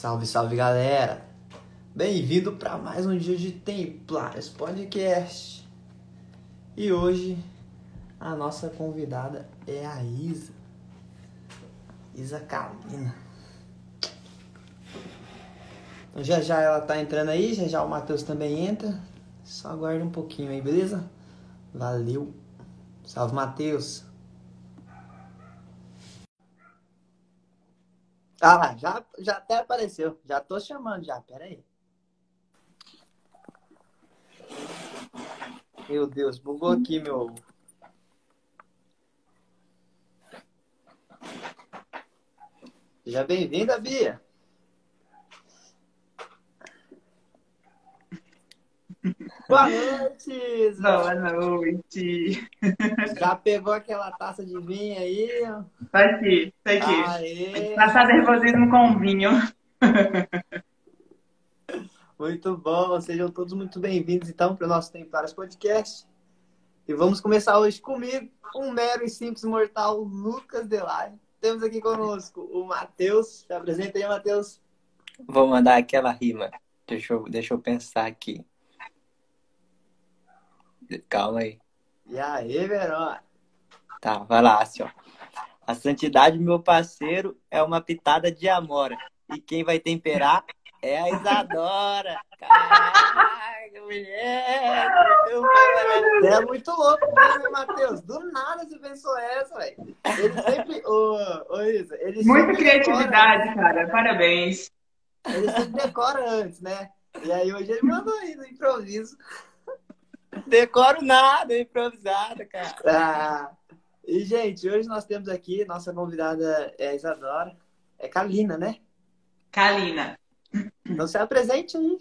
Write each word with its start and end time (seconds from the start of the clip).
Salve, 0.00 0.24
salve 0.24 0.56
galera! 0.56 1.22
Bem-vindo 1.94 2.52
para 2.52 2.78
mais 2.78 3.04
um 3.04 3.18
dia 3.18 3.36
de 3.36 3.52
Templários 3.52 4.48
Podcast. 4.48 5.68
E 6.74 6.90
hoje 6.90 7.36
a 8.18 8.34
nossa 8.34 8.70
convidada 8.70 9.46
é 9.66 9.84
a 9.84 10.02
Isa. 10.02 10.54
Isa 12.14 12.40
Kalina. 12.40 13.14
Então 16.10 16.24
já 16.24 16.40
já 16.40 16.62
ela 16.62 16.80
tá 16.80 16.98
entrando 16.98 17.28
aí, 17.28 17.52
já 17.52 17.68
já 17.68 17.84
o 17.84 17.90
Matheus 17.90 18.22
também 18.22 18.66
entra. 18.66 18.98
Só 19.44 19.68
aguarde 19.68 20.02
um 20.02 20.10
pouquinho 20.10 20.50
aí, 20.50 20.62
beleza? 20.62 21.04
Valeu! 21.74 22.32
Salve, 23.04 23.34
Matheus! 23.34 24.09
Ah 28.42 28.56
lá, 28.56 28.76
já, 28.76 29.04
já 29.18 29.34
até 29.34 29.58
apareceu. 29.58 30.18
Já 30.24 30.40
tô 30.40 30.58
chamando 30.58 31.04
já, 31.04 31.20
pera 31.20 31.44
aí. 31.44 31.62
Meu 35.88 36.06
Deus, 36.06 36.38
bugou 36.38 36.70
aqui 36.70 36.98
meu. 37.00 37.34
Seja 43.04 43.24
bem-vinda, 43.24 43.78
Bia. 43.78 44.22
Boa 49.48 49.68
noite! 49.70 50.74
Boa 50.78 51.14
noite. 51.14 52.48
Já 53.18 53.34
pegou 53.34 53.72
aquela 53.72 54.10
taça 54.12 54.44
de 54.44 54.58
vinho 54.60 54.98
aí? 54.98 55.28
Tá 55.90 56.04
aqui, 56.04 56.54
tá 56.62 56.72
aqui. 56.72 57.02
Aê! 57.06 57.74
Passar 57.74 58.06
nervosismo 58.06 58.70
com 58.70 58.98
vinho. 58.98 59.30
Muito 62.18 62.54
bom, 62.58 63.00
sejam 63.00 63.30
todos 63.30 63.54
muito 63.54 63.80
bem-vindos 63.80 64.28
então 64.28 64.54
para 64.54 64.66
o 64.66 64.68
nosso 64.68 64.92
Templários 64.92 65.32
Podcast. 65.32 66.06
E 66.86 66.92
vamos 66.92 67.22
começar 67.22 67.58
hoje 67.58 67.80
comigo, 67.80 68.30
um 68.54 68.70
mero 68.70 69.02
e 69.02 69.08
simples 69.08 69.44
mortal, 69.44 69.98
Lucas 69.98 70.68
Delay. 70.68 71.12
Temos 71.40 71.62
aqui 71.62 71.80
conosco 71.80 72.42
o 72.42 72.66
Matheus. 72.66 73.46
Se 73.46 73.52
apresenta 73.54 73.96
aí, 73.96 74.06
Matheus. 74.06 74.60
Vou 75.26 75.46
mandar 75.46 75.78
aquela 75.78 76.12
rima. 76.12 76.50
Deixa 76.86 77.14
eu, 77.14 77.24
deixa 77.24 77.54
eu 77.54 77.58
pensar 77.58 78.04
aqui. 78.04 78.44
Calma 81.08 81.40
aí. 81.40 81.58
E 82.06 82.18
aí, 82.18 82.66
Verão? 82.66 83.16
Tá, 84.00 84.18
vai 84.18 84.42
lá, 84.42 84.62
assim, 84.62 84.82
ó. 84.82 84.88
A 85.66 85.74
santidade, 85.74 86.38
meu 86.38 86.58
parceiro, 86.58 87.36
é 87.50 87.62
uma 87.62 87.80
pitada 87.80 88.32
de 88.32 88.48
amora. 88.48 88.96
E 89.32 89.40
quem 89.40 89.62
vai 89.62 89.78
temperar 89.78 90.44
é 90.82 91.00
a 91.00 91.10
Isadora. 91.10 92.20
Caraca, 92.38 93.80
mulher! 93.82 94.88
Você 96.20 96.26
é 96.26 96.40
muito 96.40 96.70
louco, 96.72 97.06
né, 97.06 97.48
Matheus? 97.50 98.00
Do 98.00 98.18
nada 98.32 98.64
você 98.64 98.78
pensou 98.78 99.16
essa, 99.18 99.56
velho. 99.58 99.96
Ele 100.18 100.42
sempre. 100.42 100.82
Ô, 100.86 101.16
ô 101.50 101.62
Isa, 101.62 101.96
ele 102.00 102.24
Muita 102.24 102.54
criatividade, 102.54 103.54
cara. 103.54 103.88
Parabéns. 103.88 104.72
Decora, 105.22 105.38
ele 105.38 105.52
sempre 105.52 105.82
decora 105.82 106.30
antes, 106.30 106.60
né? 106.60 106.90
E 107.22 107.30
aí 107.30 107.52
hoje 107.52 107.70
ele 107.70 107.82
mandou 107.82 108.16
aí 108.18 108.34
no 108.34 108.46
improviso. 108.46 109.16
Decoro 110.46 111.04
nada, 111.04 111.54
é 111.54 111.60
improvisado, 111.60 112.46
cara. 112.48 112.74
Ah, 112.86 113.52
e, 114.06 114.24
gente, 114.24 114.68
hoje 114.68 114.88
nós 114.88 115.04
temos 115.04 115.28
aqui, 115.28 115.64
nossa 115.64 115.92
convidada 115.92 116.74
é 116.78 116.88
a 116.88 116.94
Isadora. 116.94 117.56
É 117.98 118.08
Kalina, 118.08 118.56
né? 118.56 118.76
Kalina. 119.50 120.18
Então 120.86 121.06
se 121.06 121.18
apresente 121.18 121.76
aí. 121.76 121.98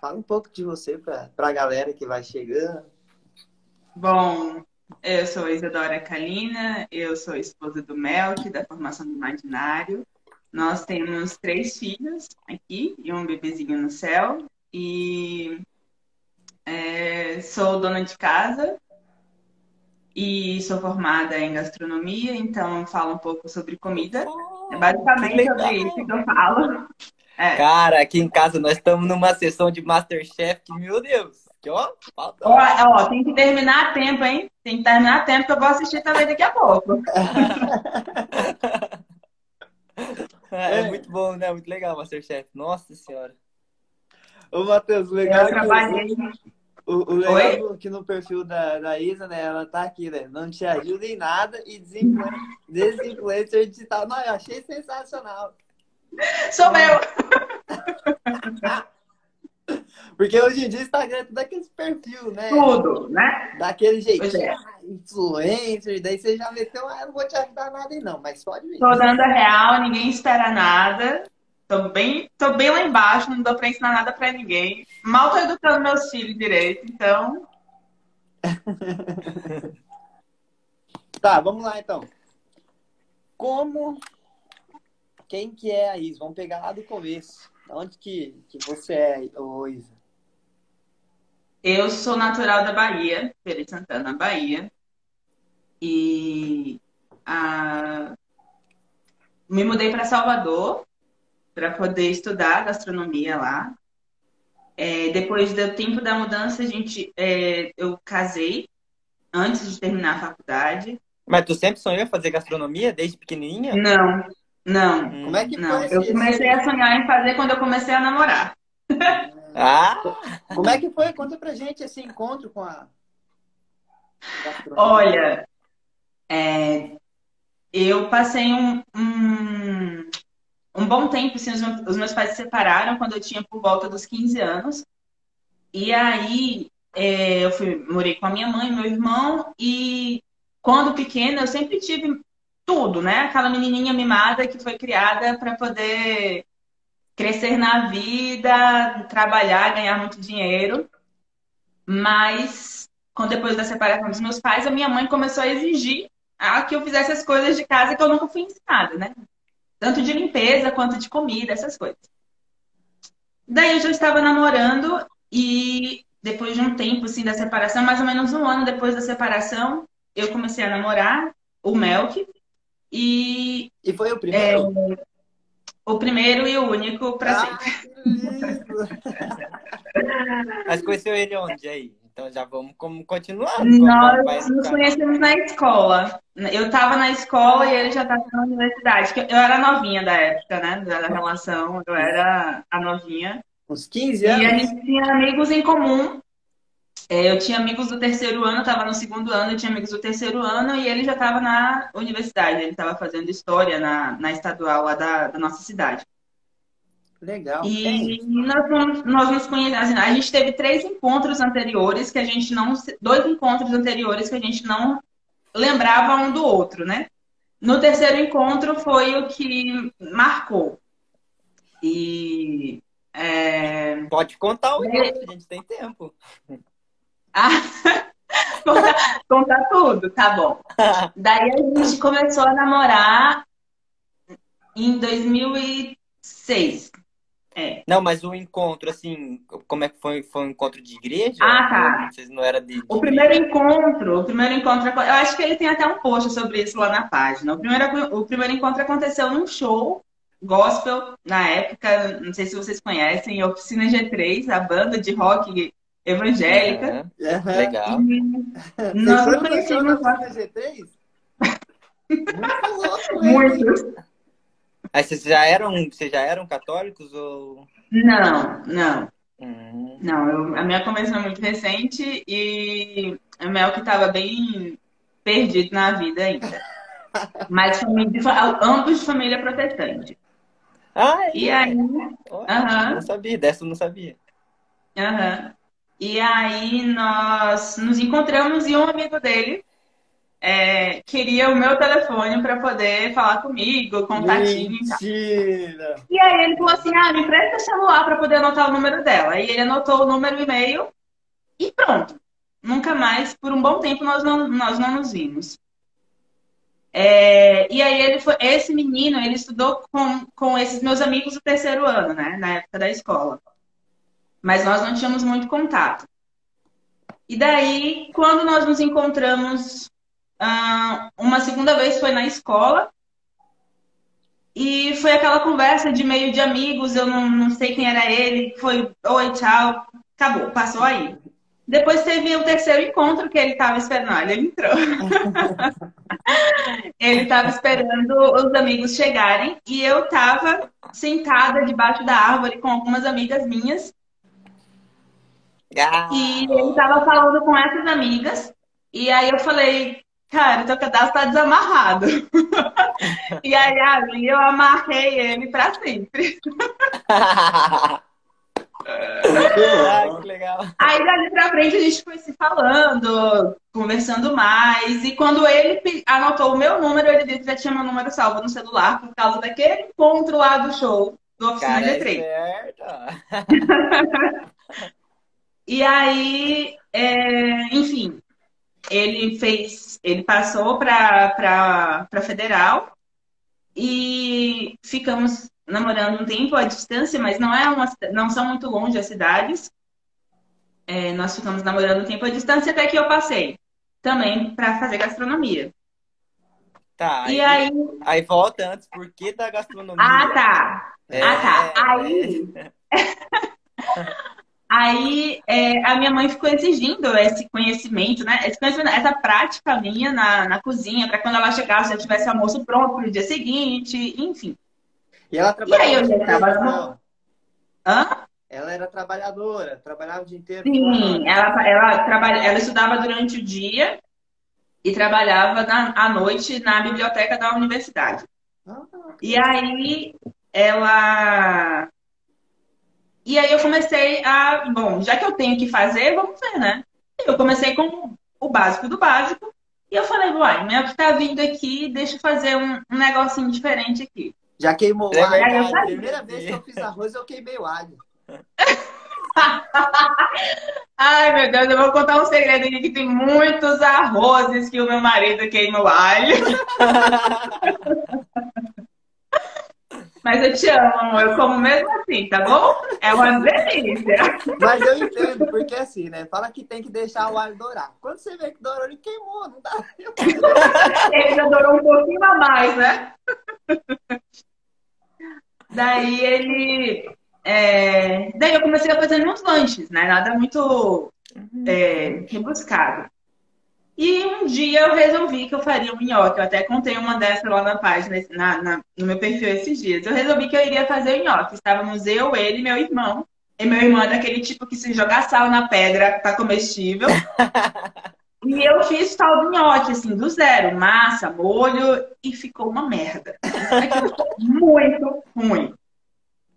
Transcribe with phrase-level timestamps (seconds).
[0.00, 2.84] Fala um pouco de você para a galera que vai chegando.
[3.94, 4.64] Bom,
[5.02, 10.06] eu sou Isadora Kalina, eu sou esposa do Melk, da formação do Imaginário.
[10.52, 14.46] Nós temos três filhos aqui e um bebezinho no céu.
[14.72, 15.60] E
[16.64, 18.78] é, sou dona de casa
[20.14, 24.26] e sou formada em gastronomia, então falo um pouco sobre comida.
[24.70, 26.88] É basicamente sobre isso que eu falo.
[27.36, 27.56] É.
[27.56, 31.92] Cara, aqui em casa nós estamos numa sessão de Masterchef que, meu Deus, que ó,
[32.14, 32.46] falta.
[32.46, 34.50] Ó, ó, tem que terminar a tempo, hein?
[34.62, 37.02] Tem que terminar a tempo que eu vou assistir também daqui a pouco.
[40.50, 41.50] É, é muito bom, né?
[41.50, 42.46] Muito legal Masterchef.
[42.54, 43.34] Nossa Senhora.
[44.52, 45.44] Ô, Matheus, legal.
[45.44, 46.14] Eu trabalhei.
[46.84, 49.42] O, o legal que no perfil da, da Isa, né?
[49.42, 50.28] Ela tá aqui, né?
[50.30, 51.78] Não te ajuda em nada e
[52.68, 54.06] desinfluencer, digital.
[54.06, 55.54] Não, eu achei sensacional.
[56.50, 57.00] Sou meu!
[60.16, 62.48] Porque hoje em dia o Instagram é tudo aquele perfil, né?
[62.50, 63.56] Tudo, né?
[63.58, 64.50] Daquele jeitinho, é.
[64.50, 68.20] ah, influencer, daí você já meteu, ah, eu não vou te ajudar nada aí não,
[68.20, 68.78] mas pode vir.
[68.78, 71.24] Tô dando a real, ninguém espera nada.
[71.72, 74.86] Tô bem, tô bem lá embaixo, não dou pra ensinar nada pra ninguém.
[75.02, 77.48] Mal tô educando meus filhos direito, então.
[81.18, 82.06] tá, vamos lá então.
[83.38, 83.98] Como.
[85.26, 86.18] Quem que é a Isa?
[86.18, 87.50] Vamos pegar lá do começo.
[87.70, 89.94] Onde que, que você é, ô Isa?
[91.62, 94.70] Eu sou natural da Bahia, Feira de Santana, Bahia.
[95.80, 96.78] E
[97.24, 98.14] ah,
[99.48, 100.86] me mudei para Salvador
[101.54, 103.74] para poder estudar gastronomia lá.
[104.76, 108.68] É, depois do tempo da mudança, a gente, é, eu casei
[109.32, 111.00] antes de terminar a faculdade.
[111.26, 113.74] Mas tu sempre sonhou em fazer gastronomia desde pequenininha?
[113.74, 114.24] Não,
[114.64, 115.06] não.
[115.06, 115.24] Hum.
[115.24, 115.84] Como é que não.
[115.84, 118.56] Eu comecei a sonhar em fazer quando eu comecei a namorar.
[119.54, 120.00] Ah!
[120.54, 121.12] Como é que foi?
[121.12, 122.86] Conta pra gente esse encontro com a.
[124.76, 125.46] Olha,
[126.28, 126.96] é,
[127.72, 129.61] eu passei um, um,
[130.74, 131.52] um bom tempo, assim,
[131.86, 134.84] os meus, pais se separaram quando eu tinha por volta dos 15 anos.
[135.72, 140.22] E aí é, eu fui, morei com a minha mãe meu irmão, e
[140.60, 142.20] quando pequena eu sempre tive
[142.64, 143.20] tudo, né?
[143.20, 146.44] Aquela menininha mimada que foi criada para poder
[147.16, 150.88] crescer na vida, trabalhar, ganhar muito dinheiro.
[151.84, 156.10] Mas, quando depois da separação dos meus pais, a minha mãe começou a exigir
[156.68, 159.14] que eu fizesse as coisas de casa que eu nunca fui ensinada, né?
[159.82, 161.98] Tanto de limpeza quanto de comida, essas coisas.
[163.48, 168.06] Daí eu já estava namorando e depois de um tempo assim da separação, mais ou
[168.06, 171.34] menos um ano depois da separação, eu comecei a namorar
[171.64, 172.24] o Melk.
[172.92, 174.72] E E foi o primeiro?
[174.72, 174.96] é,
[175.84, 177.90] o primeiro e o único para Ah, sempre.
[180.64, 181.92] Mas conheceu ele onde aí?
[182.12, 183.56] Então já vamos como continuar.
[183.56, 186.20] Vai Nós nos conhecemos na escola.
[186.36, 189.14] Eu estava na escola e ele já estava na universidade.
[189.16, 190.80] Eu era novinha da época, né?
[190.80, 191.82] Da relação.
[191.86, 193.42] Eu era a novinha.
[193.68, 194.50] Uns 15 E a anos?
[194.62, 196.20] gente tinha amigos em comum.
[197.08, 199.98] É, Eu tinha amigos do terceiro ano, estava no segundo ano, eu tinha amigos do
[199.98, 202.60] terceiro ano e ele já estava na universidade.
[202.60, 206.04] Ele estava fazendo história na, na estadual lá da, da nossa cidade.
[207.22, 207.64] Legal.
[207.64, 209.96] E nós, não- nós nos conhecemos.
[209.96, 212.74] A gente teve três encontros anteriores que a gente não.
[213.00, 215.00] Dois encontros anteriores que a gente não
[215.54, 217.06] lembrava um do outro, né?
[217.60, 220.80] No terceiro encontro foi o que marcou.
[221.82, 222.82] E.
[223.14, 226.12] é, Pode contar o encontro, a gente tem tempo.
[227.32, 227.48] Ah,
[228.64, 230.60] contar, contar tudo, tá bom.
[231.16, 233.46] Daí a gente começou a namorar
[234.76, 236.91] em 2006.
[237.54, 237.82] É.
[237.86, 240.22] Não, mas o encontro, assim, como é que foi?
[240.22, 241.38] Foi um encontro de igreja?
[241.40, 242.08] Ah, tá.
[242.10, 242.74] Vocês não eram de.
[242.74, 246.30] de O primeiro encontro, o primeiro encontro, eu acho que ele tem até um post
[246.32, 247.52] sobre isso lá na página.
[247.52, 250.02] O primeiro, o primeiro encontro aconteceu num show
[250.42, 255.72] gospel, na época, não sei se vocês conhecem, Oficina G3, a banda de rock
[256.04, 257.08] evangélica.
[257.20, 257.56] Aham, Aham.
[257.56, 258.00] Legal.
[258.76, 260.88] Vocês Nós da conhecemos Oficina G3?
[262.10, 263.94] Muito louco, muito.
[264.92, 267.66] Aí vocês já eram, vocês já eram católicos ou.
[267.90, 269.08] Não, não.
[269.38, 274.78] Hum, Não, eu- a minha conversão é muito recente e o Mel que estava bem
[275.24, 276.60] perdido na vida ainda.
[277.50, 278.20] Mas família,
[278.62, 280.18] ambos de família protestante.
[280.94, 281.36] Ah, é?
[281.36, 281.76] E aí,
[282.30, 282.90] Olha.
[282.94, 284.16] Não sabia, dessa eu não sabia.
[284.96, 285.54] aham.
[286.00, 289.64] E aí nós nos encontramos e um amigo dele
[290.44, 294.98] é, queria o meu telefone para poder falar comigo, contatinho e tal.
[295.00, 295.94] Mentira!
[296.10, 299.04] E aí ele falou assim: ah, me empresta o celular para poder anotar o número
[299.04, 299.38] dela.
[299.38, 300.88] E ele anotou o número e e-mail
[301.60, 302.20] e pronto.
[302.60, 305.56] Nunca mais, por um bom tempo, nós não, nós não nos vimos.
[306.92, 311.40] É, e aí ele foi, esse menino, ele estudou com, com esses meus amigos do
[311.40, 312.36] terceiro ano, né?
[312.36, 313.40] Na época da escola.
[314.42, 316.04] Mas nós não tínhamos muito contato.
[317.28, 319.92] E daí, quando nós nos encontramos
[320.38, 322.90] ah, uma segunda vez foi na escola.
[324.54, 328.54] E foi aquela conversa de meio de amigos, eu não, não sei quem era ele,
[328.58, 331.16] foi oi, tchau, acabou, passou aí.
[331.66, 334.12] Depois teve o terceiro encontro que ele estava esperando.
[334.12, 334.72] Olha, ele entrou.
[337.00, 343.06] ele estava esperando os amigos chegarem e eu estava sentada debaixo da árvore com algumas
[343.06, 343.94] amigas minhas
[345.78, 348.52] Ah, e ele estava falando com essas amigas.
[348.92, 350.01] E aí eu falei,
[350.32, 352.06] cara, teu cadastro tá desamarrado.
[353.44, 356.40] e aí ali eu amarrei ele pra sempre.
[357.08, 358.00] ah,
[360.20, 360.66] que legal.
[360.78, 365.04] Aí dali pra frente a gente foi se falando, conversando mais.
[365.04, 368.40] E quando ele anotou o meu número, ele disse que já tinha meu número salvo
[368.40, 372.20] no celular por causa daquele encontro lá do show do Oficina Cara, é G3.
[372.20, 372.82] certo.
[375.64, 378.20] E aí, é, enfim,
[378.90, 382.92] ele fez, ele passou para para federal
[383.74, 388.98] e ficamos namorando um tempo à distância, mas não é uma, não são muito longe
[388.98, 389.70] as cidades.
[390.86, 393.58] É, nós ficamos namorando um tempo à distância até que eu passei
[394.02, 395.72] também para fazer gastronomia.
[396.96, 397.70] Tá, E aí,
[398.04, 400.04] aí, volta antes, por que da gastronomia?
[400.04, 402.48] ah tá, É, ah tá, aí
[404.74, 408.40] Aí é, a minha mãe ficou exigindo esse conhecimento, né?
[408.46, 412.64] Esse conhecimento, essa prática minha na, na cozinha, para quando ela chegasse já tivesse almoço
[412.64, 414.56] pronto para o dia seguinte, enfim.
[415.30, 416.98] E ela E aí eu trabalhava já dia tava inteiro, no- não?
[417.86, 418.06] Hã?
[418.48, 420.66] Ela era trabalhadora, trabalhava o dia inteiro.
[420.66, 423.98] Sim, ela, ela, trabalha, ela estudava durante o dia
[424.84, 428.24] e trabalhava na, à noite na biblioteca da universidade.
[428.66, 428.82] Ah,
[429.20, 430.14] E aí
[430.52, 431.88] ela.
[433.24, 434.64] E aí eu comecei a.
[434.70, 436.84] Bom, já que eu tenho que fazer, vamos ver, né?
[437.24, 439.52] Eu comecei com o básico do básico.
[439.90, 443.50] E eu falei, uai, minha que tá vindo aqui, deixa eu fazer um, um negocinho
[443.50, 444.34] diferente aqui.
[444.58, 445.76] Já queimou o alho.
[445.76, 447.96] A primeira vez que eu fiz arroz, eu queimei o alho.
[450.96, 454.86] Ai, meu Deus, eu vou contar um segredo aqui que tem muitos arrozes que o
[454.86, 456.36] meu marido queima o alho.
[460.24, 461.22] Mas eu te amo, amor.
[461.22, 462.74] Eu como mesmo assim, tá bom?
[463.00, 464.38] É uma delícia.
[464.60, 466.26] Mas eu entendo, porque assim, né?
[466.26, 467.92] Fala que tem que deixar o alho dourar.
[468.00, 469.72] Quando você vê que dourou, ele queimou, não dá.
[471.12, 473.14] Ele já durou um pouquinho a mais, né?
[475.70, 477.16] Daí ele.
[477.44, 480.04] é, Daí eu comecei a fazer uns lanches, né?
[480.04, 481.12] Nada muito
[481.66, 483.10] é, rebuscado.
[483.96, 486.38] E um dia eu resolvi que eu faria um nhoque.
[486.40, 490.04] Eu até contei uma dessa lá na página, na, na- no meu perfil esses dias.
[490.06, 491.54] Eu resolvi que eu iria fazer o nhoque.
[491.54, 493.26] Estávamos eu, ele e meu irmão.
[493.58, 497.08] E meu irmão é daquele tipo que se jogar sal na pedra tá comestível.
[498.44, 500.76] E eu fiz tal do nhoque, assim, do zero.
[500.76, 503.36] Massa, molho, e ficou uma merda.
[503.40, 505.72] Aquilo ficou muito ruim.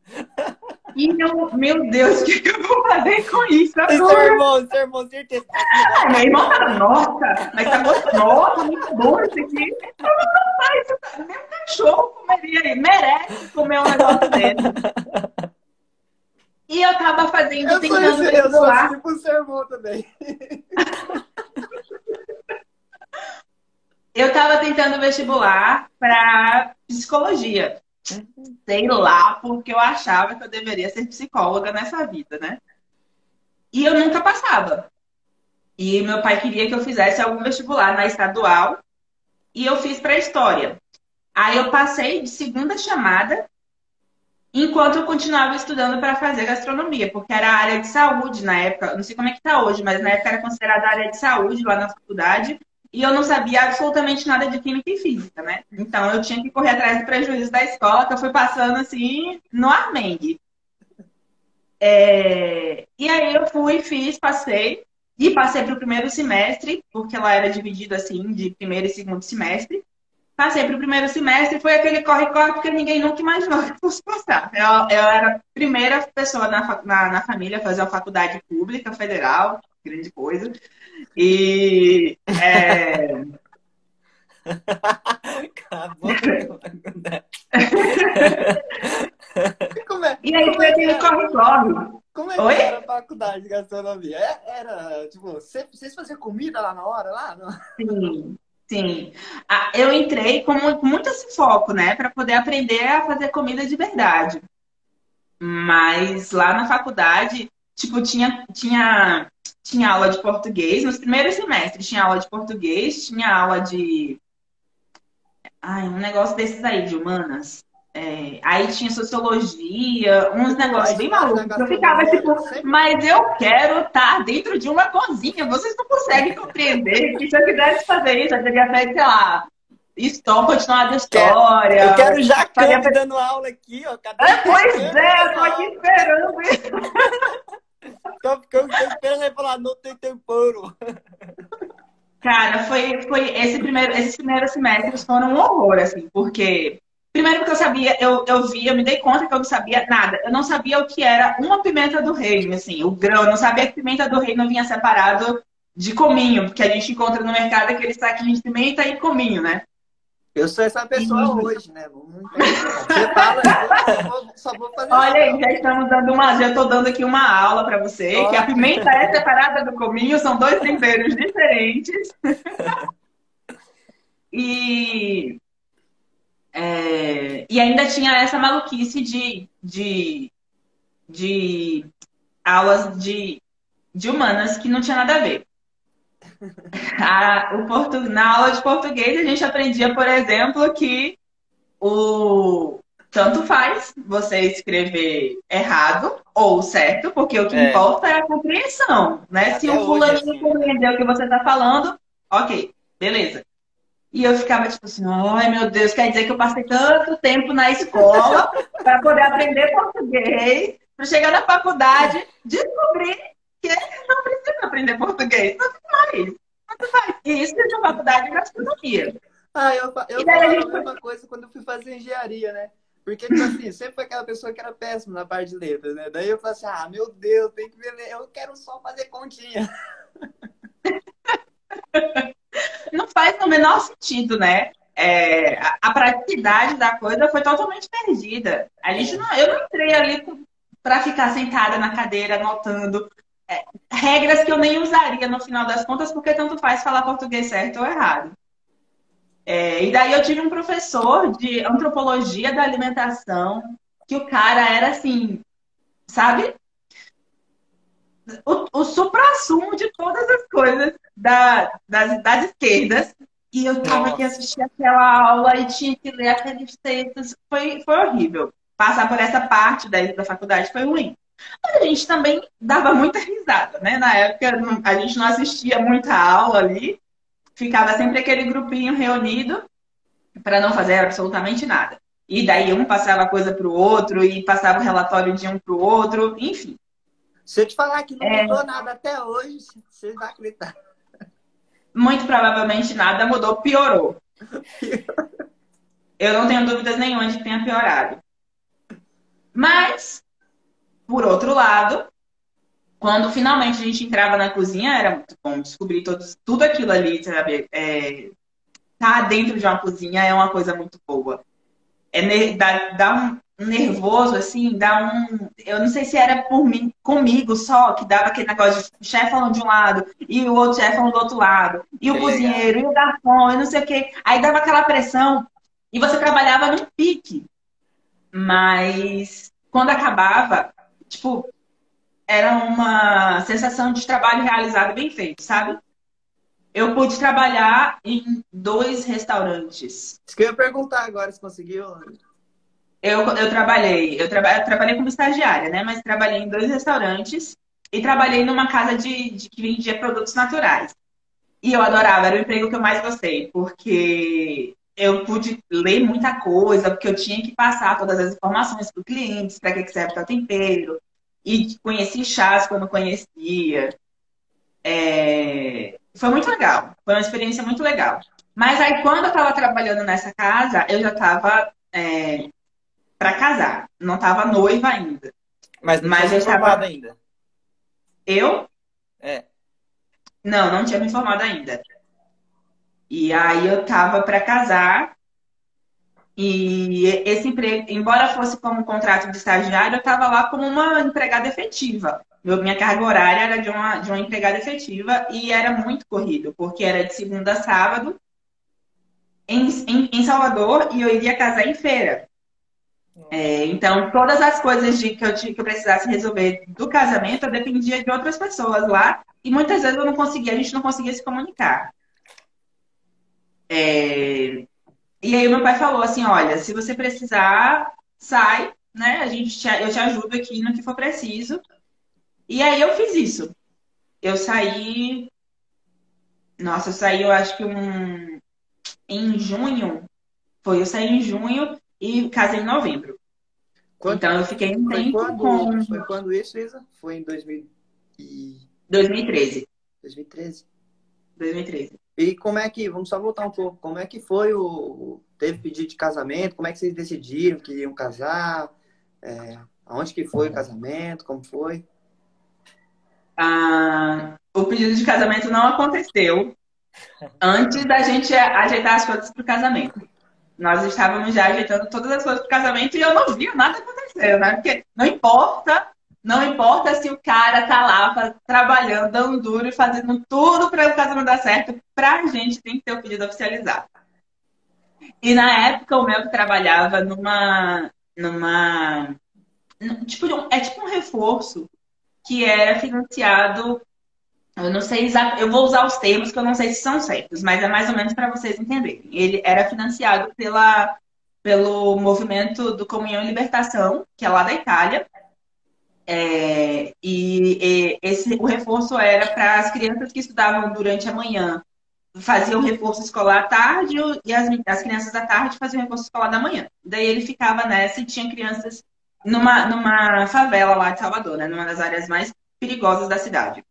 [0.96, 4.26] E eu, meu Deus, o que, que eu vou fazer com isso E seu agora?
[4.28, 5.46] irmão, seu irmão, certeza.
[5.54, 9.70] Ah, Meu irmão fala, nossa, mas tá gostoso, nossa, muito bom isso aqui.
[9.72, 15.54] Eu falo, "Rapaz, isso tá- Nem um cachorro comeria, merece comer um negócio desse.
[16.70, 20.06] E eu tava fazendo, Eu sou, tentando esse, eu sou tipo o seu irmão também.
[24.14, 27.82] Eu tava tentando vestibular para psicologia.
[28.66, 32.60] Sei lá, porque eu achava que eu deveria ser psicóloga nessa vida, né?
[33.74, 34.92] E eu nunca passava.
[35.78, 38.80] E meu pai queria que eu fizesse algum vestibular na estadual.
[39.54, 40.78] E eu fiz para história.
[41.34, 43.50] Aí eu passei de segunda chamada,
[44.54, 48.96] enquanto eu continuava estudando para fazer gastronomia, porque era área de saúde na época.
[48.96, 51.64] Não sei como é que tá hoje, mas na época era considerada área de saúde
[51.64, 52.60] lá na faculdade.
[52.96, 55.64] E eu não sabia absolutamente nada de química e física, né?
[55.72, 59.42] Então eu tinha que correr atrás do prejuízo da escola, que eu fui passando assim
[59.52, 60.40] no armengue.
[61.80, 64.84] É, E aí eu fui, fiz, passei.
[65.18, 69.22] E passei para o primeiro semestre, porque lá era dividido assim, de primeiro e segundo
[69.24, 69.84] semestre.
[70.36, 74.04] Passei para o primeiro semestre, foi aquele corre-corre, porque ninguém nunca imaginou que eu fosse
[74.04, 74.52] passar.
[74.54, 78.94] Eu, eu era a primeira pessoa na, na, na família a fazer uma faculdade pública,
[78.94, 80.52] federal, grande coisa.
[81.16, 83.08] E é,
[84.46, 86.12] Acabou.
[89.88, 91.00] Como é, E aí foi é que aquele era?
[91.00, 92.00] corre-corre.
[92.14, 92.54] Como é que Oi?
[92.56, 94.18] era a faculdade de gastronomia?
[94.18, 97.12] É- Era, tipo, cê- vocês faziam comida lá na hora?
[97.12, 97.38] Lá?
[97.80, 98.38] Sim,
[98.70, 99.14] sim.
[99.50, 103.76] Ah, eu entrei com muito esse foco, né, para poder aprender a fazer comida de
[103.76, 104.42] verdade.
[105.40, 109.30] Mas lá na faculdade, tipo, tinha, tinha,
[109.66, 110.84] tinha aula de português.
[110.84, 114.18] Nos primeiros semestres tinha aula de português, tinha aula de.
[115.62, 117.66] Ai, um negócio desses aí, de humanas.
[117.98, 121.58] É, aí tinha sociologia, uns negócios bem malucos.
[121.58, 125.46] Eu ficava tipo, mas eu quero estar dentro de uma cozinha.
[125.46, 129.48] Vocês não conseguem compreender que se eu quisesse fazer isso, eu teria feito, sei lá,
[129.96, 131.86] história, continuar a história.
[131.86, 133.98] Eu quero já Faria- dando aula aqui, ó.
[133.98, 137.56] Cadê É, pois é, eu tô aqui esperando isso.
[138.22, 140.76] Tô ficando esperando ele falar, não tem tempero.
[142.22, 146.80] Cara, foi, foi esse primeiro, esses primeiros semestres foram um horror, assim, porque.
[147.14, 149.86] Primeiro porque eu sabia, eu, eu vi, eu me dei conta que eu não sabia
[149.88, 150.20] nada.
[150.24, 153.24] Eu não sabia o que era uma pimenta do reino, assim, o grão.
[153.24, 155.42] Eu não sabia que pimenta do reino vinha separado
[155.76, 159.62] de cominho, porque a gente encontra no mercado aquele saquinho de pimenta e cominho, né?
[160.36, 161.46] Eu sou essa pessoa Uhum.
[161.46, 161.88] hoje, né?
[161.88, 166.50] Você fala, eu só vou, só vou fazer Olha aí, já estamos dando uma, já
[166.50, 170.38] estou dando aqui uma aula para você, que a pimenta é separada do cominho, são
[170.38, 172.10] dois temperos diferentes.
[174.34, 175.40] E,
[176.52, 180.30] é, e ainda tinha essa maluquice de, de,
[181.08, 181.86] de
[182.44, 183.42] aulas de,
[183.94, 185.48] de humanas que não tinha nada a ver.
[187.02, 191.18] A- o portu, na aula de português, a gente aprendia, por exemplo, que
[191.80, 192.80] o
[193.12, 197.70] tanto faz você escrever errado ou certo, porque o que É.
[197.70, 199.52] importa é a compreensão, né?
[199.52, 200.40] Até Se o fulaninho assim.
[200.40, 201.98] compreendeu o que você está falando,
[202.32, 203.42] ok, beleza.
[204.12, 207.54] E eu ficava tipo assim, ai meu Deus, quer dizer que eu passei tanto tempo
[207.54, 208.50] na escola
[208.84, 213.18] para poder aprender português, para chegar na faculdade, descobrir
[213.70, 215.58] que não precisa aprender português.
[215.58, 216.34] Tanto faz.
[216.68, 217.16] Tanto faz.
[217.26, 219.16] E isso é uma faculdade de gastronomia.
[219.54, 222.72] Ah, eu, eu E daí a gente- mesma coisa quando eu fui fazer engenharia, né?
[223.06, 226.10] Porque, tipo assim, sempre foi aquela pessoa que era péssima na parte de letras, né?
[226.10, 229.70] Daí eu falei assim, ah, meu Deus, tem que ver, eu quero só fazer continha.
[232.92, 234.72] não faz no menor sentido, né?
[234.96, 238.72] É, a, praticidade da coisa foi totalmente perdida.
[238.82, 240.46] A gente não, eu não entrei ali
[240.82, 243.10] para ficar sentada na cadeira anotando é,
[243.92, 247.80] regras que eu nem usaria no final das contas, porque tanto faz falar português certo
[247.80, 248.32] ou errado.
[249.46, 253.62] É, e daí eu tive um professor de antropologia da alimentação,
[254.08, 255.42] que o cara era assim,
[256.08, 256.56] sabe?
[258.44, 263.14] O, o supra-sumo de todas as coisas da, das, das esquerdas.
[263.54, 267.36] E eu tava aqui assistir aquela aula e tinha que ler aqueles textos.
[267.48, 268.52] Foi, foi horrível.
[268.76, 271.16] passar por essa parte da, da faculdade foi ruim.
[271.64, 273.98] Mas a gente também dava muita risada, né?
[273.98, 277.00] Na época a gente não assistia muita aula ali,
[277.54, 279.64] ficava sempre aquele grupinho reunido
[280.44, 282.00] para não fazer absolutamente nada.
[282.28, 285.74] E daí um passava coisa para o outro e passava o relatório de um para
[285.74, 286.78] o outro, enfim.
[287.46, 288.44] Se eu te falar que não é...
[288.44, 290.76] mudou nada até hoje, você vai acreditar.
[291.94, 294.18] Muito provavelmente nada mudou, piorou.
[296.18, 298.24] Eu não tenho dúvidas nenhuma de que tenha piorado.
[299.54, 300.24] Mas,
[301.08, 302.06] por outro lado,
[303.00, 306.04] quando finalmente a gente entrava na cozinha, era muito bom descobrir
[306.44, 307.68] tudo aquilo ali, sabe?
[307.72, 308.30] É,
[308.98, 311.44] tá dentro de uma cozinha é uma coisa muito boa.
[312.12, 315.50] É, dá, dá um, nervoso, assim, dá um.
[315.66, 319.32] Eu não sei se era por mim, comigo só, que dava aquele negócio de chefe
[319.32, 322.80] falando de um lado e o outro chefe falando do outro lado, e o cozinheiro,
[322.80, 324.12] e o garçom, e não sei o quê.
[324.24, 325.46] Aí dava aquela pressão
[325.92, 327.46] e você trabalhava num pique.
[328.32, 330.74] Mas quando acabava,
[331.16, 331.48] tipo,
[332.28, 335.78] era uma sensação de trabalho realizado bem feito, sabe?
[336.74, 340.20] Eu pude trabalhar em dois restaurantes.
[340.26, 341.86] Isso que eu ia perguntar agora, se conseguiu.
[343.02, 345.84] Eu, eu trabalhei, eu, traba, eu trabalhei como estagiária, né?
[345.84, 347.56] Mas trabalhei em dois restaurantes
[347.92, 350.94] e trabalhei numa casa de, de que vendia produtos naturais.
[351.62, 356.40] E eu adorava, era o emprego que eu mais gostei, porque eu pude ler muita
[356.40, 360.20] coisa, porque eu tinha que passar todas as informações para o cliente, para que serve
[360.20, 361.00] o tempero.
[361.46, 363.96] E conheci chás quando conhecia.
[364.84, 365.98] É...
[366.16, 366.96] Foi muito legal.
[367.06, 368.20] Foi uma experiência muito legal.
[368.56, 372.50] Mas aí, quando eu estava trabalhando nessa casa, eu já estava é,
[373.20, 373.90] para casar.
[374.00, 375.34] Não estava noiva ainda.
[375.82, 376.86] Mas não Mas tinha me informado tava...
[376.86, 377.18] ainda.
[378.26, 378.68] Eu?
[379.20, 379.44] É.
[380.44, 381.82] Não, não tinha me informado ainda.
[383.10, 385.15] E aí eu tava para casar
[386.38, 391.00] e esse emprego, embora fosse como um contrato de estagiário, eu estava lá como uma
[391.00, 392.22] empregada efetiva.
[392.44, 396.84] minha carga horária era de uma, de uma empregada efetiva e era muito corrido, porque
[396.84, 398.20] era de segunda a sábado
[399.48, 402.28] em, em, em Salvador e eu iria casar em feira.
[403.32, 407.52] É, então, todas as coisas de, que, eu, que eu precisasse resolver do casamento, eu
[407.52, 409.24] dependia de outras pessoas lá.
[409.44, 411.94] E muitas vezes eu não conseguia, a gente não conseguia se comunicar.
[413.70, 414.66] É...
[415.26, 419.18] E aí meu pai falou assim, olha, se você precisar, sai, né?
[419.24, 421.60] A gente te, eu te ajudo aqui no que for preciso.
[422.48, 423.56] E aí eu fiz isso.
[424.22, 425.28] Eu saí.
[426.60, 428.40] Nossa, eu saí, eu acho que um
[429.10, 430.04] em junho.
[430.64, 433.20] Foi, eu saí em junho e casei em novembro.
[433.98, 435.86] Quanto, então eu fiquei um tempo quando, com.
[435.86, 436.86] Foi quando isso, Isa?
[437.02, 437.68] Foi em 2000
[438.20, 438.60] e...
[438.88, 439.68] 2013.
[440.04, 440.66] 2013.
[441.38, 442.00] 2013.
[442.18, 445.22] E como é que, vamos só voltar um pouco, como é que foi o.
[445.38, 446.56] Teve pedido de casamento?
[446.56, 448.70] Como é que vocês decidiram que iam casar?
[449.22, 451.26] É, aonde que foi o casamento?
[451.26, 451.86] Como foi?
[453.38, 456.56] Ah, o pedido de casamento não aconteceu
[457.42, 460.10] antes da gente ajeitar as coisas para o casamento.
[460.58, 463.78] Nós estávamos já ajeitando todas as coisas para o casamento e eu não via nada
[463.78, 464.54] acontecer, né?
[464.54, 465.88] Porque não importa
[466.26, 470.96] não importa se o cara tá lá trabalhando, dando duro e fazendo tudo para o
[470.96, 473.86] casamento dar certo, pra gente tem que ter o pedido oficializado.
[475.22, 477.92] E na época o meu trabalhava numa.
[478.18, 479.16] numa.
[480.08, 481.70] Tipo, é tipo um reforço
[482.26, 483.80] que era financiado.
[484.56, 487.44] Eu não sei eu vou usar os termos que eu não sei se são certos,
[487.44, 489.08] mas é mais ou menos para vocês entenderem.
[489.12, 490.98] Ele era financiado pela,
[491.44, 495.06] pelo movimento do Comunhão e Libertação, que é lá da Itália,
[496.08, 501.64] é, e, e, esse, o reforço era para as crianças que estudavam durante a manhã,
[502.16, 506.40] faziam reforço escolar à tarde, e as, as crianças da tarde faziam reforço escolar da
[506.40, 506.68] manhã.
[506.84, 508.84] Daí ele ficava nessa e tinha crianças
[509.26, 513.64] numa, numa favela lá de Salvador, né, numa das áreas mais perigosas da cidade.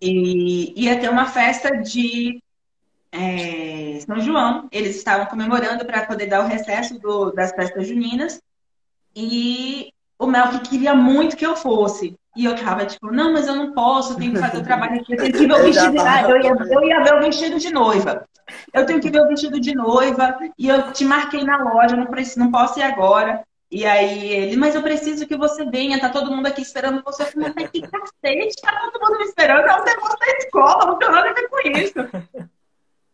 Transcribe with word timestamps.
E 0.00 0.72
ia 0.80 0.98
ter 1.00 1.10
uma 1.10 1.26
festa 1.26 1.70
de 1.76 2.40
é, 3.10 4.00
São 4.00 4.20
João, 4.20 4.68
eles 4.70 4.96
estavam 4.96 5.26
comemorando 5.26 5.84
para 5.84 6.06
poder 6.06 6.26
dar 6.26 6.44
o 6.44 6.48
recesso 6.48 6.98
do, 6.98 7.32
das 7.32 7.52
festas 7.52 7.86
juninas. 7.86 8.40
E 9.16 9.93
o 10.18 10.26
Mel 10.26 10.48
que 10.48 10.60
queria 10.60 10.94
muito 10.94 11.36
que 11.36 11.46
eu 11.46 11.56
fosse. 11.56 12.16
E 12.36 12.44
eu 12.44 12.56
tava 12.56 12.84
tipo, 12.84 13.12
não, 13.12 13.32
mas 13.32 13.46
eu 13.46 13.54
não 13.54 13.72
posso, 13.72 14.12
eu 14.12 14.16
tenho 14.16 14.32
que 14.32 14.40
fazer 14.40 14.58
o 14.58 14.64
trabalho 14.64 15.00
aqui, 15.00 15.12
eu 15.12 15.18
tenho 15.18 15.32
que 15.32 15.46
ver 15.46 15.54
o 15.54 15.62
vestido. 15.62 16.00
Ah, 16.00 16.22
eu, 16.22 16.40
ia, 16.40 16.56
eu 16.70 16.84
ia 16.84 17.04
ver 17.04 17.14
o 17.14 17.20
vestido 17.20 17.58
de 17.58 17.72
noiva. 17.72 18.26
Eu 18.72 18.84
tenho 18.84 19.00
que 19.00 19.10
ver 19.10 19.20
o 19.22 19.28
vestido 19.28 19.60
de 19.60 19.74
noiva 19.74 20.36
e 20.58 20.68
eu 20.68 20.92
te 20.92 21.04
marquei 21.04 21.44
na 21.44 21.56
loja, 21.56 21.96
não, 21.96 22.06
preciso, 22.06 22.40
não 22.40 22.50
posso 22.50 22.78
ir 22.78 22.82
agora. 22.82 23.44
E 23.70 23.84
aí 23.86 24.28
ele, 24.28 24.56
mas 24.56 24.74
eu 24.74 24.82
preciso 24.82 25.26
que 25.26 25.36
você 25.36 25.64
venha, 25.64 26.00
tá 26.00 26.08
todo 26.08 26.30
mundo 26.30 26.46
aqui 26.46 26.60
esperando 26.60 27.02
você. 27.04 27.22
Eu 27.22 27.26
falei, 27.26 27.52
mas 27.56 27.70
que 27.70 27.80
cacete, 27.82 28.62
tá 28.62 28.90
todo 28.90 29.00
mundo 29.00 29.18
me 29.18 29.24
esperando, 29.24 29.66
é 29.66 29.80
um 29.80 29.84
negócio 29.84 30.18
da 30.18 30.26
escola, 30.38 30.86
não 30.86 30.98
tem 30.98 31.10
nada 31.10 31.30
a 31.30 31.32
ver 31.32 31.48
com 31.48 31.68
isso. 31.68 32.48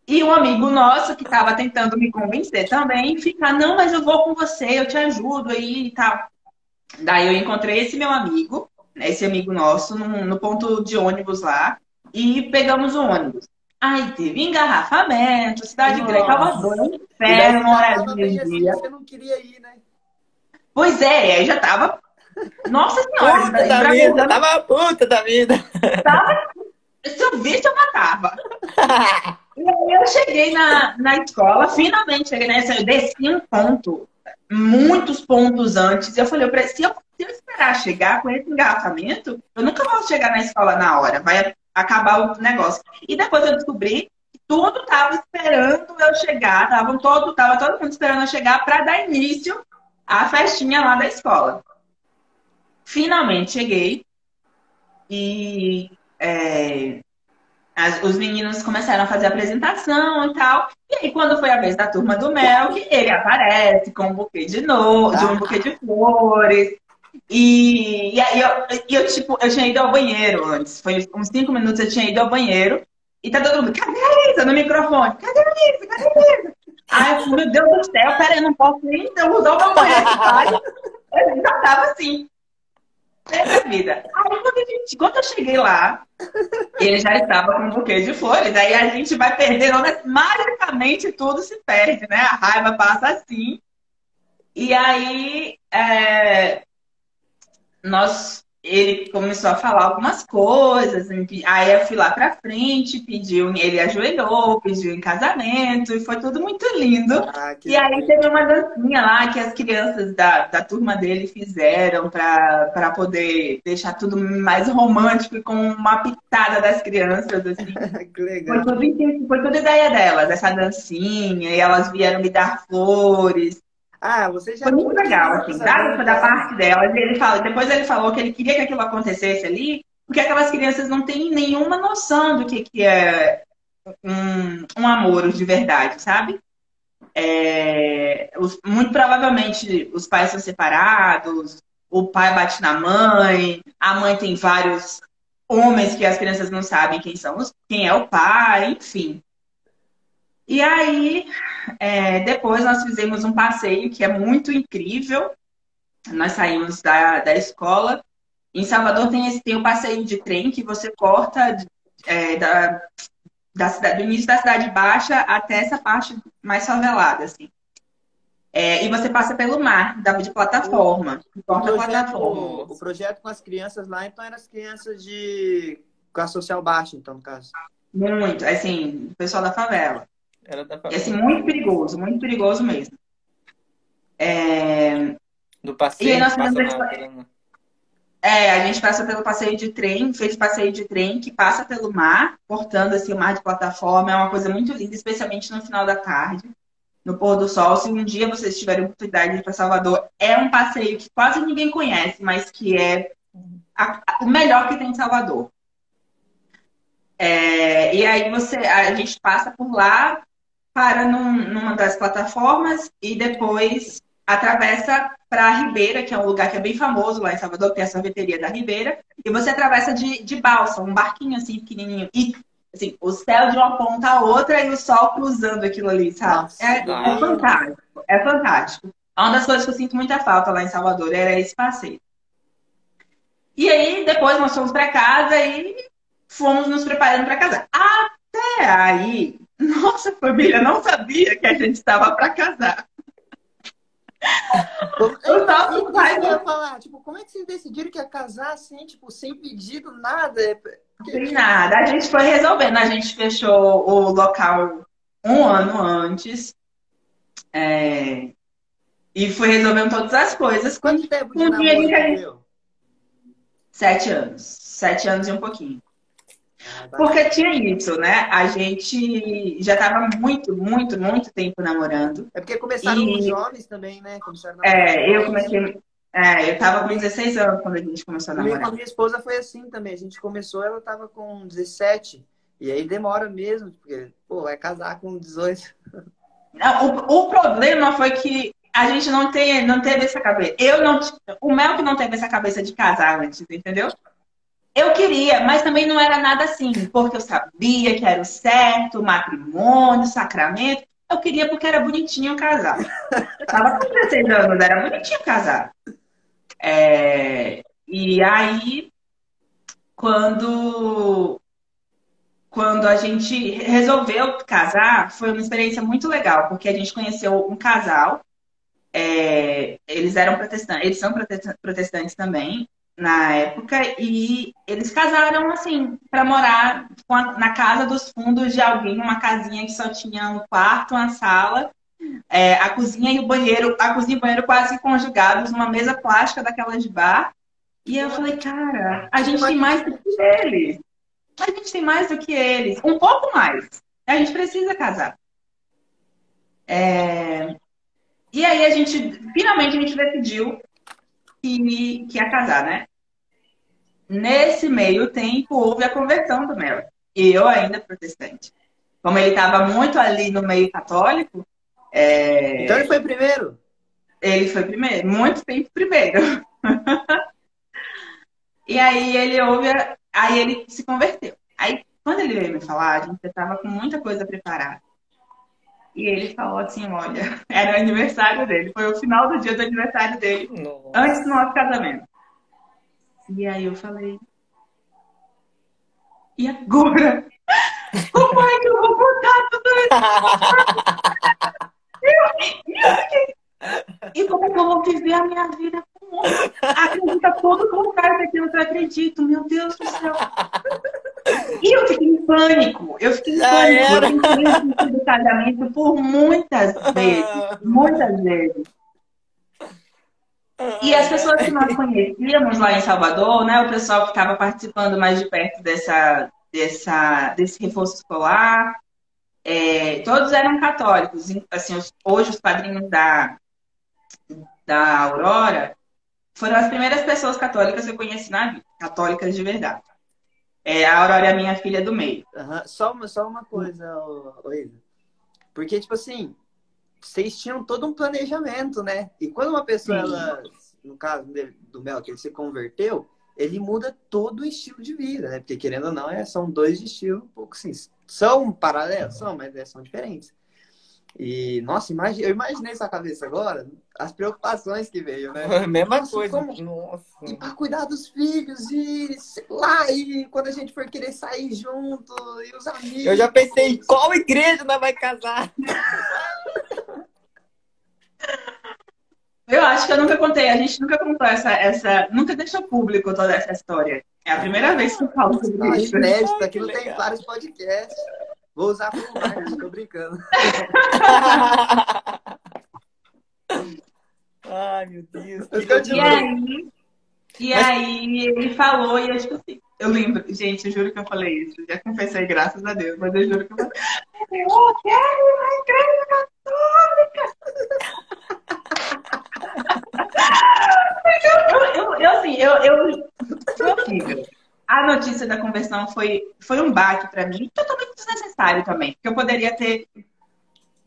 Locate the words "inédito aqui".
475.97-476.61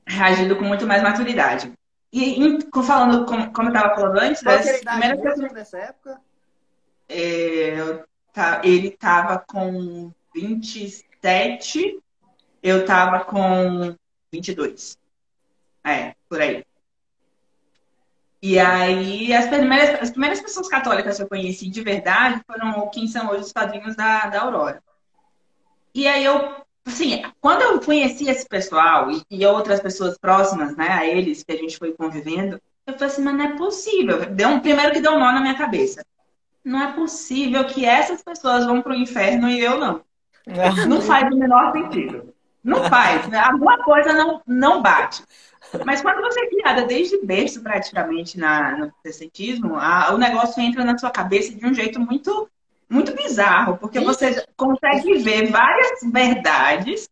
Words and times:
reagido 0.07 0.55
com 0.55 0.63
muito 0.63 0.87
mais 0.87 1.03
maturidade. 1.03 1.73
E 2.11 2.59
falando, 2.81 3.25
como, 3.25 3.51
como 3.51 3.67
eu 3.67 3.73
estava 3.73 3.93
falando 3.93 4.19
antes, 4.19 4.41
Qual 4.41 4.55
das 4.55 4.79
primeiras 4.79 5.19
pessoas 5.19 5.51
nessa 5.51 5.77
época? 5.79 6.21
É, 7.09 8.03
tá, 8.31 8.61
ele 8.63 8.87
estava 8.87 9.43
com 9.45 10.13
27, 10.33 11.99
eu 12.61 12.81
estava 12.81 13.25
com 13.25 13.95
22. 14.31 14.97
É, 15.83 16.15
por 16.29 16.39
aí. 16.39 16.63
E 18.45 18.59
aí, 18.59 19.33
as 19.33 19.47
primeiras, 19.47 20.01
as 20.01 20.09
primeiras 20.11 20.41
pessoas 20.41 20.67
católicas 20.67 21.15
que 21.15 21.23
eu 21.23 21.29
conheci 21.29 21.69
de 21.69 21.81
verdade 21.81 22.41
foram 22.45 22.89
quem 22.89 23.07
são 23.07 23.29
hoje 23.29 23.43
os 23.43 23.53
padrinhos 23.53 23.95
da, 23.95 24.27
da 24.27 24.41
Aurora. 24.41 24.83
E 25.95 26.05
aí 26.05 26.25
eu, 26.25 26.53
assim, 26.85 27.23
quando 27.39 27.61
eu 27.61 27.79
conheci 27.79 28.29
esse 28.29 28.45
pessoal 28.45 29.09
e, 29.09 29.23
e, 29.31 29.45
outras 29.45 29.79
pessoas 29.79 30.17
próximas, 30.17 30.75
né, 30.75 30.89
a 30.89 31.05
eles, 31.05 31.41
que 31.41 31.53
a 31.53 31.55
gente 31.55 31.77
foi 31.77 31.93
convivendo, 31.93 32.59
eu 32.85 32.93
falei 32.95 33.07
assim, 33.07 33.23
mas 33.23 33.33
não 33.33 33.45
é 33.45 33.55
possível. 33.55 34.25
Deu 34.25 34.49
um, 34.49 34.59
primeiro 34.59 34.91
que 34.91 34.99
deu 34.99 35.13
um 35.13 35.19
nó 35.19 35.31
na 35.31 35.39
minha 35.39 35.55
cabeça. 35.55 36.05
Não 36.65 36.83
é 36.83 36.91
possível 36.91 37.63
que 37.63 37.85
essas 37.85 38.21
pessoas 38.21 38.65
vão 38.65 38.81
pro 38.81 38.93
inferno 38.93 39.47
e 39.47 39.61
eu 39.61 39.77
não. 39.77 40.01
Não 40.89 41.01
faz 41.01 41.33
o 41.33 41.37
menor 41.37 41.71
sentido. 41.71 42.33
Não 42.61 42.83
faz. 42.89 43.25
Né? 43.29 43.39
Alguma 43.39 43.81
coisa 43.85 44.11
não, 44.11 44.41
não 44.45 44.81
bate. 44.81 45.23
Mas 45.85 46.01
quando 46.01 46.21
você 46.21 46.41
é 46.41 46.49
criada 46.49 46.85
desde 46.85 47.25
berço, 47.25 47.61
praticamente, 47.61 48.37
na, 48.37 48.77
no 48.77 48.91
protestantismo, 48.91 49.75
o 49.75 50.17
negócio 50.17 50.61
entra 50.61 50.83
na 50.83 50.97
sua 50.97 51.09
cabeça 51.09 51.53
de 51.53 51.65
um 51.65 51.73
jeito 51.73 51.99
muito, 51.99 52.49
muito 52.89 53.15
bizarro, 53.15 53.77
porque 53.77 53.99
você 53.99 54.45
consegue 54.55 55.17
ver 55.19 55.49
várias 55.49 56.01
verdades 56.11 57.09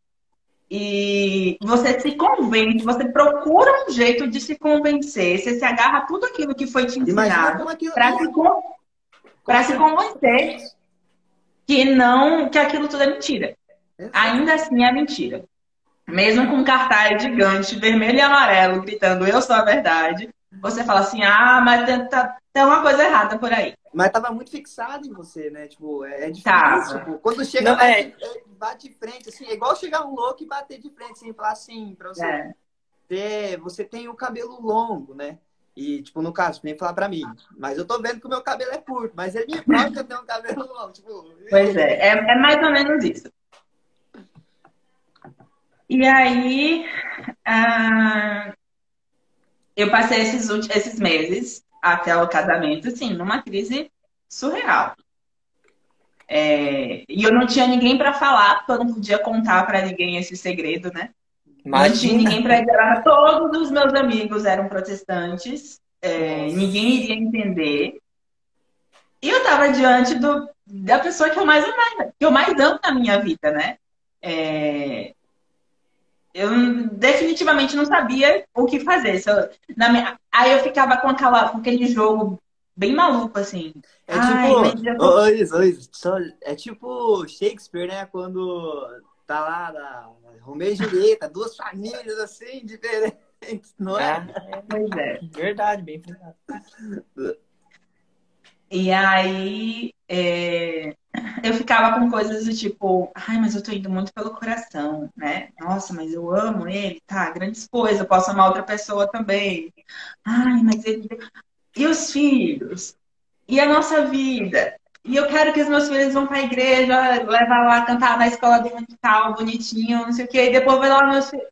e 0.70 1.58
você 1.62 2.00
se 2.00 2.16
convence, 2.16 2.86
você 2.86 3.06
procura 3.06 3.86
um 3.88 3.92
jeito 3.92 4.28
de 4.28 4.40
se 4.40 4.58
convencer, 4.58 5.40
você 5.40 5.60
se 5.60 5.66
agarra 5.66 6.00
a 6.00 6.06
tudo 6.06 6.26
aquilo 6.26 6.56
que 6.56 6.68
foi 6.68 6.86
te 6.86 7.00
ensinado 7.00 7.66
para 7.94 8.18
se, 8.18 8.32
pra 9.44 9.64
se 9.64 9.76
convencer 9.76 10.58
que 11.66 11.86
não, 11.86 12.50
que 12.50 12.58
aquilo 12.58 12.88
tudo 12.88 13.04
é 13.04 13.08
mentira. 13.08 13.58
Ainda 14.14 14.54
assim 14.54 14.84
é 14.84 14.92
mentira. 14.92 15.44
Mesmo 16.08 16.50
com 16.50 16.58
um 16.58 16.64
cartaz 16.64 17.22
gigante, 17.22 17.80
vermelho 17.80 18.18
e 18.18 18.22
amarelo, 18.22 18.82
gritando 18.82 19.26
eu 19.26 19.42
sou 19.42 19.56
a 19.56 19.64
verdade, 19.64 20.30
você 20.62 20.84
fala 20.84 21.00
assim, 21.02 21.24
ah, 21.24 21.62
mas 21.64 21.86
tem, 21.86 22.08
tá, 22.10 22.38
tem 22.52 22.64
uma 22.64 22.82
coisa 22.82 23.04
errada 23.04 23.38
por 23.38 23.52
aí. 23.54 23.74
Mas 23.94 24.12
tava 24.12 24.32
muito 24.32 24.52
fixado 24.52 25.06
em 25.06 25.14
você, 25.14 25.50
né? 25.50 25.68
Tipo, 25.68 26.06
é, 26.06 26.28
é 26.28 26.30
difícil. 26.30 26.44
Tá. 26.44 26.98
Tipo, 27.00 27.20
quando 27.20 27.44
chega, 27.46 27.72
Não, 27.72 27.78
bate, 27.78 28.16
é... 28.22 28.42
bate 28.58 28.90
de 28.90 28.96
frente, 28.96 29.30
assim, 29.30 29.46
é 29.46 29.54
igual 29.54 29.76
chegar 29.76 30.06
um 30.06 30.16
louco 30.16 30.44
e 30.44 30.48
bater 30.48 30.80
de 30.80 30.90
frente, 30.90 31.12
assim, 31.12 31.34
falar 31.34 31.52
assim, 31.52 31.96
pra 31.96 32.10
você 32.10 32.26
é. 32.26 32.54
ter. 33.08 33.58
Você 33.60 33.84
tem 33.84 34.08
o 34.08 34.14
cabelo 34.14 34.62
longo, 34.62 35.14
né? 35.14 35.40
E, 35.76 36.02
tipo, 36.02 36.22
no 36.22 36.34
caso, 36.34 36.62
nem 36.64 36.78
falar 36.78 36.94
pra 36.94 37.10
mim. 37.10 37.24
Mas 37.58 37.78
eu 37.78 37.86
tô 37.86 38.02
vendo 38.02 38.20
que 38.20 38.28
o 38.28 38.30
meu 38.30 38.42
cabelo 38.42 38.72
é 38.72 38.78
curto, 38.78 39.14
mas 39.16 39.36
ele 39.36 39.56
me 39.56 39.62
prova 39.62 39.92
que 39.92 40.00
eu 40.00 40.04
tenho 40.04 40.22
um 40.22 40.26
cabelo 40.26 40.68
longo. 40.68 40.92
Tipo... 40.92 41.34
Pois 41.50 41.76
é, 41.76 41.94
é, 42.08 42.18
é 42.18 42.36
mais 42.36 42.62
ou 42.64 42.72
menos 42.72 43.04
isso. 43.04 43.32
E 45.94 46.08
aí, 46.08 46.86
ah, 47.46 48.54
eu 49.76 49.92
passei 49.92 50.22
esses, 50.22 50.50
últimos, 50.50 50.74
esses 50.74 50.98
meses 50.98 51.66
até 51.82 52.16
o 52.16 52.30
casamento, 52.30 52.88
assim, 52.88 53.14
numa 53.14 53.42
crise 53.42 53.92
surreal. 54.30 54.96
É, 56.30 57.04
e 57.10 57.24
eu 57.24 57.34
não 57.34 57.46
tinha 57.46 57.68
ninguém 57.68 57.98
para 57.98 58.14
falar, 58.14 58.60
porque 58.60 58.72
eu 58.72 58.86
não 58.86 58.94
podia 58.94 59.20
contar 59.20 59.66
para 59.66 59.82
ninguém 59.82 60.16
esse 60.16 60.38
segredo, 60.38 60.94
né? 60.94 61.10
Imagina. 61.66 61.90
Não 61.90 62.00
tinha 62.00 62.14
ninguém 62.14 62.42
para 62.42 62.62
dizer. 62.62 63.04
Todos 63.04 63.62
os 63.64 63.70
meus 63.70 63.94
amigos 63.94 64.46
eram 64.46 64.70
protestantes, 64.70 65.82
é, 66.02 66.48
ninguém 66.54 67.02
iria 67.02 67.16
entender. 67.16 68.00
E 69.22 69.30
eu 69.30 69.40
estava 69.40 69.68
diante 69.74 70.16
do, 70.16 70.50
da 70.66 71.00
pessoa 71.00 71.30
que 71.30 71.38
eu 71.38 71.46
mais 71.46 71.66
amo, 71.66 72.14
que 72.18 72.26
eu 72.26 72.32
mais 72.32 72.58
amo 72.58 72.80
na 72.82 72.94
minha 72.94 73.20
vida, 73.20 73.52
né? 73.52 73.76
É, 74.22 75.14
eu 76.34 76.88
definitivamente 76.90 77.76
não 77.76 77.86
sabia 77.86 78.46
o 78.54 78.66
que 78.66 78.80
fazer. 78.80 79.22
Eu, 79.28 79.92
minha, 79.92 80.20
aí 80.32 80.52
eu 80.52 80.60
ficava 80.60 80.98
com, 80.98 81.08
aquela, 81.08 81.50
com 81.50 81.58
aquele 81.58 81.88
jogo 81.88 82.42
bem 82.76 82.94
maluco, 82.94 83.38
assim. 83.38 83.74
É 84.08 84.14
tipo. 84.14 85.04
Oi, 85.04 85.44
oi, 85.54 85.78
é 86.42 86.56
tipo 86.56 87.28
Shakespeare, 87.28 87.88
né? 87.88 88.06
Quando 88.06 89.02
tá 89.28 89.40
lá 89.40 89.72
na 89.72 90.10
Romeu 90.42 90.72
e 90.72 90.76
Julieta, 90.76 91.30
duas 91.30 91.56
famílias 91.56 92.20
assim, 92.20 92.66
diferentes, 92.66 93.74
não 93.80 94.00
é? 94.00 94.28
é 94.52 94.62
pois 94.68 94.90
é. 94.98 95.20
Verdade, 95.32 95.84
bem 95.84 96.02
frisado. 96.02 96.36
E 98.70 98.92
aí 98.92 99.94
é, 100.08 100.96
eu 101.44 101.54
ficava 101.54 102.00
com 102.00 102.10
coisas 102.10 102.46
do 102.46 102.54
tipo, 102.54 103.12
ai, 103.16 103.38
mas 103.38 103.56
eu 103.56 103.64
tô 103.64 103.72
indo 103.72 103.90
muito 103.90 104.14
pelo 104.14 104.32
coração, 104.32 105.10
né? 105.16 105.50
Nossa, 105.60 105.94
mas 105.94 106.14
eu 106.14 106.34
amo 106.34 106.68
ele, 106.68 107.02
tá? 107.06 107.30
Grandes 107.32 107.68
coisas, 107.68 108.00
eu 108.00 108.06
posso 108.06 108.32
amar 108.32 108.48
outra 108.48 108.64
pessoa 108.64 109.08
também. 109.08 109.74
Ai, 110.26 110.62
mas 110.64 110.86
ele. 110.86 111.08
E 111.76 111.86
os 111.86 112.12
filhos? 112.12 112.96
E 113.48 113.60
a 113.60 113.68
nossa 113.68 114.06
vida? 114.06 114.76
E 115.04 115.16
eu 115.16 115.28
quero 115.28 115.52
que 115.54 115.62
os 115.62 115.68
meus 115.68 115.90
filhos 115.90 116.14
vão 116.14 116.28
para 116.28 116.38
a 116.38 116.44
igreja, 116.44 117.24
levar 117.24 117.66
lá 117.66 117.86
cantar 117.86 118.18
na 118.18 118.28
escola 118.28 118.60
dominical, 118.60 119.34
bonitinho, 119.34 120.04
não 120.04 120.12
sei 120.14 120.26
o 120.26 120.28
quê, 120.28 120.50
e 120.50 120.52
depois 120.54 120.78
vai 120.78 120.90
lá 120.90 121.08
meus 121.08 121.30
filhos. 121.30 121.48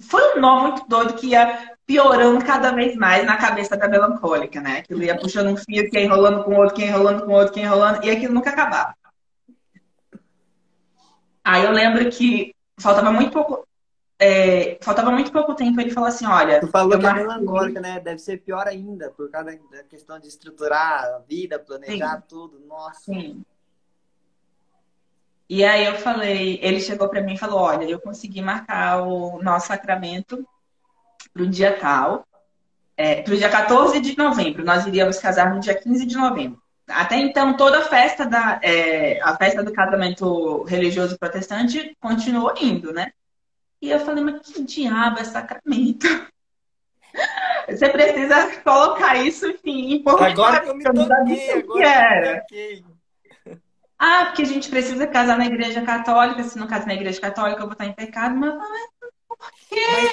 Foi 0.00 0.36
um 0.36 0.40
nó 0.40 0.62
muito 0.62 0.88
doido 0.88 1.14
que 1.14 1.28
ia 1.28 1.76
piorando 1.90 2.44
cada 2.44 2.70
vez 2.70 2.94
mais 2.94 3.26
na 3.26 3.36
cabeça 3.36 3.76
da 3.76 3.88
melancólica, 3.88 4.60
né? 4.60 4.78
Aquilo 4.78 5.02
ia 5.02 5.18
puxando 5.18 5.48
um 5.48 5.56
fio, 5.56 5.90
que 5.90 5.98
ia 5.98 6.04
enrolando 6.04 6.44
com 6.44 6.54
outro, 6.54 6.76
que 6.76 6.82
ia 6.82 6.86
enrolando 6.86 7.24
com 7.26 7.32
outro, 7.32 7.52
que 7.52 7.58
ia 7.58 7.66
enrolando, 7.66 8.04
e 8.04 8.10
aquilo 8.12 8.32
nunca 8.32 8.50
acabava. 8.50 8.94
Aí 11.42 11.64
eu 11.64 11.72
lembro 11.72 12.08
que 12.08 12.54
faltava 12.78 13.10
muito 13.10 13.32
pouco. 13.32 13.66
É, 14.20 14.78
faltava 14.80 15.10
muito 15.10 15.32
pouco 15.32 15.52
tempo, 15.52 15.80
ele 15.80 15.90
falou 15.90 16.08
assim, 16.08 16.26
olha... 16.26 16.60
Tu 16.60 16.68
falou 16.68 16.96
que 16.96 17.04
é 17.04 17.12
melancólica, 17.12 17.80
né? 17.80 17.98
Deve 17.98 18.20
ser 18.20 18.36
pior 18.36 18.68
ainda, 18.68 19.10
por 19.10 19.28
causa 19.28 19.58
da 19.72 19.82
questão 19.82 20.20
de 20.20 20.28
estruturar 20.28 21.02
a 21.06 21.18
vida, 21.26 21.58
planejar 21.58 22.18
Sim. 22.18 22.22
tudo. 22.28 22.60
Nossa. 22.68 23.00
Sim. 23.00 23.42
E 25.48 25.64
aí 25.64 25.86
eu 25.86 25.96
falei, 25.96 26.60
ele 26.62 26.78
chegou 26.80 27.08
para 27.08 27.20
mim 27.20 27.34
e 27.34 27.38
falou, 27.38 27.58
olha, 27.58 27.84
eu 27.84 27.98
consegui 27.98 28.40
marcar 28.40 29.02
o 29.02 29.42
nosso 29.42 29.66
sacramento 29.66 30.46
para 31.32 31.42
o 31.42 31.46
dia 31.46 31.76
tal, 31.78 32.26
é, 32.96 33.22
para 33.22 33.34
o 33.34 33.36
dia 33.36 33.48
14 33.48 34.00
de 34.00 34.16
novembro. 34.16 34.64
Nós 34.64 34.86
iríamos 34.86 35.18
casar 35.18 35.54
no 35.54 35.60
dia 35.60 35.74
15 35.74 36.06
de 36.06 36.16
novembro. 36.16 36.60
Até 36.88 37.16
então, 37.16 37.56
toda 37.56 37.78
a 37.78 37.84
festa 37.84 38.26
da 38.26 38.58
é, 38.62 39.20
a 39.22 39.36
festa 39.36 39.62
do 39.62 39.72
casamento 39.72 40.64
religioso 40.64 41.18
protestante 41.18 41.96
continuou 42.00 42.52
indo, 42.60 42.92
né? 42.92 43.12
E 43.80 43.90
eu 43.90 44.00
falei, 44.00 44.22
mas 44.22 44.40
que 44.40 44.62
diabo 44.62 45.20
é 45.20 45.24
sacramento? 45.24 46.06
Você 47.68 47.88
precisa 47.88 48.60
colocar 48.62 49.16
isso, 49.16 49.46
enfim, 49.46 49.94
em 49.94 50.02
Agora 50.06 50.60
que 50.60 50.68
eu 50.68 50.76
me 50.76 50.84
toquei, 50.84 51.52
agora 51.52 51.74
que 51.76 51.82
era. 51.82 52.44
Ah, 53.98 54.26
porque 54.26 54.42
a 54.42 54.46
gente 54.46 54.70
precisa 54.70 55.06
casar 55.06 55.36
na 55.36 55.44
igreja 55.44 55.82
católica. 55.82 56.42
Se 56.42 56.58
não 56.58 56.66
casar 56.66 56.86
na 56.86 56.94
igreja 56.94 57.20
católica, 57.20 57.60
eu 57.60 57.66
vou 57.66 57.72
estar 57.72 57.84
em 57.84 57.92
pecado. 57.92 58.34
Mas, 58.34 58.54
mas, 58.56 58.90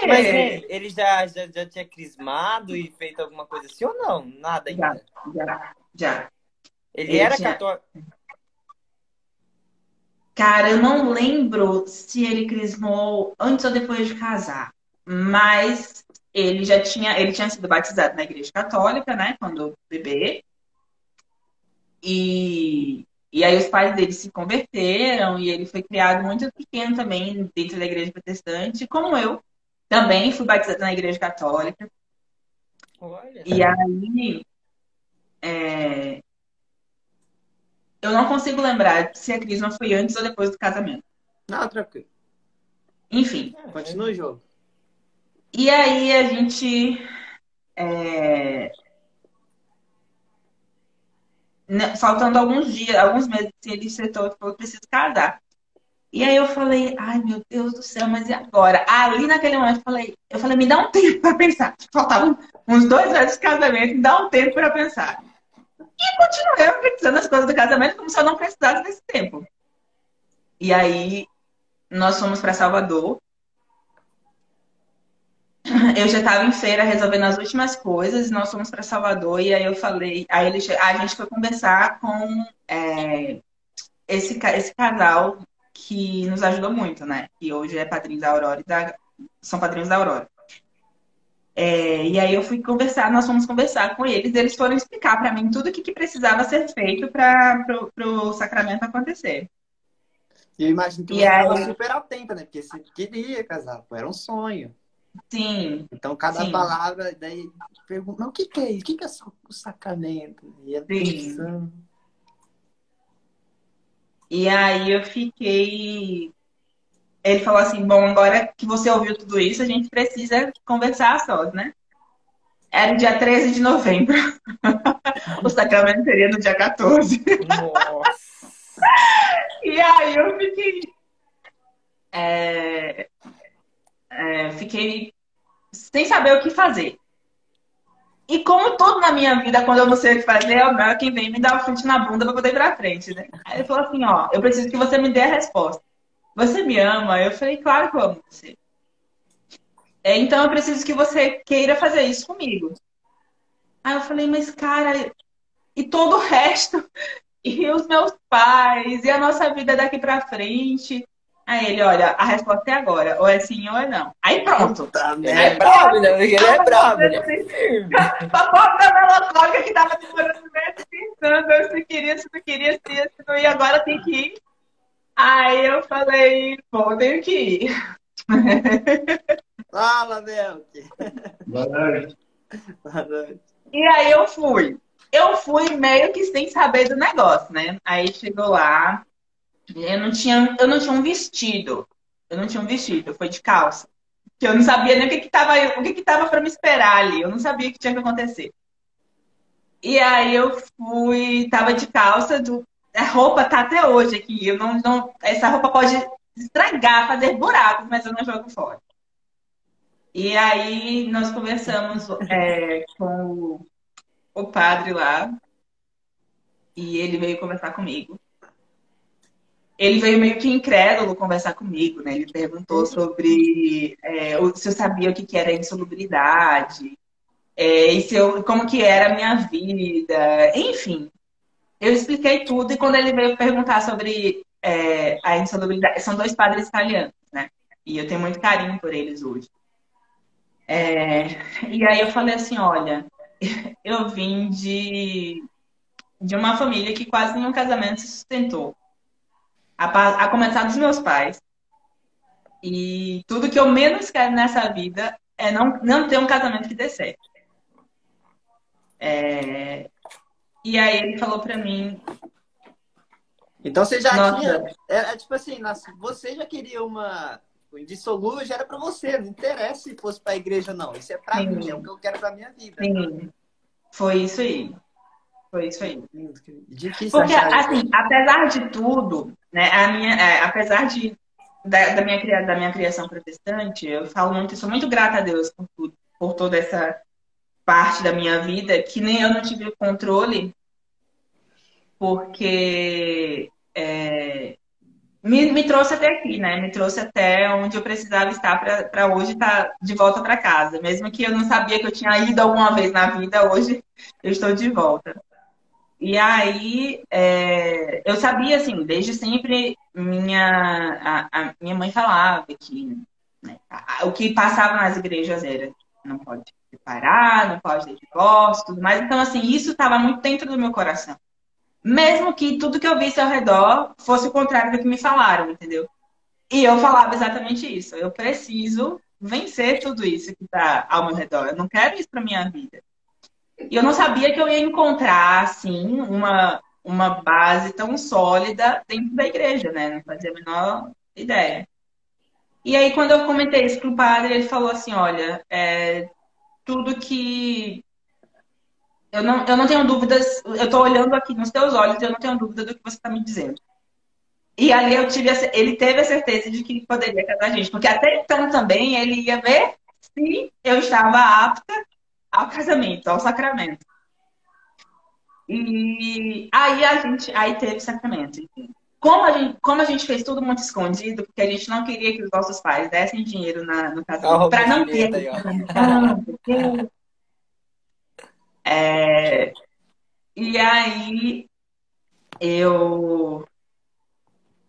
mas 0.08 0.26
ele 0.70 0.90
já, 0.90 1.26
já, 1.28 1.48
já 1.48 1.66
tinha 1.66 1.86
crismado 1.86 2.76
e 2.76 2.92
feito 2.92 3.22
alguma 3.22 3.46
coisa 3.46 3.66
assim 3.66 3.86
ou 3.86 3.94
não? 3.96 4.26
Nada 4.26 4.70
ainda? 4.70 5.02
Já, 5.34 5.46
já. 5.46 5.76
já. 5.96 6.32
Ele, 6.94 7.12
ele, 7.12 7.18
era 7.18 7.36
tinha... 7.36 7.52
católico? 7.52 7.84
Cara, 10.34 10.70
eu 10.70 10.82
não 10.82 11.12
lembro 11.12 11.88
se 11.88 12.24
ele 12.24 12.46
crismou 12.46 13.34
antes 13.40 13.66
ou 13.66 13.72
depois 13.72 14.08
de 14.08 14.16
casar. 14.16 14.72
Mas 15.04 16.06
ele 16.34 16.64
já 16.64 16.82
tinha, 16.82 17.20
ele 17.20 17.32
tinha 17.32 17.50
sido 17.50 17.68
batizado 17.68 18.16
na 18.16 18.24
igreja 18.24 18.52
católica, 18.52 19.16
né? 19.16 19.36
Quando 19.40 19.74
bebê. 19.90 20.44
E 22.04 23.08
e 23.38 23.44
aí 23.44 23.56
os 23.56 23.68
pais 23.68 23.96
dele 23.96 24.12
se 24.12 24.32
converteram 24.32 25.38
e 25.38 25.52
ele 25.52 25.68
foi 25.68 25.84
criado 25.84 26.26
muito 26.26 26.52
pequeno 26.54 26.96
também 26.96 27.48
dentro 27.56 27.78
da 27.78 27.86
igreja 27.86 28.12
protestante, 28.12 28.88
como 28.88 29.16
eu. 29.16 29.44
Também 29.88 30.32
fui 30.32 30.44
batizada 30.44 30.80
na 30.80 30.92
igreja 30.92 31.20
católica. 31.20 31.88
Olha. 33.00 33.44
E 33.46 33.62
aí 33.62 34.44
é... 35.40 36.20
eu 38.02 38.10
não 38.10 38.28
consigo 38.28 38.60
lembrar 38.60 39.16
se 39.16 39.32
a 39.32 39.40
crisma 39.40 39.70
foi 39.70 39.94
antes 39.94 40.16
ou 40.16 40.24
depois 40.24 40.50
do 40.50 40.58
casamento. 40.58 41.04
Não, 41.48 41.70
tranquilo. 41.70 42.08
Enfim. 43.12 43.54
Continua 43.72 44.08
o 44.08 44.14
jogo. 44.16 44.42
E 45.54 45.70
aí 45.70 46.12
a 46.12 46.24
gente 46.24 47.08
é 47.76 47.84
né, 47.84 48.72
faltando 51.98 52.40
alguns 52.40 52.74
dias, 52.74 52.96
alguns 52.96 53.28
meses, 53.28 53.52
ele 53.66 53.90
sentou 53.90 54.28
e 54.28 54.36
falou, 54.38 54.56
preciso 54.56 54.82
casar. 54.90 55.42
E 56.12 56.24
aí 56.24 56.36
eu 56.36 56.48
falei, 56.48 56.96
ai 56.98 57.20
meu 57.20 57.42
Deus 57.50 57.74
do 57.74 57.84
céu, 57.84 58.08
mas 58.08 58.30
e 58.30 58.34
agora? 58.34 58.86
Ali 58.88 59.28
naquele 59.28 59.58
momento 59.58 59.78
eu 59.78 59.84
falei, 59.84 60.16
eu 60.30 60.40
falei, 60.40 60.58
me 60.58 60.66
dá 60.66 60.80
um 60.80 60.92
tempo 60.92 61.22
para 61.22 61.36
pensar. 61.36 61.76
Faltavam 61.92 62.38
uns 62.68 62.86
dois 62.86 63.14
anos 63.14 63.34
de 63.34 63.40
casamento, 63.40 63.96
me 63.96 64.02
dá 64.02 64.20
um 64.20 64.30
tempo 64.30 64.54
para 64.54 64.72
pensar. 64.72 65.22
E 65.80 66.18
continuei 66.18 66.92
pensando 66.92 67.18
as 67.18 67.28
coisas 67.28 67.48
do 67.48 67.56
casamento 67.56 67.98
como 67.98 68.10
se 68.10 68.18
eu 68.20 68.24
não 68.24 68.38
precisasse 68.38 68.84
desse 68.84 69.02
tempo. 69.06 69.46
E 70.60 70.74
aí 70.74 71.28
nós 71.90 72.20
fomos 72.20 72.40
para 72.40 72.54
Salvador 72.54 73.18
eu 75.98 76.08
já 76.08 76.20
estava 76.20 76.44
em 76.46 76.52
feira 76.52 76.84
resolvendo 76.84 77.24
as 77.24 77.38
últimas 77.38 77.76
coisas, 77.76 78.32
nós 78.32 78.52
fomos 78.52 78.70
para 78.70 78.84
Salvador 78.84 79.40
e 79.40 79.54
aí 79.54 79.66
eu 79.66 79.76
falei, 79.76 80.26
aí 80.30 80.48
ele, 80.48 80.60
a 80.80 80.98
gente 80.98 81.16
foi 81.16 81.28
conversar 81.28 82.00
com 82.00 82.46
é, 82.68 83.42
esse, 84.08 84.40
esse 84.40 84.76
casal 84.76 85.40
que 85.74 86.26
nos 86.28 86.42
ajudou 86.44 86.72
muito, 86.72 87.06
né? 87.06 87.30
Que 87.40 87.54
hoje 87.54 87.78
é 87.78 87.86
padrinho 87.86 88.20
da 88.20 88.32
Aurora 88.32 88.60
e 88.60 88.64
da, 88.64 88.96
são 89.42 89.60
padrinhos 89.60 89.90
da 89.90 89.98
Aurora. 89.98 90.30
É, 91.56 92.06
e 92.06 92.20
aí 92.20 92.34
eu 92.36 92.44
fui 92.44 92.62
conversar, 92.62 93.12
nós 93.12 93.26
fomos 93.26 93.46
conversar 93.46 93.96
com 93.96 94.06
eles, 94.06 94.36
eles 94.36 94.56
foram 94.56 94.76
explicar 94.76 95.18
para 95.18 95.34
mim 95.34 95.50
tudo 95.50 95.70
o 95.70 95.72
que, 95.72 95.82
que, 95.82 95.92
precisava 95.92 96.44
ser 96.44 96.72
feito 96.72 97.12
para 97.12 97.66
o 98.06 98.32
sacramento 98.34 98.84
acontecer. 98.84 99.50
E 100.60 100.66
eu 100.66 100.70
imagino 100.70 101.06
que 101.06 101.16
você 101.16 101.24
estava 101.24 101.66
super 101.66 101.92
atenta, 101.92 102.36
né? 102.36 102.44
Porque 102.44 102.62
você 102.62 102.80
queria 102.96 103.44
casar, 103.44 103.84
era 103.92 104.08
um 104.08 104.14
sonho. 104.14 104.76
Sim. 105.32 105.88
Então, 105.92 106.16
cada 106.16 106.46
sim. 106.46 106.52
palavra, 106.52 107.16
daí 107.20 107.50
pergunta, 107.88 108.20
mas 108.20 108.30
o 108.30 108.32
que, 108.32 108.46
que 108.46 108.60
é 108.60 108.72
isso? 108.72 108.82
O 108.82 108.86
que, 108.86 108.96
que 108.96 109.04
é 109.04 109.08
o 109.08 109.54
sacramento? 109.54 110.56
E 110.64 110.76
é 110.76 110.82
pensando. 110.82 111.72
E 114.30 114.48
aí 114.50 114.92
eu 114.92 115.04
fiquei. 115.04 116.32
Ele 117.24 117.40
falou 117.40 117.60
assim: 117.60 117.86
bom, 117.86 118.06
agora 118.06 118.52
que 118.56 118.66
você 118.66 118.90
ouviu 118.90 119.18
tudo 119.18 119.40
isso, 119.40 119.62
a 119.62 119.66
gente 119.66 119.90
precisa 119.90 120.52
conversar 120.66 121.20
sós, 121.22 121.54
né? 121.54 121.74
Era 122.70 122.94
o 122.94 122.98
dia 122.98 123.18
13 123.18 123.54
de 123.54 123.62
novembro. 123.62 124.16
o 125.44 125.50
sacramento 125.50 126.04
seria 126.04 126.30
no 126.30 126.40
dia 126.40 126.54
14. 126.56 127.24
Nossa! 127.48 128.52
e 129.64 129.80
aí 129.80 130.16
eu 130.16 130.38
fiquei. 130.38 130.82
É, 132.12 133.10
é, 134.10 134.52
fiquei 134.52 135.14
sem 135.74 136.06
saber 136.06 136.38
o 136.38 136.42
que 136.42 136.50
fazer. 136.50 136.98
E 138.30 138.44
como 138.44 138.76
tudo 138.76 139.00
na 139.00 139.12
minha 139.12 139.42
vida, 139.42 139.64
quando 139.64 139.80
eu 139.80 139.86
não 139.86 139.96
sei 139.96 140.14
o 140.14 140.16
que 140.18 140.24
fazer, 140.24 140.62
o 140.64 140.74
meu 140.74 140.86
é 140.86 140.96
quem 140.96 141.14
vem 141.14 141.32
me 141.32 141.40
dá 141.40 141.56
o 141.56 141.66
chute 141.66 141.88
na 141.88 142.00
bunda 142.00 142.26
para 142.26 142.34
poder 142.34 142.50
ir 142.50 142.54
pra 142.54 142.76
frente, 142.76 143.14
né? 143.14 143.30
Aí 143.46 143.60
ele 143.60 143.64
falou 143.64 143.86
assim, 143.86 144.04
ó, 144.04 144.30
eu 144.34 144.42
preciso 144.42 144.70
que 144.70 144.76
você 144.76 144.98
me 144.98 145.10
dê 145.10 145.22
a 145.22 145.28
resposta. 145.28 145.82
Você 146.36 146.62
me 146.64 146.78
ama? 146.78 147.22
Eu 147.22 147.32
falei, 147.32 147.58
claro 147.58 147.90
que 147.90 147.98
eu 147.98 148.02
amo 148.02 148.24
você. 148.30 148.58
É, 150.04 150.18
então 150.18 150.44
eu 150.44 150.50
preciso 150.50 150.86
que 150.86 150.94
você 150.94 151.42
queira 151.46 151.76
fazer 151.76 152.04
isso 152.04 152.28
comigo. 152.28 152.74
Aí 153.84 153.94
eu 153.96 154.02
falei, 154.02 154.28
mas 154.28 154.52
cara, 154.52 155.12
e 155.76 155.84
todo 155.84 156.18
o 156.18 156.20
resto? 156.20 156.84
E 157.44 157.70
os 157.72 157.88
meus 157.88 158.12
pais? 158.28 159.06
E 159.06 159.10
a 159.10 159.18
nossa 159.18 159.54
vida 159.54 159.74
daqui 159.74 159.98
pra 159.98 160.20
frente? 160.28 161.08
Aí 161.48 161.68
ele, 161.68 161.82
olha, 161.82 162.08
a 162.18 162.26
resposta 162.26 162.70
é 162.70 162.74
agora, 162.74 163.16
ou 163.22 163.26
é 163.26 163.40
sim 163.40 163.70
ou 163.70 163.78
é 163.78 163.88
não. 163.88 164.14
Aí 164.22 164.44
pronto. 164.44 164.86
Tá, 164.88 165.14
ele 165.14 165.30
é 165.30 165.56
brabo, 165.56 166.02
né? 166.02 166.22
Ele 166.22 166.36
é 166.36 166.62
brabo, 166.62 167.02
é 167.02 167.24
firme. 167.24 167.96
A 167.96 168.44
pobre 168.50 168.94
melancólica 168.94 169.64
que 169.64 169.74
tava 169.74 169.96
demorando 169.96 170.52
meses 170.52 170.86
pensando 170.90 171.72
se 171.72 171.86
queria, 171.86 172.18
se 172.18 172.28
não 172.34 172.42
queria, 172.42 172.74
se 172.74 172.94
ia, 172.94 173.04
se 173.04 173.24
não 173.26 173.38
ia, 173.38 173.52
agora 173.52 173.80
tem 173.80 174.02
que 174.02 174.12
ir. 174.12 174.34
Aí 175.16 175.66
eu 175.66 175.82
falei, 175.84 176.58
pô, 176.70 176.98
tenho 176.98 177.24
que 177.24 177.40
ir. 177.40 177.98
Fala, 179.72 180.22
Melk. 180.22 180.84
Boa 181.46 181.66
noite. 181.66 182.18
Boa 182.84 183.06
noite. 183.06 183.40
E 183.72 183.88
aí 183.88 184.12
eu 184.12 184.28
fui. 184.28 184.78
Eu 185.14 185.38
fui 185.38 185.78
meio 185.78 186.12
que 186.12 186.26
sem 186.26 186.50
saber 186.50 186.90
do 186.90 186.98
negócio, 186.98 187.54
né? 187.54 187.78
Aí 187.86 188.12
chegou 188.12 188.50
lá, 188.50 189.07
eu 189.76 190.00
não 190.00 190.12
tinha, 190.12 190.56
eu 190.60 190.68
não 190.68 190.80
tinha 190.80 190.92
um 190.92 191.02
vestido. 191.02 191.88
Eu 192.30 192.38
não 192.38 192.48
tinha 192.48 192.62
um 192.62 192.68
vestido, 192.68 193.14
foi 193.14 193.30
de 193.30 193.42
calça. 193.42 193.88
Que 194.40 194.48
eu 194.48 194.54
não 194.54 194.62
sabia 194.62 194.96
nem 194.96 195.08
o 195.08 195.10
que 195.10 195.20
que 195.20 195.30
tava, 195.30 195.80
o 195.80 195.84
que 195.84 195.94
que 195.94 196.04
tava 196.04 196.30
para 196.30 196.42
me 196.42 196.48
esperar 196.48 196.98
ali. 196.98 197.22
Eu 197.22 197.30
não 197.30 197.40
sabia 197.40 197.70
o 197.70 197.74
que 197.74 197.80
tinha 197.80 197.94
que 197.94 198.00
acontecer. 198.00 198.54
E 199.82 200.00
aí 200.00 200.36
eu 200.36 200.60
fui, 200.78 201.48
tava 201.50 201.74
de 201.74 201.88
calça, 201.88 202.42
do, 202.42 202.68
a 202.94 203.04
roupa 203.04 203.46
tá 203.46 203.62
até 203.62 203.86
hoje 203.88 204.16
aqui. 204.16 204.48
Eu 204.48 204.58
não, 204.58 204.80
não, 204.80 205.14
essa 205.22 205.50
roupa 205.50 205.70
pode 205.70 205.96
estragar, 206.36 207.08
fazer 207.08 207.36
buracos, 207.36 207.88
mas 207.90 208.06
eu 208.06 208.14
não 208.14 208.24
jogo 208.24 208.50
fora. 208.50 208.80
E 210.14 210.36
aí 210.36 211.10
nós 211.12 211.32
conversamos 211.32 212.08
é, 212.30 212.86
com 212.98 213.66
o 214.34 214.48
padre 214.48 214.94
lá 214.94 215.32
e 216.76 216.98
ele 216.98 217.18
veio 217.18 217.40
conversar 217.40 217.72
comigo 217.74 218.20
ele 219.78 220.00
veio 220.00 220.20
meio 220.20 220.40
que 220.40 220.50
incrédulo 220.50 221.16
conversar 221.16 221.54
comigo, 221.54 222.02
né? 222.02 222.16
Ele 222.16 222.32
perguntou 222.32 222.86
sobre 222.86 223.96
é, 224.04 224.32
se 224.56 224.70
eu 224.70 224.72
sabia 224.72 225.12
o 225.12 225.14
que 225.14 225.38
era 225.38 225.54
insalubridade, 225.54 226.98
é, 227.56 227.88
e 227.94 228.02
se 228.02 228.16
eu, 228.16 228.44
como 228.44 228.66
que 228.66 228.82
era 228.82 229.12
a 229.12 229.16
minha 229.16 229.36
vida, 229.36 230.52
enfim. 230.56 231.12
Eu 231.80 231.94
expliquei 231.94 232.44
tudo 232.44 232.74
e 232.74 232.78
quando 232.78 232.96
ele 232.96 233.14
veio 233.14 233.38
perguntar 233.38 233.82
sobre 233.82 234.44
é, 234.64 235.20
a 235.24 235.38
insalubridade, 235.38 236.02
são 236.02 236.16
dois 236.16 236.34
padres 236.34 236.68
italianos, 236.68 237.14
né? 237.32 237.50
E 237.86 238.00
eu 238.00 238.08
tenho 238.08 238.20
muito 238.20 238.40
carinho 238.40 238.80
por 238.80 238.94
eles 238.94 239.22
hoje. 239.22 239.48
É, 240.68 241.28
e 241.70 241.86
aí 241.86 242.02
eu 242.02 242.08
falei 242.08 242.34
assim, 242.34 242.58
olha, 242.58 243.06
eu 243.86 244.10
vim 244.10 244.50
de, 244.50 245.44
de 246.20 246.36
uma 246.36 246.58
família 246.58 246.94
que 246.94 247.06
quase 247.06 247.36
nenhum 247.36 247.52
casamento 247.52 248.02
se 248.02 248.08
sustentou 248.08 248.76
a, 249.78 250.24
a 250.24 250.30
começar 250.30 250.64
dos 250.64 250.78
meus 250.78 251.00
pais. 251.00 251.42
E 252.64 253.24
tudo 253.28 253.50
que 253.50 253.60
eu 253.60 253.70
menos 253.70 254.10
quero 254.10 254.34
nessa 254.34 254.68
vida 254.74 255.18
é 255.38 255.52
não, 255.52 255.80
não 255.84 256.08
ter 256.08 256.18
um 256.18 256.26
casamento 256.26 256.68
que 256.68 256.76
dê 256.76 256.90
certo. 256.90 257.30
É... 259.00 259.90
E 260.66 260.78
aí 260.78 260.98
ele 260.98 261.18
falou 261.18 261.40
pra 261.40 261.58
mim. 261.58 262.02
Então 263.64 263.86
você 263.86 264.02
já 264.02 264.14
Nossa. 264.16 264.40
tinha. 264.40 264.76
É, 264.90 265.16
tipo 265.16 265.34
assim, 265.34 265.60
você 265.98 266.36
já 266.36 266.46
queria 266.46 266.84
uma. 266.84 267.40
O 267.72 267.78
indissolúvel 267.78 268.46
já 268.46 268.56
era 268.56 268.66
pra 268.66 268.78
você, 268.78 269.18
não 269.18 269.28
interessa 269.28 269.82
se 269.84 269.96
fosse 269.98 270.20
pra 270.22 270.36
igreja 270.36 270.74
não. 270.74 270.94
Isso 270.94 271.14
é 271.14 271.18
pra 271.18 271.36
Sim. 271.36 271.50
mim, 271.50 271.70
é 271.70 271.76
o 271.76 271.84
que 271.84 271.90
eu 271.90 271.98
quero 271.98 272.18
pra 272.18 272.34
minha 272.34 272.52
vida. 272.52 272.82
Sim, 272.82 273.30
foi 273.92 274.24
isso 274.24 274.42
aí. 274.42 274.76
Foi 275.52 275.68
isso 275.68 275.84
aí. 275.84 276.04
Difícil 276.68 277.20
Porque, 277.20 277.34
assim, 277.34 277.90
apesar 277.94 278.46
de 278.48 278.70
tudo, 278.70 279.37
né, 279.52 279.70
a 279.72 279.92
minha, 279.92 280.16
é, 280.16 280.44
apesar 280.44 280.86
de, 280.88 281.18
da, 281.64 281.96
da, 281.96 282.02
minha, 282.04 282.46
da 282.46 282.56
minha 282.56 282.72
criação 282.72 283.08
protestante, 283.08 283.88
eu 283.88 284.06
falo 284.08 284.34
muito, 284.34 284.56
sou 284.56 284.70
muito 284.70 284.88
grata 284.88 285.18
a 285.18 285.22
Deus 285.22 285.52
por 285.52 285.68
tudo, 285.76 285.94
por 286.20 286.34
toda 286.34 286.58
essa 286.58 287.00
parte 287.66 288.04
da 288.04 288.14
minha 288.14 288.40
vida, 288.42 288.82
que 288.82 289.02
nem 289.02 289.22
eu 289.22 289.34
não 289.34 289.42
tive 289.42 289.72
controle, 289.76 290.56
porque 292.00 293.52
é, 293.76 294.58
me, 295.22 295.52
me 295.52 295.64
trouxe 295.66 295.94
até 295.94 296.08
aqui, 296.08 296.38
né? 296.40 296.62
Me 296.62 296.72
trouxe 296.72 297.00
até 297.00 297.50
onde 297.54 297.76
eu 297.76 297.82
precisava 297.82 298.30
estar 298.32 298.90
para 298.90 299.14
hoje 299.14 299.34
estar 299.34 299.74
de 299.82 299.94
volta 299.94 300.22
para 300.22 300.38
casa. 300.38 300.82
Mesmo 300.82 301.12
que 301.12 301.24
eu 301.24 301.32
não 301.32 301.44
sabia 301.48 301.80
que 301.80 301.86
eu 301.86 301.92
tinha 301.92 302.18
ido 302.20 302.40
alguma 302.40 302.74
vez 302.74 302.92
na 302.92 303.10
vida, 303.12 303.52
hoje 303.52 303.84
eu 304.24 304.32
estou 304.32 304.54
de 304.54 304.70
volta. 304.70 305.22
E 306.00 306.18
aí, 306.18 307.04
é, 307.10 308.04
eu 308.10 308.16
sabia, 308.18 308.58
assim, 308.58 308.86
desde 308.86 309.14
sempre, 309.14 309.76
minha, 309.96 311.28
a, 311.32 311.50
a 311.50 311.56
minha 311.60 311.76
mãe 311.76 311.92
falava 311.92 312.46
que 312.60 312.98
né, 313.42 313.60
a- 313.70 314.06
o 314.06 314.12
que 314.14 314.34
passava 314.34 314.76
nas 314.76 314.98
igrejas 314.98 315.44
era 315.44 315.72
não 316.06 316.20
pode 316.20 316.44
separar, 316.70 317.50
não 317.50 317.60
pode 317.60 317.86
ter 317.88 317.96
divórcio, 317.96 318.66
tudo 318.66 318.82
mais. 318.82 319.02
Então, 319.02 319.20
assim, 319.20 319.42
isso 319.42 319.72
estava 319.72 319.98
muito 320.00 320.22
dentro 320.22 320.48
do 320.48 320.58
meu 320.58 320.72
coração. 320.72 321.18
Mesmo 321.84 322.34
que 322.36 322.58
tudo 322.58 322.80
que 322.80 322.88
eu 322.88 323.00
visse 323.00 323.20
ao 323.22 323.30
redor 323.30 323.94
fosse 324.00 324.28
o 324.28 324.32
contrário 324.32 324.72
do 324.72 324.80
que 324.80 324.88
me 324.88 324.98
falaram, 324.98 325.52
entendeu? 325.52 325.88
E 326.52 326.64
eu 326.64 326.78
falava 326.80 327.16
exatamente 327.16 327.68
isso. 327.68 327.96
Eu 327.96 328.12
preciso 328.12 329.02
vencer 329.20 329.80
tudo 329.82 330.06
isso 330.06 330.36
que 330.36 330.46
está 330.46 330.88
ao 330.90 331.06
meu 331.08 331.16
redor. 331.16 331.48
Eu 331.48 331.56
não 331.56 331.68
quero 331.68 331.96
isso 332.00 332.10
para 332.10 332.22
minha 332.22 332.50
vida. 332.50 332.82
E 333.60 333.76
eu 333.76 333.84
não 333.84 333.94
sabia 333.94 334.34
que 334.34 334.40
eu 334.40 334.48
ia 334.48 334.60
encontrar, 334.60 335.44
assim, 335.44 336.00
uma, 336.02 336.62
uma 336.84 337.10
base 337.22 337.74
tão 337.74 337.98
sólida 337.98 338.84
dentro 338.88 339.16
da 339.16 339.26
igreja, 339.26 339.72
né? 339.72 339.90
Não 339.90 340.04
fazia 340.04 340.32
a 340.32 340.34
menor 340.34 340.92
ideia. 341.16 341.68
E 342.64 342.76
aí, 342.76 342.94
quando 342.94 343.12
eu 343.12 343.26
comentei 343.26 343.66
isso 343.66 343.80
pro 343.80 343.96
padre, 343.96 344.34
ele 344.34 344.48
falou 344.48 344.70
assim: 344.72 344.94
olha, 344.94 345.44
é, 345.50 346.10
tudo 346.66 347.00
que. 347.00 347.84
Eu 349.12 349.24
não, 349.24 349.46
eu 349.46 349.58
não 349.58 349.66
tenho 349.66 349.88
dúvidas, 349.88 350.44
eu 350.46 350.66
estou 350.66 350.84
olhando 350.84 351.14
aqui 351.16 351.34
nos 351.34 351.50
teus 351.50 351.74
olhos 351.74 352.02
e 352.02 352.06
eu 352.06 352.12
não 352.12 352.20
tenho 352.20 352.38
dúvida 352.38 352.66
do 352.66 352.76
que 352.76 352.84
você 352.84 352.98
está 352.98 353.10
me 353.10 353.24
dizendo. 353.24 353.60
E 354.58 354.74
ali 354.74 354.96
eu 354.96 355.08
tive, 355.08 355.30
a 355.30 355.34
ele 355.54 355.76
teve 355.76 356.02
a 356.02 356.04
certeza 356.04 356.52
de 356.52 356.64
que 356.64 356.86
poderia 356.86 357.26
casar 357.26 357.46
a 357.46 357.56
gente, 357.56 357.72
porque 357.72 357.88
até 357.88 358.20
então 358.20 358.50
também 358.50 358.96
ele 358.96 359.22
ia 359.22 359.40
ver 359.40 359.76
se 360.02 360.52
eu 360.64 360.80
estava 360.80 361.20
apta 361.46 361.74
ao 362.38 362.50
casamento, 362.50 363.08
ao 363.08 363.20
sacramento. 363.20 363.84
E 365.50 366.50
aí 366.54 366.86
a 366.86 367.02
gente, 367.02 367.32
aí 367.34 367.56
teve 367.56 367.78
o 367.78 367.82
sacramento. 367.82 368.48
Como 369.00 369.24
a 369.24 369.32
gente, 369.32 369.58
como 369.62 369.82
a 369.82 369.86
gente 369.86 370.06
fez 370.06 370.24
tudo 370.24 370.42
muito 370.42 370.60
escondido, 370.60 371.24
porque 371.24 371.42
a 371.42 371.50
gente 371.50 371.70
não 371.70 371.84
queria 371.84 372.16
que 372.16 372.24
os 372.24 372.30
nossos 372.32 372.60
pais 372.60 372.90
dessem 372.92 373.24
dinheiro 373.24 373.66
na, 373.66 373.96
no 373.96 374.06
casamento, 374.06 374.50
para 374.50 374.68
não 374.68 374.86
ter. 374.86 375.16
aí, 375.16 375.28
É, 378.70 379.54
e 380.36 380.58
aí 380.58 381.48
eu 382.42 383.48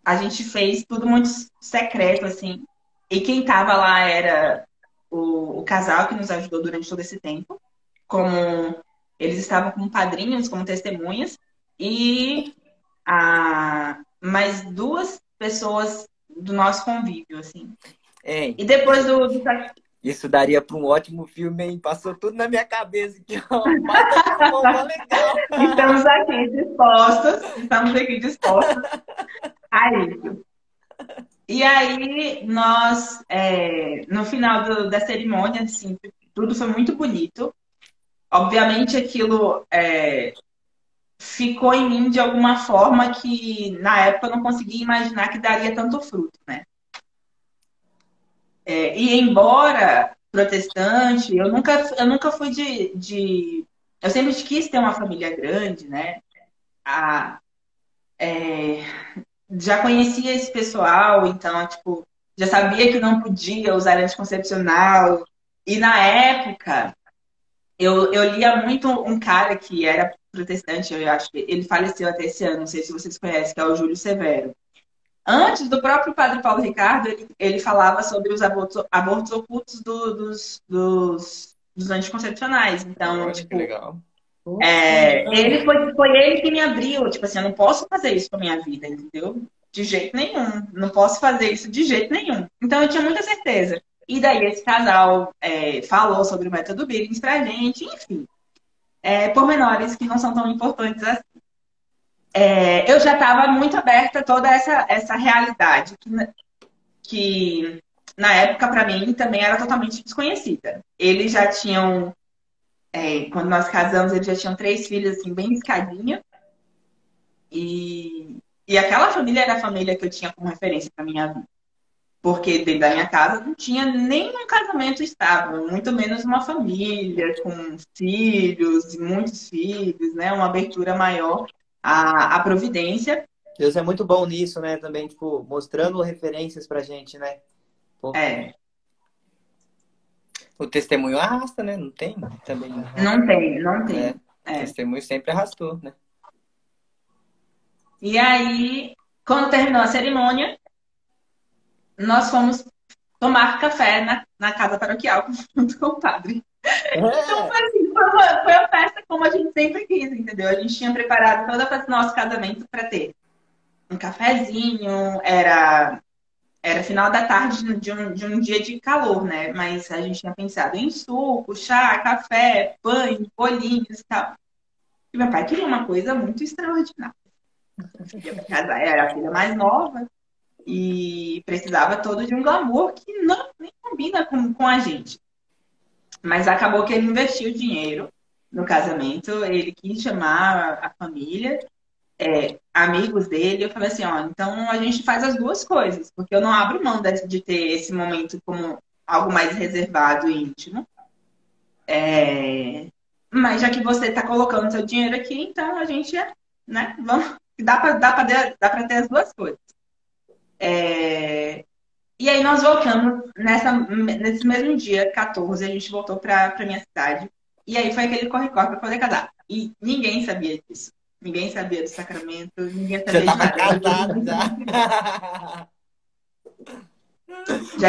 a 0.04 0.16
gente 0.16 0.44
fez 0.44 0.84
tudo 0.84 1.04
muito 1.04 1.28
secreto, 1.60 2.24
assim. 2.24 2.64
E 3.10 3.20
quem 3.20 3.44
tava 3.44 3.74
lá 3.74 4.00
era 4.02 4.67
o, 5.10 5.60
o 5.60 5.64
casal 5.64 6.08
que 6.08 6.14
nos 6.14 6.30
ajudou 6.30 6.62
durante 6.62 6.88
todo 6.88 7.00
esse 7.00 7.18
tempo. 7.18 7.60
Como 8.06 8.28
eles 9.18 9.38
estavam 9.38 9.72
como 9.72 9.90
padrinhos, 9.90 10.48
como 10.48 10.64
testemunhas, 10.64 11.38
e 11.78 12.54
a, 13.06 13.98
mais 14.20 14.64
duas 14.64 15.20
pessoas 15.38 16.08
do 16.28 16.52
nosso 16.52 16.84
convívio, 16.84 17.38
assim. 17.38 17.72
Hein, 18.24 18.54
E 18.58 18.64
depois 18.64 19.06
do, 19.06 19.26
do 19.26 19.42
isso 20.02 20.28
daria 20.28 20.62
para 20.62 20.76
um 20.76 20.84
ótimo 20.84 21.26
filme, 21.26 21.64
hein? 21.64 21.78
Passou 21.78 22.14
tudo 22.14 22.36
na 22.36 22.48
minha 22.48 22.64
cabeça 22.64 23.18
aqui, 23.18 23.42
ó. 23.50 23.64
Legal. 24.84 25.36
Estamos 25.70 26.06
aqui 26.06 26.48
dispostos, 26.50 27.56
estamos 27.56 27.94
aqui 27.96 28.20
dispostos 28.20 28.82
a 29.70 29.94
isso. 29.98 30.44
E 31.48 31.62
aí, 31.62 32.44
nós, 32.46 33.22
é, 33.28 34.02
no 34.08 34.24
final 34.24 34.64
do- 34.64 34.90
da 34.90 35.00
cerimônia, 35.00 35.62
assim, 35.62 35.96
tudo 36.34 36.54
foi 36.54 36.66
muito 36.68 36.94
bonito. 36.94 37.54
Obviamente, 38.32 38.96
aquilo 38.96 39.66
é, 39.70 40.34
ficou 41.18 41.74
em 41.74 41.88
mim 41.88 42.10
de 42.10 42.20
alguma 42.20 42.58
forma 42.58 43.12
que, 43.12 43.72
na 43.80 44.06
época, 44.06 44.28
eu 44.28 44.36
não 44.36 44.42
conseguia 44.42 44.82
imaginar 44.84 45.28
que 45.30 45.38
daria 45.38 45.74
tanto 45.74 46.00
fruto, 46.00 46.38
né? 46.46 46.64
É, 48.64 48.96
e 48.98 49.18
embora 49.18 50.14
protestante, 50.30 51.34
eu 51.36 51.48
nunca, 51.50 51.72
eu 51.98 52.06
nunca 52.06 52.30
fui 52.30 52.50
de, 52.50 52.94
de. 52.96 53.64
Eu 54.02 54.10
sempre 54.10 54.34
quis 54.34 54.68
ter 54.68 54.78
uma 54.78 54.94
família 54.94 55.34
grande, 55.34 55.88
né? 55.88 56.20
A, 56.84 57.40
é, 58.18 58.82
já 59.50 59.80
conhecia 59.80 60.34
esse 60.34 60.52
pessoal, 60.52 61.26
então, 61.26 61.66
tipo, 61.66 62.06
já 62.36 62.46
sabia 62.46 62.92
que 62.92 63.00
não 63.00 63.20
podia 63.20 63.74
usar 63.74 63.98
anticoncepcional. 63.98 65.24
E 65.66 65.78
na 65.78 65.98
época, 65.98 66.94
eu, 67.78 68.12
eu 68.12 68.34
lia 68.34 68.56
muito 68.64 68.88
um 68.88 69.18
cara 69.18 69.56
que 69.56 69.86
era 69.86 70.14
protestante, 70.30 70.94
eu 70.94 71.10
acho 71.10 71.30
que 71.30 71.44
ele 71.48 71.64
faleceu 71.64 72.08
até 72.08 72.24
esse 72.26 72.44
ano, 72.44 72.60
não 72.60 72.66
sei 72.66 72.82
se 72.82 72.92
vocês 72.92 73.18
conhecem, 73.18 73.54
que 73.54 73.60
é 73.60 73.64
o 73.64 73.74
Júlio 73.74 73.96
Severo. 73.96 74.54
Antes 75.26 75.68
do 75.68 75.80
próprio 75.80 76.14
padre 76.14 76.40
Paulo 76.40 76.62
Ricardo, 76.62 77.08
ele, 77.08 77.28
ele 77.38 77.58
falava 77.58 78.02
sobre 78.02 78.32
os 78.32 78.40
abortos, 78.40 78.82
abortos 78.90 79.30
ocultos 79.32 79.82
do, 79.82 80.14
dos, 80.14 80.62
dos, 80.66 81.56
dos 81.76 81.90
anticoncepcionais. 81.90 82.84
Então, 82.84 83.24
Olha, 83.24 83.32
tipo, 83.32 83.50
que 83.50 83.56
legal. 83.56 83.98
É, 84.60 85.24
ele 85.36 85.64
foi, 85.64 85.92
foi 85.94 86.16
ele 86.16 86.40
que 86.40 86.50
me 86.50 86.60
abriu. 86.60 87.10
Tipo 87.10 87.26
assim, 87.26 87.38
eu 87.38 87.44
não 87.44 87.52
posso 87.52 87.86
fazer 87.88 88.14
isso 88.14 88.30
com 88.30 88.36
a 88.36 88.40
minha 88.40 88.60
vida, 88.62 88.86
entendeu? 88.86 89.42
De 89.70 89.84
jeito 89.84 90.16
nenhum. 90.16 90.66
Não 90.72 90.88
posso 90.88 91.20
fazer 91.20 91.50
isso 91.50 91.70
de 91.70 91.84
jeito 91.84 92.12
nenhum. 92.12 92.46
Então 92.62 92.82
eu 92.82 92.88
tinha 92.88 93.02
muita 93.02 93.22
certeza. 93.22 93.80
E 94.08 94.20
daí 94.20 94.44
esse 94.46 94.64
casal 94.64 95.34
é, 95.40 95.82
falou 95.82 96.24
sobre 96.24 96.48
o 96.48 96.50
método 96.50 96.86
Billings 96.86 97.20
pra 97.20 97.44
gente, 97.44 97.84
enfim. 97.84 98.26
É, 99.02 99.28
pormenores 99.28 99.94
que 99.96 100.06
não 100.06 100.18
são 100.18 100.32
tão 100.32 100.50
importantes 100.50 101.02
assim. 101.02 101.22
É, 102.32 102.90
eu 102.90 103.00
já 103.00 103.14
estava 103.14 103.48
muito 103.48 103.76
aberta 103.76 104.20
a 104.20 104.22
toda 104.22 104.48
essa, 104.48 104.86
essa 104.88 105.16
realidade 105.16 105.96
que, 105.98 106.10
que 107.02 107.82
na 108.16 108.32
época 108.34 108.68
para 108.68 108.86
mim 108.86 109.12
também 109.12 109.42
era 109.42 109.56
totalmente 109.56 110.02
desconhecida. 110.02 110.80
Eles 110.98 111.32
já 111.32 111.46
tinham 111.48 112.14
é, 112.92 113.24
quando 113.30 113.48
nós 113.48 113.68
casamos, 113.68 114.12
eles 114.12 114.26
já 114.26 114.34
tinham 114.36 114.56
três 114.56 114.86
filhos, 114.86 115.18
assim, 115.18 115.32
bem 115.32 115.52
escadinha. 115.52 116.22
E, 117.50 118.38
e 118.66 118.78
aquela 118.78 119.10
família 119.10 119.42
era 119.42 119.54
a 119.54 119.60
família 119.60 119.96
que 119.96 120.04
eu 120.04 120.10
tinha 120.10 120.32
como 120.32 120.48
referência 120.48 120.90
para 120.94 121.04
minha 121.04 121.26
vida. 121.28 121.48
Porque 122.20 122.58
dentro 122.58 122.80
da 122.80 122.90
minha 122.90 123.08
casa 123.08 123.44
não 123.44 123.54
tinha 123.54 123.86
nem 123.86 124.30
um 124.36 124.46
casamento 124.46 125.02
estável, 125.02 125.68
muito 125.68 125.92
menos 125.92 126.24
uma 126.24 126.40
família 126.40 127.32
com 127.42 127.76
filhos, 127.94 128.96
muitos 128.96 129.48
filhos, 129.48 130.14
né? 130.14 130.32
Uma 130.32 130.46
abertura 130.46 130.96
maior 130.96 131.46
à, 131.82 132.34
à 132.34 132.40
providência. 132.40 133.24
Deus 133.56 133.76
é 133.76 133.82
muito 133.82 134.04
bom 134.04 134.26
nisso, 134.26 134.60
né? 134.60 134.76
Também, 134.78 135.06
tipo, 135.06 135.46
mostrando 135.48 136.02
referências 136.02 136.66
pra 136.66 136.80
gente, 136.82 137.16
né? 137.18 137.38
Pô, 138.00 138.14
É, 138.16 138.52
O 140.58 140.66
testemunho 140.66 141.18
arrasta, 141.18 141.62
né? 141.62 141.76
Não 141.76 141.90
tem 141.90 142.16
também. 142.44 142.70
não 142.70 143.26
tem, 143.26 143.62
não 143.62 143.86
tem. 143.86 143.98
É, 144.06 144.10
O 144.10 144.20
É. 144.44 144.60
testemunho 144.60 145.00
sempre 145.02 145.30
arrastou, 145.30 145.78
né? 145.82 145.92
E 148.00 148.18
aí, 148.18 148.94
quando 149.26 149.50
terminou 149.50 149.82
a 149.82 149.86
cerimônia, 149.86 150.58
nós 151.98 152.30
fomos 152.30 152.64
tomar 153.18 153.60
café 153.60 154.04
na, 154.04 154.24
na 154.38 154.52
casa 154.52 154.78
paroquial 154.78 155.26
junto 155.56 155.78
com 155.78 155.86
o 155.86 156.00
padre. 156.00 156.42
Então, 156.94 157.08
É, 157.08 157.48
foi, 157.48 157.62
assim, 157.66 157.92
foi, 157.92 158.04
uma, 158.04 158.42
foi 158.42 158.52
uma 158.52 158.68
festa 158.68 159.02
como 159.08 159.24
a 159.24 159.30
gente 159.30 159.52
sempre 159.52 159.86
quis, 159.86 160.12
entendeu? 160.12 160.48
A 160.48 160.54
gente 160.54 160.76
tinha 160.76 160.92
preparado 160.92 161.46
todo 161.50 161.60
o 161.86 161.90
nosso 161.90 162.14
casamento 162.14 162.66
para 162.70 162.88
ter 162.88 163.14
um 163.90 163.96
cafezinho, 163.96 165.20
era, 165.24 166.00
era 166.68 166.82
final 166.82 167.10
da 167.10 167.26
tarde 167.26 167.76
de 167.76 167.92
um, 167.92 168.12
de 168.12 168.26
um 168.26 168.40
dia 168.40 168.62
de 168.62 168.78
calor, 168.78 169.24
né? 169.24 169.52
Mas 169.52 169.90
a 169.90 170.00
gente 170.00 170.20
tinha 170.20 170.34
pensado 170.34 170.76
em 170.76 170.90
suco, 170.90 171.56
chá, 171.56 171.98
café, 171.98 172.76
pães, 172.82 173.26
bolinhos 173.36 174.00
e 174.00 174.04
tal. 174.04 174.34
E 175.12 175.18
meu 175.18 175.30
pai 175.30 175.46
queria 175.46 175.66
uma 175.66 175.86
coisa 175.86 176.14
muito 176.14 176.42
extraordinária. 176.42 177.14
Eu 178.12 178.34
ia 178.34 178.44
casar, 178.44 178.80
era 178.80 179.04
a 179.04 179.14
filha 179.14 179.30
mais 179.30 179.56
nova 179.56 180.06
e 180.66 181.42
precisava 181.46 181.96
todo 181.96 182.26
de 182.26 182.34
um 182.34 182.42
glamour 182.42 182.92
que 182.92 183.22
não 183.22 183.48
nem 183.58 183.72
combina 183.80 184.26
com, 184.26 184.52
com 184.52 184.66
a 184.66 184.78
gente. 184.78 185.18
Mas 186.22 186.46
acabou 186.46 186.84
que 186.84 186.92
ele 186.92 187.06
investiu 187.06 187.52
dinheiro 187.52 188.12
no 188.52 188.64
casamento, 188.64 189.44
ele 189.44 189.72
quis 189.72 190.02
chamar 190.02 190.78
a 190.82 190.90
família, 190.90 191.58
é, 192.18 192.58
amigos 192.74 193.28
dele. 193.28 193.64
Eu 193.64 193.70
falei 193.70 193.88
assim: 193.88 194.04
ó, 194.04 194.20
então 194.20 194.68
a 194.70 194.76
gente 194.78 195.02
faz 195.02 195.22
as 195.22 195.36
duas 195.36 195.64
coisas, 195.64 196.10
porque 196.14 196.34
eu 196.34 196.40
não 196.40 196.52
abro 196.52 196.82
mão 196.82 197.00
de, 197.00 197.40
ter 197.40 197.72
esse 197.72 197.92
momento 197.92 198.40
como 198.44 198.78
algo 199.06 199.32
mais 199.32 199.52
reservado 199.56 200.28
e 200.28 200.42
íntimo. 200.42 200.86
É, 201.86 202.88
mas 203.30 203.60
já 203.60 203.70
que 203.70 203.82
você 203.82 204.08
está 204.08 204.26
colocando 204.26 204.70
seu 204.70 204.84
dinheiro 204.84 205.16
aqui, 205.16 205.40
então 205.40 205.78
a 205.78 205.84
gente, 205.84 206.16
né, 206.66 206.96
vamos, 207.02 207.36
dá 207.58 207.78
para 207.78 207.92
dá 207.94 208.12
pra 208.12 208.24
dá 208.60 208.86
ter 208.86 208.94
as 208.94 209.08
duas 209.08 209.32
coisas. 209.32 209.58
É, 210.60 211.64
e 212.20 212.28
aí 212.28 212.42
nós 212.42 212.62
voltamos 212.62 213.30
nessa, 213.36 213.72
nesse 213.72 214.46
mesmo 214.46 214.76
dia, 214.76 215.10
14, 215.12 215.64
a 215.64 215.68
gente 215.68 215.90
voltou 215.90 216.16
para 216.16 216.54
minha 216.66 216.80
cidade. 216.80 217.30
E 217.66 217.76
aí 217.76 217.92
foi 217.92 218.04
aquele 218.04 218.28
corre-corre 218.28 218.68
para 218.68 218.80
poder 218.80 218.98
casar. 218.98 219.30
E 219.48 219.72
ninguém 219.80 220.24
sabia 220.24 220.60
disso. 220.68 220.92
Ninguém 221.20 221.50
sabia 221.50 221.82
do 221.82 221.88
sacramento, 221.88 222.52
ninguém 222.58 222.98
sabia 222.98 223.20
Você 223.20 223.26
nada. 223.26 223.50
casado 223.52 224.24
já. 224.24 225.68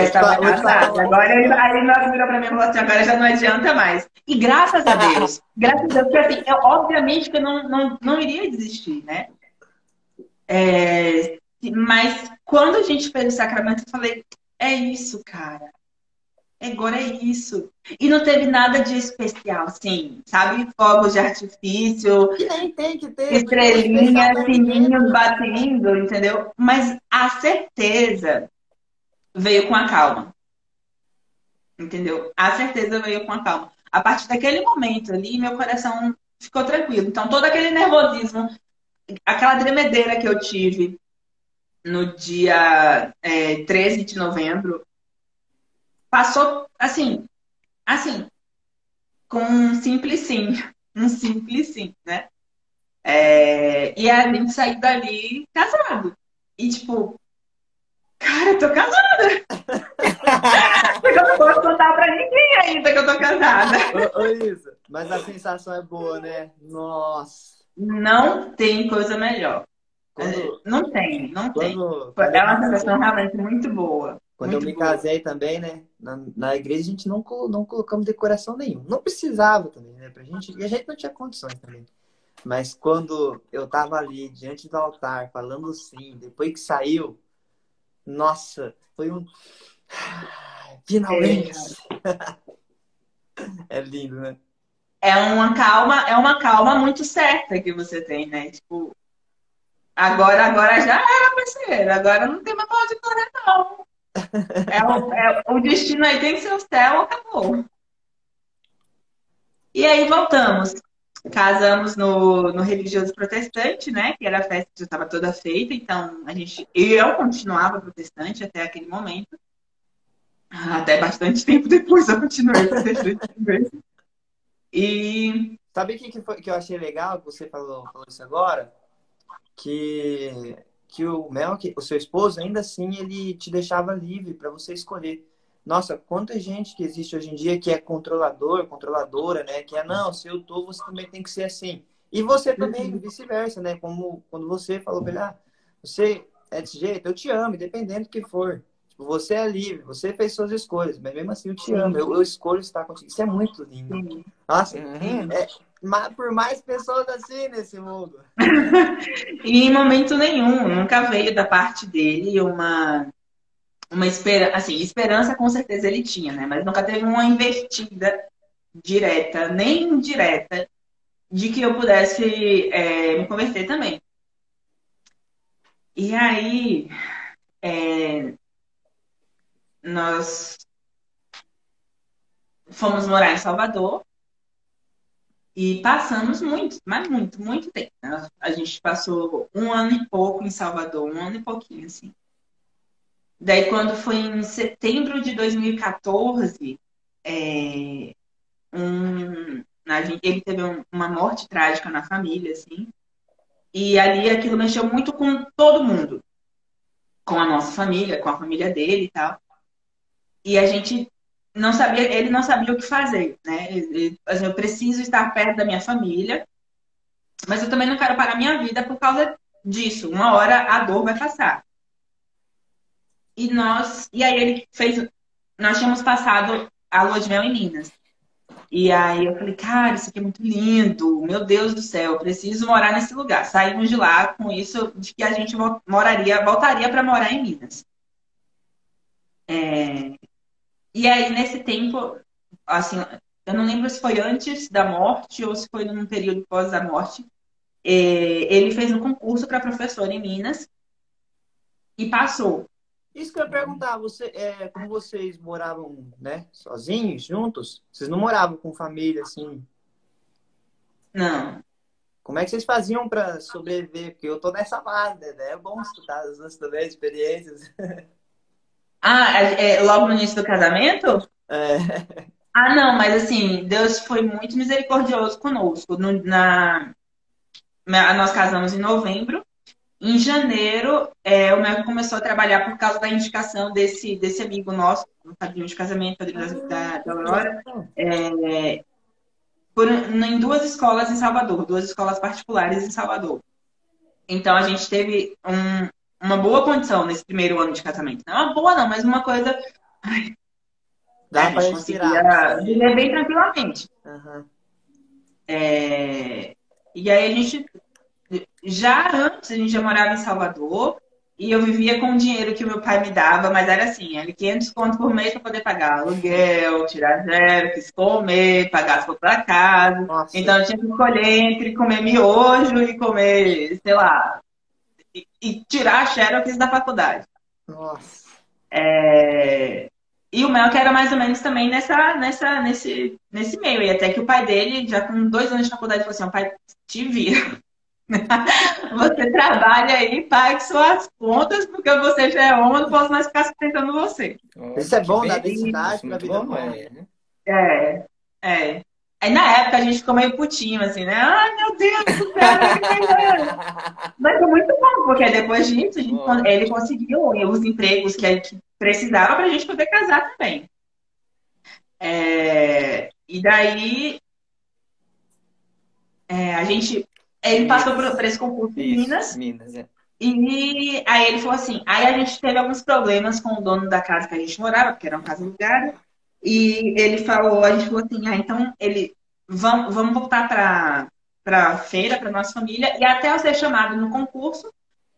Estava 0.04 0.40
casada. 0.40 1.02
Agora 1.02 1.34
ele, 1.34 1.52
aí 1.54 1.78
ele 1.78 2.12
virou 2.12 2.28
pra 2.28 2.40
mim 2.40 2.46
e 2.46 2.50
falou 2.50 2.64
assim: 2.64 2.80
agora 2.80 3.04
já 3.04 3.18
não 3.18 3.26
adianta 3.26 3.74
mais. 3.74 4.10
E 4.28 4.38
graças 4.38 4.86
a 4.86 4.96
Deus, 4.96 5.42
graças 5.56 5.98
a 5.98 6.02
Deus, 6.02 6.04
porque 6.04 6.18
assim, 6.18 6.44
eu, 6.46 6.56
obviamente 6.58 7.30
que 7.30 7.38
eu 7.38 7.42
não, 7.42 7.68
não, 7.68 7.98
não 8.02 8.20
iria 8.20 8.50
desistir, 8.50 9.04
né? 9.06 9.28
É, 10.48 11.38
mas 11.76 12.32
quando 12.46 12.78
a 12.78 12.84
gente 12.84 13.12
fez 13.12 13.34
o 13.34 13.38
sacramento, 13.38 13.84
eu 13.86 13.92
falei: 13.92 14.24
é 14.58 14.74
isso, 14.74 15.22
cara. 15.26 15.70
Agora 16.62 16.97
é 16.97 17.03
isso. 17.03 17.72
E 17.97 18.10
não 18.10 18.22
teve 18.22 18.45
nada 18.45 18.80
de 18.80 18.97
especial, 18.97 19.66
assim, 19.66 20.22
sabe? 20.26 20.68
Fogos 20.76 21.14
de 21.14 21.20
artifício, 21.20 22.36
que 22.36 22.45
nem 22.45 22.72
tem 22.72 22.97
que 22.97 23.10
ter. 23.12 23.34
estrelinha, 23.34 24.34
porque 24.34 24.53
sininhos 24.53 25.12
batendo, 25.12 25.95
entendeu? 25.95 26.51
Mas 26.57 26.97
a 27.10 27.30
certeza 27.39 28.51
veio 29.34 29.68
com 29.70 29.76
a 29.76 29.88
calma. 29.88 30.36
Entendeu? 31.78 32.32
A 32.36 32.51
certeza 32.51 32.99
veio 32.99 33.26
com 33.26 33.32
a 33.32 33.41
calma. 33.41 33.72
A 33.89 34.01
partir 34.01 34.28
daquele 34.28 34.62
momento 34.62 35.14
ali, 35.14 35.38
meu 35.38 35.55
coração 35.55 36.14
ficou 36.38 36.66
tranquilo. 36.66 37.07
Então, 37.07 37.30
todo 37.30 37.45
aquele 37.45 37.72
nervosismo, 37.72 38.49
aquela 39.26 39.57
tremedeira 39.57 40.20
que 40.20 40.28
eu 40.28 40.38
tive 40.39 40.99
no 41.86 42.18
dia 42.18 43.14
é, 43.22 43.64
13 43.64 44.03
de 44.03 44.18
novembro, 44.18 44.86
passou 46.10 46.68
assim, 46.78 47.26
assim, 47.86 48.28
com 49.28 49.39
um 49.39 49.76
simples 49.76 50.22
sim. 50.22 50.53
Um 50.95 51.07
simples 51.07 51.68
sim, 51.68 51.93
né? 52.03 52.28
É, 53.03 53.97
e 53.97 54.10
a 54.10 54.24
gente 54.34 54.51
saiu 54.51 54.80
dali 54.80 55.47
casado. 55.53 56.14
E 56.57 56.68
tipo, 56.68 57.18
cara, 58.18 58.49
eu 58.49 58.60
tô 58.60 58.70
casada. 58.74 59.45
Porque 60.99 61.20
eu 61.20 61.28
não 61.28 61.38
posso 61.38 61.62
contar 61.62 61.93
pra 61.93 62.16
ninguém 62.16 62.57
ainda 62.64 62.91
que 62.91 62.97
eu 62.97 63.05
tô 63.05 63.18
casada. 63.18 63.78
Ô, 64.16 64.22
ô, 64.22 64.26
Isa, 64.26 64.76
mas 64.89 65.12
a 65.12 65.20
sensação 65.20 65.76
é 65.76 65.82
boa, 65.82 66.20
né? 66.20 66.51
Nossa. 66.62 67.60
Não 67.78 68.51
tem 68.55 68.89
coisa 68.89 69.16
melhor. 69.18 69.64
Quando, 70.14 70.62
Não 70.66 70.91
tem, 70.91 71.32
não 71.32 71.53
tem. 71.53 71.76
quando, 71.76 72.14
É 72.18 72.43
uma 72.43 72.62
sensação 72.62 72.99
realmente 72.99 73.38
muito 73.38 73.70
boa. 73.70 74.20
Quando 74.40 74.54
eu 74.54 74.62
muito 74.62 74.68
me 74.68 74.74
boa. 74.74 74.86
casei 74.86 75.20
também, 75.20 75.60
né? 75.60 75.84
Na, 76.00 76.18
na 76.34 76.56
igreja 76.56 76.80
a 76.80 76.86
gente 76.86 77.10
não, 77.10 77.18
não 77.50 77.66
colocamos 77.66 78.06
decoração 78.06 78.56
nenhuma. 78.56 78.86
Não 78.88 79.02
precisava 79.02 79.68
também, 79.68 79.92
né? 79.96 80.10
Pra 80.10 80.24
gente, 80.24 80.58
e 80.58 80.64
a 80.64 80.68
gente 80.70 80.88
não 80.88 80.96
tinha 80.96 81.12
condições 81.12 81.56
também. 81.56 81.86
Mas 82.46 82.74
quando 82.74 83.42
eu 83.52 83.68
tava 83.68 83.98
ali 83.98 84.30
diante 84.30 84.70
do 84.70 84.78
altar, 84.78 85.30
falando 85.30 85.74
sim, 85.74 86.16
depois 86.16 86.54
que 86.54 86.60
saiu, 86.62 87.20
nossa, 88.06 88.74
foi 88.96 89.12
um. 89.12 89.26
Finalmente! 90.86 91.52
É 93.70 93.80
lindo, 93.80 94.20
né? 94.20 94.36
É 95.00 95.16
uma 95.16 95.54
calma, 95.54 96.10
é 96.10 96.18
uma 96.18 96.40
calma 96.40 96.76
muito 96.76 97.06
certa 97.06 97.62
que 97.62 97.72
você 97.72 98.02
tem, 98.02 98.26
né? 98.26 98.52
Tipo, 98.52 98.94
agora, 99.96 100.48
agora 100.48 100.82
já 100.82 100.96
era, 100.96 101.36
parceiro. 101.36 101.94
Agora 101.94 102.28
não 102.28 102.44
tem 102.44 102.54
mais 102.54 102.68
pra 102.68 102.78
onde 102.80 103.00
correr, 103.00 103.32
não. 103.34 103.88
É 104.16 104.84
o, 104.84 105.14
é- 105.14 105.43
o 105.47 105.60
destino 105.60 106.05
aí 106.05 106.20
tem 106.20 106.36
que 106.36 106.41
ser 106.41 106.53
o 106.53 106.60
céu, 106.60 107.01
acabou. 107.01 107.66
E 109.74 109.86
aí 109.86 110.07
voltamos. 110.07 110.74
Casamos 111.32 111.95
no, 111.95 112.53
no 112.53 112.62
religioso 112.62 113.14
protestante, 113.14 113.91
né? 113.91 114.14
Que 114.18 114.26
era 114.26 114.39
a 114.39 114.43
festa 114.43 114.70
que 114.74 114.80
já 114.80 114.86
estava 114.86 115.05
toda 115.05 115.34
feita, 115.34 115.74
então 115.74 116.24
a 116.26 116.34
gente, 116.34 116.68
eu 116.74 117.16
continuava 117.16 117.82
protestante 117.82 118.43
até 118.43 118.64
aquele 118.64 118.88
momento. 118.88 119.38
Até 120.49 120.99
bastante 120.99 121.45
tempo 121.45 121.68
depois 121.68 122.10
eu 122.10 122.20
continuei 122.20 122.68
protestante. 122.68 123.20
E 124.72 125.60
Sabe 125.74 125.95
o 125.95 125.97
que, 125.97 126.12
que, 126.12 126.41
que 126.41 126.49
eu 126.49 126.55
achei 126.55 126.78
legal 126.78 127.20
que 127.20 127.26
você 127.26 127.47
falou, 127.47 127.86
falou 127.93 128.05
isso 128.07 128.24
agora? 128.24 128.74
Que, 129.55 130.57
que 130.90 131.06
o 131.06 131.30
Mel, 131.30 131.56
que, 131.56 131.74
o 131.78 131.82
seu 131.82 131.96
esposo, 131.96 132.42
ainda 132.42 132.60
assim, 132.60 132.96
ele 132.98 133.36
te 133.36 133.52
deixava 133.52 133.94
livre 133.94 134.34
para 134.34 134.50
você 134.50 134.74
escolher. 134.74 135.26
Nossa, 135.66 135.98
quanta 135.98 136.40
gente 136.40 136.76
que 136.76 136.84
existe 136.84 137.16
hoje 137.16 137.30
em 137.30 137.36
dia 137.36 137.60
que 137.60 137.72
é 137.72 137.80
controlador, 137.80 138.66
controladora, 138.66 139.44
né? 139.44 139.62
Que 139.62 139.78
é, 139.78 139.84
não, 139.84 140.12
se 140.12 140.28
eu 140.28 140.42
tô, 140.42 140.66
você 140.66 140.84
também 140.84 141.08
tem 141.08 141.22
que 141.22 141.30
ser 141.30 141.44
assim. 141.44 141.84
E 142.12 142.24
você 142.24 142.56
também, 142.56 142.98
vice-versa, 142.98 143.62
né? 143.62 143.78
Como 143.78 144.24
quando 144.32 144.48
você 144.48 144.80
falou 144.80 145.04
pra 145.04 145.12
ele, 145.12 145.20
ah, 145.20 145.38
você 145.84 146.26
é 146.50 146.60
desse 146.60 146.80
jeito, 146.80 147.08
eu 147.08 147.14
te 147.14 147.30
amo, 147.30 147.54
independente 147.54 148.06
do 148.06 148.10
que 148.10 148.24
for. 148.24 148.64
Tipo, 148.90 149.06
você 149.06 149.36
é 149.36 149.48
livre, 149.48 149.84
você 149.84 150.12
fez 150.12 150.34
suas 150.34 150.52
escolhas, 150.52 150.98
mas 150.98 151.14
mesmo 151.14 151.32
assim 151.32 151.50
eu 151.50 151.56
te 151.56 151.72
amo, 151.74 151.96
eu, 151.98 152.12
eu 152.16 152.22
escolho 152.22 152.62
estar 152.62 152.84
contigo. 152.86 153.08
Isso 153.08 153.22
é 153.22 153.26
muito 153.28 153.64
lindo. 153.64 154.26
Nossa, 154.48 154.80
Uhum. 154.80 155.32
é, 155.32 155.48
por 156.16 156.32
mais 156.32 156.62
pessoas 156.62 157.08
assim 157.08 157.48
nesse 157.50 157.80
mundo. 157.80 158.24
E 159.44 159.64
em 159.64 159.72
momento 159.72 160.18
nenhum, 160.18 160.68
nunca 160.68 161.10
veio 161.10 161.34
da 161.34 161.46
parte 161.46 161.86
dele 161.86 162.42
uma, 162.42 163.08
uma 163.90 164.06
esperança. 164.06 164.58
Assim, 164.58 164.76
esperança 164.76 165.36
com 165.36 165.48
certeza 165.50 165.88
ele 165.88 166.04
tinha, 166.04 166.34
né? 166.34 166.46
Mas 166.46 166.66
nunca 166.66 166.84
teve 166.84 167.04
uma 167.06 167.24
investida 167.26 168.22
direta, 168.84 169.48
nem 169.48 169.84
indireta, 169.84 170.70
de 171.32 171.50
que 171.50 171.62
eu 171.62 171.74
pudesse 171.76 172.70
é, 172.72 173.18
me 173.18 173.28
converter 173.28 173.66
também. 173.66 174.02
E 175.96 176.14
aí, 176.16 176.90
é, 177.62 178.34
nós 179.82 180.58
fomos 182.72 183.08
morar 183.08 183.34
em 183.34 183.38
Salvador 183.38 184.04
e 185.56 185.82
passamos 185.82 186.41
muito, 186.41 186.80
mas 186.86 187.08
muito, 187.08 187.41
muito 187.41 187.72
tempo. 187.72 187.91
né? 188.02 188.28
A 188.39 188.52
gente 188.52 188.80
passou 188.82 189.50
um 189.54 189.72
ano 189.74 189.91
e 189.91 190.08
pouco 190.08 190.43
em 190.43 190.50
Salvador, 190.50 191.14
um 191.14 191.20
ano 191.20 191.38
e 191.38 191.43
pouquinho, 191.43 191.86
assim. 191.86 192.14
Daí, 193.39 193.70
quando 193.70 193.95
foi 193.95 194.18
em 194.18 194.43
setembro 194.43 195.22
de 195.22 195.34
2014, 195.34 196.80
é, 197.24 198.14
um, 198.74 199.64
gente- 200.04 200.20
ele 200.24 200.41
teve 200.41 200.62
um- 200.64 200.84
uma 200.91 201.08
morte 201.08 201.47
trágica 201.47 201.89
na 201.89 202.04
família, 202.04 202.52
assim. 202.52 202.88
E 203.74 203.97
ali 204.00 204.30
aquilo 204.30 204.58
mexeu 204.58 204.86
muito 204.86 205.14
com 205.14 205.45
todo 205.56 205.84
mundo. 205.84 206.24
Com 207.26 207.39
a 207.39 207.45
nossa 207.45 207.72
família, 207.72 208.20
com 208.22 208.30
a 208.30 208.38
família 208.38 208.74
dele 208.74 209.06
e 209.06 209.10
tal. 209.12 209.39
E 210.43 210.58
a 210.58 210.66
gente 210.66 211.10
não 211.60 211.74
sabia, 211.74 212.12
ele 212.12 212.30
não 212.30 212.43
sabia 212.43 212.74
o 212.74 212.78
que 212.78 212.84
fazer, 212.84 213.38
né? 213.45 213.68
Ele- 213.72 214.20
assim, 214.26 214.45
eu 214.45 214.53
preciso 214.53 215.01
estar 215.01 215.34
perto 215.34 215.57
da 215.57 215.66
minha 215.66 215.82
família, 215.82 216.47
mas 217.47 217.64
eu 217.64 217.70
também 217.70 217.88
não 217.88 217.97
quero 217.97 218.16
parar 218.16 218.36
minha 218.36 218.57
vida 218.60 218.84
por 218.84 218.97
causa 218.97 219.38
disso. 219.64 220.10
Uma 220.10 220.34
hora 220.34 220.62
a 220.74 220.84
dor 220.84 221.03
vai 221.03 221.18
passar. 221.18 221.64
E 223.36 223.51
nós, 223.53 224.10
e 224.12 224.24
aí 224.24 224.39
ele 224.39 224.68
fez, 224.72 225.07
nós 225.57 225.78
tínhamos 225.78 226.01
passado 226.01 226.70
a 226.91 227.03
lua 227.03 227.20
de 227.20 227.30
mel 227.30 227.43
em 227.43 227.53
Minas. 227.53 227.91
E 228.72 228.91
aí 228.91 229.26
eu 229.26 229.36
falei, 229.38 229.55
cara, 229.55 229.95
isso 229.95 230.10
aqui 230.10 230.20
é 230.20 230.22
muito 230.22 230.43
lindo, 230.43 231.22
meu 231.22 231.43
Deus 231.43 231.74
do 231.74 231.82
céu, 231.82 232.20
preciso 232.20 232.68
morar 232.68 232.93
nesse 232.93 233.14
lugar. 233.14 233.45
Saímos 233.45 233.89
de 233.89 233.95
lá 233.95 234.34
com 234.34 234.51
isso 234.51 234.91
de 234.95 235.14
que 235.14 235.24
a 235.24 235.34
gente 235.34 235.55
moraria, 235.88 236.43
voltaria 236.43 236.89
para 236.89 237.01
morar 237.01 237.32
em 237.32 237.41
Minas. 237.41 237.86
É, 239.47 240.16
E 240.94 241.08
aí, 241.08 241.30
nesse 241.30 241.64
tempo, 241.64 242.20
assim, 242.66 242.98
eu 243.46 243.54
não 243.54 243.66
lembro 243.66 243.90
se 243.90 244.00
foi 244.00 244.20
antes 244.20 244.70
da 244.70 244.86
morte 244.86 245.46
ou 245.46 245.56
se 245.56 245.68
foi 245.70 245.86
num 245.86 246.06
período 246.06 246.46
pós 246.48 246.74
a 246.74 246.84
morte, 246.84 247.26
é, 247.84 247.92
ele 247.92 248.72
fez 248.72 248.92
um 248.92 249.00
concurso 249.00 249.48
para 249.48 249.60
professor 249.60 250.10
em 250.12 250.20
Minas 250.20 250.70
e 251.98 252.10
passou. 252.10 252.70
Isso 253.14 253.34
que 253.34 253.40
eu 253.40 253.46
ia 253.46 253.50
perguntar, 253.50 253.98
você, 253.98 254.26
é, 254.36 254.68
como 254.70 254.88
vocês 254.88 255.38
moravam, 255.38 256.08
né, 256.20 256.48
sozinhos, 256.52 257.24
juntos, 257.24 257.84
vocês 257.92 258.10
não 258.10 258.20
moravam 258.20 258.56
com 258.56 258.74
família, 258.74 259.24
assim, 259.24 259.66
Não. 261.14 261.64
como 262.24 262.40
é 262.40 262.44
que 262.44 262.52
vocês 262.52 262.64
faziam 262.64 263.10
para 263.10 263.42
sobreviver? 263.42 264.12
Porque 264.12 264.30
eu 264.30 264.40
tô 264.40 264.52
nessa 264.52 264.80
base, 264.80 265.34
né? 265.34 265.52
É 265.52 265.58
bom 265.58 265.82
escutar 265.82 266.22
as 266.22 266.38
duas 266.38 266.56
também, 266.56 266.88
experiências. 266.88 267.74
Ah, 269.02 269.41
é, 269.41 269.76
é, 269.78 269.82
logo 269.84 270.08
no 270.08 270.14
início 270.14 270.36
do 270.36 270.43
casamento? 270.43 271.30
É, 271.50 271.78
Ah, 272.54 272.76
não, 272.76 272.97
mas 272.97 273.24
assim, 273.24 273.64
Deus 273.66 274.00
foi 274.00 274.22
muito 274.22 274.58
misericordioso 274.58 275.39
conosco. 275.39 275.97
No- 275.97 276.24
na, 276.24 276.93
nós 277.88 278.32
casamos 278.32 278.74
em 278.74 278.80
novembro. 278.80 279.45
Em 280.02 280.18
janeiro, 280.18 281.10
é, 281.24 281.54
o 281.54 281.62
Melvin 281.62 281.84
começou 281.84 282.18
a 282.18 282.22
trabalhar 282.22 282.66
por 282.66 282.78
causa 282.78 283.00
da 283.00 283.10
indicação 283.10 283.72
desse, 283.72 284.16
desse 284.16 284.41
amigo 284.41 284.72
nosso, 284.72 285.06
no 285.26 285.36
padrinho 285.36 285.66
de 285.68 285.76
casamento, 285.76 286.18
padrinho 286.18 286.68
da, 286.70 286.97
da 287.00 287.12
Aurora, 287.14 287.62
é, 287.97 288.84
por- 289.76 289.89
em 289.91 290.39
duas 290.39 290.64
escolas 290.64 291.12
em 291.12 291.16
Salvador, 291.16 291.66
duas 291.66 291.84
escolas 291.86 292.18
particulares 292.18 292.84
em 292.84 292.91
Salvador. 292.91 293.41
Então 294.28 294.56
a 294.56 294.62
gente 294.64 294.89
teve 294.89 295.36
um- 295.45 295.88
uma 296.22 296.38
boa 296.38 296.63
condição 296.63 297.05
nesse 297.05 297.24
primeiro 297.26 297.59
ano 297.59 297.74
de 297.74 297.82
casamento. 297.84 298.24
Não 298.28 298.45
uma 298.45 298.53
boa, 298.53 298.76
não, 298.76 298.88
mas 298.89 299.03
uma 299.03 299.24
coisa. 299.24 299.57
dá 301.32 301.47
a 301.47 301.51
para 301.51 301.61
gente 301.61 301.76
respirar. 301.76 302.57
conseguia 302.57 302.74
viver 302.74 302.95
bem 302.95 303.09
tranquilamente. 303.11 303.88
Aham. 304.05 304.45
É, 305.47 306.55
E 306.95 307.09
aí 307.09 307.32
a 307.32 307.36
gente, 307.36 307.65
já 308.63 309.11
antes, 309.15 309.51
a 309.51 309.55
gente 309.55 309.72
já 309.72 309.82
morava 309.82 310.13
em 310.13 310.17
Salvador 310.17 310.97
e 311.38 311.51
eu 311.51 311.61
vivia 311.61 311.99
com 311.99 312.13
o 312.13 312.17
dinheiro 312.17 312.53
que 312.53 312.63
o 312.65 312.67
meu 312.67 312.82
pai 312.82 312.99
me 313.01 313.11
dava, 313.11 313.49
mas 313.49 313.67
era 313.70 313.86
assim, 313.86 314.17
era 314.17 314.32
500 314.32 314.72
conto 314.72 314.97
por 314.97 315.13
mês 315.13 315.32
para 315.32 315.39
poder 315.39 315.61
pagar 315.61 315.99
aluguel, 315.99 316.86
tirar 316.86 317.24
zero, 317.24 317.72
quis 317.74 317.89
comer, 317.91 318.70
pagar 318.70 318.99
as 318.99 319.05
coisas 319.05 319.20
para 319.20 319.41
casa. 319.43 320.01
Nossa. 320.01 320.38
Então 320.38 320.57
eu 320.59 320.65
tinha 320.65 320.78
que 320.78 320.86
escolher 320.86 321.26
entre 321.26 321.74
comer 321.74 322.01
miojo 322.01 322.78
e 322.84 322.97
comer, 322.97 323.80
sei 323.84 323.93
lá, 323.93 324.41
e, 325.41 325.49
e 325.49 325.63
tirar 325.65 326.03
a 326.03 326.05
xerox 326.05 326.57
da 326.57 326.70
faculdade. 326.70 327.26
Nossa. 327.67 328.28
É, 328.72 329.88
E 330.32 330.45
o 330.45 330.49
Mel 330.49 330.70
que 330.70 330.78
era 330.78 330.91
mais 330.91 331.11
ou 331.11 331.17
menos 331.17 331.39
também 331.41 331.70
nessa, 331.70 332.15
nessa, 332.15 332.61
nesse, 332.61 333.15
nesse 333.32 333.57
meio. 333.59 333.82
E 333.82 333.89
até 333.89 334.13
que 334.13 334.20
o 334.20 334.26
pai 334.26 334.45
dele, 334.45 334.88
já 334.88 335.01
com 335.01 335.30
dois 335.30 335.51
anos 335.51 335.65
de 335.65 335.72
faculdade, 335.72 336.01
falou 336.03 336.11
assim, 336.11 336.24
"Ó, 336.24 336.30
pai, 336.30 336.51
te 336.88 337.07
vira. 337.07 337.59
Você 338.91 339.32
trabalha 339.32 339.95
aí, 339.95 340.22
pague 340.24 340.63
suas 340.63 341.07
contas, 341.20 341.65
porque 341.67 341.95
você 341.99 342.32
já 342.32 342.43
é 342.43 342.53
homem, 342.55 342.74
eu 342.76 342.82
não 342.82 342.89
posso 342.89 343.11
mais 343.11 343.28
ficar 343.28 343.43
sustentando 343.45 343.93
você. 343.93 344.38
Isso 344.78 344.95
é 344.95 345.03
bom, 345.03 345.26
dá 345.28 345.39
beleza, 345.39 345.41
densidade 345.41 346.03
pra 346.07 346.09
muito 346.09 346.22
vida 346.22 346.39
bom, 346.39 346.45
boa. 346.45 346.76
é. 346.76 346.89
É, 347.45 348.05
é. 348.41 348.82
Aí 349.22 349.32
na 349.32 349.57
época 349.57 349.78
a 349.78 349.82
gente 349.82 349.97
ficou 349.99 350.13
meio 350.13 350.36
putinho, 350.38 350.82
assim, 350.82 351.03
né? 351.03 351.13
Ai, 351.13 351.55
meu 351.55 351.76
Deus 351.76 352.05
do 352.05 352.34
céu, 352.34 352.59
que 352.70 352.80
melhor. 352.80 353.57
Mas 354.17 354.38
foi 354.39 354.47
muito 354.47 354.67
bom, 354.80 355.05
porque 355.05 355.30
depois 355.30 355.67
disso 355.67 355.99
a 355.99 356.01
gente- 356.01 356.47
ele 356.47 356.70
conseguiu 356.70 357.22
os 357.22 357.63
empregos 357.65 358.15
que 358.15 358.26
a 358.26 358.34
gente 358.34 358.57
precisava 358.78 359.36
pra 359.36 359.49
gente 359.49 359.65
poder 359.65 359.88
casar 359.88 360.32
também. 360.32 360.70
É, 361.99 363.09
e 363.28 363.41
daí 363.41 364.22
é, 366.30 366.55
a 366.55 366.63
gente. 366.63 367.05
Ele 367.43 367.65
passou 367.65 367.95
por, 367.95 368.09
por 368.11 368.24
esse 368.26 368.38
concurso 368.38 368.80
em 368.80 368.97
Minas 368.97 369.36
Minas, 369.36 369.74
é. 369.74 369.86
e 370.20 371.01
aí 371.07 371.28
ele 371.28 371.39
falou 371.39 371.55
assim, 371.55 371.82
aí 371.86 372.05
a 372.05 372.17
gente 372.17 372.39
teve 372.39 372.57
alguns 372.57 372.82
problemas 372.82 373.39
com 373.39 373.53
o 373.53 373.61
dono 373.61 373.89
da 373.89 374.01
casa 374.01 374.28
que 374.28 374.36
a 374.36 374.38
gente 374.39 374.59
morava, 374.59 374.91
porque 374.91 375.07
era 375.07 375.15
uma 375.15 375.24
casa 375.24 375.43
alugada, 375.43 375.95
e 376.42 377.00
ele 377.00 377.26
falou, 377.26 377.64
a 377.64 377.72
gente 377.72 377.86
falou 377.90 378.04
assim, 378.04 378.28
ah, 378.28 378.36
então 378.36 378.74
ele 378.80 379.16
vamos, 379.48 379.94
vamos 379.94 380.14
voltar 380.14 380.48
para 380.48 381.08
para 381.44 381.78
feira, 381.80 382.20
para 382.20 382.30
nossa 382.30 382.54
família, 382.54 382.96
e 383.00 383.04
até 383.04 383.32
eu 383.32 383.40
ser 383.40 383.56
chamado 383.56 383.98
no 383.98 384.12
concurso, 384.12 384.72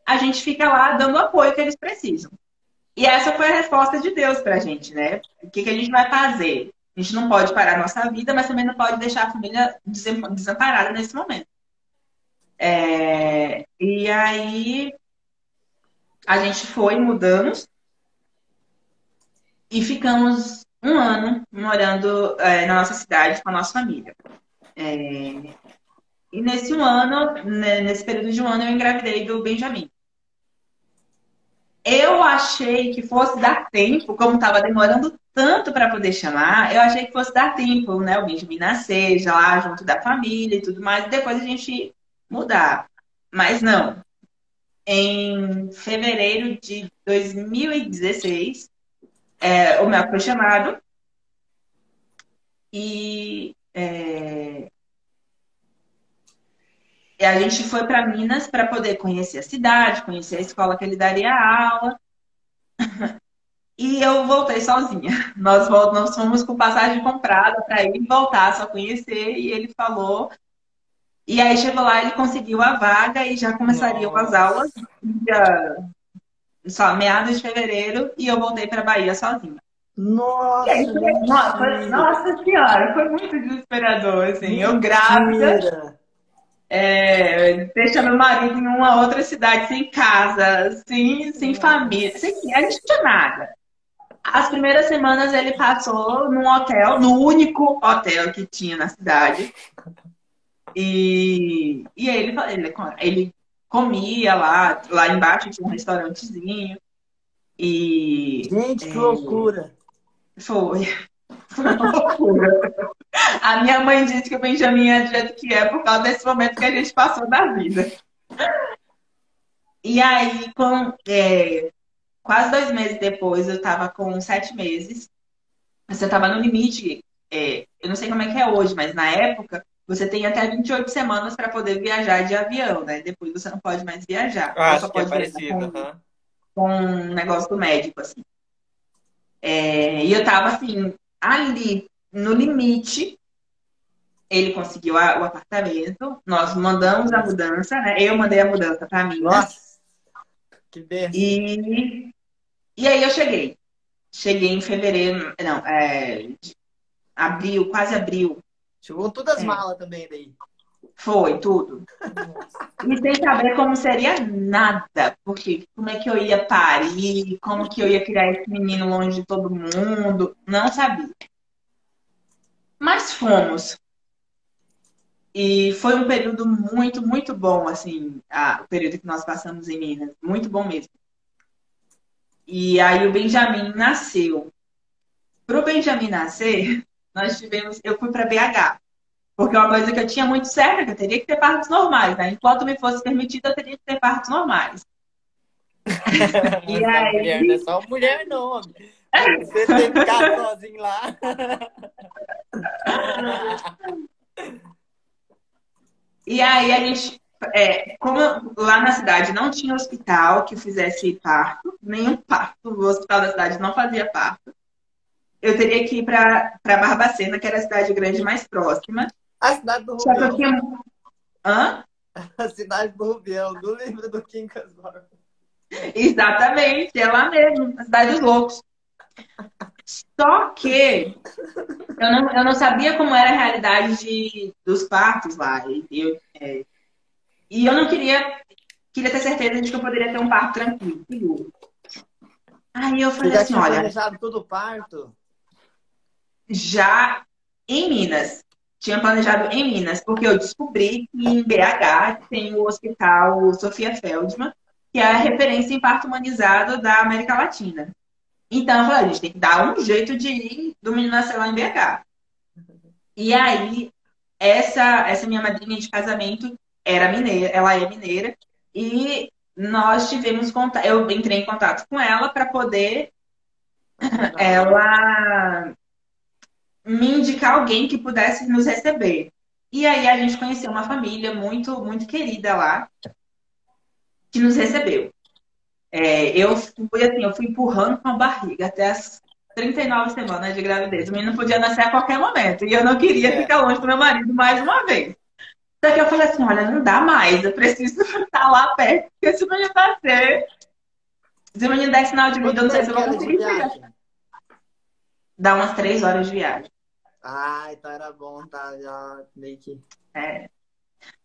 a 0.06 0.18
gente 0.18 0.42
fica 0.42 0.70
lá 0.70 0.94
dando 0.94 1.16
o 1.16 1.18
apoio 1.18 1.54
que 1.54 1.60
eles 1.60 1.76
precisam. 1.76 2.32
E 2.96 3.06
essa 3.06 3.34
foi 3.34 3.48
a 3.48 3.56
resposta 3.56 4.00
de 4.00 4.12
Deus 4.14 4.40
pra 4.40 4.60
gente, 4.60 4.94
né? 4.94 5.22
O 5.44 5.50
que, 5.50 5.64
que 5.64 5.70
a 5.70 5.74
gente 5.74 5.92
vai 5.92 6.10
fazer? 6.10 6.72
A 6.96 7.02
gente 7.02 7.16
não 7.16 7.28
pode 7.28 7.54
parar 7.54 7.76
a 7.76 7.80
nossa 7.80 8.10
vida, 8.10 8.34
mas 8.34 8.48
também 8.48 8.64
não 8.64 8.76
pode 8.76 8.98
deixar 8.98 9.28
a 9.28 9.32
família 9.32 9.76
desamparada 9.86 10.92
nesse 10.92 11.14
momento. 11.16 11.48
É, 12.58 13.66
e 13.80 14.10
aí 14.10 14.94
a 16.28 16.38
gente 16.40 16.68
foi, 16.68 16.96
mudamos 16.96 17.68
e 19.70 19.82
ficamos 19.84 20.66
um 20.84 20.98
ano 20.98 21.44
morando 21.52 22.36
é, 22.40 22.66
na 22.66 22.76
nossa 22.76 22.94
cidade 22.94 23.42
com 23.44 23.50
a 23.50 23.54
nossa 23.54 23.74
família. 23.74 24.16
É, 24.76 25.54
e 26.34 26.42
nesse 26.42 26.74
um 26.74 26.84
ano, 26.84 27.34
né, 27.44 27.82
nesse 27.82 28.04
período 28.04 28.32
de 28.32 28.42
um 28.42 28.48
ano, 28.48 28.64
eu 28.64 28.72
engravidei 28.72 29.26
do 29.26 29.44
Benjamin. 29.44 29.90
Eu 31.84 32.22
achei 32.24 32.94
que 32.94 33.02
fosse 33.02 33.40
dar 33.40 33.70
tempo, 33.70 34.16
como 34.16 34.36
estava 34.36 34.62
demorando 34.62 35.20
tanto 35.34 35.72
para 35.72 35.90
poder 35.90 36.14
chamar, 36.14 36.74
eu 36.74 36.82
achei 36.82 37.06
que 37.06 37.12
fosse 37.12 37.34
dar 37.34 37.56
tempo, 37.56 38.00
né? 38.00 38.20
O 38.20 38.26
Benjamin 38.26 38.58
nascer 38.58 39.18
já 39.20 39.34
lá 39.34 39.60
junto 39.60 39.84
da 39.84 40.02
família 40.02 40.58
e 40.58 40.62
tudo 40.62 40.82
mais, 40.82 41.06
e 41.06 41.10
depois 41.10 41.42
a 41.42 41.46
gente 41.46 41.94
mudar. 42.30 42.88
Mas 43.32 43.62
não. 43.62 43.98
Em 44.86 45.72
fevereiro 45.72 46.60
de 46.62 46.92
2016, 47.06 48.71
é, 49.42 49.82
o 49.82 50.10
foi 50.10 50.20
chamado 50.20 50.78
e 52.72 53.56
é, 53.74 54.70
E 57.20 57.26
a 57.26 57.40
gente 57.40 57.64
foi 57.64 57.86
para 57.86 58.08
Minas 58.08 58.48
para 58.48 58.68
poder 58.68 58.96
conhecer 58.98 59.40
a 59.40 59.44
cidade, 59.44 60.04
conhecer 60.04 60.38
a 60.38 60.42
escola 60.42 60.78
que 60.78 60.86
ele 60.86 60.96
daria 60.96 61.34
aula. 61.34 62.00
E 63.78 64.00
eu 64.00 64.28
voltei 64.28 64.62
sozinha. 64.62 65.34
Nós, 65.36 65.68
nós 65.68 66.16
fomos 66.16 66.44
com 66.44 66.56
passagem 66.56 67.02
comprada 67.02 67.64
para 67.64 67.82
ir 67.82 68.06
voltar, 68.08 68.54
só 68.56 68.68
conhecer. 68.68 69.32
E 69.40 69.52
ele 69.52 69.74
falou. 69.76 70.32
E 71.26 71.42
aí 71.42 71.58
chegou 71.58 71.84
lá, 71.84 72.00
ele 72.00 72.12
conseguiu 72.12 72.62
a 72.62 72.76
vaga 72.76 73.26
e 73.26 73.36
já 73.36 73.58
começariam 73.58 74.12
Nossa. 74.12 74.28
as 74.28 74.34
aulas 74.36 74.72
dia, 75.02 75.78
só 76.68 76.96
meados 76.96 77.36
de 77.36 77.42
fevereiro. 77.42 78.12
E 78.18 78.28
eu 78.28 78.40
voltei 78.40 78.68
para 78.68 78.84
Bahia 78.84 79.16
sozinha. 79.16 79.62
Nossa, 79.96 80.72
aí, 80.72 80.88
nossa, 81.28 81.88
nossa 81.90 82.44
senhora, 82.44 82.94
foi 82.94 83.10
muito 83.10 83.40
desesperador, 83.40 84.26
assim. 84.26 84.62
Eu 84.62 84.80
grávida, 84.80 86.00
é, 86.70 87.66
deixando 87.76 88.06
meu 88.06 88.18
marido 88.18 88.58
em 88.58 88.66
uma 88.66 89.02
outra 89.02 89.22
cidade, 89.22 89.68
sem 89.68 89.92
casa, 89.92 90.82
sem, 90.88 91.34
sem 91.34 91.54
família, 91.54 92.18
sem, 92.18 92.34
a 92.56 92.62
gente 92.62 92.80
não 92.80 92.96
tinha 92.96 93.04
nada. 93.04 93.50
As 94.24 94.50
primeiras 94.50 94.86
semanas 94.86 95.34
ele 95.34 95.54
passou 95.54 96.32
num 96.32 96.48
hotel, 96.48 97.00
no 97.00 97.20
único 97.20 97.80
hotel 97.84 98.32
que 98.32 98.46
tinha 98.46 98.78
na 98.78 98.88
cidade. 98.88 99.54
E, 100.76 101.84
e 101.98 102.10
aí 102.10 102.24
ele, 102.24 102.40
ele, 102.50 102.74
ele 103.00 103.36
comia 103.72 104.36
lá, 104.36 104.82
lá 104.90 105.08
embaixo 105.08 105.50
tinha 105.50 105.66
um 105.66 105.72
restaurantezinho. 105.72 106.78
E. 107.58 108.44
Gente, 108.52 108.86
que 108.86 108.92
é, 108.92 109.02
loucura! 109.02 109.74
Foi. 110.38 110.86
Foi 111.48 111.66
uma 111.66 111.92
loucura. 111.92 112.92
A 113.42 113.64
minha 113.64 113.80
mãe 113.80 114.06
disse 114.06 114.30
que 114.30 114.36
o 114.36 114.40
Benjamin 114.40 114.90
é 114.90 115.04
do 115.04 115.10
jeito 115.10 115.36
que 115.36 115.54
é 115.54 115.66
por 115.66 115.84
causa 115.84 116.04
desse 116.04 116.26
momento 116.26 116.58
que 116.58 116.66
a 116.66 116.72
gente 116.72 116.94
passou 116.94 117.28
na 117.30 117.54
vida. 117.54 117.90
E 119.84 120.02
aí, 120.02 120.54
com, 120.54 120.94
é, 121.08 121.72
quase 122.22 122.52
dois 122.52 122.72
meses 122.72 123.00
depois, 123.00 123.48
eu 123.48 123.56
estava 123.56 123.88
com 123.88 124.20
sete 124.20 124.54
meses. 124.54 125.10
Você 125.88 126.06
estava 126.06 126.28
no 126.28 126.42
limite. 126.42 127.04
É, 127.30 127.66
eu 127.82 127.88
não 127.88 127.96
sei 127.96 128.10
como 128.10 128.22
é 128.22 128.32
que 128.32 128.38
é 128.38 128.50
hoje, 128.50 128.76
mas 128.76 128.94
na 128.94 129.10
época 129.10 129.66
você 129.88 130.08
tem 130.08 130.26
até 130.26 130.50
28 130.50 130.90
semanas 130.90 131.36
para 131.36 131.50
poder 131.50 131.80
viajar 131.82 132.22
de 132.24 132.36
avião, 132.36 132.84
né? 132.84 133.02
Depois 133.02 133.34
você 133.34 133.50
não 133.50 133.60
pode 133.60 133.84
mais 133.84 134.06
viajar. 134.06 134.54
Ah, 134.58 134.80
só 134.80 134.88
é 134.88 134.90
pode 134.90 135.08
é 135.08 135.10
parecido, 135.10 135.72
com, 135.72 135.80
uhum. 135.80 135.94
com 136.56 136.70
um 136.70 137.14
negócio 137.14 137.50
do 137.50 137.58
médico, 137.58 138.00
assim. 138.02 138.22
É, 139.42 140.06
e 140.06 140.14
eu 140.14 140.24
tava 140.24 140.50
assim, 140.50 140.94
ali, 141.20 141.90
no 142.12 142.34
limite. 142.34 143.18
Ele 144.30 144.54
conseguiu 144.54 144.98
a, 144.98 145.20
o 145.20 145.24
apartamento, 145.26 146.22
nós 146.26 146.56
mandamos 146.56 147.12
a 147.12 147.26
mudança, 147.26 147.76
né? 147.82 147.98
Eu 148.00 148.18
mandei 148.18 148.40
a 148.40 148.46
mudança 148.46 148.88
para 148.88 149.04
mim. 149.04 149.20
Nossa! 149.20 149.78
Que 150.70 150.82
benção. 150.82 151.20
E, 151.20 152.14
e 152.78 152.88
aí 152.88 153.04
eu 153.04 153.10
cheguei. 153.10 153.58
Cheguei 154.10 154.50
em 154.50 154.62
fevereiro, 154.62 155.34
não, 155.42 155.58
é, 155.66 156.30
abril, 157.16 157.70
quase 157.70 157.94
abril. 157.94 158.40
Chegou 158.82 159.12
todas 159.12 159.38
as 159.38 159.44
é. 159.44 159.46
malas 159.46 159.78
também 159.78 160.08
daí. 160.10 160.34
Foi, 160.96 161.40
tudo. 161.40 161.84
e 162.88 162.98
sem 162.98 163.16
saber 163.16 163.56
como 163.56 163.76
seria 163.76 164.20
nada. 164.20 165.16
Porque 165.24 165.68
como 165.76 165.90
é 165.90 166.00
que 166.00 166.10
eu 166.10 166.18
ia 166.18 166.44
parir, 166.46 167.38
como 167.40 167.70
que 167.70 167.82
eu 167.82 167.88
ia 167.88 168.04
criar 168.04 168.32
esse 168.32 168.50
menino 168.50 168.90
longe 168.90 169.22
de 169.22 169.26
todo 169.26 169.50
mundo. 169.50 170.36
Não 170.46 170.68
sabia. 170.68 171.10
Mas 172.80 173.14
fomos. 173.14 173.78
E 175.34 175.72
foi 175.74 175.96
um 175.96 176.08
período 176.08 176.46
muito, 176.46 177.06
muito 177.06 177.34
bom, 177.34 177.68
assim, 177.68 178.22
a, 178.30 178.62
o 178.64 178.68
período 178.68 179.00
que 179.00 179.06
nós 179.06 179.24
passamos 179.24 179.70
em 179.70 179.80
Minas. 179.80 180.12
Muito 180.22 180.50
bom 180.50 180.68
mesmo. 180.68 180.90
E 182.46 182.82
aí 182.82 183.08
o 183.08 183.12
Benjamin 183.12 183.74
nasceu. 183.76 184.52
Para 185.46 185.60
o 185.60 185.64
Benjamin 185.64 186.10
nascer, 186.10 186.86
nós 187.14 187.38
tivemos. 187.38 187.80
Eu 187.84 187.98
fui 187.98 188.12
para 188.12 188.26
BH. 188.26 188.80
Porque 189.36 189.56
é 189.56 189.60
uma 189.60 189.70
coisa 189.70 189.92
que 189.92 190.00
eu 190.00 190.08
tinha 190.08 190.26
muito 190.26 190.46
certa, 190.46 190.86
que 190.86 190.92
eu 190.92 190.96
teria 190.96 191.20
que 191.20 191.26
ter 191.26 191.38
partos 191.38 191.70
normais, 191.70 192.16
né? 192.18 192.30
Enquanto 192.30 192.66
me 192.66 192.78
fosse 192.78 193.02
permitido, 193.02 193.48
eu 193.48 193.56
teria 193.56 193.78
que 193.78 193.84
ter 193.84 194.00
partos 194.00 194.30
normais. 194.30 194.86
e 196.68 196.86
aí... 196.86 197.14
mulher 197.14 197.44
não 197.44 197.56
é 197.56 197.58
só 197.58 197.82
mulher, 197.88 198.28
não. 198.28 198.62
Você 198.62 199.66
tem 199.66 199.92
que 199.92 200.00
ficar 200.00 200.38
sozinho 200.38 200.80
lá. 200.80 201.18
e 206.26 206.42
aí 206.42 206.72
a 206.72 206.80
gente, 206.80 207.22
é, 207.54 207.98
como 207.98 208.20
lá 208.58 208.82
na 208.82 208.92
cidade 208.92 209.34
não 209.34 209.50
tinha 209.50 209.74
hospital 209.74 210.46
que 210.46 210.56
fizesse 210.56 211.20
parto, 211.22 211.78
nenhum 211.82 212.16
parto, 212.16 212.70
o 212.70 212.86
hospital 212.86 213.22
da 213.22 213.32
cidade 213.32 213.60
não 213.60 213.74
fazia 213.74 214.10
parto, 214.10 214.54
eu 215.42 215.58
teria 215.58 215.88
que 215.88 215.98
ir 215.98 216.06
para 216.06 216.60
Barbacena, 216.64 217.40
que 217.40 217.48
era 217.48 217.58
a 217.58 217.62
cidade 217.62 217.94
grande 217.94 218.22
mais 218.22 218.48
próxima. 218.48 219.08
A 219.40 219.56
cidade 219.56 219.86
do 219.86 219.96
Rubião. 219.96 220.36
Tinha... 220.36 220.62
Hã? 221.44 221.84
A 222.38 222.50
cidade 222.50 222.96
do 222.96 223.14
Rubião, 223.14 223.54
do 223.54 223.76
livro 223.76 224.10
do 224.10 224.22
Quincas 224.22 224.74
Borba. 224.74 225.08
Exatamente, 225.96 227.00
é 227.00 227.08
lá 227.08 227.30
mesmo, 227.30 227.74
a 227.78 227.84
cidade 227.86 228.12
dos 228.12 228.20
loucos. 228.20 228.62
Só 230.20 230.50
que 230.50 231.16
eu 232.00 232.12
não, 232.12 232.32
eu 232.32 232.44
não 232.44 232.54
sabia 232.54 232.98
como 232.98 233.16
era 233.16 233.30
a 233.30 233.38
realidade 233.38 233.98
de, 233.98 234.54
dos 234.66 234.84
partos 234.84 235.38
lá. 235.38 235.64
E 235.68 236.02
eu, 236.02 236.20
é, 236.40 236.66
e 237.50 237.66
eu 237.66 237.74
não 237.74 237.88
queria, 237.88 238.42
queria 238.94 239.10
ter 239.10 239.20
certeza 239.20 239.62
de 239.62 239.70
que 239.70 239.76
eu 239.76 239.82
poderia 239.82 240.12
ter 240.12 240.20
um 240.20 240.30
parto 240.30 240.54
tranquilo. 240.54 241.52
Aí 242.74 243.02
eu 243.02 243.12
falei 243.12 243.38
assim, 243.38 243.56
olha. 243.56 243.76
planejado 243.76 244.18
todo 244.20 244.40
o 244.40 244.44
parto? 244.44 245.14
Já 246.52 247.24
em 247.68 247.90
Minas. 247.90 248.44
Tinha 248.80 249.00
planejado 249.00 249.56
em 249.56 249.64
Minas, 249.64 250.04
porque 250.04 250.26
eu 250.26 250.38
descobri 250.38 251.08
que 251.12 251.28
em 251.28 251.44
BH 251.44 252.28
tem 252.30 252.56
o 252.56 252.66
hospital 252.66 253.54
Sofia 253.54 253.96
Feldman, 253.96 254.52
que 254.92 255.00
é 255.00 255.04
a 255.04 255.18
referência 255.18 255.74
em 255.74 255.80
parto 255.80 256.08
humanizado 256.08 256.82
da 256.82 257.00
América 257.00 257.36
Latina. 257.36 257.90
Então, 258.50 258.80
eu 258.80 258.86
falei, 258.86 259.04
a 259.04 259.08
gente 259.08 259.22
tem 259.22 259.32
que 259.32 259.40
dar 259.40 259.72
um 259.72 259.82
jeito 259.84 260.18
de 260.18 260.30
ir 260.30 260.76
do 260.82 260.94
menino 260.94 261.12
nascer 261.12 261.38
lá 261.38 261.48
em 261.48 261.54
BH. 261.54 262.04
E 263.16 263.34
aí, 263.34 263.92
essa, 264.40 265.08
essa 265.08 265.28
minha 265.28 265.42
madrinha 265.42 265.80
de 265.80 265.90
casamento 265.90 266.58
era 266.84 267.12
mineira, 267.12 267.48
ela 267.48 267.76
é 267.76 267.88
mineira, 267.88 268.36
e 268.74 269.32
nós 269.56 270.10
tivemos 270.10 270.52
contato, 270.52 270.86
eu 270.86 271.10
entrei 271.12 271.40
em 271.40 271.46
contato 271.46 271.86
com 271.88 272.00
ela 272.00 272.30
para 272.30 272.48
poder 272.48 273.12
ela 274.38 275.74
me 276.86 277.20
indicar 277.20 277.60
alguém 277.60 277.88
que 277.88 277.98
pudesse 277.98 278.50
nos 278.50 278.66
receber. 278.66 279.32
E 279.72 279.86
aí 279.86 280.08
a 280.08 280.18
gente 280.18 280.38
conheceu 280.38 280.70
uma 280.70 280.84
família 280.84 281.34
muito, 281.34 281.84
muito 281.84 282.06
querida 282.06 282.56
lá, 282.56 282.90
que 284.32 284.40
nos 284.40 284.56
recebeu. 284.56 285.14
É, 285.92 286.38
eu 286.38 286.56
fui 286.56 287.04
assim, 287.04 287.24
eu 287.24 287.34
fui 287.34 287.48
empurrando 287.48 287.98
com 287.98 288.10
a 288.10 288.18
barriga 288.18 288.68
até 288.68 288.92
as 288.92 289.22
39 289.56 290.12
semanas 290.12 290.56
de 290.56 290.62
gravidez. 290.62 291.10
O 291.10 291.12
menino 291.12 291.36
podia 291.36 291.60
nascer 291.60 291.82
a 291.82 291.92
qualquer 291.92 292.18
momento. 292.18 292.66
E 292.66 292.74
eu 292.74 292.84
não 292.84 292.98
queria 292.98 293.30
é. 293.30 293.42
ficar 293.42 293.62
longe 293.62 293.80
do 293.80 293.88
meu 293.88 293.98
marido 293.98 294.34
mais 294.34 294.62
uma 294.62 294.86
vez. 294.86 295.16
Só 295.84 295.92
que 295.92 296.00
eu 296.00 296.06
falei 296.06 296.28
assim, 296.28 296.44
olha, 296.44 296.70
não 296.70 296.84
dá 296.84 297.02
mais, 297.02 297.44
eu 297.44 297.52
preciso 297.54 298.02
estar 298.22 298.52
lá 298.52 298.76
perto, 298.76 299.10
porque 299.20 299.36
se 299.36 299.44
o 299.44 299.50
menino 299.50 299.72
nascer, 299.76 300.46
se 301.56 301.66
o 301.66 301.70
menino 301.70 301.92
der 301.92 302.06
sinal 302.06 302.32
de 302.32 302.40
vida, 302.40 302.60
eu 302.60 302.64
não 302.64 302.70
sei 302.70 302.84
se 302.84 302.92
eu 302.92 302.96
vou 302.96 303.04
conseguir 303.06 303.40
chegar. 303.40 303.91
Dá 305.42 305.56
umas 305.56 305.74
três 305.74 306.04
horas 306.04 306.28
de 306.28 306.34
viagem. 306.34 306.70
Ah, 307.24 307.70
então 307.72 307.90
era 307.90 308.12
bom, 308.12 308.46
tá? 308.46 308.78
Já 308.80 309.24
meio 309.36 309.58
que. 309.58 309.82
É. 310.14 310.48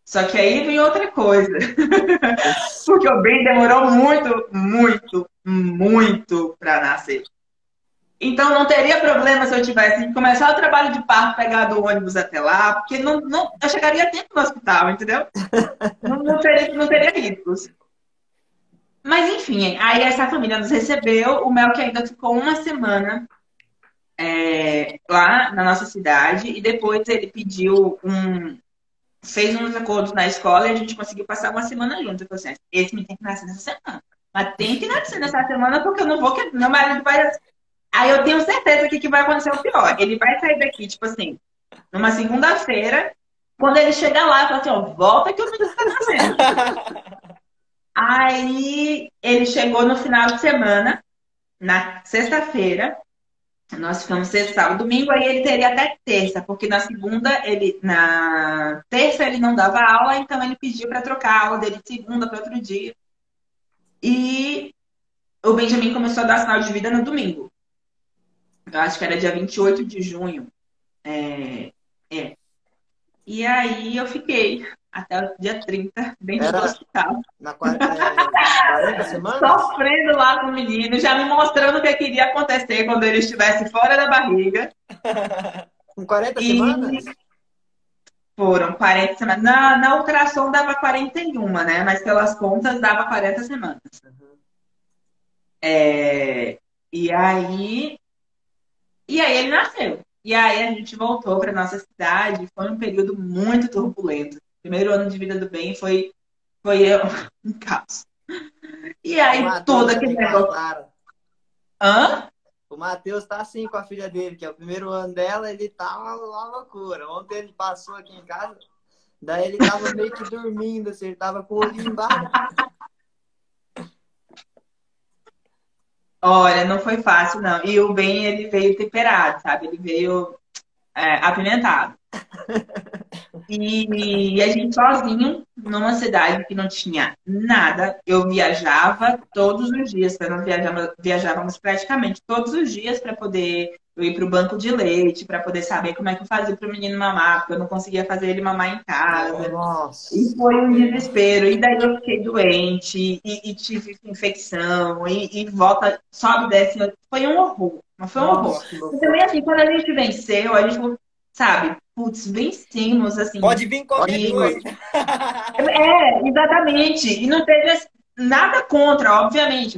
Só 0.03 0.23
que 0.23 0.39
aí 0.39 0.65
vem 0.65 0.79
outra 0.79 1.11
coisa. 1.11 1.51
Porque 2.83 3.07
o 3.07 3.21
Ben 3.21 3.43
demorou 3.43 3.91
muito, 3.91 4.49
muito, 4.51 5.29
muito 5.45 6.57
para 6.59 6.81
nascer. 6.81 7.25
Então 8.19 8.49
não 8.49 8.65
teria 8.65 8.99
problema 8.99 9.45
se 9.45 9.55
eu 9.55 9.61
tivesse 9.61 10.07
que 10.07 10.13
começar 10.15 10.49
o 10.49 10.55
trabalho 10.55 10.93
de 10.93 11.05
parto, 11.05 11.37
pegar 11.37 11.65
do 11.65 11.85
ônibus 11.85 12.15
até 12.15 12.41
lá, 12.41 12.73
porque 12.73 12.97
não, 12.97 13.21
não, 13.21 13.51
eu 13.61 13.69
chegaria 13.69 14.01
a 14.01 14.09
tempo 14.09 14.29
no 14.35 14.41
hospital, 14.41 14.89
entendeu? 14.89 15.27
não, 16.01 16.23
não, 16.23 16.39
teria, 16.39 16.73
não 16.73 16.87
teria 16.87 17.11
riscos. 17.11 17.69
Mas 19.03 19.29
enfim, 19.35 19.77
aí 19.77 20.01
essa 20.01 20.27
família 20.27 20.57
nos 20.57 20.71
recebeu, 20.71 21.43
o 21.43 21.53
Mel 21.53 21.71
que 21.71 21.81
ainda 21.81 22.07
ficou 22.07 22.35
uma 22.35 22.55
semana 22.63 23.29
é, 24.17 24.99
lá 25.09 25.51
na 25.53 25.63
nossa 25.63 25.85
cidade, 25.85 26.49
e 26.49 26.61
depois 26.61 27.07
ele 27.07 27.27
pediu 27.27 27.99
um, 28.03 28.57
fez 29.23 29.55
uns 29.55 29.75
acordos 29.75 30.13
na 30.13 30.27
escola 30.27 30.67
e 30.67 30.71
a 30.71 30.75
gente 30.75 30.95
conseguiu 30.95 31.25
passar 31.25 31.51
uma 31.51 31.63
semana 31.63 32.01
junto. 32.03 32.23
Eu 32.23 32.27
falei 32.27 32.43
assim, 32.53 32.55
esse 32.71 32.95
me 32.95 33.05
tem 33.05 33.17
que 33.17 33.23
nascer 33.23 33.45
nessa 33.45 33.59
semana. 33.59 34.03
Mas 34.33 34.55
tem 34.55 34.79
que 34.79 34.87
nascer 34.87 35.19
nessa 35.19 35.45
semana 35.47 35.81
porque 35.83 36.01
eu 36.01 36.07
não 36.07 36.19
vou 36.19 36.33
que 36.33 36.51
meu 36.51 36.69
marido 36.69 37.03
vai. 37.03 37.31
Aí 37.91 38.09
eu 38.11 38.23
tenho 38.23 38.41
certeza 38.41 38.87
que, 38.89 38.99
que 38.99 39.09
vai 39.09 39.21
acontecer 39.21 39.51
o 39.51 39.61
pior. 39.61 39.95
Ele 39.99 40.17
vai 40.17 40.39
sair 40.39 40.59
daqui, 40.59 40.87
tipo 40.87 41.05
assim, 41.05 41.39
numa 41.91 42.11
segunda-feira 42.11 43.13
Quando 43.59 43.77
ele 43.77 43.93
chega 43.93 44.25
lá, 44.25 44.43
eu 44.43 44.47
falo 44.49 44.61
assim, 44.61 44.69
ó, 44.69 44.81
volta 44.93 45.33
que 45.33 45.41
o 45.41 45.51
menino 45.51 45.75
tá 45.75 45.85
nascendo. 45.85 46.37
Aí 47.95 49.09
ele 49.21 49.45
chegou 49.45 49.83
no 49.85 49.97
final 49.97 50.27
de 50.27 50.39
semana, 50.41 51.03
na 51.59 52.03
sexta-feira, 52.05 52.97
nós 53.71 54.03
ficamos 54.03 54.29
sexta, 54.29 54.53
sábado, 54.53 54.79
domingo, 54.79 55.11
aí 55.11 55.25
ele 55.25 55.43
teria 55.43 55.69
até 55.69 55.97
terça, 56.05 56.41
porque 56.41 56.67
na 56.67 56.79
segunda 56.79 57.45
ele, 57.45 57.77
na 57.83 58.81
terça 58.89 59.25
ele 59.25 59.39
não 59.39 59.53
dava 59.55 59.81
aula, 59.81 60.17
então 60.17 60.41
ele 60.41 60.55
pediu 60.55 60.87
para 60.87 61.01
trocar 61.01 61.31
a 61.31 61.45
aula 61.47 61.57
dele 61.57 61.81
de 61.83 61.95
segunda 61.95 62.27
para 62.29 62.39
outro 62.39 62.61
dia. 62.61 62.95
E 64.01 64.73
o 65.43 65.53
Benjamin 65.53 65.93
começou 65.93 66.23
a 66.23 66.27
dar 66.27 66.39
sinal 66.39 66.61
de 66.61 66.71
vida 66.71 66.89
no 66.89 67.03
domingo. 67.03 67.51
Eu 68.71 68.79
acho 68.79 68.97
que 68.97 69.05
era 69.05 69.17
dia 69.17 69.33
28 69.33 69.83
de 69.85 70.01
junho. 70.01 70.47
É, 71.03 71.71
é. 72.09 72.37
E 73.25 73.45
aí 73.45 73.97
eu 73.97 74.07
fiquei 74.07 74.65
até 74.97 75.25
o 75.25 75.35
dia 75.39 75.59
30 75.59 76.17
dentro 76.19 76.47
Era 76.47 76.59
do 76.59 76.65
hospital. 76.65 77.21
Na 77.39 77.53
40, 77.53 77.85
é, 77.85 78.97
40 78.97 79.03
semanas? 79.05 79.39
Sofrendo 79.39 80.17
lá 80.17 80.39
com 80.39 80.47
o 80.47 80.53
menino, 80.53 80.99
já 80.99 81.15
me 81.15 81.25
mostrando 81.25 81.77
o 81.77 81.81
que 81.81 81.93
queria 81.93 82.25
acontecer 82.25 82.85
quando 82.85 83.03
ele 83.03 83.19
estivesse 83.19 83.69
fora 83.69 83.95
da 83.95 84.07
barriga. 84.07 84.71
Com 85.95 86.05
40 86.05 86.39
e... 86.43 86.47
semanas? 86.47 87.05
Foram 88.35 88.73
40 88.73 89.15
semanas. 89.15 89.43
Na, 89.43 89.77
na 89.77 89.95
ultrassom 89.95 90.51
dava 90.51 90.75
41, 90.75 91.47
né? 91.63 91.83
Mas 91.83 92.03
pelas 92.03 92.35
contas 92.35 92.79
dava 92.79 93.07
40 93.07 93.43
semanas. 93.43 93.81
Uhum. 94.05 94.37
É... 95.59 96.59
E 96.93 97.11
aí. 97.11 97.97
E 99.07 99.19
aí 99.19 99.37
ele 99.37 99.49
nasceu. 99.49 100.01
E 100.23 100.35
aí 100.35 100.61
a 100.61 100.71
gente 100.71 100.95
voltou 100.95 101.39
para 101.39 101.51
nossa 101.51 101.79
cidade. 101.79 102.47
Foi 102.53 102.69
um 102.69 102.77
período 102.77 103.17
muito 103.17 103.71
turbulento 103.71 104.37
primeiro 104.67 104.93
ano 104.93 105.09
de 105.09 105.17
vida 105.17 105.39
do 105.39 105.49
bem 105.49 105.73
foi, 105.73 106.11
foi 106.61 106.85
um 107.45 107.53
caos. 107.57 108.05
E 109.01 109.17
aí, 109.17 109.41
todo 109.65 109.89
aquele 109.89 110.13
negócio. 110.13 110.85
Hã? 111.81 112.29
O 112.69 112.75
Matheus 112.75 113.25
tá 113.25 113.37
assim 113.37 113.65
com 113.65 113.77
a 113.77 113.83
filha 113.83 114.09
dele, 114.09 114.35
que 114.35 114.43
é 114.43 114.49
o 114.49 114.53
primeiro 114.53 114.89
ano 114.89 115.13
dela, 115.13 115.49
ele 115.49 115.69
tá 115.69 115.97
uma, 115.97 116.15
uma 116.15 116.45
loucura. 116.57 117.09
Ontem 117.09 117.37
ele 117.37 117.53
passou 117.53 117.95
aqui 117.95 118.13
em 118.13 118.25
casa, 118.25 118.57
daí 119.21 119.47
ele 119.47 119.57
tava 119.57 119.89
meio 119.95 120.11
que 120.11 120.29
dormindo, 120.29 120.89
assim, 120.89 121.07
ele 121.07 121.15
tava 121.15 121.41
com 121.43 121.55
o 121.55 121.59
olho 121.59 121.79
embaixo. 121.79 122.29
Olha, 126.21 126.65
não 126.65 126.79
foi 126.79 127.01
fácil, 127.01 127.41
não. 127.41 127.63
E 127.63 127.79
o 127.79 127.93
bem, 127.93 128.25
ele 128.25 128.49
veio 128.49 128.75
temperado, 128.75 129.41
sabe? 129.41 129.67
Ele 129.67 129.77
veio 129.77 130.37
é, 130.93 131.15
apimentado. 131.25 131.97
E 133.49 134.41
a 134.41 134.47
gente 134.47 134.75
sozinho, 134.75 135.43
numa 135.55 135.93
cidade 135.93 136.45
que 136.45 136.55
não 136.55 136.67
tinha 136.67 137.15
nada, 137.25 137.97
eu 138.05 138.27
viajava 138.27 139.19
todos 139.33 139.69
os 139.69 139.91
dias, 139.91 140.17
nós 140.19 140.43
viajávamos, 140.43 140.91
viajávamos 140.99 141.57
praticamente 141.57 142.21
todos 142.25 142.53
os 142.53 142.71
dias 142.71 142.99
para 142.99 143.15
poder 143.15 143.75
eu 143.97 144.03
ir 144.03 144.13
para 144.13 144.25
o 144.25 144.29
banco 144.29 144.57
de 144.57 144.69
leite, 144.69 145.25
para 145.25 145.39
poder 145.39 145.63
saber 145.63 145.95
como 145.95 146.07
é 146.07 146.15
que 146.15 146.21
eu 146.21 146.27
fazia 146.27 146.55
para 146.55 146.67
o 146.67 146.71
menino 146.71 146.99
mamar, 146.99 147.39
porque 147.39 147.53
eu 147.53 147.59
não 147.59 147.65
conseguia 147.65 148.05
fazer 148.05 148.29
ele 148.29 148.41
mamar 148.41 148.75
em 148.75 148.83
casa. 148.85 149.49
Nossa. 149.49 150.15
E 150.15 150.35
foi 150.37 150.55
um 150.55 150.71
desespero. 150.71 151.47
E 151.47 151.57
daí 151.57 151.77
eu 151.81 151.95
fiquei 151.95 152.21
doente, 152.21 153.19
e, 153.25 153.49
e 153.49 153.55
tive 153.55 153.97
infecção, 154.03 155.07
e, 155.07 155.41
e, 155.41 155.49
volta, 155.49 155.99
sobe 156.11 156.45
e 156.45 156.49
desce. 156.49 156.93
Foi 157.09 157.25
um 157.25 157.39
horror. 157.39 157.79
Mas 157.97 158.11
foi 158.11 158.21
um 158.21 158.29
horror. 158.29 158.63
E 158.71 158.99
também, 158.99 159.23
assim, 159.23 159.41
quando 159.41 159.61
a 159.61 159.65
gente 159.65 159.91
venceu, 159.91 160.53
a 160.53 160.67
gente 160.67 160.97
sabe, 161.37 161.77
putz, 161.95 162.27
vencemos, 162.27 163.17
assim. 163.19 163.39
Pode 163.39 163.65
vir 163.67 163.85
comigo. 163.85 164.39
É, 165.59 166.27
exatamente. 166.27 167.23
E 167.23 167.27
não 167.27 167.45
teve 167.45 167.79
nada 168.17 168.63
contra, 168.63 169.21
obviamente. 169.21 169.77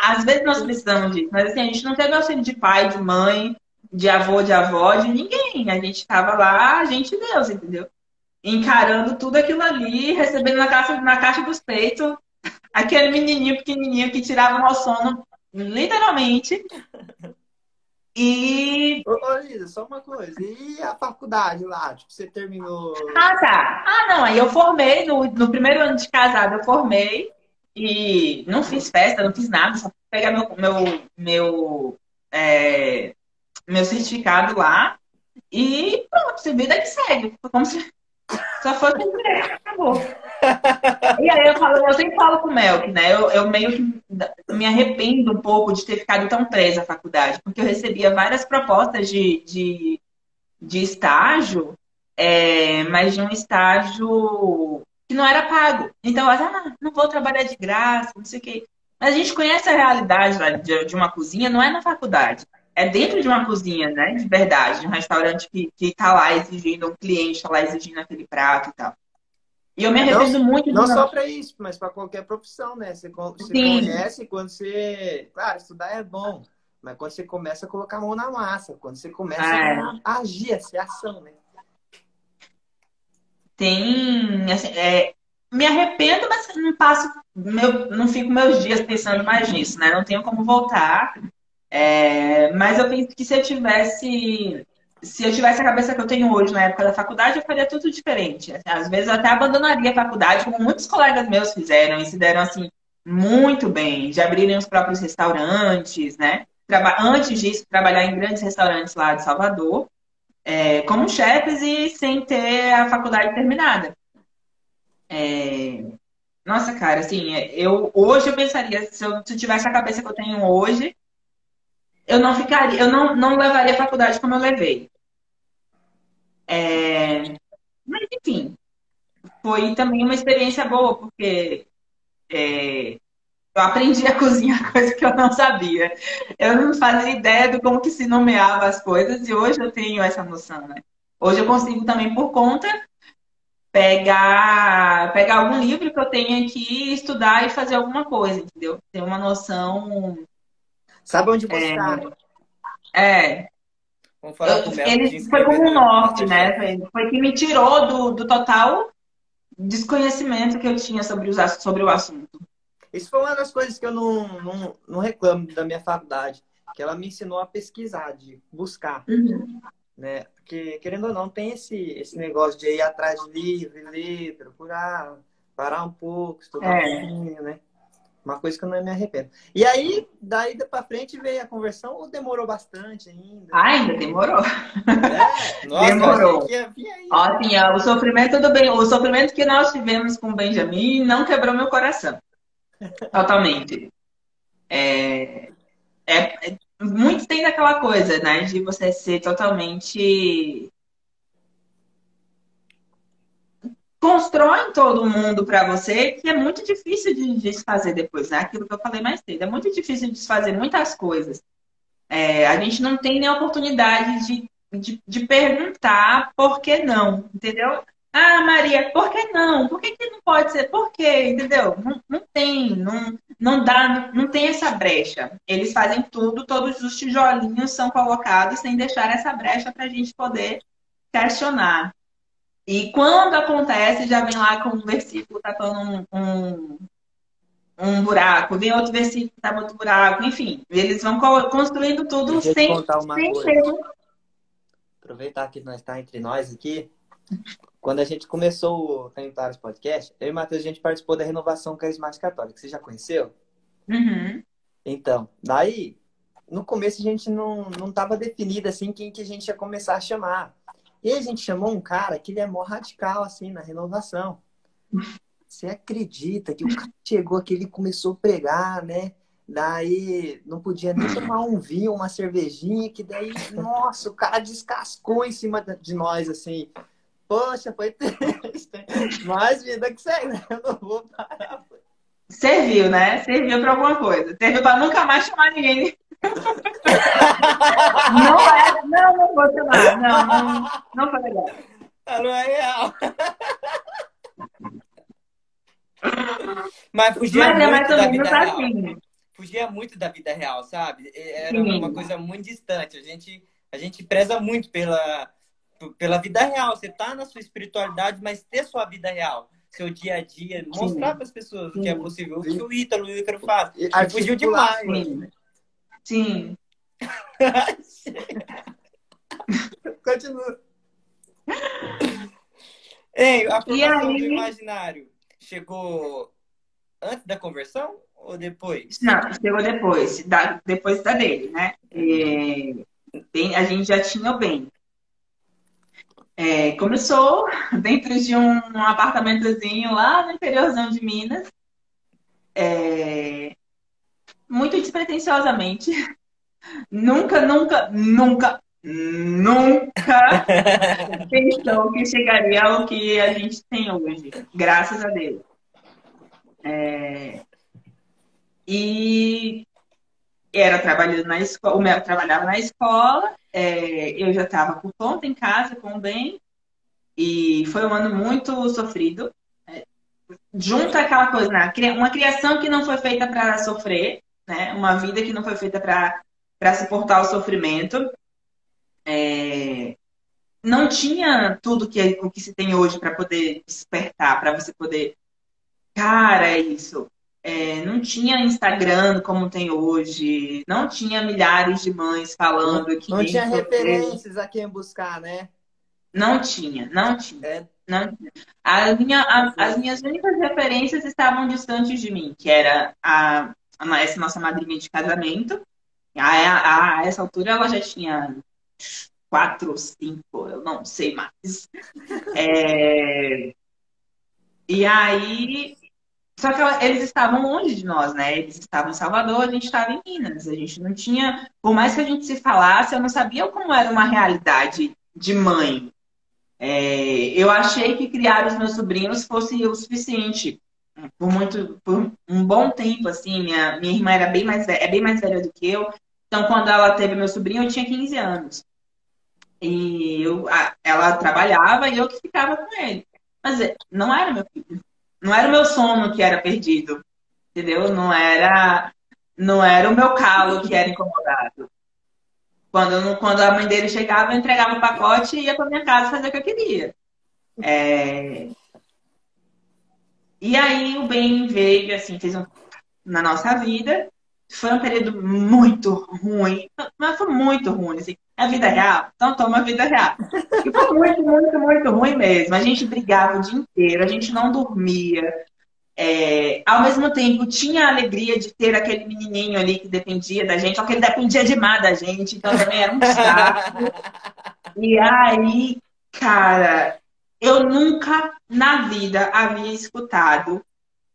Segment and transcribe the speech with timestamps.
[0.00, 2.98] Às vezes nós precisamos disso, mas assim, a gente não teve auxílio de pai, de
[2.98, 3.56] mãe,
[3.92, 5.70] de avô, de avó, de ninguém.
[5.70, 7.86] A gente estava lá, a gente Deus, entendeu?
[8.42, 12.16] Encarando tudo aquilo ali, recebendo na caixa, na caixa dos peitos
[12.72, 16.64] aquele menininho pequenininho que tirava o nosso sono, literalmente.
[18.20, 19.04] E.
[19.06, 20.34] Ô, ô, Lisa, só uma coisa.
[20.40, 21.94] E a faculdade lá?
[21.94, 22.92] Tipo, você terminou.
[23.16, 23.84] Ah, tá.
[23.86, 24.24] Ah, não.
[24.24, 27.30] Aí eu formei, no, no primeiro ano de casado eu formei.
[27.76, 31.98] E não fiz festa, não fiz nada, só pegar meu, meu, meu,
[32.32, 33.14] é,
[33.68, 34.98] meu certificado lá.
[35.52, 37.38] E pronto, vida que segue.
[37.52, 37.88] Como se
[38.62, 40.00] só foi cumprir, acabou.
[41.20, 43.12] E aí eu falo, eu sempre falo com o Melk, né?
[43.12, 44.02] Eu, eu meio que
[44.52, 48.44] me arrependo um pouco de ter ficado tão presa à faculdade, porque eu recebia várias
[48.44, 50.00] propostas de, de,
[50.60, 51.74] de estágio,
[52.16, 55.90] é, mas de um estágio que não era pago.
[56.02, 58.64] Então, eu ah, não vou trabalhar de graça, não sei o quê.
[59.00, 62.44] Mas a gente conhece a realidade de, de uma cozinha, não é na faculdade
[62.78, 64.14] é dentro de uma cozinha, né?
[64.14, 67.98] De verdade, de um restaurante que, que tá lá exigindo, um cliente tá lá exigindo
[67.98, 68.94] aquele prato e tal.
[69.76, 72.94] E eu me arrependo não, muito Não só para isso, mas para qualquer profissão, né?
[72.94, 75.28] Você, você conhece quando você.
[75.34, 76.44] Claro, estudar é bom,
[76.80, 79.80] mas quando você começa a colocar a mão na massa, quando você começa é.
[80.04, 81.32] a agir, a ser ação, né?
[83.56, 84.52] Tem.
[84.52, 85.14] Assim, é,
[85.52, 87.10] me arrependo, mas não passo.
[87.34, 89.90] Meu, não fico meus dias pensando mais nisso, né?
[89.90, 91.12] Não tenho como voltar.
[91.70, 94.66] É, mas eu penso que se eu tivesse
[95.02, 97.66] se eu tivesse a cabeça que eu tenho hoje na época da faculdade, eu faria
[97.66, 98.52] tudo diferente.
[98.64, 102.40] Às vezes eu até abandonaria a faculdade, como muitos colegas meus fizeram, e se deram
[102.40, 102.68] assim
[103.06, 106.46] muito bem, de abrirem os próprios restaurantes, né?
[106.98, 109.88] Antes disso, trabalhar em grandes restaurantes lá de Salvador,
[110.44, 113.94] é, como chefes e sem ter a faculdade terminada.
[115.08, 115.84] É...
[116.44, 120.42] Nossa, cara, assim, eu hoje eu pensaria, se eu tivesse a cabeça que eu tenho
[120.44, 120.94] hoje,
[122.08, 124.90] eu não ficaria, eu não, não levaria a faculdade como eu levei.
[126.46, 127.22] É,
[127.86, 128.56] mas, enfim,
[129.42, 131.66] foi também uma experiência boa, porque
[132.30, 132.92] é,
[133.54, 135.94] eu aprendi a cozinhar coisa que eu não sabia.
[136.38, 140.02] Eu não fazia ideia de como que se nomeava as coisas e hoje eu tenho
[140.02, 140.76] essa noção, né?
[141.20, 142.68] Hoje eu consigo também, por conta,
[143.70, 148.78] pegar, pegar algum livro que eu tenho aqui, estudar e fazer alguma coisa, entendeu?
[148.92, 150.16] Ter uma noção
[151.08, 152.00] Sabe onde buscar.
[152.92, 153.38] É.
[153.40, 153.48] é.
[154.20, 156.54] Vamos falar com o Ele foi como um norte, né?
[156.54, 158.90] Foi, foi que me tirou do, do total
[159.56, 162.38] desconhecimento que eu tinha sobre, os, sobre o assunto.
[162.92, 166.44] Isso foi uma das coisas que eu não, não, não reclamo da minha faculdade,
[166.74, 169.02] que ela me ensinou a pesquisar, de buscar.
[169.08, 169.62] Uhum.
[169.96, 170.24] né?
[170.36, 175.16] Porque, querendo ou não, tem esse, esse negócio de ir atrás de livro, ler, procurar,
[175.56, 176.86] parar um pouco, estudar é.
[176.86, 177.60] um pouquinho, né?
[178.28, 179.30] Uma coisa que eu não me arrependo.
[179.54, 183.46] E aí, daí pra frente veio a conversão ou demorou bastante ainda?
[183.50, 184.40] Ah, ainda demorou.
[184.40, 185.64] É?
[185.66, 186.46] Nossa, demorou.
[187.10, 191.24] Assim, ó, o sofrimento do bem, o sofrimento que nós tivemos com o Benjamin não
[191.24, 192.18] quebrou meu coração.
[193.10, 193.90] Totalmente.
[194.68, 195.48] É,
[196.06, 200.70] é, é, muitos têm aquela coisa, né, de você ser totalmente
[204.00, 208.38] constroem todo mundo para você, que é muito difícil de desfazer depois, né?
[208.38, 209.42] Aquilo que eu falei mais cedo.
[209.42, 211.42] É muito difícil de desfazer muitas coisas.
[212.08, 217.82] É, a gente não tem nem oportunidade de, de, de, perguntar por que não, entendeu?
[218.12, 219.68] Ah, Maria, por que não?
[219.68, 220.70] Por que, que não pode ser?
[220.70, 221.28] Por quê?
[221.28, 221.76] Entendeu?
[221.78, 225.38] Não, não tem, não, não dá, não tem essa brecha.
[225.46, 230.14] Eles fazem tudo, todos os tijolinhos são colocados sem deixar essa brecha para a gente
[230.14, 230.60] poder
[231.12, 231.94] questionar.
[232.68, 236.78] E quando acontece, já vem lá com um versículo tapando um, um,
[237.78, 240.62] um buraco, vem outro versículo tapando outro buraco, enfim.
[240.68, 242.68] Eles vão construindo tudo Deixa sem,
[243.14, 243.94] sem coisa.
[245.00, 246.90] Aproveitar que nós está entre nós aqui.
[247.80, 251.24] Quando a gente começou o Cantares Podcast, eu e o Matheus, a gente participou da
[251.24, 252.60] Renovação Carismática Católica.
[252.60, 253.32] Você já conheceu?
[253.88, 254.42] Uhum.
[254.84, 255.96] Então, daí,
[256.50, 259.96] no começo a gente não, não tava definido assim quem que a gente ia começar
[259.96, 260.54] a chamar.
[261.02, 264.40] E a gente chamou um cara que ele é mó radical, assim, na renovação.
[265.46, 269.12] Você acredita que o cara chegou aqui, ele começou a pregar, né?
[269.48, 275.24] Daí não podia nem tomar um vinho, uma cervejinha, que daí, nossa, o cara descascou
[275.24, 276.70] em cima de nós, assim.
[277.26, 278.70] Poxa, foi triste.
[279.24, 280.46] Mas vida que segue, né?
[280.50, 281.64] Eu não vou parar.
[282.28, 283.24] Serviu, né?
[283.24, 284.36] Serviu pra alguma coisa.
[284.38, 285.96] Serviu pra nunca mais chamar ninguém
[288.12, 289.96] não é, não, não vou chamar.
[289.98, 291.50] Não, não, não foi legal.
[292.06, 292.94] Não é real.
[296.92, 298.42] Mas fugia Mas é muito da vida real.
[298.42, 298.96] Assim.
[299.34, 301.12] Fugia muito da vida real, sabe?
[301.14, 301.78] Era Sim.
[301.78, 302.96] uma coisa muito distante.
[302.98, 305.30] A gente, a gente preza muito pela,
[305.96, 306.74] pela vida real.
[306.74, 311.14] Você tá na sua espiritualidade, mas ter sua vida real seu dia a dia, mostrar
[311.14, 311.78] para as pessoas Sim.
[311.78, 312.38] o que é possível.
[312.38, 313.88] O que o Ítalo e o Ícaro fazem.
[314.10, 314.80] Fugiu demais.
[314.80, 315.28] Sim.
[316.08, 316.56] Sim.
[320.02, 320.58] Continua.
[323.14, 324.16] Ei, a formação aí...
[324.16, 325.06] do imaginário
[325.38, 326.32] chegou
[327.02, 328.98] antes da conversão ou depois?
[329.02, 331.74] Não, chegou depois, da, depois da dele, né?
[331.90, 332.72] É,
[333.30, 334.72] bem, a gente já tinha o bem.
[336.38, 337.46] É, começou
[337.82, 341.52] dentro de um, um, apartamentozinho lá no interiorzão de Minas.
[342.54, 343.57] É,
[344.48, 345.90] muito despretensiosamente.
[346.90, 350.44] nunca, nunca, nunca, nunca
[351.30, 354.30] pensou que chegaria ao que a gente tem hoje.
[354.54, 355.42] Graças a Deus.
[356.62, 357.40] É...
[358.66, 359.66] E
[360.52, 364.10] era trabalhando na escola, o meu trabalhava na escola, é...
[364.10, 366.40] eu já estava por conta em casa com o bem,
[367.16, 369.30] e foi um ano muito sofrido
[370.54, 371.72] junta aquela coisa, né?
[371.96, 374.72] uma criação que não foi feita para sofrer, né?
[374.72, 378.10] Uma vida que não foi feita para suportar o sofrimento.
[379.04, 379.96] É...
[380.62, 385.14] Não tinha tudo que, o que se tem hoje para poder despertar, para você poder.
[385.94, 387.06] Cara, é isso.
[387.40, 393.10] É, não tinha Instagram como tem hoje, não tinha milhares de mães falando não, que.
[393.10, 395.48] Não tinha referências a quem buscar, né?
[396.12, 397.46] Não tinha, não tinha.
[397.46, 398.18] É não,
[398.62, 404.00] a minha, a, as minhas únicas referências estavam distantes de mim, que era a, a
[404.00, 405.60] essa nossa madrinha de casamento.
[406.16, 408.36] A, a, a, essa altura ela já tinha
[409.30, 411.68] quatro, cinco, eu não sei mais.
[412.34, 413.54] É,
[414.68, 415.76] e aí,
[416.38, 418.38] só que eles estavam longe de nós, né?
[418.38, 420.48] Eles estavam em Salvador, a gente estava em Minas.
[420.48, 423.72] A gente não tinha, por mais que a gente se falasse, eu não sabia como
[423.72, 425.92] era uma realidade de mãe,
[426.58, 430.60] é, eu achei que criar os meus sobrinhos fosse o suficiente.
[431.18, 435.00] Por muito, por um bom tempo, assim, minha, minha irmã era bem mais, é bem
[435.00, 435.88] mais velha do que eu.
[436.26, 438.64] Então, quando ela teve meu sobrinho, eu tinha 15 anos.
[439.60, 440.46] E eu,
[440.84, 443.06] ela trabalhava e eu que ficava com ele.
[443.42, 444.80] Mas é, não era meu filho.
[445.20, 447.04] Não era o meu sono que era perdido.
[447.50, 447.92] Entendeu?
[447.92, 448.92] Não era,
[449.36, 451.70] não era o meu calo que era incomodado.
[452.70, 456.10] Quando, quando a mãe dele chegava, eu entregava o pacote e ia para minha casa
[456.10, 456.94] fazer o que eu queria.
[457.62, 458.48] É...
[460.40, 462.44] E aí o bem veio, assim, fez um...
[463.04, 464.08] na nossa vida.
[464.50, 468.16] foi um período muito ruim, mas foi muito ruim, assim.
[468.36, 469.08] É a vida real?
[469.16, 470.16] Então toma a vida real.
[470.64, 472.54] E foi muito, muito, muito ruim mesmo.
[472.54, 475.22] A gente brigava o dia inteiro, a gente não dormia.
[476.00, 480.56] É, ao mesmo tempo, tinha a alegria de ter aquele menininho ali que dependia da
[480.56, 483.78] gente, só que ele dependia demais da gente, então também era um saco.
[484.80, 485.78] E aí,
[486.12, 487.00] cara,
[487.40, 490.64] eu nunca na vida havia escutado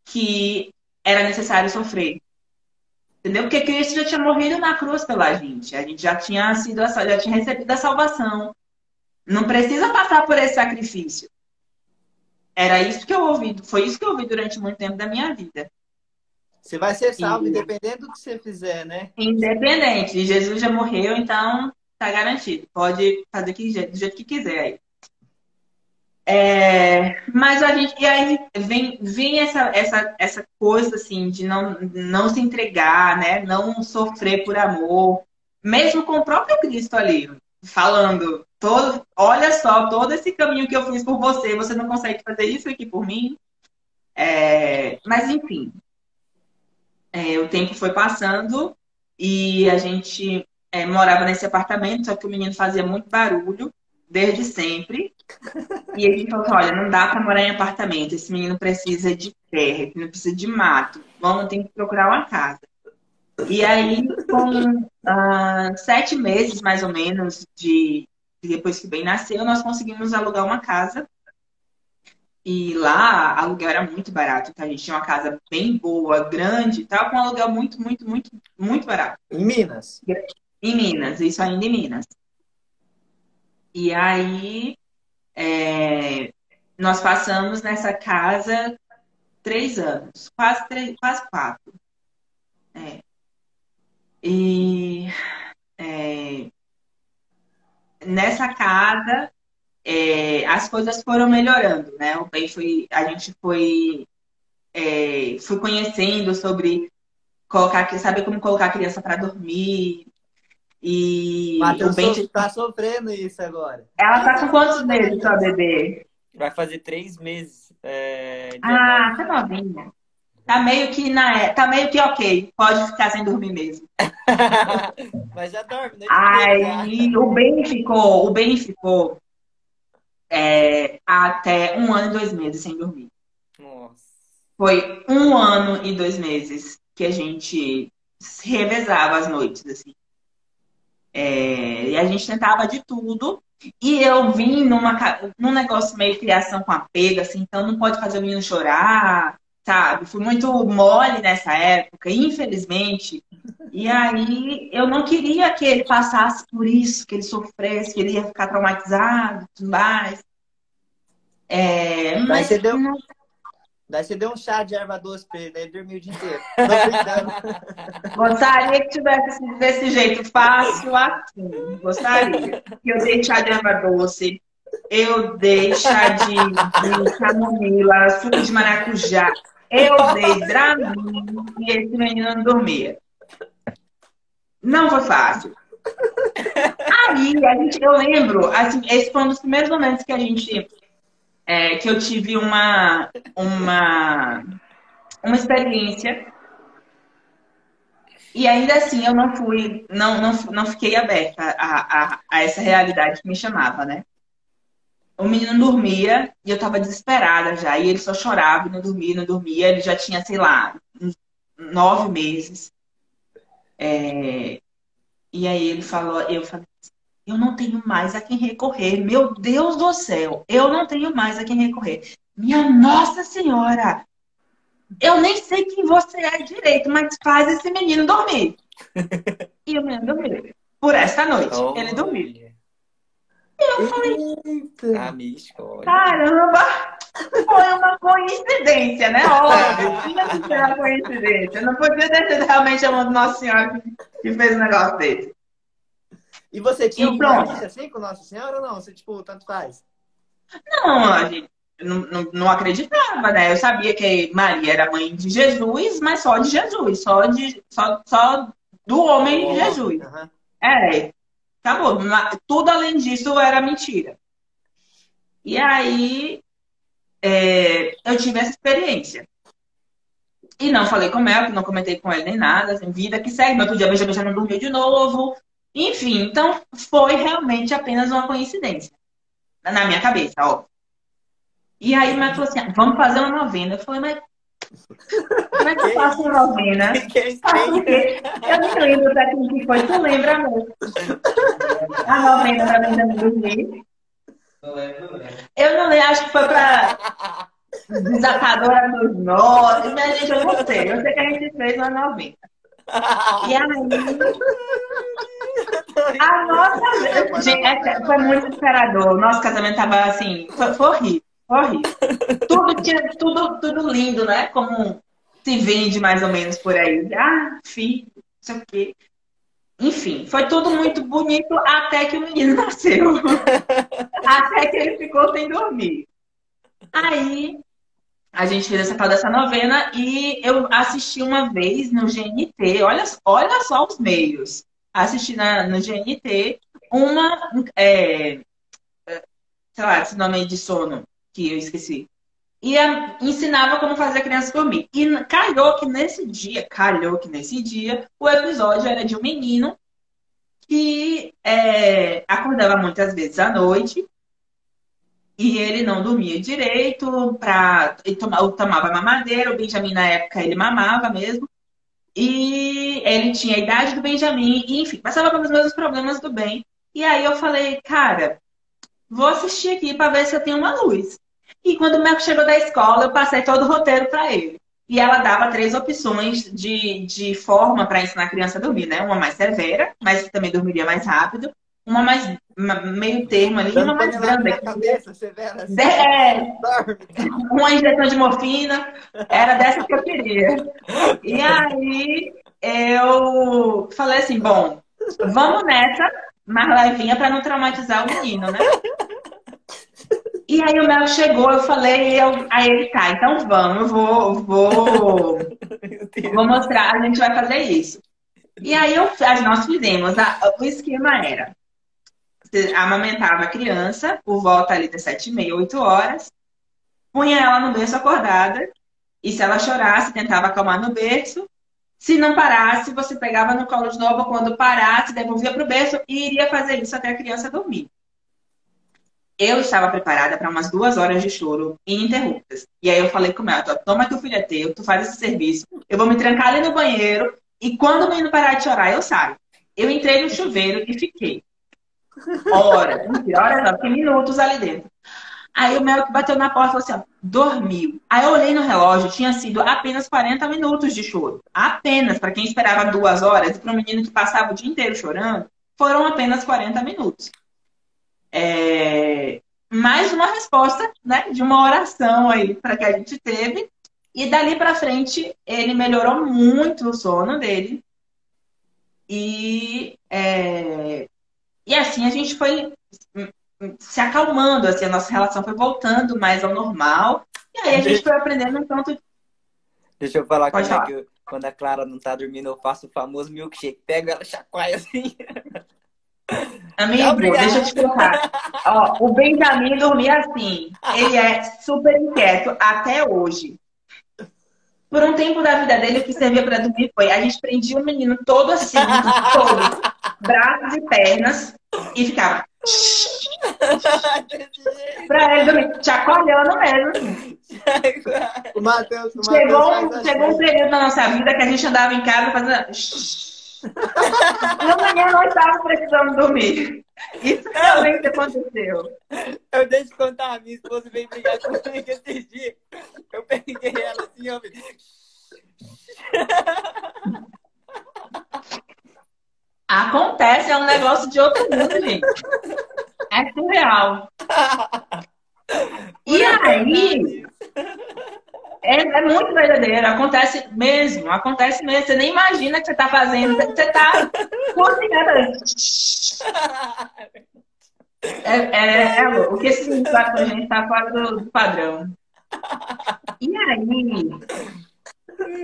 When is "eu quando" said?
481.02-481.45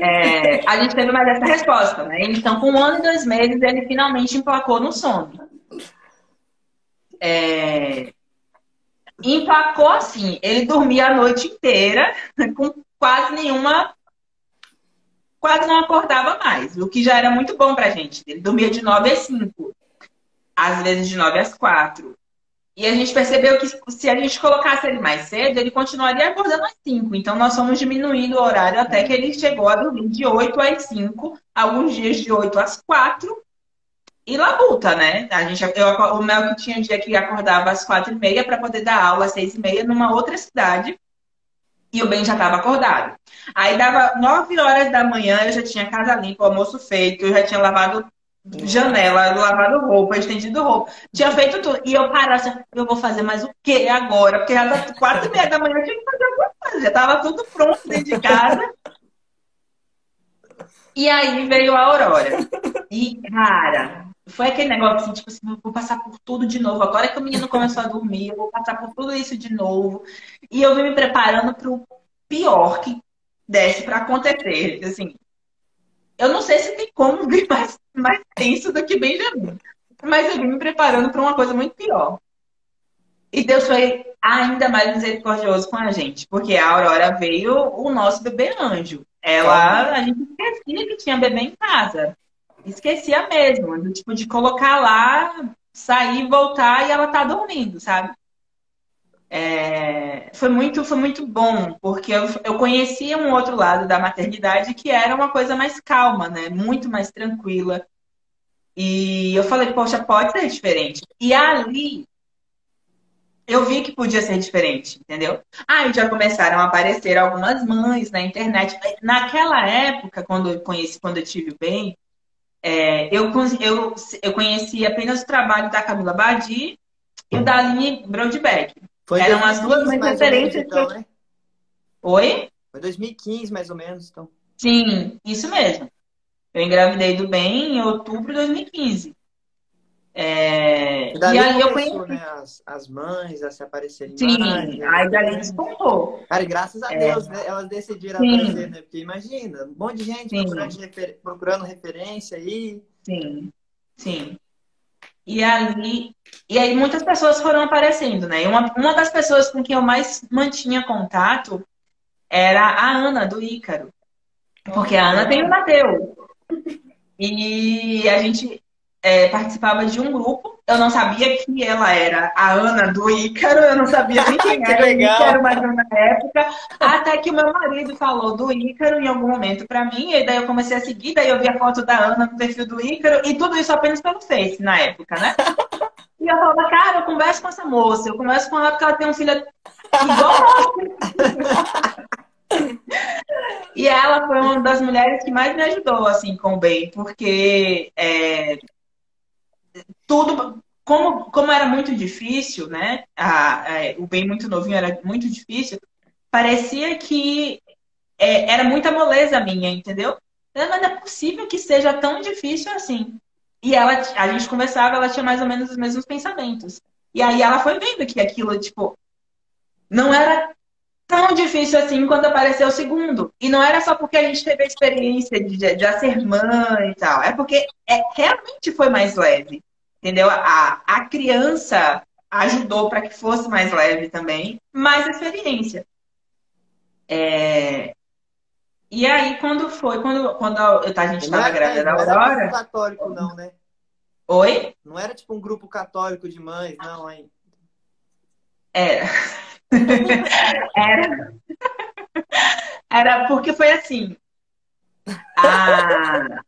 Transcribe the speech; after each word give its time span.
é, 0.02 0.62
a 0.68 0.82
gente 0.82 0.96
teve 0.96 1.12
mais 1.12 1.28
essa 1.28 1.46
resposta, 1.46 2.04
né? 2.04 2.22
Então, 2.22 2.60
com 2.60 2.72
um 2.72 2.84
ano 2.84 3.00
e 3.00 3.02
dois 3.02 3.26
meses, 3.26 3.62
ele 3.62 3.88
finalmente 3.88 4.38
emplacou 4.38 4.80
no 4.80 4.92
sono. 4.92 5.50
É, 7.22 8.14
empacou 9.24 9.90
assim, 9.90 10.40
ele 10.42 10.66
dormia 10.66 11.08
a 11.08 11.16
noite 11.16 11.48
inteira 11.48 12.14
com 12.56 12.74
quase 12.98 13.34
nenhuma 13.34 13.94
quase 15.40 15.68
não 15.68 15.80
acordava 15.80 16.38
mais, 16.44 16.78
o 16.78 16.88
que 16.88 17.02
já 17.02 17.18
era 17.18 17.32
muito 17.32 17.56
bom 17.56 17.74
pra 17.74 17.92
gente. 17.92 18.24
Ele 18.28 18.42
dormia 18.42 18.70
de 18.70 18.82
9 18.82 19.12
às 19.12 19.20
5, 19.20 19.76
às 20.56 20.84
vezes 20.84 21.08
de 21.08 21.16
9 21.16 21.40
às 21.40 21.58
4. 21.58 22.19
E 22.80 22.88
a 22.88 22.96
gente 22.96 23.14
percebeu 23.14 23.60
que 23.60 23.68
se 23.92 24.10
a 24.10 24.16
gente 24.16 24.40
colocasse 24.40 24.88
ele 24.88 25.02
mais 25.02 25.24
cedo, 25.24 25.60
ele 25.60 25.70
continuaria 25.70 26.30
acordando 26.30 26.64
às 26.64 26.74
5. 26.88 27.14
Então 27.14 27.36
nós 27.36 27.54
fomos 27.54 27.78
diminuindo 27.78 28.38
o 28.38 28.42
horário 28.42 28.80
até 28.80 29.04
que 29.04 29.12
ele 29.12 29.34
chegou 29.34 29.68
a 29.68 29.76
dormir 29.76 30.08
de 30.08 30.26
8 30.26 30.62
às 30.62 30.84
5, 30.84 31.38
alguns 31.54 31.94
dias 31.94 32.22
de 32.22 32.32
8 32.32 32.58
às 32.58 32.82
4. 32.82 33.44
E 34.26 34.38
labuta, 34.38 34.96
né? 34.96 35.28
A 35.30 35.44
gente, 35.44 35.62
eu, 35.78 35.88
o 36.16 36.24
Mel 36.24 36.56
que 36.56 36.64
tinha 36.64 36.78
um 36.78 36.82
dia 36.82 36.98
que 36.98 37.14
acordava 37.18 37.70
às 37.70 37.84
4 37.84 38.14
e 38.14 38.16
meia 38.16 38.46
para 38.46 38.58
poder 38.58 38.82
dar 38.82 39.04
aula 39.04 39.26
às 39.26 39.34
6 39.34 39.56
e 39.56 39.60
meia 39.60 39.84
numa 39.84 40.16
outra 40.16 40.38
cidade. 40.38 40.98
E 41.92 42.02
o 42.02 42.08
Ben 42.08 42.24
já 42.24 42.32
estava 42.32 42.56
acordado. 42.56 43.14
Aí 43.54 43.78
dava 43.78 44.18
9 44.22 44.58
horas 44.58 44.90
da 44.90 45.04
manhã, 45.04 45.42
eu 45.44 45.52
já 45.52 45.64
tinha 45.64 45.90
casa 45.90 46.16
limpa, 46.16 46.46
almoço 46.46 46.80
feito, 46.80 47.26
eu 47.26 47.34
já 47.34 47.44
tinha 47.44 47.60
lavado 47.60 48.10
janela, 48.64 49.36
lavado 49.36 49.86
roupa, 49.86 50.18
estendido 50.18 50.64
roupa. 50.64 50.92
Tinha 51.14 51.32
feito 51.32 51.62
tudo. 51.62 51.82
E 51.86 51.94
eu 51.94 52.12
parava 52.12 52.36
assim, 52.36 52.54
eu 52.74 52.86
vou 52.86 52.96
fazer 52.96 53.22
mais 53.22 53.44
o 53.44 53.50
quê 53.62 53.88
agora? 53.90 54.40
Porque 54.40 54.54
já 54.54 54.94
quatro 54.94 55.28
e 55.28 55.32
meia 55.32 55.48
da 55.48 55.60
manhã 55.60 55.78
eu 55.78 55.84
tinha 55.84 55.98
que 55.98 56.06
fazer 56.06 56.24
alguma 56.24 56.52
coisa. 56.60 56.82
Já 56.82 56.92
tava 56.92 57.22
tudo 57.22 57.46
pronto 57.46 57.88
dentro 57.88 58.06
de 58.06 58.20
casa. 58.20 58.74
E 60.96 61.10
aí 61.10 61.48
veio 61.48 61.76
a 61.76 61.82
Aurora. 61.82 62.30
E, 62.92 63.22
cara, 63.30 64.08
foi 64.28 64.48
aquele 64.48 64.70
negócio 64.70 64.98
assim, 64.98 65.14
tipo 65.14 65.30
assim, 65.30 65.40
vou 65.64 65.72
passar 65.72 66.04
por 66.04 66.18
tudo 66.20 66.46
de 66.46 66.60
novo. 66.60 66.82
Agora 66.84 67.08
que 67.08 67.18
o 67.18 67.22
menino 67.22 67.48
começou 67.48 67.84
a 67.84 67.88
dormir, 67.88 68.30
eu 68.30 68.36
vou 68.36 68.50
passar 68.50 68.76
por 68.76 68.94
tudo 68.94 69.14
isso 69.14 69.38
de 69.38 69.54
novo. 69.54 70.04
E 70.52 70.62
eu 70.62 70.76
vim 70.76 70.84
me 70.84 70.96
preparando 70.96 71.54
para 71.54 71.70
o 71.70 71.86
pior 72.28 72.82
que 72.82 73.00
desse 73.48 73.84
para 73.84 73.98
acontecer. 73.98 74.80
Assim, 74.84 75.16
eu 76.18 76.30
não 76.30 76.42
sei 76.42 76.60
se 76.60 76.76
tem 76.76 76.92
como 76.94 77.28
vir 77.28 77.48
mais, 77.50 77.80
mais 78.00 78.22
tenso 78.36 78.72
do 78.72 78.86
que 78.86 78.98
Benjamin. 78.98 79.58
Mas 80.04 80.28
eu 80.28 80.42
vim 80.42 80.48
me 80.48 80.60
preparando 80.60 81.12
para 81.12 81.22
uma 81.22 81.34
coisa 81.34 81.54
muito 81.54 81.76
pior. 81.76 82.20
E 83.32 83.44
Deus 83.44 83.68
foi 83.68 84.06
ainda 84.22 84.70
mais 84.70 84.96
misericordioso 84.96 85.70
com 85.70 85.78
a 85.78 85.92
gente, 85.92 86.28
porque 86.28 86.56
a 86.56 86.70
Aurora 86.72 87.18
veio 87.18 87.56
o 87.56 87.92
nosso 87.92 88.24
bebê 88.24 88.56
anjo. 88.60 89.06
Ela, 89.22 89.92
a 89.92 90.02
gente 90.02 90.22
esquecia 90.22 90.88
que 90.88 90.98
tinha 90.98 91.18
bebê 91.18 91.42
em 91.42 91.56
casa. 91.56 92.18
Esquecia 92.66 93.28
mesmo, 93.28 93.82
do 93.82 93.92
tipo 93.92 94.14
de 94.14 94.26
colocar 94.26 94.80
lá, 94.80 95.54
sair, 95.74 96.28
voltar 96.28 96.88
e 96.88 96.92
ela 96.92 97.08
tá 97.08 97.24
dormindo, 97.24 97.80
sabe? 97.80 98.12
É, 99.32 100.32
foi 100.34 100.50
muito 100.50 100.84
foi 100.84 100.98
muito 100.98 101.28
bom 101.28 101.78
porque 101.80 102.12
eu, 102.12 102.28
eu 102.44 102.58
conhecia 102.58 103.16
um 103.16 103.32
outro 103.32 103.56
lado 103.56 103.88
da 103.88 104.00
maternidade 104.00 104.74
que 104.74 104.90
era 104.90 105.14
uma 105.14 105.30
coisa 105.30 105.56
mais 105.56 105.80
calma 105.80 106.28
né? 106.28 106.50
Muito 106.50 106.90
mais 106.90 107.12
tranquila. 107.12 107.86
E 108.76 109.36
eu 109.36 109.44
falei 109.44 109.72
poxa 109.74 110.04
pode 110.04 110.32
ser 110.32 110.48
diferente. 110.48 111.02
E 111.22 111.32
ali 111.34 112.08
eu 113.48 113.66
vi 113.66 113.82
que 113.84 113.92
podia 113.92 114.22
ser 114.22 114.40
diferente 114.40 115.00
entendeu? 115.00 115.42
Aí 115.68 115.94
já 115.94 116.10
começaram 116.10 116.60
a 116.60 116.64
aparecer 116.64 117.16
algumas 117.18 117.64
mães 117.64 118.10
na 118.10 118.22
internet. 118.22 118.80
Naquela 119.04 119.68
época 119.68 120.24
quando 120.24 120.52
eu 120.52 120.60
conheci 120.62 121.00
quando 121.00 121.18
eu 121.18 121.24
tive 121.24 121.56
bem 121.60 121.96
é, 122.64 123.16
eu, 123.16 123.32
eu, 123.62 123.96
eu 124.24 124.34
conheci 124.34 124.86
apenas 124.88 125.22
o 125.22 125.26
trabalho 125.26 125.72
da 125.72 125.84
Camila 125.84 126.14
Badi 126.14 126.80
e 127.32 127.38
o 127.38 127.44
da 127.44 127.58
Aline 127.58 128.04
Brodbeck 128.08 128.74
foi 129.10 129.22
Eram 129.22 129.44
as 129.44 129.60
duas 129.60 129.90
referências. 129.90 130.64
Então, 130.64 130.88
né? 130.88 131.04
Oi? 132.00 132.48
Foi 132.72 132.80
2015, 132.80 133.52
mais 133.52 133.72
ou 133.72 133.76
menos, 133.76 134.12
então. 134.12 134.30
Sim, 134.56 135.20
isso 135.26 135.50
mesmo. 135.50 135.90
Eu 136.54 136.62
engravidei 136.62 137.16
do 137.16 137.28
bem 137.28 137.78
em 137.78 137.82
outubro 137.82 138.28
de 138.28 138.34
2015. 138.34 139.16
É... 140.14 141.12
E, 141.12 141.18
e 141.18 141.40
aí 141.40 141.60
eu 141.60 141.74
conheci 141.74 141.98
né, 142.08 142.24
as, 142.34 142.62
as 142.68 142.88
mães 142.88 143.42
a 143.42 143.50
se 143.50 143.64
aparecerem 143.64 144.16
Sim, 144.16 144.38
mais. 144.38 144.70
Sim, 144.70 144.84
aí 144.84 145.10
dali 145.10 145.38
despontou. 145.38 146.24
Cara, 146.30 146.46
graças 146.46 146.84
a 146.84 146.90
Deus, 146.90 147.28
é. 147.28 147.32
né, 147.32 147.48
elas 147.48 147.68
decidiram 147.68 148.20
Sim. 148.20 148.36
aparecer, 148.36 148.70
né? 148.70 148.82
Porque 148.84 149.00
imagina, 149.00 149.64
um 149.64 149.76
monte 149.76 149.98
de 149.98 150.04
gente 150.04 150.36
procurando, 150.36 150.78
refer... 150.78 151.20
procurando 151.24 151.66
referência 151.66 152.38
aí. 152.38 152.84
Sim, 153.02 153.52
sim. 153.98 154.38
E 155.30 155.44
ali, 155.44 156.16
e 156.50 156.58
aí 156.58 156.76
muitas 156.76 157.04
pessoas 157.04 157.40
foram 157.40 157.62
aparecendo, 157.62 158.28
né? 158.28 158.44
E 158.44 158.48
uma, 158.48 158.74
uma 158.76 158.96
das 158.96 159.12
pessoas 159.12 159.52
com 159.52 159.62
quem 159.62 159.76
eu 159.76 159.82
mais 159.82 160.26
mantinha 160.32 160.84
contato 160.84 161.64
era 162.28 162.66
a 162.66 162.90
Ana, 162.90 163.28
do 163.28 163.40
Ícaro. 163.40 163.94
Porque 164.74 164.96
a 164.98 165.12
Ana 165.12 165.28
tem 165.28 165.44
o 165.44 165.48
Mateu. 165.48 166.18
E 167.20 168.10
a 168.10 168.24
gente 168.24 168.60
é, 169.04 169.30
participava 169.30 169.86
de 169.86 170.02
um 170.02 170.12
grupo. 170.12 170.59
Eu 170.70 170.78
não 170.78 170.92
sabia 170.92 171.36
que 171.38 171.64
ela 171.64 171.92
era 171.92 172.32
a 172.36 172.52
Ana 172.52 172.94
do 172.94 173.10
Ícaro, 173.10 173.60
eu 173.60 173.76
não 173.76 173.88
sabia 173.88 174.24
nem 174.30 174.38
quem 174.38 174.64
era 174.64 174.86
o 174.86 174.90
Ícaro 174.90 175.42
mais 175.42 175.60
na 175.60 175.84
época. 175.92 176.46
Até 176.80 177.18
que 177.18 177.32
o 177.32 177.34
meu 177.34 177.52
marido 177.52 177.96
falou 177.96 178.38
do 178.38 178.52
Ícaro 178.52 179.00
em 179.00 179.08
algum 179.08 179.28
momento 179.28 179.66
para 179.68 179.86
mim, 179.86 180.14
e 180.14 180.24
daí 180.24 180.36
eu 180.36 180.46
comecei 180.46 180.78
a 180.78 180.80
seguir, 180.80 181.16
daí 181.16 181.30
eu 181.30 181.40
vi 181.40 181.50
a 181.50 181.58
foto 181.58 181.84
da 181.84 181.98
Ana 181.98 182.28
no 182.28 182.38
perfil 182.38 182.68
do 182.68 182.80
Ícaro, 182.80 183.28
e 183.28 183.34
tudo 183.34 183.58
isso 183.58 183.74
apenas 183.74 184.00
pelo 184.00 184.22
Face 184.22 184.62
na 184.62 184.80
época, 184.80 185.16
né? 185.20 185.36
E 186.20 186.28
eu 186.28 186.38
falava, 186.38 186.70
cara, 186.70 187.00
eu 187.00 187.06
converso 187.06 187.42
com 187.42 187.48
essa 187.48 187.66
moça, 187.66 188.10
eu 188.10 188.16
converso 188.18 188.48
com 188.50 188.60
ela 188.60 188.70
porque 188.70 188.84
ela 188.84 188.94
tem 188.94 189.08
um 189.08 189.14
filho 189.14 189.44
igual 190.04 190.34
E 193.76 193.88
ela 193.88 194.28
foi 194.28 194.40
uma 194.40 194.60
das 194.60 194.82
mulheres 194.82 195.24
que 195.24 195.32
mais 195.32 195.56
me 195.56 195.64
ajudou, 195.64 196.06
assim, 196.08 196.36
com 196.38 196.54
o 196.54 196.60
bem, 196.60 196.92
porque 196.92 197.92
é, 197.96 198.58
tudo, 200.08 200.64
como, 200.84 201.32
como 201.32 201.52
era 201.52 201.66
muito 201.66 201.96
difícil, 201.96 202.68
né? 202.68 203.04
A, 203.16 203.62
a, 203.62 203.66
o 203.98 204.08
bem 204.08 204.28
muito 204.28 204.50
novinho 204.50 204.76
era 204.76 205.00
muito 205.04 205.30
difícil, 205.30 205.80
parecia 206.32 206.98
que 206.98 207.62
é, 208.18 208.52
era 208.52 208.64
muita 208.64 208.92
moleza 208.92 209.40
minha, 209.40 209.70
entendeu? 209.70 210.18
Não 210.54 210.64
é 210.64 210.96
possível 210.98 211.48
que 211.48 211.58
seja 211.58 211.94
tão 211.94 212.22
difícil 212.22 212.72
assim. 212.74 213.20
E 213.62 213.76
ela, 213.76 213.92
a 214.16 214.28
gente 214.32 214.50
conversava, 214.50 214.96
ela 214.96 215.10
tinha 215.10 215.24
mais 215.24 215.42
ou 215.42 215.48
menos 215.48 215.70
os 215.70 215.78
mesmos 215.78 216.06
pensamentos. 216.06 216.82
E 217.14 217.22
aí 217.22 217.42
ela 217.42 217.60
foi 217.60 217.80
vendo 217.80 218.06
que 218.06 218.20
aquilo, 218.20 218.58
tipo, 218.60 218.98
não 219.90 220.14
era 220.14 220.54
tão 221.08 221.34
difícil 221.34 221.80
assim 221.80 222.06
quando 222.08 222.26
apareceu 222.26 222.68
o 222.68 222.72
segundo. 222.72 223.34
E 223.40 223.50
não 223.50 223.62
era 223.62 223.82
só 223.82 223.96
porque 223.96 224.18
a 224.18 224.24
gente 224.24 224.44
teve 224.44 224.64
a 224.64 224.68
experiência 224.68 225.44
de, 225.44 225.58
de, 225.58 225.76
de 225.76 226.00
ser 226.00 226.26
mãe 226.26 226.92
e 226.92 226.96
tal. 226.96 227.24
É 227.24 227.32
porque 227.34 227.66
é, 227.88 228.02
realmente 228.16 228.72
foi 228.72 228.90
mais 228.90 229.16
leve. 229.16 229.62
Entendeu? 230.02 230.30
A, 230.30 230.82
a 230.86 231.06
criança 231.06 232.02
ajudou 232.32 232.90
para 232.90 233.02
que 233.02 233.10
fosse 233.10 233.50
mais 233.50 233.72
leve 233.72 234.10
também, 234.10 234.62
mais 234.72 235.08
experiência. 235.08 235.86
É... 237.08 237.96
E 238.92 239.06
aí, 239.06 239.38
quando 239.40 239.70
foi, 239.70 240.02
quando, 240.02 240.36
quando 240.36 240.58
a 240.60 241.08
gente 241.08 241.26
estava 241.26 241.50
grávida 241.50 241.84
da 241.84 241.92
Aurora. 241.92 242.16
Não 242.16 242.24
era 242.24 242.36
grupo 242.36 242.52
católico, 242.52 243.10
não, 243.10 243.36
né? 243.36 243.52
Oi? 244.28 244.76
Não 244.86 244.98
era 244.98 245.14
tipo 245.14 245.34
um 245.34 245.42
grupo 245.42 245.68
católico 245.68 246.30
de 246.30 246.40
mães, 246.40 246.76
não, 246.78 247.10
hein? 247.10 247.30
Era. 248.74 249.06
era. 250.76 251.34
Era 252.90 253.28
porque 253.28 253.54
foi 253.54 253.72
assim. 253.72 254.16
A, 255.38 256.44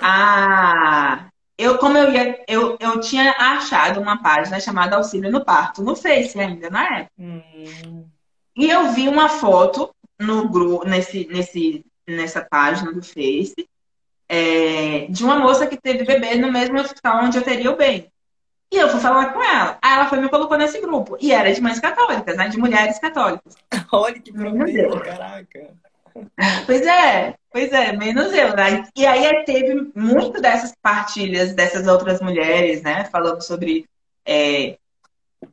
a, 0.00 1.30
eu, 1.58 1.76
como 1.76 1.98
eu 1.98 2.12
ia, 2.12 2.44
eu, 2.46 2.78
eu 2.78 3.00
tinha 3.00 3.32
achado 3.32 4.00
uma 4.00 4.22
página 4.22 4.60
chamada 4.60 4.96
Auxílio 4.96 5.30
no 5.30 5.44
Parto, 5.44 5.82
no 5.82 5.96
Face 5.96 6.38
ainda, 6.38 6.70
na 6.70 6.98
época. 6.98 7.12
Hum. 7.18 8.06
E 8.56 8.70
eu 8.70 8.92
vi 8.92 9.08
uma 9.08 9.28
foto 9.28 9.92
no 10.18 10.48
grupo, 10.48 10.86
nesse, 10.86 11.26
nesse, 11.26 11.84
nessa 12.06 12.40
página 12.40 12.92
do 12.92 13.02
Face, 13.02 13.68
é, 14.28 15.06
de 15.08 15.24
uma 15.24 15.38
moça 15.38 15.66
que 15.66 15.76
teve 15.76 16.04
bebê 16.04 16.36
no 16.36 16.52
mesmo 16.52 16.78
hospital 16.78 17.24
onde 17.24 17.38
eu 17.38 17.42
teria 17.42 17.72
o 17.72 17.76
bem. 17.76 18.08
E 18.70 18.76
eu 18.76 18.88
fui 18.88 19.00
falar 19.00 19.32
com 19.32 19.42
ela. 19.42 19.78
Aí 19.82 19.94
ela 19.94 20.08
foi 20.08 20.20
me 20.20 20.28
colocou 20.28 20.56
nesse 20.56 20.80
grupo. 20.80 21.16
E 21.20 21.32
era 21.32 21.52
de 21.52 21.60
mães 21.60 21.80
católicas, 21.80 22.36
né? 22.36 22.48
De 22.48 22.58
mulheres 22.58 22.98
católicas. 22.98 23.56
Olha 23.90 24.20
que 24.20 24.32
problema, 24.32 25.00
caraca. 25.00 25.74
Pois 26.66 26.82
é, 26.82 27.34
pois 27.50 27.72
é, 27.72 27.96
menos 27.96 28.32
eu, 28.32 28.54
né? 28.54 28.84
E 28.96 29.06
aí 29.06 29.44
teve 29.44 29.90
muito 29.94 30.40
dessas 30.40 30.74
partilhas 30.82 31.54
dessas 31.54 31.86
outras 31.86 32.20
mulheres, 32.20 32.82
né? 32.82 33.04
Falando 33.06 33.42
sobre 33.42 33.86
é, 34.24 34.78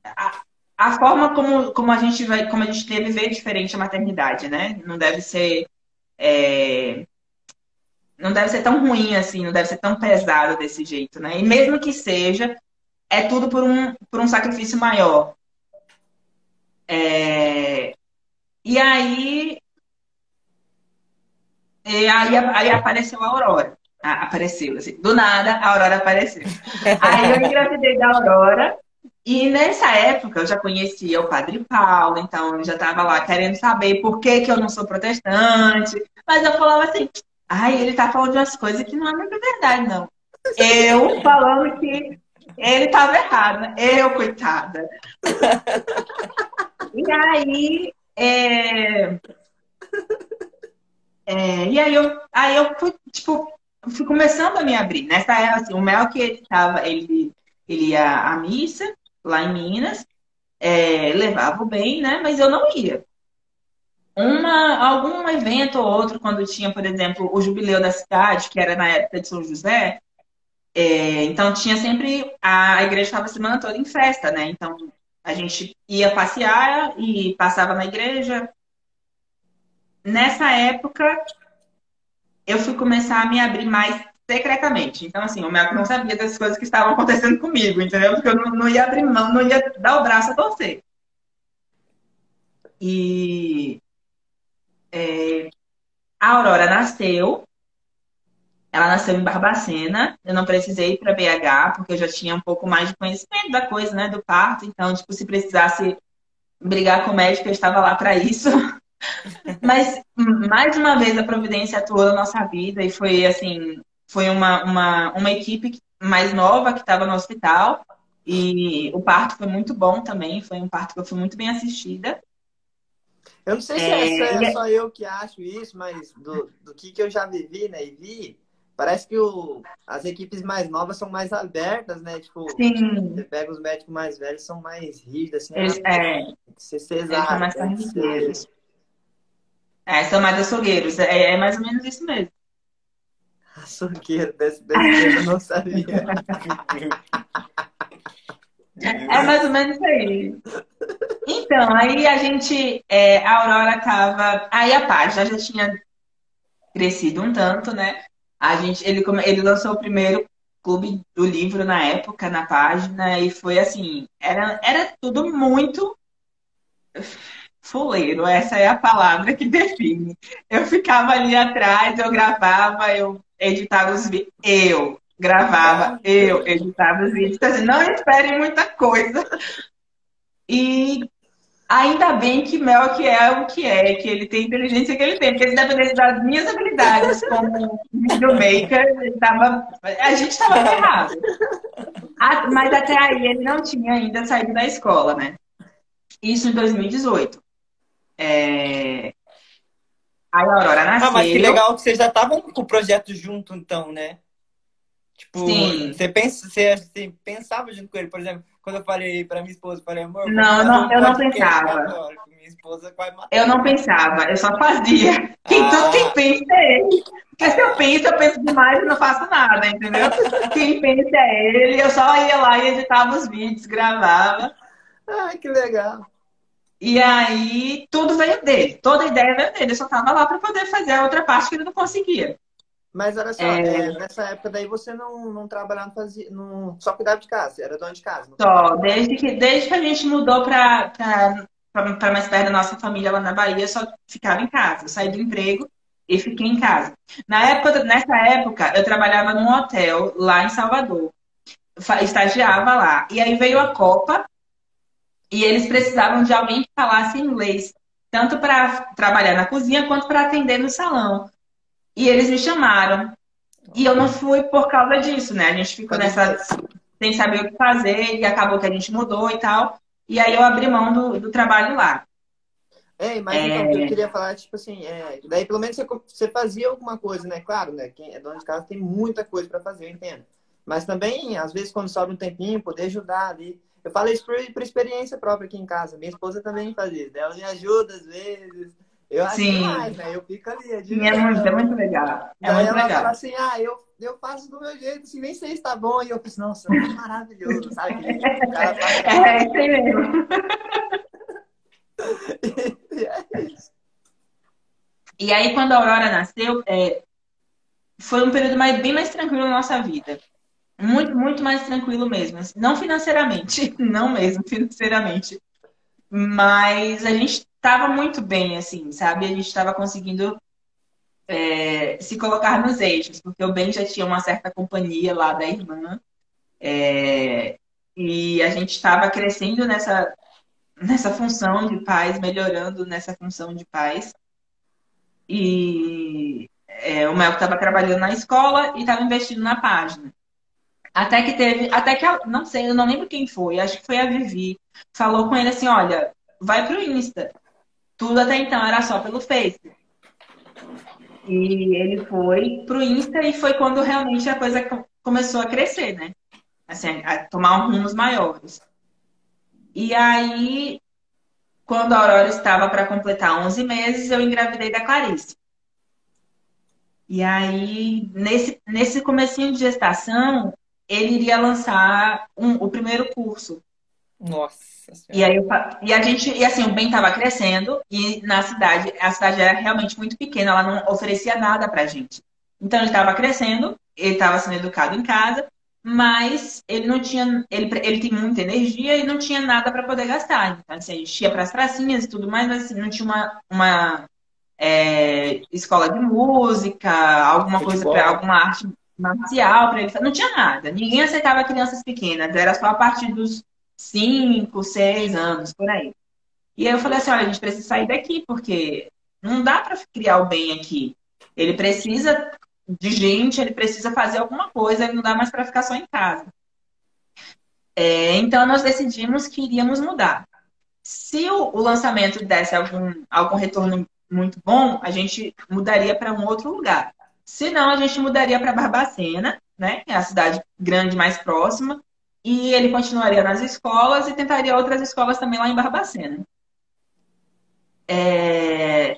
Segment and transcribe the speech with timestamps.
[0.03, 0.41] a,
[0.77, 4.47] a, forma como, como a gente vai, como a gente deve ver diferente a maternidade,
[4.47, 4.81] né?
[4.85, 5.67] Não deve ser.
[6.17, 7.05] É,
[8.17, 11.39] não deve ser tão ruim assim, não deve ser tão pesado desse jeito, né?
[11.39, 12.55] E mesmo que seja,
[13.09, 15.35] é tudo por um, por um sacrifício maior.
[16.87, 17.93] É,
[18.63, 19.59] e aí
[21.85, 23.77] E aí, aí apareceu a Aurora.
[24.03, 26.43] Ah, apareceu, assim, do nada a Aurora apareceu.
[27.01, 28.77] Aí eu engravidei da Aurora.
[29.25, 33.55] E nessa época eu já conhecia o Padre Paulo, então eu já estava lá querendo
[33.55, 36.03] saber por que, que eu não sou protestante.
[36.27, 37.09] Mas eu falava assim,
[37.49, 40.07] ai, ele tá falando umas coisas que não é muito verdade, não.
[40.57, 42.19] Eu falando que
[42.57, 43.75] ele estava errado, né?
[43.77, 44.87] Eu, coitada.
[46.93, 49.19] e aí, é...
[51.25, 53.51] É, e aí eu, aí eu fui, tipo,
[53.89, 55.03] fui começando a me abrir.
[55.03, 57.31] Nessa época, assim, o Mel que ele tava, ele,
[57.67, 60.05] ele ia à missa lá em Minas,
[60.59, 62.19] é, levava o bem, né?
[62.21, 63.03] Mas eu não ia.
[64.15, 68.75] Uma, algum evento ou outro, quando tinha, por exemplo, o jubileu da cidade, que era
[68.75, 69.99] na época de São José,
[70.73, 74.49] é, então tinha sempre a igreja estava a semana toda em festa, né?
[74.49, 74.75] Então
[75.23, 78.49] a gente ia passear e passava na igreja.
[80.05, 81.25] Nessa época
[82.45, 85.05] eu fui começar a me abrir mais secretamente.
[85.05, 88.13] Então, assim, o Melco não sabia das coisas que estavam acontecendo comigo, entendeu?
[88.13, 90.83] Porque eu não, não ia abrir mão, não ia dar o braço a torcer.
[92.79, 93.81] E
[94.91, 95.49] é,
[96.19, 97.43] a Aurora nasceu.
[98.71, 100.19] Ela nasceu em Barbacena.
[100.23, 103.51] Eu não precisei ir para BH, porque eu já tinha um pouco mais de conhecimento
[103.51, 104.07] da coisa, né?
[104.07, 104.65] Do parto.
[104.65, 105.97] Então, tipo, se precisasse
[106.61, 108.49] brigar com o médico, eu estava lá para isso.
[109.61, 114.63] Mas, mais uma vez, a Providência atuou na nossa vida e foi, assim, foi uma,
[114.63, 117.85] uma, uma equipe mais nova que estava no hospital.
[118.25, 120.41] E o parto foi muito bom também.
[120.41, 122.21] Foi um parto que eu fui muito bem assistida.
[123.45, 126.73] Eu não sei se é, é, é só eu que acho isso, mas do, do
[126.73, 128.39] que, que eu já vivi, né, e vi,
[128.75, 132.19] parece que o, as equipes mais novas são mais abertas, né?
[132.19, 133.13] Tipo, Sim.
[133.13, 135.53] você pega os médicos mais velhos, são mais rígidos, assim.
[135.55, 138.47] Eles, é, é ser cesárea, mais.
[139.85, 140.97] É, são mais açougueiros.
[140.99, 142.31] É, é mais ou menos isso mesmo.
[143.55, 145.85] Açougueiro, desse, desse eu não sabia.
[148.77, 150.35] É mais ou menos isso aí.
[151.27, 154.49] Então, aí a gente, é, a Aurora tava.
[154.51, 155.81] Aí a página já tinha
[156.73, 158.03] crescido um tanto, né?
[158.37, 160.25] A gente, ele, ele lançou o primeiro
[160.61, 165.97] clube do livro na época, na página, e foi assim, era, era tudo muito
[167.65, 170.15] fuleiro, essa é a palavra que define.
[170.49, 177.13] Eu ficava ali atrás, eu gravava, eu editava os vídeos, eu gravava, eu editava os
[177.13, 179.27] vídeos, então, assim, não esperem muita coisa.
[180.47, 181.09] E
[181.67, 185.17] ainda bem que Mel que é o que é, que ele tem inteligência que ele
[185.17, 191.15] tem, porque se dependesse das minhas habilidades como videomaker, tava, a gente estava errado.
[192.53, 195.33] Mas até aí ele não tinha ainda saído da escola, né?
[196.21, 197.43] Isso em 2018.
[198.17, 199.13] É...
[200.31, 201.09] Aí a Aurora nasceu.
[201.09, 204.17] Ah, mas que legal que vocês já estavam com o projeto junto, então, né?
[205.17, 205.93] Tipo, Sim.
[205.93, 209.53] você, pensa, você assim, pensava junto com ele, por exemplo, quando eu falei pra minha
[209.53, 211.79] esposa, falei, amor, não, não eu não pensava.
[211.79, 213.29] Agora, minha esposa vai matar.
[213.31, 215.35] Eu não pensava, eu só fazia.
[215.45, 215.69] Quem, ah.
[215.69, 217.03] Tudo quem pensa é ele.
[217.29, 220.09] Porque se eu penso, eu penso demais e não faço nada, entendeu?
[220.51, 224.53] quem pensa é ele, eu só ia lá e editava os vídeos, gravava.
[225.07, 226.05] Ai, que legal.
[226.79, 229.71] E aí tudo veio dele, toda a ideia veio dele.
[229.71, 232.37] Eu só tava lá para poder fazer a outra parte que ele não conseguia.
[232.95, 233.61] Mas olha só, é...
[233.61, 237.77] É, nessa época daí você não, não trabalhava, fazia, não, só cuidava de casa, era
[237.77, 238.31] dona de casa.
[238.39, 240.93] Só, desde que, desde que a gente mudou para
[241.73, 244.85] mais perto da nossa família lá na Bahia, eu só ficava em casa.
[244.85, 245.69] Eu saí do emprego
[246.07, 246.93] e fiquei em casa.
[247.27, 251.11] Na época, nessa época, eu trabalhava num hotel lá em Salvador.
[252.01, 253.07] Estagiava lá.
[253.11, 254.25] E aí veio a Copa
[255.31, 257.73] e eles precisavam de alguém que falasse inglês,
[258.11, 261.29] tanto para trabalhar na cozinha quanto para atender no salão.
[261.95, 263.13] E eles me chamaram.
[263.73, 265.49] E eu não fui por causa disso, né?
[265.49, 266.37] A gente ficou nessa
[267.01, 269.79] sem saber o que fazer e acabou que a gente mudou e tal.
[270.07, 272.05] E aí eu abri mão do, do trabalho lá.
[272.97, 273.47] É, mas é...
[273.47, 277.27] então, eu queria falar, tipo assim, é, daí pelo menos você, você fazia alguma coisa,
[277.27, 277.41] né?
[277.41, 277.89] Claro, né?
[277.89, 280.23] Quem é dono de casa tem muita coisa para fazer, eu entendo.
[280.65, 283.61] Mas também, às vezes, quando sobra um tempinho, poder ajudar ali.
[283.85, 285.95] Eu falo isso por, por experiência própria aqui em casa.
[285.95, 287.15] Minha esposa também faz isso.
[287.15, 288.75] Ela me ajuda às vezes.
[289.11, 290.15] Eu acho demais, né?
[290.15, 290.83] Eu fico ali.
[290.83, 292.31] Sim, é muito, é muito legal.
[292.41, 292.97] É Daí muito ela legal.
[292.97, 296.01] fala assim, ah, eu, eu faço do meu jeito, assim, nem sei se tá bom.
[296.01, 297.93] E eu penso, nossa, é maravilhoso, sabe?
[298.09, 300.01] é, isso aí mesmo.
[302.91, 303.71] e é isso.
[305.19, 307.03] E aí, quando a Aurora nasceu, é,
[307.99, 310.19] foi um período mais, bem mais tranquilo na nossa vida.
[310.77, 312.39] Muito, muito mais tranquilo mesmo.
[312.55, 315.39] Não financeiramente, não mesmo financeiramente.
[316.09, 319.25] Mas a gente estava muito bem, assim, sabe?
[319.25, 320.39] A gente estava conseguindo
[321.27, 325.45] é, se colocar nos eixos, porque o Ben já tinha uma certa companhia lá da
[325.45, 325.99] irmã.
[326.59, 327.57] É,
[327.95, 330.13] e a gente estava crescendo nessa,
[330.81, 334.13] nessa função de pais, melhorando nessa função de pais.
[335.27, 340.13] E é, o Mel estava trabalhando na escola e estava investindo na página.
[340.95, 343.99] Até que teve, até que, não sei, eu não lembro quem foi, acho que foi
[343.99, 344.57] a Vivi,
[344.93, 347.33] falou com ele assim, olha, vai pro Insta.
[347.97, 349.59] Tudo até então era só pelo Face.
[351.27, 354.65] E ele foi pro Insta e foi quando realmente a coisa
[355.03, 356.13] começou a crescer, né?
[356.65, 358.61] Assim, a tomar rumos maiores.
[359.73, 360.79] E aí,
[361.65, 365.35] quando a Aurora estava para completar 11 meses, eu engravidei da Clarice.
[367.09, 370.53] E aí, nesse, nesse comecinho de gestação,
[370.87, 373.61] ele iria lançar um, o primeiro curso.
[374.19, 374.65] Nossa.
[375.11, 375.47] E aí eu,
[375.81, 379.57] e a gente e assim o bem estava crescendo e na cidade a cidade era
[379.57, 382.21] realmente muito pequena, ela não oferecia nada para gente.
[382.61, 385.47] Então ele estava crescendo, ele estava sendo educado em casa,
[385.83, 390.05] mas ele não tinha ele, ele tem muita energia e não tinha nada para poder
[390.05, 390.59] gastar.
[390.63, 393.05] Então assim, a gente ia para as pracinhas e tudo mais, mas assim, não tinha
[393.05, 394.05] uma, uma
[394.57, 397.83] é, escola de música, alguma Futebol.
[397.83, 399.93] coisa para alguma arte marcial para ele.
[400.01, 400.71] Não tinha nada.
[400.71, 402.35] Ninguém aceitava crianças pequenas.
[402.35, 403.43] Era só a partir dos
[403.77, 405.93] 5, 6 anos, por aí.
[406.57, 408.89] E aí eu falei assim, olha, a gente precisa sair daqui, porque
[409.21, 410.95] não dá para criar o bem aqui.
[411.35, 412.31] Ele precisa
[412.67, 415.85] de gente, ele precisa fazer alguma coisa, ele não dá mais para ficar só em
[415.85, 416.25] casa.
[417.75, 420.27] É, então nós decidimos que iríamos mudar.
[420.81, 426.25] Se o, o lançamento desse algum, algum retorno muito bom, a gente mudaria para um
[426.25, 426.93] outro lugar.
[427.25, 429.81] Se não, a gente mudaria para Barbacena, né?
[429.83, 431.83] Que é a cidade grande mais próxima.
[432.23, 436.25] E ele continuaria nas escolas e tentaria outras escolas também lá em Barbacena.
[437.87, 438.97] É...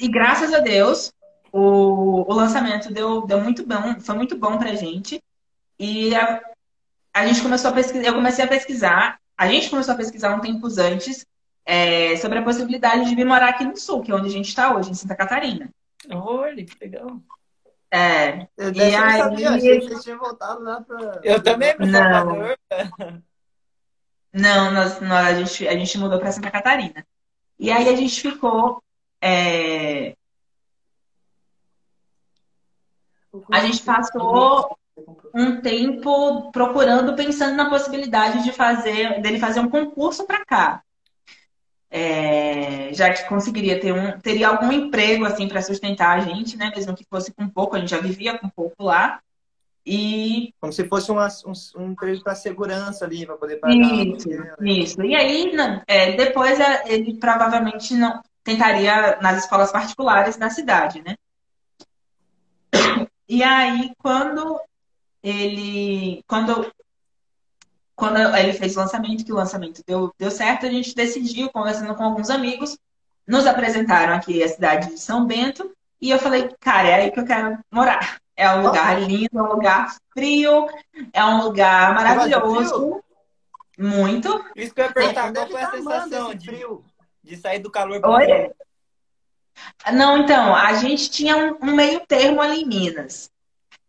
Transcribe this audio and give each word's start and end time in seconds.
E 0.00 0.08
graças 0.08 0.52
a 0.54 0.60
Deus, 0.60 1.12
o, 1.52 2.30
o 2.30 2.34
lançamento 2.34 2.92
deu, 2.92 3.26
deu 3.26 3.40
muito 3.40 3.66
bom, 3.66 4.00
foi 4.00 4.14
muito 4.14 4.36
bom 4.36 4.56
pra 4.56 4.74
gente. 4.74 5.22
E 5.78 6.14
a, 6.14 6.40
a 7.12 7.26
gente 7.26 7.42
começou 7.42 7.70
a 7.70 7.74
pesquisar, 7.74 8.06
eu 8.06 8.14
comecei 8.14 8.44
a 8.44 8.48
pesquisar, 8.48 9.20
a 9.36 9.48
gente 9.48 9.70
começou 9.70 9.94
a 9.94 9.96
pesquisar 9.96 10.34
um 10.34 10.40
tempo 10.40 10.66
antes 10.80 11.26
é, 11.64 12.16
sobre 12.16 12.38
a 12.38 12.42
possibilidade 12.42 13.08
de 13.08 13.14
vir 13.14 13.24
morar 13.24 13.50
aqui 13.50 13.64
no 13.64 13.76
sul, 13.76 14.02
que 14.02 14.10
é 14.10 14.14
onde 14.14 14.28
a 14.28 14.32
gente 14.32 14.48
está 14.48 14.74
hoje, 14.74 14.90
em 14.90 14.94
Santa 14.94 15.14
Catarina. 15.14 15.68
Olha, 16.10 16.64
que 16.64 16.76
legal. 16.80 17.20
É. 17.94 18.48
Eu 18.56 18.72
e 18.72 18.82
aí... 18.82 19.18
sabia, 19.18 19.50
achei 19.50 19.78
que 19.78 19.86
vocês 19.86 20.02
tinham 20.02 20.18
voltado 20.18 20.64
lá 20.64 20.80
pra. 20.80 21.20
Eu 21.22 21.40
também, 21.40 21.76
pro 21.76 21.88
Salvador. 21.88 22.58
Não, 24.32 24.72
nós, 24.72 25.00
nós, 25.00 25.28
a, 25.28 25.34
gente, 25.34 25.68
a 25.68 25.72
gente 25.78 25.96
mudou 25.96 26.18
para 26.18 26.32
Santa 26.32 26.50
Catarina. 26.50 27.06
E 27.56 27.70
aí 27.70 27.88
a 27.88 27.94
gente 27.94 28.20
ficou. 28.20 28.82
É... 29.22 30.16
A 33.52 33.60
gente 33.60 33.80
passou 33.84 34.76
um 35.32 35.60
tempo 35.60 36.50
procurando, 36.50 37.14
pensando 37.14 37.54
na 37.54 37.70
possibilidade 37.70 38.42
de 38.42 38.50
fazer, 38.50 39.20
dele 39.22 39.38
fazer 39.38 39.60
um 39.60 39.70
concurso 39.70 40.26
para 40.26 40.44
cá 40.44 40.84
é, 41.96 42.92
já 42.92 43.12
que 43.12 43.28
conseguiria 43.28 43.78
ter 43.78 43.94
um, 43.94 44.18
teria 44.18 44.48
algum 44.48 44.72
emprego 44.72 45.24
assim 45.24 45.46
para 45.46 45.62
sustentar 45.62 46.18
a 46.18 46.20
gente, 46.20 46.56
né? 46.56 46.72
Mesmo 46.74 46.92
que 46.92 47.06
fosse 47.08 47.32
com 47.32 47.48
pouco, 47.48 47.76
a 47.76 47.78
gente 47.78 47.90
já 47.90 48.00
vivia 48.00 48.36
com 48.36 48.48
pouco 48.48 48.82
lá. 48.82 49.20
E 49.86 50.52
como 50.60 50.72
se 50.72 50.88
fosse 50.88 51.12
uma, 51.12 51.28
um, 51.46 51.52
um 51.80 51.92
emprego 51.92 52.20
para 52.24 52.34
segurança 52.34 53.04
ali, 53.04 53.24
para 53.24 53.36
poder 53.36 53.58
pagar. 53.58 53.76
Isso, 53.76 54.28
isso. 54.60 55.02
E 55.04 55.14
aí, 55.14 55.52
é, 55.86 56.16
depois 56.16 56.58
é, 56.58 56.82
ele 56.92 57.16
provavelmente 57.20 57.94
não 57.94 58.20
tentaria 58.42 59.16
nas 59.22 59.44
escolas 59.44 59.70
particulares 59.70 60.36
da 60.36 60.50
cidade, 60.50 61.00
né? 61.00 61.14
E 63.28 63.40
aí, 63.40 63.92
quando 63.98 64.60
ele, 65.22 66.24
quando 66.26 66.72
quando 67.94 68.18
ele 68.36 68.52
fez 68.52 68.76
o 68.76 68.80
lançamento, 68.80 69.24
que 69.24 69.32
o 69.32 69.36
lançamento 69.36 69.82
deu, 69.86 70.12
deu 70.18 70.30
certo, 70.30 70.66
a 70.66 70.70
gente 70.70 70.94
decidiu, 70.94 71.50
conversando 71.50 71.94
com 71.94 72.02
alguns 72.02 72.30
amigos, 72.30 72.76
nos 73.26 73.46
apresentaram 73.46 74.14
aqui 74.14 74.42
a 74.42 74.48
cidade 74.48 74.88
de 74.90 75.00
São 75.00 75.26
Bento, 75.26 75.70
e 76.00 76.10
eu 76.10 76.18
falei, 76.18 76.50
cara, 76.60 76.88
é 76.88 76.94
aí 76.94 77.10
que 77.10 77.20
eu 77.20 77.24
quero 77.24 77.58
morar. 77.70 78.18
É 78.36 78.50
um 78.50 78.62
lugar 78.62 79.00
lindo, 79.00 79.38
é 79.38 79.42
um 79.42 79.52
lugar 79.52 79.94
frio, 80.12 80.68
é 81.12 81.24
um 81.24 81.42
lugar 81.42 81.94
maravilhoso. 81.94 83.02
Muito. 83.78 84.44
Isso 84.54 84.74
que 84.74 84.80
eu 84.80 84.86
ia 84.86 84.92
perguntar, 84.92 85.32
qual 85.32 85.48
foi 85.48 85.62
a 85.62 85.70
sensação 85.70 86.34
de, 86.34 86.46
frio? 86.46 86.84
de 87.22 87.36
sair 87.36 87.60
do 87.60 87.70
calor 87.70 88.00
para 88.00 88.10
Oi? 88.10 88.52
Não, 89.92 90.18
então, 90.18 90.54
a 90.54 90.74
gente 90.74 91.10
tinha 91.10 91.36
um, 91.36 91.56
um 91.62 91.74
meio 91.74 92.00
termo 92.00 92.40
ali 92.40 92.62
em 92.62 92.66
Minas. 92.66 93.30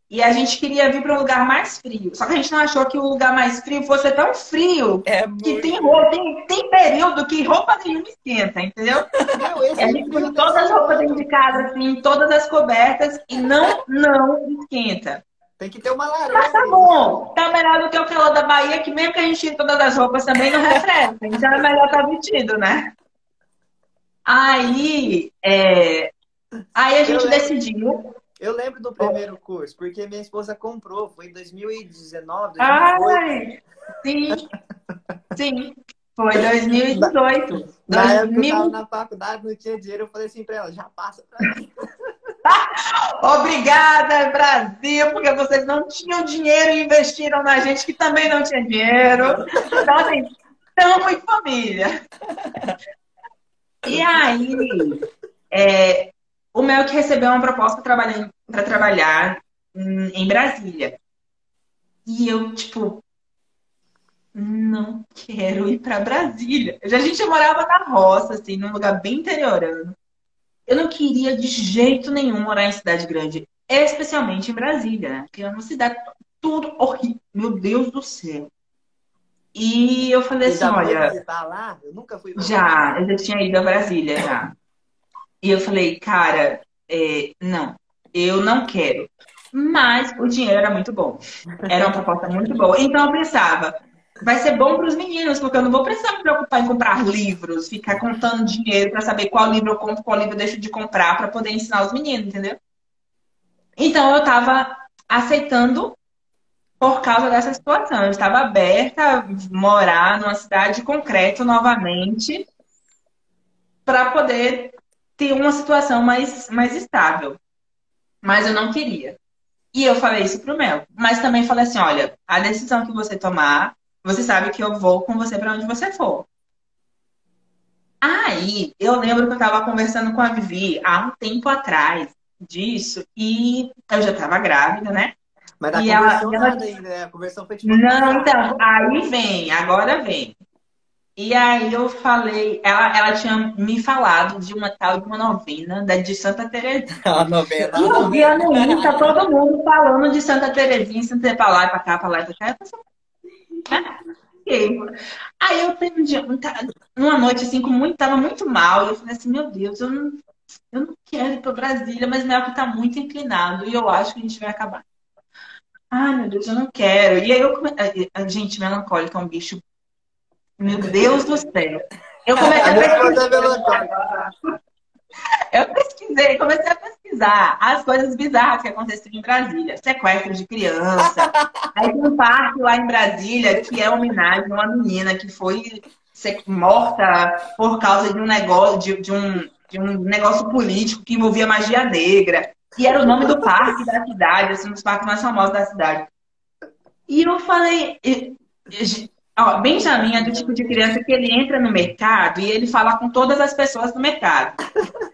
E 0.10 0.22
a 0.22 0.32
gente 0.32 0.60
queria 0.60 0.92
vir 0.92 1.02
para 1.02 1.16
um 1.16 1.20
lugar 1.20 1.48
mais 1.48 1.80
frio. 1.80 2.12
Só 2.14 2.28
que 2.28 2.34
a 2.34 2.36
gente 2.36 2.52
não 2.52 2.60
achou 2.60 2.86
que 2.86 2.98
o 2.98 3.10
lugar 3.10 3.34
mais 3.34 3.62
frio 3.62 3.84
fosse 3.84 4.12
tão 4.12 4.36
frio 4.36 5.02
é 5.06 5.24
que 5.24 5.62
tem, 5.62 5.82
roupa, 5.82 6.10
tem, 6.12 6.46
tem 6.46 6.70
período 6.70 7.26
que 7.26 7.44
roupa 7.44 7.80
nenhuma 7.84 8.08
esquenta, 8.08 8.62
entendeu? 8.62 9.04
Meu, 9.38 9.64
esse 9.64 9.82
a 9.82 9.88
gente 9.88 10.10
põe 10.12 10.32
todas 10.32 10.56
as 10.56 10.70
roupas 10.72 11.00
dentro 11.00 11.16
de 11.16 11.26
casa, 11.26 11.64
assim, 11.64 12.02
todas 12.02 12.30
as 12.30 12.48
cobertas, 12.48 13.20
e 13.28 13.38
não, 13.38 13.84
não 13.88 14.62
esquenta. 14.62 15.26
Tem 15.58 15.70
que 15.70 15.82
ter 15.82 15.90
uma 15.90 16.06
laranja. 16.06 16.34
Mas 16.34 16.52
tá 16.52 16.68
bom. 16.68 17.34
Tá 17.34 17.52
melhor 17.52 17.82
do 17.82 17.90
que 17.90 17.98
o 17.98 18.06
calor 18.06 18.34
da 18.34 18.44
Bahia, 18.44 18.84
que 18.84 18.94
mesmo 18.94 19.14
que 19.14 19.20
a 19.20 19.24
gente 19.24 19.40
tire 19.40 19.56
todas 19.56 19.80
as 19.80 19.98
roupas 19.98 20.24
também 20.24 20.52
não 20.52 20.62
refresca. 20.62 21.18
Então 21.24 21.52
é 21.52 21.62
melhor 21.62 21.86
estar 21.86 22.04
tá 22.04 22.08
vestido, 22.08 22.58
né? 22.58 22.94
Aí, 24.24 25.32
é... 25.44 26.12
aí 26.74 27.00
a 27.00 27.04
gente 27.04 27.28
decidiu 27.28 28.15
eu 28.40 28.56
lembro 28.56 28.82
do 28.82 28.94
primeiro 28.94 29.38
curso, 29.38 29.76
porque 29.76 30.08
minha 30.08 30.22
esposa 30.22 30.56
comprou, 30.56 31.10
foi 31.10 31.28
em 31.28 31.34
2019, 31.34 32.58
2018. 32.58 32.60
Ai, 32.60 33.64
sim, 34.04 34.48
sim, 35.36 35.76
foi 36.16 36.34
2018. 36.34 37.76
Na 37.88 38.24
2000... 38.24 38.26
época 38.26 38.48
eu 38.48 38.52
tava 38.52 38.70
na 38.70 38.88
faculdade, 38.88 39.48
não 39.48 39.56
tinha 39.56 39.80
dinheiro, 39.80 40.04
eu 40.04 40.08
falei 40.08 40.28
assim 40.28 40.44
pra 40.44 40.56
ela, 40.56 40.72
já 40.72 40.84
passa 40.96 41.24
pra 41.30 41.56
mim. 41.56 41.72
Obrigada, 43.22 44.32
Brasil, 44.32 45.12
porque 45.12 45.34
vocês 45.34 45.66
não 45.66 45.88
tinham 45.88 46.24
dinheiro 46.24 46.72
e 46.72 46.84
investiram 46.84 47.44
na 47.44 47.60
gente 47.60 47.86
que 47.86 47.94
também 47.94 48.30
não 48.30 48.44
tinha 48.44 48.64
dinheiro. 48.66 49.46
Então, 49.82 49.96
assim, 49.98 50.28
estamos 50.70 51.12
em 51.12 51.22
família. 51.22 52.06
E 53.88 54.02
aí, 54.02 55.00
é, 55.52 56.12
o 56.56 56.64
Melk 56.64 56.90
recebeu 56.94 57.30
uma 57.30 57.42
proposta 57.42 57.82
para 57.82 58.64
trabalhar 58.64 59.44
em 59.76 60.26
Brasília. 60.26 60.98
E 62.08 62.30
eu, 62.30 62.56
tipo, 62.56 63.04
não 64.34 65.04
quero 65.14 65.68
ir 65.68 65.80
para 65.80 66.00
Brasília. 66.00 66.80
A 66.82 66.88
gente 66.88 67.26
morava 67.26 67.68
na 67.68 67.86
roça, 67.90 68.36
assim, 68.36 68.56
num 68.56 68.72
lugar 68.72 69.02
bem 69.02 69.16
interiorano. 69.16 69.94
Eu 70.66 70.78
não 70.78 70.88
queria 70.88 71.36
de 71.36 71.46
jeito 71.46 72.10
nenhum 72.10 72.40
morar 72.40 72.64
em 72.64 72.72
cidade 72.72 73.06
grande, 73.06 73.46
especialmente 73.68 74.50
em 74.50 74.56
Brasília, 74.56 75.10
né? 75.10 75.26
que 75.34 75.44
é 75.44 75.50
uma 75.50 75.62
cidade 75.62 75.98
tudo 76.40 76.74
horrível. 76.80 77.20
Meu 77.34 77.60
Deus 77.60 77.92
do 77.92 78.02
céu. 78.02 78.50
E 79.54 80.10
eu 80.10 80.22
falei 80.22 80.50
assim, 80.50 80.64
olha. 80.64 81.26
lá? 81.28 81.78
Eu 81.84 81.94
nunca 81.94 82.18
fui. 82.18 82.34
Já, 82.38 82.98
eu 83.02 83.08
já 83.10 83.16
tinha 83.18 83.44
ido 83.44 83.58
a 83.58 83.62
Brasília 83.62 84.22
já. 84.22 84.56
E 85.46 85.52
eu 85.52 85.60
falei, 85.60 86.00
cara, 86.00 86.60
é, 86.90 87.32
não, 87.40 87.76
eu 88.12 88.42
não 88.42 88.66
quero. 88.66 89.08
Mas 89.54 90.12
o 90.18 90.28
dinheiro 90.28 90.58
era 90.58 90.72
muito 90.72 90.92
bom. 90.92 91.20
Era 91.70 91.86
uma 91.86 91.94
proposta 91.94 92.28
muito 92.28 92.52
boa. 92.56 92.82
Então 92.82 93.06
eu 93.06 93.12
pensava, 93.12 93.76
vai 94.24 94.38
ser 94.38 94.58
bom 94.58 94.76
para 94.76 94.88
os 94.88 94.96
meninos, 94.96 95.40
porque 95.40 95.56
eu 95.56 95.62
não 95.62 95.70
vou 95.70 95.84
precisar 95.84 96.14
me 96.14 96.24
preocupar 96.24 96.62
em 96.62 96.68
comprar 96.68 97.06
livros, 97.06 97.70
ficar 97.70 98.00
contando 98.00 98.44
dinheiro 98.44 98.90
para 98.90 99.02
saber 99.02 99.30
qual 99.30 99.52
livro 99.52 99.70
eu 99.70 99.76
compro, 99.76 100.04
qual 100.04 100.18
livro 100.18 100.34
eu 100.34 100.38
deixo 100.40 100.60
de 100.60 100.68
comprar 100.68 101.16
para 101.16 101.28
poder 101.28 101.52
ensinar 101.52 101.86
os 101.86 101.94
meninos, 101.94 102.30
entendeu? 102.30 102.58
Então 103.78 104.16
eu 104.16 104.24
estava 104.24 104.76
aceitando 105.08 105.96
por 106.80 107.02
causa 107.02 107.30
dessa 107.30 107.54
situação. 107.54 108.04
Eu 108.04 108.10
estava 108.10 108.40
aberta 108.40 109.20
a 109.20 109.26
morar 109.52 110.20
numa 110.20 110.34
cidade 110.34 110.82
concreta 110.82 111.46
novamente 111.46 112.48
para 113.86 114.10
poder 114.10 114.75
ter 115.18 115.34
uma 115.34 115.52
situação 115.52 116.02
mais, 116.02 116.50
mais 116.50 116.76
estável. 116.76 117.38
Mas 118.22 118.48
eu 118.48 118.54
não 118.54 118.72
queria. 118.72 119.18
E 119.74 119.84
eu 119.84 119.96
falei 119.96 120.24
isso 120.24 120.40
pro 120.40 120.58
Mel. 120.58 120.86
Mas 120.96 121.20
também 121.22 121.46
falei 121.46 121.64
assim: 121.66 121.80
olha, 121.80 122.18
a 122.28 122.40
decisão 122.40 122.86
que 122.86 122.92
você 122.94 123.18
tomar, 123.18 123.76
você 124.04 124.24
sabe 124.24 124.50
que 124.52 124.64
eu 124.64 124.80
vou 124.80 125.02
com 125.02 125.18
você 125.18 125.38
para 125.38 125.54
onde 125.54 125.66
você 125.66 125.92
for. 125.92 126.26
Aí, 128.00 128.74
eu 128.80 129.00
lembro 129.00 129.26
que 129.26 129.32
eu 129.34 129.38
estava 129.38 129.66
conversando 129.66 130.14
com 130.14 130.22
a 130.22 130.30
Vivi 130.30 130.80
há 130.84 131.08
um 131.08 131.12
tempo 131.20 131.50
atrás 131.50 132.10
disso, 132.40 133.04
e 133.18 133.72
eu 133.92 134.02
já 134.02 134.12
estava 134.12 134.38
grávida, 134.40 134.92
né? 134.92 135.14
Mas 135.60 135.72
tá 135.72 135.82
E 135.82 135.88
conversão 135.90 136.34
ela- 136.34 136.50
nada 136.50 136.66
ainda, 136.66 136.82
né? 136.82 137.04
A 137.04 137.10
conversão 137.10 137.48
foi 137.48 137.58
tipo. 137.58 137.76
Não, 137.76 138.22
então, 138.22 138.58
aí 138.60 139.10
vem, 139.10 139.52
agora 139.52 140.04
vem. 140.04 140.36
E 141.18 141.34
aí 141.34 141.74
eu 141.74 141.88
falei, 141.88 142.60
ela, 142.64 142.98
ela 142.98 143.14
tinha 143.14 143.54
me 143.58 143.82
falado 143.82 144.38
de 144.40 144.54
uma 144.54 144.70
tal 144.70 145.00
de 145.00 145.08
uma 145.08 145.18
novena 145.18 145.84
da 145.86 145.96
de 145.98 146.14
Santa 146.14 146.50
Terezinha. 146.50 147.00
A 147.06 147.24
novela. 147.24 147.80
E 147.80 147.84
eu 147.84 148.10
via 148.12 148.38
no 148.38 148.56
Insta 148.58 148.98
todo 148.98 149.32
mundo 149.32 149.64
falando 149.64 150.12
de 150.12 150.22
Santa 150.22 150.52
Terezinha, 150.52 151.04
Santa 151.04 151.34
pra 151.36 151.50
lá 151.50 151.66
e 151.66 151.70
pra 151.70 151.80
cá, 151.80 151.98
pra 151.98 152.10
lá 152.10 152.20
e 152.20 152.26
pra 152.26 152.36
cá. 152.36 152.50
Eu 152.50 152.56
pensei, 152.58 152.80
"Ah, 153.72 154.00
ok." 154.42 154.80
Aí 155.40 155.62
eu 155.62 155.78
fui 155.78 155.92
um 155.98 156.04
dia, 156.04 156.22
um 156.24 156.38
numa 157.02 157.18
noite 157.18 157.44
assim, 157.46 157.62
com 157.62 157.70
muito, 157.70 157.98
tava 157.98 158.18
muito 158.18 158.48
mal. 158.50 158.86
E 158.86 158.90
eu 158.90 158.96
falei 158.96 159.16
assim, 159.16 159.30
meu 159.30 159.52
Deus, 159.52 159.80
eu 159.82 159.90
não, 159.90 160.12
eu 160.72 160.82
não 160.88 160.94
quero 161.06 161.34
ir 161.36 161.42
pra 161.42 161.52
Brasília, 161.54 162.08
mas 162.08 162.26
meu 162.26 162.54
tá 162.54 162.66
muito 162.66 163.00
inclinado 163.00 163.66
e 163.66 163.74
eu 163.74 163.88
acho 163.90 164.14
que 164.14 164.20
a 164.20 164.24
gente 164.24 164.40
vai 164.40 164.50
acabar. 164.50 164.84
Ai, 165.90 166.16
meu 166.16 166.30
Deus, 166.30 166.48
eu 166.48 166.56
não 166.56 166.70
quero. 166.72 167.20
E 167.26 167.32
aí 167.32 167.40
eu 167.40 167.56
a- 167.66 168.22
a- 168.24 168.28
Gente, 168.28 168.60
melancólica 168.60 169.18
é 169.18 169.22
um 169.22 169.28
bicho. 169.28 169.60
Meu 170.58 170.80
Deus 170.80 171.26
do 171.26 171.38
céu. 171.38 171.82
Eu 172.26 172.38
comecei 172.38 172.72
a 172.72 172.76
pesquisar. 172.76 174.32
Eu 175.52 175.74
pesquisei, 175.74 176.38
comecei 176.38 176.68
a 176.68 176.76
pesquisar 176.76 177.58
as 177.62 177.84
coisas 177.84 178.16
bizarras 178.16 178.62
que 178.62 178.68
aconteciam 178.68 179.14
em 179.14 179.22
Brasília. 179.22 179.78
Sequestro 179.78 180.34
de 180.34 180.48
criança. 180.48 181.32
Aí 181.76 181.92
tem 181.92 182.02
um 182.02 182.16
parque 182.16 182.60
lá 182.60 182.78
em 182.78 182.88
Brasília 182.88 183.62
que 183.62 183.82
é 183.82 183.90
homenagem 183.90 184.52
a 184.52 184.54
uma 184.54 184.68
menina 184.68 185.16
que 185.16 185.30
foi 185.30 185.82
morta 186.48 187.54
por 187.58 187.80
causa 187.80 188.14
de 188.14 188.20
um 188.20 188.26
negócio, 188.26 188.80
de, 188.80 189.02
de 189.02 189.12
um, 189.12 189.50
de 189.70 189.80
um 189.80 190.00
negócio 190.00 190.50
político 190.50 191.04
que 191.04 191.16
envolvia 191.16 191.46
magia 191.46 191.84
negra. 191.84 192.52
E 192.78 192.88
era 192.88 193.02
o 193.02 193.06
nome 193.06 193.26
do 193.26 193.40
parque 193.40 193.86
da 193.86 194.06
cidade, 194.06 194.54
assim, 194.54 194.70
um 194.70 194.74
dos 194.74 194.84
parques 194.84 195.08
mais 195.08 195.22
famosos 195.22 195.54
da 195.54 195.66
cidade. 195.66 196.08
E 197.08 197.24
eu 197.24 197.40
falei, 197.40 198.00
ó, 199.38 199.60
Benjamin 199.60 200.16
é 200.16 200.24
do 200.24 200.32
tipo 200.32 200.54
de 200.54 200.64
criança 200.66 201.04
que 201.04 201.12
ele 201.12 201.32
entra 201.32 201.60
no 201.60 201.72
mercado 201.72 202.40
e 202.40 202.50
ele 202.52 202.68
fala 202.68 202.98
com 202.98 203.10
todas 203.10 203.40
as 203.40 203.54
pessoas 203.54 203.94
do 203.94 204.00
mercado. 204.00 204.54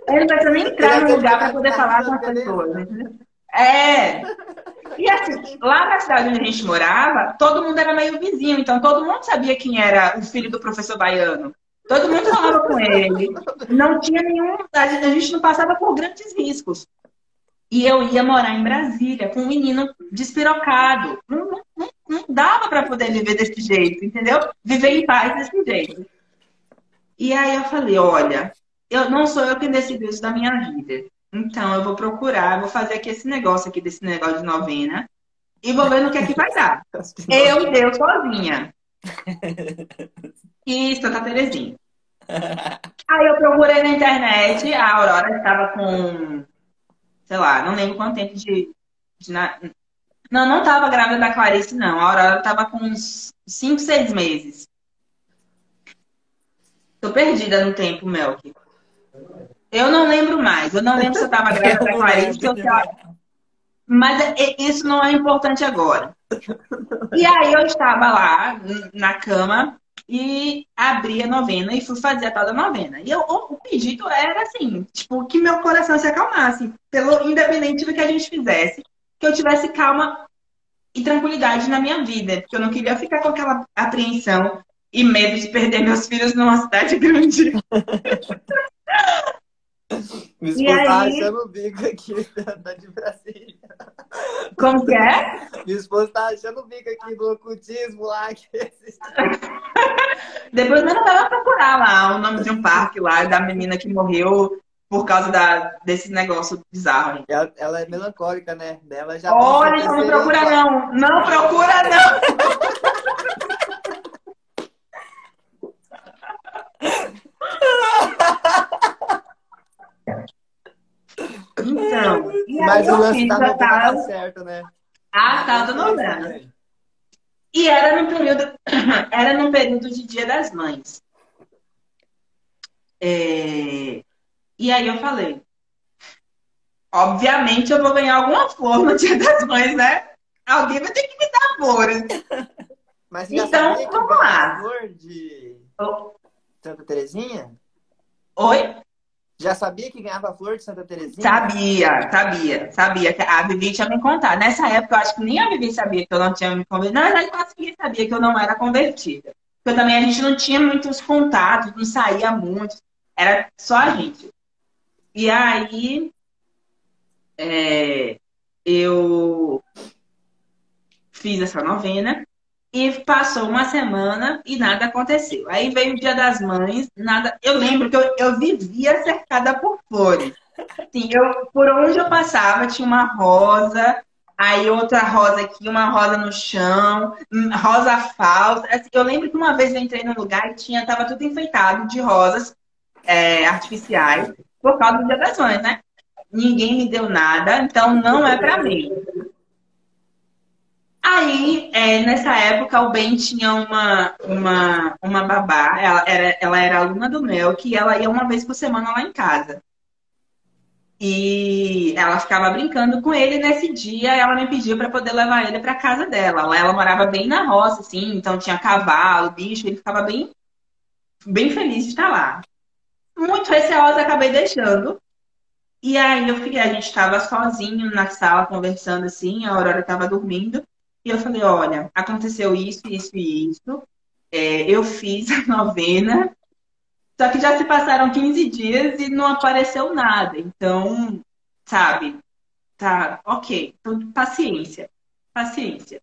Ele 0.07 0.19
não 0.21 0.27
precisa 0.27 0.51
nem 0.51 0.67
entrar 0.67 1.01
no 1.01 1.15
lugar 1.15 1.39
para 1.39 1.51
poder 1.53 1.73
falar 1.73 2.05
com 2.05 2.13
as 2.13 2.21
pessoas. 2.21 2.69
entendeu? 2.81 3.11
É. 3.53 4.21
E 4.97 5.09
assim, 5.09 5.57
lá 5.61 5.89
na 5.89 5.99
cidade 5.99 6.29
onde 6.29 6.41
a 6.41 6.43
gente 6.43 6.65
morava, 6.65 7.35
todo 7.37 7.63
mundo 7.63 7.77
era 7.79 7.93
meio 7.93 8.19
vizinho, 8.19 8.59
então 8.59 8.79
todo 8.81 9.05
mundo 9.05 9.23
sabia 9.23 9.55
quem 9.55 9.81
era 9.81 10.17
o 10.17 10.21
filho 10.21 10.49
do 10.49 10.59
professor 10.59 10.97
baiano. 10.97 11.53
Todo 11.87 12.09
mundo 12.09 12.25
falava 12.29 12.59
com 12.61 12.79
ele. 12.79 13.27
Não 13.69 13.99
tinha 13.99 14.21
nenhum. 14.21 14.57
A 14.73 14.87
gente 14.87 15.05
a 15.05 15.09
gente 15.09 15.31
não 15.33 15.39
passava 15.41 15.75
por 15.75 15.93
grandes 15.95 16.33
riscos. 16.37 16.87
E 17.69 17.85
eu 17.87 18.03
ia 18.03 18.23
morar 18.23 18.51
em 18.53 18.63
Brasília 18.63 19.29
com 19.29 19.41
um 19.41 19.47
menino 19.47 19.89
despirocado. 20.11 21.19
Não, 21.27 21.45
não, 21.45 21.61
não- 21.77 21.89
não 22.11 22.25
dava 22.27 22.67
para 22.67 22.83
poder 22.83 23.11
viver 23.11 23.35
desse 23.35 23.61
jeito, 23.61 24.03
entendeu? 24.03 24.39
Viver 24.63 24.89
em 24.89 25.05
paz 25.05 25.33
desse 25.35 25.63
jeito. 25.65 26.05
E 27.17 27.33
aí 27.33 27.55
eu 27.55 27.63
falei, 27.63 27.97
olha, 27.97 28.51
eu 28.89 29.09
não 29.09 29.25
sou 29.25 29.45
eu 29.45 29.57
quem 29.57 29.71
decidiu 29.71 30.09
isso 30.09 30.21
da 30.21 30.31
minha 30.31 30.51
vida. 30.71 31.05
Então 31.31 31.73
eu 31.73 31.83
vou 31.83 31.95
procurar, 31.95 32.59
vou 32.59 32.69
fazer 32.69 32.95
aqui 32.95 33.09
esse 33.09 33.27
negócio 33.27 33.69
aqui 33.69 33.79
desse 33.79 34.03
negócio 34.03 34.39
de 34.39 34.45
novena 34.45 35.09
e 35.63 35.71
vou 35.71 35.89
ver 35.89 36.01
no 36.01 36.11
que 36.11 36.17
é 36.17 36.25
que 36.25 36.35
vai 36.35 36.51
dar. 36.53 36.85
Eu 37.29 37.67
e 37.67 37.71
Deus 37.71 37.97
sozinha. 37.97 38.73
E 40.63 40.95
Santa 40.97 41.21
Terezinha. 41.21 41.75
Aí 43.07 43.27
eu 43.27 43.35
procurei 43.37 43.81
na 43.81 43.89
internet, 43.89 44.71
a 44.71 44.95
Aurora 44.95 45.37
estava 45.37 45.69
com, 45.69 46.45
sei 47.25 47.37
lá, 47.37 47.63
não 47.63 47.73
lembro 47.73 47.97
quanto 47.97 48.13
tempo 48.13 48.35
de. 48.35 48.71
de 49.19 49.33
Não, 50.31 50.47
não 50.47 50.59
estava 50.59 50.87
grávida 50.89 51.19
da 51.19 51.33
Clarice, 51.33 51.75
não. 51.75 51.99
A 51.99 52.03
Aurora 52.03 52.37
estava 52.37 52.65
com 52.65 52.77
uns 52.77 53.33
5, 53.45 53.79
6 53.79 54.13
meses. 54.13 54.67
Tô 57.01 57.11
perdida 57.11 57.65
no 57.65 57.73
tempo, 57.73 58.07
Melk. 58.07 58.53
Eu 59.71 59.91
não 59.91 60.07
lembro 60.07 60.41
mais. 60.41 60.73
Eu 60.73 60.81
não 60.81 60.95
lembro 60.95 61.15
se 61.15 61.21
eu 61.21 61.25
estava 61.25 61.51
grávida 61.51 61.83
da 61.83 61.93
Clarice 61.93 62.39
se 62.39 62.45
ela... 62.47 62.83
Mas 63.85 64.21
é- 64.39 64.55
isso 64.57 64.87
não 64.87 65.03
é 65.03 65.11
importante 65.11 65.65
agora. 65.65 66.15
E 67.13 67.25
aí 67.25 67.51
eu 67.51 67.65
estava 67.65 68.09
lá 68.11 68.61
na 68.93 69.15
cama 69.15 69.77
e 70.07 70.65
abri 70.77 71.21
a 71.23 71.27
novena 71.27 71.73
e 71.73 71.81
fui 71.81 71.99
fazer 71.99 72.27
a 72.27 72.31
tal 72.31 72.45
da 72.45 72.53
novena. 72.53 73.01
E 73.01 73.09
eu- 73.11 73.19
o, 73.27 73.53
o 73.55 73.57
pedido 73.59 74.09
era 74.09 74.43
assim, 74.43 74.83
tipo, 74.93 75.25
que 75.25 75.39
meu 75.41 75.59
coração 75.59 75.99
se 75.99 76.07
acalmasse, 76.07 76.73
pelo 76.89 77.29
independente 77.29 77.83
do 77.83 77.93
que 77.93 77.99
a 77.99 78.07
gente 78.07 78.29
fizesse, 78.29 78.81
que 79.21 79.27
eu 79.27 79.33
tivesse 79.33 79.69
calma 79.69 80.25
e 80.95 81.03
tranquilidade 81.03 81.69
na 81.69 81.79
minha 81.79 82.03
vida, 82.03 82.41
porque 82.41 82.55
eu 82.55 82.59
não 82.59 82.71
queria 82.71 82.97
ficar 82.97 83.21
com 83.21 83.29
aquela 83.29 83.63
apreensão 83.75 84.61
e 84.91 85.03
medo 85.03 85.39
de 85.39 85.49
perder 85.49 85.83
meus 85.83 86.07
filhos 86.07 86.33
numa 86.33 86.57
cidade 86.57 86.97
grande. 86.99 87.51
Minha 90.41 90.55
E 90.55 90.65
esposa 90.65 91.01
aí? 91.01 91.21
achando 91.21 91.37
o 91.43 91.47
bico 91.47 91.85
aqui 91.85 92.13
da, 92.63 92.73
de 92.73 92.87
Brasília. 92.89 93.55
Como 94.57 94.83
que 94.85 94.95
é? 94.95 95.47
Minha 95.65 95.77
esposa 95.77 96.07
tá 96.07 96.29
achando 96.29 96.61
o 96.61 96.65
bico 96.65 96.89
aqui 96.89 97.15
do 97.15 97.31
ocultismo 97.31 98.05
lá. 98.05 98.29
Depois 100.51 100.81
eu 100.81 101.03
vai 101.03 101.29
procurar 101.29 101.77
lá 101.77 102.15
o 102.15 102.19
nome 102.19 102.43
de 102.43 102.49
um 102.49 102.59
parque 102.61 102.99
lá, 102.99 103.23
da 103.25 103.39
menina 103.39 103.77
que 103.77 103.87
morreu 103.87 104.59
por 104.91 105.05
causa 105.05 105.31
da, 105.31 105.79
desse 105.85 106.11
negócio 106.11 106.61
bizarro. 106.69 107.23
ela, 107.29 107.49
ela 107.55 107.79
é 107.79 107.87
melancólica, 107.87 108.53
né? 108.53 108.77
Dela 108.83 109.17
já 109.17 109.33
Olha, 109.33 109.85
passou 109.85 109.95
não 109.95 110.05
procura 110.05 110.49
não. 110.49 110.93
Não 110.93 111.23
procura 111.23 111.83
não. 111.83 112.21
Então, 121.63 122.31
e 122.47 122.59
Mas 122.59 122.85
o 122.85 122.89
eu 122.89 122.97
lance 122.97 123.19
fiz 123.19 123.29
tá 123.29 123.53
tá 123.53 123.97
certo, 124.03 124.43
né? 124.43 124.61
a 125.13 125.43
tal 125.45 125.67
da 125.67 125.73
novena. 125.73 126.41
E 127.53 127.69
era 127.69 128.01
no 128.01 128.09
período, 128.09 128.53
era 129.09 129.41
no 129.41 129.51
período 129.53 129.89
de 129.89 130.05
Dia 130.05 130.25
das 130.25 130.51
Mães. 130.51 131.01
É, 132.99 134.03
E 134.61 134.71
aí 134.71 134.87
eu 134.87 134.99
falei, 134.99 135.41
obviamente 136.93 137.71
eu 137.71 137.81
vou 137.81 137.95
ganhar 137.95 138.17
alguma 138.17 138.47
flor 138.47 138.77
no 138.77 138.95
Dia 138.95 139.17
das 139.17 139.43
Mães, 139.47 139.75
né? 139.75 140.07
Alguém 140.45 140.79
vai 140.79 140.91
ter 140.91 141.01
que 141.01 141.17
me 141.17 141.31
dar 141.31 141.55
flores. 141.57 142.03
Mas 143.09 143.31
Então, 143.31 143.75
vamos 143.91 144.09
lá. 144.09 144.59
flor 144.59 144.87
de 144.89 145.57
Oh, 145.79 146.11
Santa 146.63 146.83
Terezinha? 146.83 147.51
Oi? 148.35 148.75
Já 149.39 149.55
sabia 149.55 149.89
que 149.89 149.99
ganhava 149.99 150.31
flor 150.31 150.57
de 150.57 150.63
Santa 150.63 150.83
Terezinha? 150.83 151.23
Sabia, 151.23 152.11
sabia, 152.11 152.71
sabia 152.71 153.13
que 153.13 153.21
a 153.23 153.41
Vivi 153.47 153.71
tinha 153.73 153.89
me 153.89 153.99
contado. 153.99 154.37
Nessa 154.37 154.67
época, 154.67 154.93
eu 154.93 154.99
acho 154.99 155.15
que 155.15 155.23
nem 155.23 155.39
a 155.39 155.49
Vivi 155.49 155.73
sabia 155.73 156.05
que 156.05 156.13
eu 156.13 156.19
não 156.19 156.35
tinha 156.35 156.55
me 156.55 156.63
convertido. 156.65 156.93
Na 156.93 157.05
verdade, 157.05 157.31
quase 157.31 157.55
ninguém 157.57 157.75
sabia 157.81 158.07
que 158.07 158.13
eu 158.13 158.21
não 158.21 158.39
era 158.39 158.53
convertida. 158.53 159.31
Porque 159.63 159.79
também 159.79 159.97
a 159.97 160.01
gente 160.01 160.21
não 160.21 160.35
tinha 160.35 160.59
muitos 160.59 161.01
contatos, 161.01 161.73
não 161.75 161.83
saía 161.83 162.29
muito. 162.31 162.75
Era 163.17 163.47
só 163.59 163.75
a 163.77 163.89
gente. 163.91 164.29
E 165.13 165.29
aí, 165.29 166.11
é, 167.37 168.17
eu 168.65 169.63
fiz 171.11 171.41
essa 171.41 171.61
novena 171.61 172.25
e 172.73 172.91
passou 173.01 173.49
uma 173.49 173.65
semana 173.65 174.41
e 174.45 174.57
nada 174.57 174.85
aconteceu. 174.85 175.49
Aí 175.49 175.69
veio 175.69 175.93
o 175.93 175.99
Dia 175.99 176.15
das 176.15 176.39
Mães, 176.39 176.89
nada. 176.95 177.37
Eu 177.41 177.57
lembro 177.57 177.89
que 177.89 177.95
eu, 177.95 178.15
eu 178.17 178.39
vivia 178.39 179.03
cercada 179.03 179.53
por 179.59 179.79
flores. 179.89 180.33
Assim, 180.79 181.09
eu, 181.11 181.47
por 181.47 181.69
onde 181.69 181.97
eu 181.97 182.09
passava 182.09 182.67
tinha 182.67 182.87
uma 182.87 183.15
rosa, 183.15 184.01
aí 184.37 184.69
outra 184.69 184.99
rosa 184.99 185.41
aqui, 185.41 185.67
uma 185.67 185.89
rosa 185.89 186.17
no 186.17 186.31
chão, 186.31 187.15
rosa 187.61 187.97
falsa. 188.15 188.67
Assim, 188.67 188.89
eu 188.93 189.03
lembro 189.03 189.29
que 189.29 189.35
uma 189.35 189.57
vez 189.57 189.73
eu 189.73 189.81
entrei 189.81 190.03
num 190.03 190.13
lugar 190.13 190.51
e 190.51 190.55
tinha, 190.55 190.85
tava 190.85 191.05
tudo 191.05 191.23
enfeitado 191.23 191.87
de 191.87 191.99
rosas 191.99 192.55
é, 193.03 193.45
artificiais 193.45 194.31
por 194.61 194.77
causa 194.77 195.03
das 195.03 195.37
Mães, 195.37 195.61
né? 195.61 195.79
Ninguém 196.31 196.77
me 196.77 196.89
deu 196.89 197.09
nada, 197.09 197.57
então 197.57 197.95
não 197.95 198.25
é 198.25 198.37
para 198.37 198.63
mim. 198.63 198.89
Aí, 201.03 201.69
é, 201.73 202.05
nessa 202.05 202.33
época, 202.35 202.81
o 202.81 202.91
Ben 202.91 203.15
tinha 203.15 203.53
uma, 203.53 204.15
uma, 204.23 204.95
uma 205.01 205.23
babá, 205.23 205.79
ela 205.79 206.03
era, 206.07 206.37
ela 206.39 206.59
era 206.59 206.77
aluna 206.79 207.09
do 207.09 207.21
Mel, 207.21 207.55
que 207.55 207.75
ela 207.75 207.97
ia 207.97 208.09
uma 208.09 208.27
vez 208.27 208.45
por 208.45 208.53
semana 208.53 208.91
lá 208.91 209.01
em 209.01 209.11
casa. 209.11 209.61
E 210.99 211.95
ela 211.97 212.19
ficava 212.19 212.51
brincando 212.51 213.01
com 213.01 213.11
ele 213.11 213.39
nesse 213.39 213.73
dia, 213.73 214.15
ela 214.15 214.35
me 214.35 214.47
pediu 214.47 214.77
para 214.77 214.91
poder 214.91 215.11
levar 215.11 215.47
ele 215.47 215.59
para 215.59 215.73
casa 215.73 216.05
dela. 216.05 216.43
Lá 216.43 216.57
ela 216.57 216.73
morava 216.73 217.07
bem 217.07 217.27
na 217.27 217.43
roça, 217.47 217.81
assim, 217.81 218.15
então 218.15 218.37
tinha 218.37 218.59
cavalo, 218.59 219.31
bicho, 219.31 219.65
ele 219.67 219.77
ficava 219.77 220.03
bem, 220.03 220.29
bem 221.25 221.49
feliz 221.49 221.85
de 221.85 221.89
estar 221.89 222.07
lá. 222.07 222.41
Muito 223.17 223.49
receosa, 223.49 224.01
acabei 224.01 224.31
deixando. 224.31 225.01
E 225.83 225.97
aí 225.97 226.29
eu 226.29 226.35
fiquei, 226.37 226.59
a 226.59 226.71
gente 226.71 226.83
estava 226.83 227.19
sozinho 227.19 227.89
na 227.89 228.07
sala 228.07 228.45
conversando 228.45 229.05
assim, 229.05 229.45
a 229.45 229.55
Aurora 229.55 229.79
estava 229.79 230.07
dormindo. 230.07 230.63
E 231.03 231.09
eu 231.09 231.17
falei, 231.17 231.41
olha, 231.41 231.89
aconteceu 231.95 232.53
isso, 232.53 232.87
isso 232.87 233.11
e 233.15 233.49
isso. 233.49 233.83
É, 234.31 234.69
eu 234.69 234.83
fiz 234.83 235.29
a 235.31 235.45
novena, 235.47 236.35
só 237.19 237.29
que 237.29 237.39
já 237.39 237.57
se 237.57 237.65
passaram 237.65 238.11
15 238.11 238.49
dias 238.49 238.99
e 238.99 239.09
não 239.09 239.27
apareceu 239.27 239.93
nada. 239.93 240.39
Então, 240.39 241.19
sabe, 241.65 242.17
tá, 242.77 243.19
ok. 243.25 243.75
Então, 243.79 244.11
paciência, 244.11 244.89
paciência. 245.33 246.01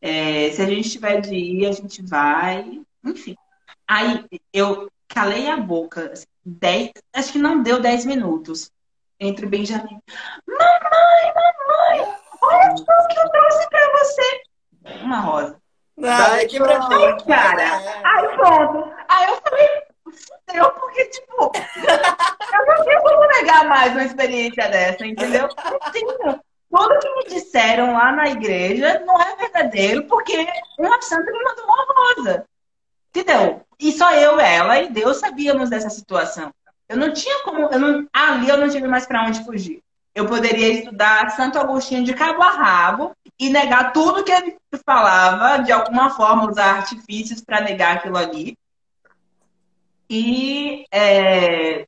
É, 0.00 0.50
se 0.50 0.62
a 0.62 0.66
gente 0.66 0.90
tiver 0.90 1.20
de 1.20 1.34
ir, 1.34 1.66
a 1.66 1.72
gente 1.72 2.02
vai. 2.02 2.80
Enfim. 3.04 3.36
Aí 3.86 4.24
eu 4.52 4.90
calei 5.10 5.48
a 5.48 5.56
boca. 5.56 6.12
Assim, 6.12 6.26
dez, 6.44 6.92
acho 7.12 7.32
que 7.32 7.38
não 7.38 7.62
deu 7.62 7.80
10 7.80 8.06
minutos. 8.06 8.70
Entre 9.18 9.44
o 9.44 9.48
Benjamin. 9.48 10.00
Mamãe, 10.46 11.34
mamãe, 11.34 12.16
olha 12.40 12.72
o 12.72 13.08
que 13.08 13.18
eu 13.20 13.30
trouxe 13.30 13.68
pra 13.68 13.92
você. 13.98 14.42
Uma 15.02 15.20
rosa. 15.20 15.60
Ai, 16.02 16.46
que 16.46 16.56
Aí, 16.56 17.24
cara, 17.26 17.62
aí 18.02 18.36
pronto. 18.36 18.90
Aí 19.06 19.28
eu 19.28 19.36
falei, 19.42 19.68
fudeu, 20.04 20.70
porque, 20.70 21.04
tipo, 21.06 21.52
eu 22.56 22.66
não 22.66 22.84
tenho 22.84 23.02
como 23.02 23.26
negar 23.26 23.68
mais 23.68 23.92
uma 23.92 24.04
experiência 24.04 24.68
dessa, 24.70 25.06
entendeu? 25.06 25.48
Não 25.70 25.92
tenho. 25.92 26.40
Tudo 26.70 26.98
que 27.00 27.14
me 27.16 27.24
disseram 27.24 27.92
lá 27.92 28.12
na 28.12 28.30
igreja 28.30 29.00
não 29.00 29.20
é 29.20 29.36
verdadeiro, 29.36 30.06
porque 30.06 30.46
uma 30.78 31.02
santa 31.02 31.30
me 31.30 31.42
mandou 31.42 31.64
uma 31.64 31.86
rosa. 31.88 32.46
Entendeu? 33.10 33.66
E 33.80 33.92
só 33.92 34.12
eu, 34.12 34.38
ela 34.38 34.80
e 34.80 34.90
Deus 34.90 35.16
sabíamos 35.16 35.70
dessa 35.70 35.88
situação. 35.88 36.52
Eu 36.88 36.96
não 36.96 37.12
tinha 37.12 37.42
como. 37.44 37.66
Eu 37.68 37.78
não, 37.78 38.08
ali 38.12 38.48
eu 38.48 38.58
não 38.58 38.68
tive 38.68 38.86
mais 38.86 39.06
para 39.06 39.24
onde 39.24 39.44
fugir. 39.44 39.82
Eu 40.14 40.26
poderia 40.26 40.72
estudar 40.72 41.30
Santo 41.30 41.58
Agostinho 41.58 42.04
de 42.04 42.12
cabo 42.12 42.42
a 42.42 42.50
rabo 42.50 43.16
e 43.38 43.48
negar 43.48 43.92
tudo 43.92 44.24
que 44.24 44.32
ele 44.32 44.56
falava, 44.84 45.62
de 45.62 45.72
alguma 45.72 46.10
forma 46.10 46.50
usar 46.50 46.76
artifícios 46.76 47.40
para 47.40 47.60
negar 47.60 47.96
aquilo 47.96 48.18
ali 48.18 48.56
e, 50.10 50.84
é, 50.90 51.86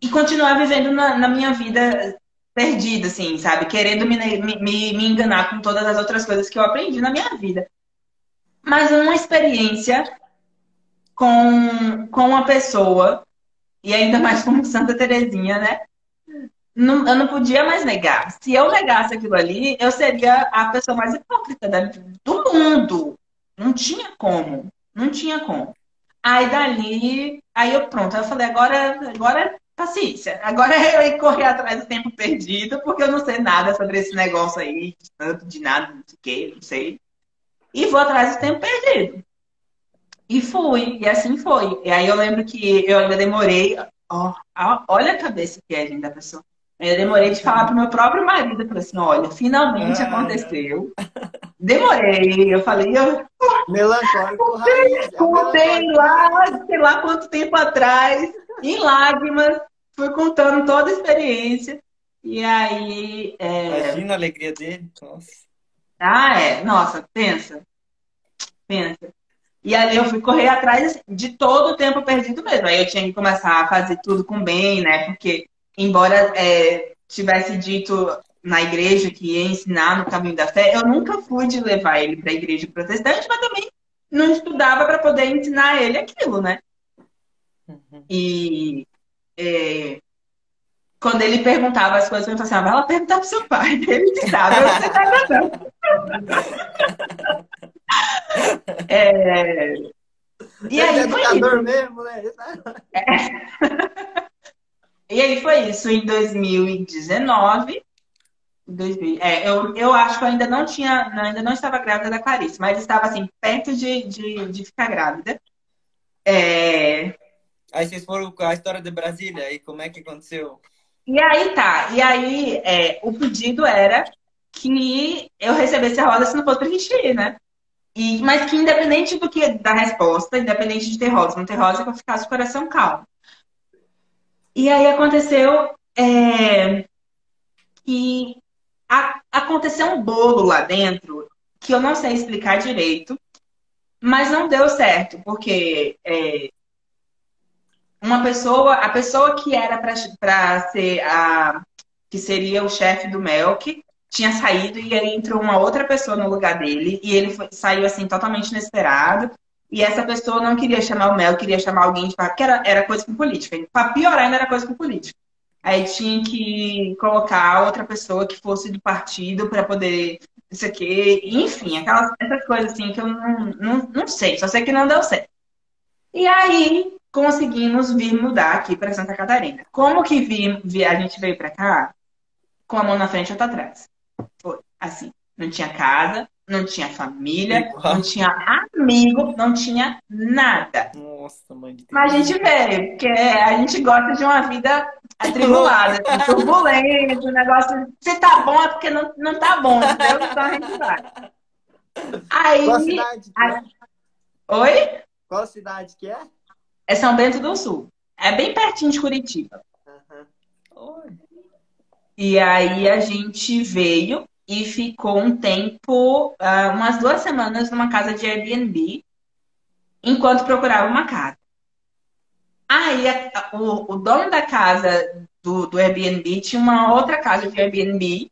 e 0.00 0.08
continuar 0.08 0.54
vivendo 0.54 0.90
na, 0.90 1.18
na, 1.18 1.28
minha 1.28 1.52
vida 1.52 2.18
perdida, 2.54 3.08
assim, 3.08 3.36
sabe? 3.36 3.66
Querendo 3.66 4.06
me, 4.06 4.16
me, 4.16 4.92
me 4.94 5.06
enganar 5.06 5.50
com 5.50 5.60
todas 5.60 5.84
as 5.84 5.98
outras 5.98 6.24
coisas 6.24 6.48
que 6.48 6.58
eu 6.58 6.62
aprendi 6.62 7.02
na 7.02 7.10
minha 7.10 7.36
vida. 7.36 7.68
Mas 8.62 8.90
uma 8.90 9.14
experiência 9.14 10.04
com, 11.14 12.06
com 12.08 12.28
uma 12.28 12.44
pessoa, 12.44 13.24
e 13.82 13.94
ainda 13.94 14.18
mais 14.18 14.42
como 14.42 14.64
Santa 14.66 14.96
Terezinha, 14.96 15.58
né? 15.58 15.80
Não, 16.74 17.06
eu 17.06 17.14
não 17.14 17.28
podia 17.28 17.64
mais 17.64 17.84
negar. 17.84 18.36
Se 18.42 18.52
eu 18.52 18.70
negasse 18.70 19.14
aquilo 19.14 19.36
ali, 19.36 19.76
eu 19.78 19.92
seria 19.92 20.42
a 20.52 20.70
pessoa 20.70 20.96
mais 20.96 21.14
hipócrita 21.14 21.68
do 22.24 22.52
mundo. 22.52 23.14
Não 23.56 23.72
tinha 23.72 24.12
como. 24.18 24.66
Não 24.92 25.08
tinha 25.08 25.40
como. 25.40 25.74
Aí 26.22 26.48
dali, 26.48 27.42
aí 27.54 27.74
eu 27.74 27.86
pronto, 27.88 28.16
eu 28.16 28.24
falei, 28.24 28.46
agora, 28.46 28.98
agora 29.08 29.56
paciência. 29.76 30.40
Agora 30.42 30.74
eu 30.96 31.02
ir 31.02 31.18
correr 31.18 31.44
atrás 31.44 31.80
do 31.80 31.86
tempo 31.86 32.10
perdido, 32.10 32.80
porque 32.82 33.02
eu 33.02 33.12
não 33.12 33.24
sei 33.24 33.38
nada 33.38 33.74
sobre 33.74 33.98
esse 33.98 34.14
negócio 34.14 34.60
aí, 34.60 34.96
tanto 35.18 35.44
de 35.46 35.60
nada, 35.60 35.92
o 35.92 36.16
que, 36.22 36.52
não 36.54 36.62
sei. 36.62 36.98
E 37.72 37.86
vou 37.86 38.00
atrás 38.00 38.36
do 38.36 38.40
tempo 38.40 38.60
perdido. 38.60 39.24
E 40.34 40.40
fui, 40.40 40.98
e 41.00 41.08
assim 41.08 41.36
foi. 41.36 41.80
E 41.84 41.92
aí 41.92 42.08
eu 42.08 42.16
lembro 42.16 42.44
que 42.44 42.84
eu 42.90 42.98
ainda 42.98 43.16
demorei, 43.16 43.78
ó, 44.10 44.34
olha 44.88 45.12
a 45.12 45.18
cabeça 45.18 45.60
que 45.68 45.76
é, 45.76 45.86
gente, 45.86 46.00
da 46.00 46.10
pessoa. 46.10 46.44
Eu 46.76 46.96
demorei 46.96 47.30
de 47.30 47.40
falar 47.40 47.66
pro 47.66 47.76
meu 47.76 47.88
próprio 47.88 48.26
marido, 48.26 48.66
falei 48.66 48.82
assim, 48.82 48.98
olha, 48.98 49.30
finalmente 49.30 50.02
ah, 50.02 50.08
aconteceu. 50.08 50.92
Demorei, 51.56 52.52
eu 52.52 52.60
falei, 52.64 52.98
eu. 52.98 53.24
Melancólico, 53.68 54.60
Contei 55.16 55.86
lá, 55.92 56.66
sei 56.66 56.78
lá 56.78 57.00
quanto 57.00 57.28
tempo 57.28 57.56
atrás, 57.56 58.28
em 58.60 58.80
lágrimas, 58.80 59.60
fui 59.92 60.10
contando 60.10 60.66
toda 60.66 60.90
a 60.90 60.94
experiência. 60.94 61.80
E 62.24 62.42
aí. 62.42 63.36
É... 63.38 63.84
Imagina 63.84 64.14
a 64.14 64.16
alegria 64.16 64.52
dele. 64.52 64.90
Nossa. 65.00 65.30
Ah, 65.96 66.40
é. 66.40 66.64
Nossa, 66.64 67.08
pensa. 67.14 67.62
Pensa. 68.66 69.14
E 69.64 69.74
aí 69.74 69.96
eu 69.96 70.04
fui 70.04 70.20
correr 70.20 70.46
atrás 70.46 71.00
de 71.08 71.30
todo 71.30 71.70
o 71.70 71.76
tempo 71.76 72.02
perdido 72.02 72.44
mesmo. 72.44 72.68
Aí 72.68 72.80
eu 72.80 72.86
tinha 72.86 73.02
que 73.02 73.14
começar 73.14 73.62
a 73.62 73.66
fazer 73.66 73.98
tudo 74.02 74.22
com 74.22 74.44
bem, 74.44 74.82
né? 74.82 75.06
Porque, 75.06 75.48
embora 75.76 76.32
é, 76.36 76.92
tivesse 77.08 77.56
dito 77.56 78.14
na 78.42 78.60
igreja 78.60 79.10
que 79.10 79.32
ia 79.32 79.50
ensinar 79.50 79.96
no 79.96 80.04
caminho 80.04 80.36
da 80.36 80.46
fé, 80.46 80.76
eu 80.76 80.82
nunca 80.82 81.22
fui 81.22 81.46
de 81.46 81.60
levar 81.60 81.98
ele 81.98 82.16
para 82.16 82.30
a 82.30 82.34
igreja 82.34 82.66
protestante, 82.66 83.26
mas 83.26 83.40
também 83.40 83.70
não 84.10 84.30
estudava 84.32 84.84
para 84.84 84.98
poder 84.98 85.34
ensinar 85.34 85.82
ele 85.82 85.96
aquilo, 85.96 86.42
né? 86.42 86.58
Uhum. 87.66 88.04
E 88.10 88.86
é, 89.38 89.98
quando 91.00 91.22
ele 91.22 91.42
perguntava 91.42 91.96
as 91.96 92.10
coisas, 92.10 92.28
eu 92.28 92.36
falava 92.36 92.54
assim, 92.54 92.54
ah, 92.54 92.70
vai 92.70 92.74
lá 92.74 92.82
perguntar 92.82 93.18
pro 93.18 93.28
seu 93.28 93.44
pai, 93.46 93.80
ele 93.88 94.10
que 94.10 94.28
sabe, 94.28 94.56
você 94.56 94.90
tá. 94.90 95.40
É... 98.88 99.74
E 100.70 100.80
aí 100.80 100.98
é 100.98 101.08
foi 101.08 101.22
isso. 101.22 101.62
mesmo, 101.62 102.02
né? 102.02 102.22
É. 102.92 104.24
E 105.10 105.20
aí 105.20 105.40
foi 105.42 105.68
isso, 105.68 105.90
em 105.90 106.04
2019, 106.04 107.84
2000. 108.66 109.18
É, 109.20 109.48
eu, 109.48 109.76
eu 109.76 109.92
acho 109.92 110.18
que 110.18 110.24
eu 110.24 110.28
ainda 110.28 110.46
não 110.46 110.64
tinha, 110.64 111.10
ainda 111.22 111.42
não 111.42 111.52
estava 111.52 111.78
grávida 111.78 112.10
da 112.10 112.18
Clarice, 112.18 112.58
mas 112.58 112.78
estava 112.78 113.06
assim, 113.06 113.28
perto 113.40 113.76
de, 113.76 114.02
de, 114.04 114.46
de 114.46 114.64
ficar 114.64 114.88
grávida. 114.88 115.40
É... 116.24 117.14
Aí 117.72 117.86
vocês 117.86 118.04
foram 118.04 118.30
com 118.30 118.44
a 118.44 118.54
história 118.54 118.80
de 118.80 118.90
Brasília, 118.90 119.52
e 119.52 119.58
como 119.58 119.82
é 119.82 119.90
que 119.90 120.00
aconteceu? 120.00 120.60
E 121.06 121.20
aí 121.20 121.50
tá, 121.54 121.90
e 121.92 122.00
aí 122.00 122.56
é, 122.64 122.98
o 123.02 123.12
pedido 123.12 123.66
era 123.66 124.10
que 124.50 125.28
eu 125.38 125.52
recebesse 125.52 126.00
a 126.00 126.10
roda 126.10 126.24
se 126.24 126.34
não 126.34 126.44
fosse 126.44 126.58
pra 126.60 126.68
gente 126.68 126.92
ir, 126.92 127.14
né? 127.14 127.36
E, 127.96 128.18
mas 128.22 128.50
que 128.50 128.56
independente 128.56 129.18
do 129.18 129.30
que 129.30 129.48
da 129.58 129.72
resposta, 129.72 130.38
independente 130.38 130.90
de 130.90 130.98
ter 130.98 131.08
rosa, 131.08 131.36
não 131.36 131.46
ter 131.46 131.54
rosa, 131.54 131.84
que 131.84 131.90
eu 131.90 131.94
ficasse 131.94 132.26
o 132.26 132.28
coração 132.28 132.68
calmo. 132.68 133.06
E 134.54 134.68
aí 134.68 134.86
aconteceu 134.86 135.74
é, 135.96 136.84
que 137.84 138.36
a, 138.88 139.20
aconteceu 139.30 139.86
um 139.94 140.02
bolo 140.02 140.42
lá 140.42 140.62
dentro 140.62 141.28
que 141.60 141.72
eu 141.72 141.80
não 141.80 141.94
sei 141.94 142.12
explicar 142.12 142.58
direito, 142.58 143.18
mas 144.00 144.30
não 144.30 144.48
deu 144.48 144.68
certo, 144.68 145.20
porque 145.24 145.98
é, 146.04 146.50
uma 148.02 148.22
pessoa, 148.22 148.74
a 148.74 148.88
pessoa 148.90 149.34
que 149.36 149.54
era 149.54 149.78
para 149.78 150.60
ser 150.68 151.00
a 151.00 151.62
que 152.10 152.18
seria 152.18 152.62
o 152.62 152.68
chefe 152.68 153.08
do 153.08 153.18
Melk, 153.18 153.82
tinha 154.14 154.32
saído 154.32 154.78
e 154.78 154.94
aí 154.94 155.16
entrou 155.16 155.42
uma 155.42 155.58
outra 155.58 155.84
pessoa 155.84 156.16
no 156.16 156.30
lugar 156.30 156.58
dele 156.58 157.00
e 157.02 157.16
ele 157.16 157.30
foi, 157.34 157.48
saiu 157.50 157.84
assim 157.84 158.06
totalmente 158.06 158.50
inesperado. 158.50 159.30
E 159.70 159.82
essa 159.82 160.04
pessoa 160.04 160.40
não 160.40 160.54
queria 160.54 160.80
chamar 160.80 161.08
o 161.08 161.16
Mel, 161.16 161.36
queria 161.36 161.58
chamar 161.58 161.86
alguém 161.86 162.06
de 162.06 162.14
porque 162.14 162.44
era, 162.44 162.62
era 162.64 162.84
coisa 162.84 163.04
com 163.04 163.14
política. 163.14 163.58
Para 163.72 163.92
piorar, 163.92 164.20
ainda 164.20 164.36
era 164.36 164.46
coisa 164.46 164.64
com 164.66 164.74
política. 164.74 165.18
Aí 165.60 165.84
tinha 165.84 166.22
que 166.22 166.94
colocar 167.00 167.64
outra 167.64 167.84
pessoa 167.84 168.26
que 168.26 168.40
fosse 168.40 168.70
do 168.70 168.80
partido 168.80 169.48
para 169.48 169.64
poder 169.64 170.20
isso 170.48 170.64
aqui, 170.64 171.20
enfim, 171.24 171.78
aquelas 171.78 172.12
essas 172.20 172.46
coisas 172.46 172.72
assim 172.72 172.92
que 172.92 173.00
eu 173.00 173.08
não, 173.08 173.46
não, 173.58 173.88
não 173.92 174.06
sei, 174.06 174.38
só 174.38 174.46
sei 174.46 174.62
que 174.64 174.70
não 174.70 174.86
deu 174.86 175.02
certo. 175.02 175.28
E 176.12 176.24
aí 176.28 176.96
conseguimos 177.10 177.92
vir 177.92 178.12
mudar 178.14 178.52
aqui 178.54 178.76
para 178.76 178.94
Santa 178.94 179.16
Catarina. 179.16 179.64
Como 179.72 180.04
que 180.04 180.20
vi, 180.20 180.60
vi, 180.64 180.84
a 180.84 180.94
gente 181.00 181.20
veio 181.20 181.36
para 181.36 181.50
cá? 181.50 181.94
Com 182.68 182.78
a 182.78 182.84
mão 182.84 182.96
na 182.96 183.08
frente 183.08 183.30
e 183.30 183.32
outra 183.32 183.46
atrás. 183.46 183.88
Assim. 184.84 185.12
Não 185.36 185.50
tinha 185.50 185.68
casa, 185.68 186.28
não 186.46 186.64
tinha 186.64 186.88
família, 186.88 187.72
não 187.82 188.00
tinha 188.00 188.28
amigo, 188.74 189.34
não 189.36 189.54
tinha 189.54 189.98
nada. 190.08 190.92
Nossa, 190.94 191.54
mãe 191.54 191.74
de 191.74 191.84
Deus. 191.84 191.90
Mas 191.90 192.12
a 192.12 192.16
gente 192.18 192.38
veio, 192.38 192.90
porque 192.90 193.08
a 193.08 193.56
gente 193.56 193.80
gosta 193.80 194.12
de 194.12 194.24
uma 194.24 194.42
vida 194.42 194.92
atribulada, 195.18 196.02
assim, 196.06 196.24
turbulenta, 196.26 197.26
um 197.26 197.32
negócio. 197.32 197.92
Se 198.00 198.20
tá 198.20 198.42
bom 198.42 198.62
é 198.62 198.68
porque 198.68 198.90
não, 198.90 199.12
não 199.16 199.38
tá 199.38 199.60
bom, 199.60 199.80
entendeu? 199.82 200.28
Então 200.30 200.42
a 200.42 200.52
gente 200.52 200.78
vai. 200.78 201.32
Aí. 202.30 202.66
Qual 202.66 202.80
cidade 202.80 203.32
é? 203.38 204.54
Oi? 204.54 205.02
Qual 205.28 205.46
cidade 205.46 205.96
que 205.96 206.08
é? 206.08 206.18
É 206.86 206.94
São 206.94 207.16
Bento 207.16 207.40
do 207.40 207.56
Sul. 207.56 207.88
É 208.18 208.32
bem 208.32 208.52
pertinho 208.52 208.90
de 208.90 209.00
Curitiba. 209.00 209.62
Uhum. 210.76 211.18
E 212.16 212.38
aí 212.38 212.88
a 212.88 213.00
gente 213.00 213.62
veio 213.62 214.28
e 214.46 214.64
ficou 214.64 215.18
um 215.18 215.36
tempo, 215.36 216.34
uh, 216.40 216.74
umas 216.74 216.98
duas 216.98 217.22
semanas, 217.22 217.70
numa 217.70 217.88
casa 217.88 218.14
de 218.14 218.26
Airbnb, 218.26 219.04
enquanto 220.02 220.44
procurava 220.44 220.88
uma 220.88 221.06
casa. 221.06 221.36
Aí 222.68 223.08
a, 223.08 223.50
o, 223.54 223.92
o, 223.92 223.96
dono 223.96 224.30
da 224.30 224.42
casa 224.42 225.26
do, 225.42 225.66
do 225.66 225.78
Airbnb 225.78 226.40
tinha 226.40 226.60
uma 226.60 226.94
outra 226.94 227.18
casa 227.18 227.50
de 227.50 227.60
Airbnb 227.60 228.30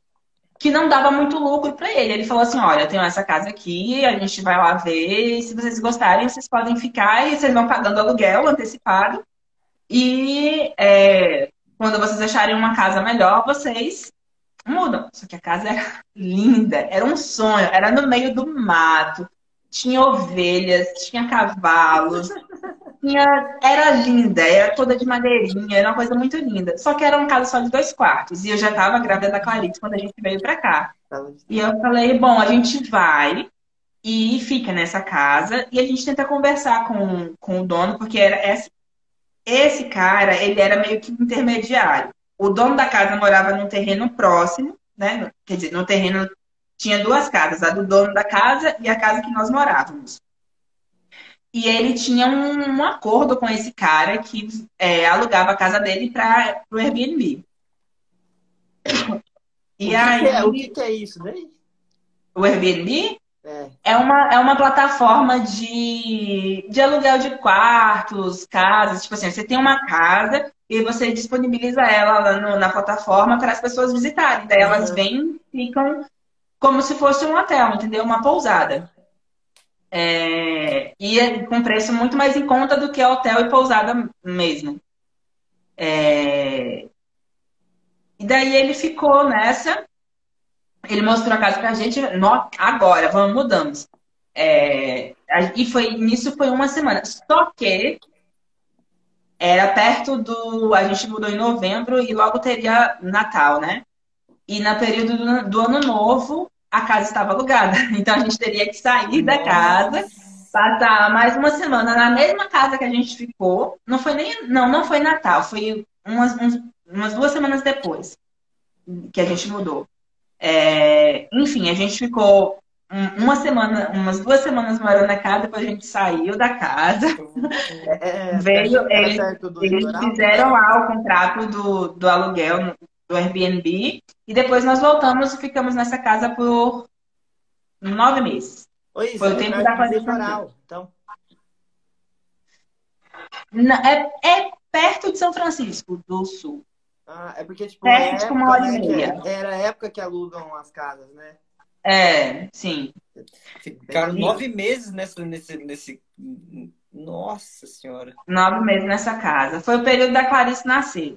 que 0.59 0.70
não 0.70 0.89
dava 0.89 1.10
muito 1.10 1.39
lucro 1.39 1.72
para 1.72 1.90
ele. 1.93 2.12
Ele 2.12 2.24
falou 2.24 2.43
assim: 2.43 2.59
olha, 2.59 2.82
eu 2.82 2.89
tenho 2.89 3.02
essa 3.02 3.24
casa 3.24 3.48
aqui, 3.48 4.05
a 4.05 4.18
gente 4.18 4.40
vai 4.43 4.56
lá 4.56 4.74
ver, 4.74 5.39
e 5.39 5.43
se 5.43 5.55
vocês 5.55 5.78
gostarem, 5.80 6.28
vocês 6.28 6.48
podem 6.48 6.76
ficar 6.76 7.28
e 7.28 7.36
vocês 7.36 7.52
vão 7.52 7.66
pagando 7.66 8.01
aluguel 8.01 8.47
antecipado. 8.47 9.22
E 9.90 10.72
é, 10.78 11.51
quando 11.76 11.98
vocês 11.98 12.20
acharem 12.20 12.55
uma 12.55 12.74
casa 12.74 13.02
melhor, 13.02 13.44
vocês 13.44 14.12
mudam. 14.66 15.09
Só 15.12 15.26
que 15.26 15.36
a 15.36 15.40
casa 15.40 15.68
era 15.68 16.01
linda, 16.14 16.76
era 16.90 17.05
um 17.05 17.16
sonho, 17.16 17.68
era 17.72 17.90
no 17.90 18.06
meio 18.06 18.34
do 18.34 18.47
mato, 18.47 19.28
tinha 19.70 20.01
ovelhas, 20.01 20.89
tinha 21.09 21.28
cavalos, 21.28 22.28
tinha, 23.01 23.59
era 23.62 23.90
linda, 23.90 24.43
era 24.43 24.74
toda 24.74 24.97
de 24.97 25.05
madeirinha, 25.05 25.78
era 25.78 25.89
uma 25.89 25.97
coisa 25.97 26.14
muito 26.14 26.36
linda. 26.36 26.76
Só 26.78 26.94
que 26.94 27.05
era 27.05 27.18
uma 27.18 27.26
casa 27.26 27.51
só 27.51 27.60
de 27.60 27.70
dois 27.70 27.93
quartos. 27.93 28.44
E 28.44 28.51
eu 28.51 28.56
já 28.56 28.70
estava 28.70 28.98
grávida 28.98 29.32
da 29.32 29.40
Clarice 29.40 29.80
quando 29.80 29.94
a 29.94 29.98
gente 29.98 30.14
veio 30.20 30.40
para 30.40 30.56
cá. 30.56 30.94
E 31.48 31.59
eu 31.59 31.78
falei, 31.80 32.18
bom, 32.18 32.39
a 32.39 32.47
gente 32.47 32.89
vai 32.90 33.48
e 34.05 34.40
fica 34.40 34.72
nessa 34.72 35.01
casa 35.01 35.66
e 35.70 35.78
a 35.78 35.86
gente 35.86 36.05
tenta 36.05 36.24
conversar 36.24 36.86
com, 36.86 37.34
com 37.39 37.60
o 37.60 37.66
dono, 37.66 37.98
porque 37.98 38.18
era 38.18 38.52
esse, 38.52 38.70
esse 39.44 39.84
cara, 39.84 40.36
ele 40.36 40.60
era 40.60 40.80
meio 40.80 41.01
que 41.01 41.12
intermediário. 41.12 42.10
O 42.43 42.51
dono 42.51 42.74
da 42.74 42.89
casa 42.89 43.14
morava 43.14 43.55
num 43.56 43.69
terreno 43.69 44.10
próximo, 44.10 44.77
né? 44.98 45.31
Quer 45.47 45.55
dizer, 45.55 45.73
no 45.73 45.86
terreno 45.86 46.28
tinha 46.77 46.98
duas 46.98 47.28
casas, 47.28 47.62
a 47.62 47.70
do 47.70 47.86
dono 47.86 48.12
da 48.12 48.24
casa 48.24 48.74
e 48.81 48.89
a 48.89 48.98
casa 48.98 49.23
que 49.23 49.31
nós 49.31 49.48
morávamos. 49.48 50.20
E 51.55 51.69
ele 51.69 51.94
tinha 51.94 52.27
um, 52.27 52.78
um 52.78 52.85
acordo 52.85 53.36
com 53.36 53.48
esse 53.48 53.70
cara 53.73 54.19
que 54.19 54.48
é, 54.77 55.06
alugava 55.06 55.52
a 55.52 55.56
casa 55.56 55.78
dele 55.78 56.10
para 56.10 56.64
o 56.69 56.78
Airbnb. 56.78 57.44
E 59.78 59.94
o 59.94 59.97
aí, 59.97 60.20
que 60.20 60.28
é, 60.28 60.44
o 60.44 60.52
que, 60.52 60.81
é 60.81 60.90
isso, 60.90 61.23
né? 61.23 61.35
O 62.35 62.44
Airbnb? 62.44 63.19
É. 63.44 63.70
é, 63.85 63.97
uma, 63.97 64.35
é 64.35 64.39
uma 64.40 64.56
plataforma 64.56 65.39
de, 65.39 66.66
de 66.69 66.81
aluguel 66.81 67.19
de 67.19 67.39
quartos, 67.39 68.44
casas. 68.47 69.02
Tipo 69.05 69.14
assim, 69.14 69.31
você 69.31 69.44
tem 69.44 69.56
uma 69.56 69.86
casa 69.86 70.52
e 70.73 70.82
você 70.82 71.12
disponibiliza 71.12 71.82
ela 71.82 72.19
lá 72.19 72.40
no, 72.40 72.59
na 72.59 72.70
plataforma 72.70 73.39
para 73.39 73.53
as 73.53 73.61
pessoas 73.61 73.93
visitarem. 73.93 74.47
Daí 74.47 74.62
elas 74.62 74.89
uhum. 74.89 74.94
vêm 74.94 75.40
ficam 75.51 76.07
como 76.59 76.81
se 76.81 76.94
fosse 76.94 77.27
um 77.27 77.36
hotel, 77.36 77.74
entendeu? 77.74 78.03
Uma 78.03 78.23
pousada. 78.23 78.90
É, 79.90 80.94
e 80.99 81.20
é 81.20 81.44
com 81.44 81.62
preço 81.62 81.93
muito 81.93 82.16
mais 82.16 82.35
em 82.36 82.47
conta 82.47 82.78
do 82.78 82.90
que 82.90 83.05
hotel 83.05 83.40
e 83.40 83.51
pousada 83.51 84.09
mesmo. 84.24 84.81
É, 85.77 86.86
e 88.19 88.24
daí 88.24 88.57
ele 88.57 88.73
ficou 88.73 89.28
nessa. 89.28 89.85
Ele 90.89 91.03
mostrou 91.03 91.35
a 91.35 91.39
casa 91.39 91.59
pra 91.59 91.74
gente. 91.74 92.01
agora, 92.57 93.11
vamos, 93.11 93.35
mudamos. 93.35 93.89
É, 94.35 95.15
e 95.55 95.66
foi 95.66 95.90
nisso 95.99 96.35
foi 96.35 96.49
uma 96.49 96.66
semana. 96.66 97.03
Só 97.05 97.53
que 97.55 98.01
era 99.43 99.73
perto 99.73 100.19
do. 100.19 100.73
A 100.73 100.85
gente 100.85 101.09
mudou 101.09 101.28
em 101.28 101.35
novembro 101.35 102.01
e 102.01 102.14
logo 102.14 102.39
teria 102.39 102.97
Natal, 103.02 103.60
né? 103.60 103.82
E 104.47 104.60
na 104.60 104.77
período 104.77 105.16
do, 105.16 105.51
do 105.51 105.60
ano 105.60 105.81
novo, 105.81 106.48
a 106.70 106.82
casa 106.82 107.09
estava 107.09 107.32
alugada. 107.32 107.77
Então 107.90 108.14
a 108.14 108.19
gente 108.20 108.39
teria 108.39 108.66
que 108.66 108.74
sair 108.74 109.20
da 109.20 109.43
casa, 109.43 110.06
passar 110.52 111.12
mais 111.12 111.36
uma 111.36 111.51
semana 111.51 111.93
na 111.97 112.10
mesma 112.10 112.47
casa 112.47 112.78
que 112.78 112.85
a 112.85 112.89
gente 112.89 113.16
ficou. 113.16 113.77
Não 113.85 113.98
foi 113.98 114.14
nem. 114.14 114.47
Não, 114.47 114.69
não 114.69 114.85
foi 114.85 115.01
Natal, 115.01 115.43
foi 115.43 115.85
umas, 116.06 116.40
uns, 116.40 116.62
umas 116.86 117.12
duas 117.12 117.32
semanas 117.32 117.62
depois 117.62 118.16
que 119.12 119.20
a 119.20 119.24
gente 119.24 119.48
mudou. 119.48 119.89
É, 120.39 121.28
enfim, 121.32 121.69
a 121.69 121.74
gente 121.74 121.98
ficou 121.98 122.61
uma 123.19 123.36
semana, 123.36 123.90
umas 123.90 124.20
duas 124.20 124.40
semanas 124.40 124.78
morando 124.78 125.06
na 125.06 125.19
casa, 125.19 125.43
depois 125.43 125.64
a 125.64 125.69
gente 125.69 125.86
saiu 125.86 126.36
da 126.36 126.55
casa. 126.55 127.06
É, 128.01 128.31
é 128.35 128.39
veio, 128.39 128.86
eles, 128.90 129.19
eles 129.60 129.98
fizeram 129.98 130.52
lá 130.52 130.85
o 130.85 130.86
contrato 130.86 131.47
do, 131.47 131.89
do 131.89 132.09
aluguel 132.09 132.77
do 133.09 133.16
Airbnb 133.16 134.02
e 134.27 134.35
depois 134.35 134.64
nós 134.64 134.81
voltamos 134.81 135.35
e 135.35 135.39
ficamos 135.39 135.74
nessa 135.74 135.98
casa 135.98 136.31
por 136.31 136.89
nove 137.81 138.20
meses. 138.20 138.69
Oi, 138.94 139.19
Foi 139.19 139.32
o 139.32 139.36
tempo 139.36 139.62
da 139.62 139.77
pandemia. 139.77 140.48
Então. 140.64 140.93
É, 143.85 144.28
é 144.28 144.52
perto 144.70 145.12
de 145.12 145.19
São 145.19 145.32
Francisco 145.32 146.02
do 146.06 146.24
Sul. 146.24 146.64
Ah, 147.06 147.35
é 147.36 147.44
porque, 147.44 147.66
tipo, 147.66 147.86
é, 147.86 148.16
tipo 148.16 148.32
uma 148.32 148.51
hora 148.51 148.69
e 148.69 148.73
né, 148.73 148.78
meia. 148.78 149.23
Era 149.24 149.51
a 149.51 149.59
época 149.59 149.90
que 149.90 150.01
alugam 150.01 150.55
as 150.55 150.70
casas, 150.70 151.10
né? 151.12 151.36
É, 151.85 152.49
sim. 152.53 152.93
Ficaram 153.61 154.13
nove 154.13 154.49
meses 154.49 154.93
nessa, 154.93 155.25
nesse, 155.25 155.57
nesse. 155.57 156.01
Nossa 156.93 157.67
Senhora. 157.67 158.15
Nove 158.27 158.61
meses 158.61 158.85
nessa 158.85 159.19
casa. 159.19 159.61
Foi 159.61 159.77
o 159.77 159.85
período 159.85 160.13
da 160.13 160.27
Clarice 160.27 160.67
nascer. 160.67 161.17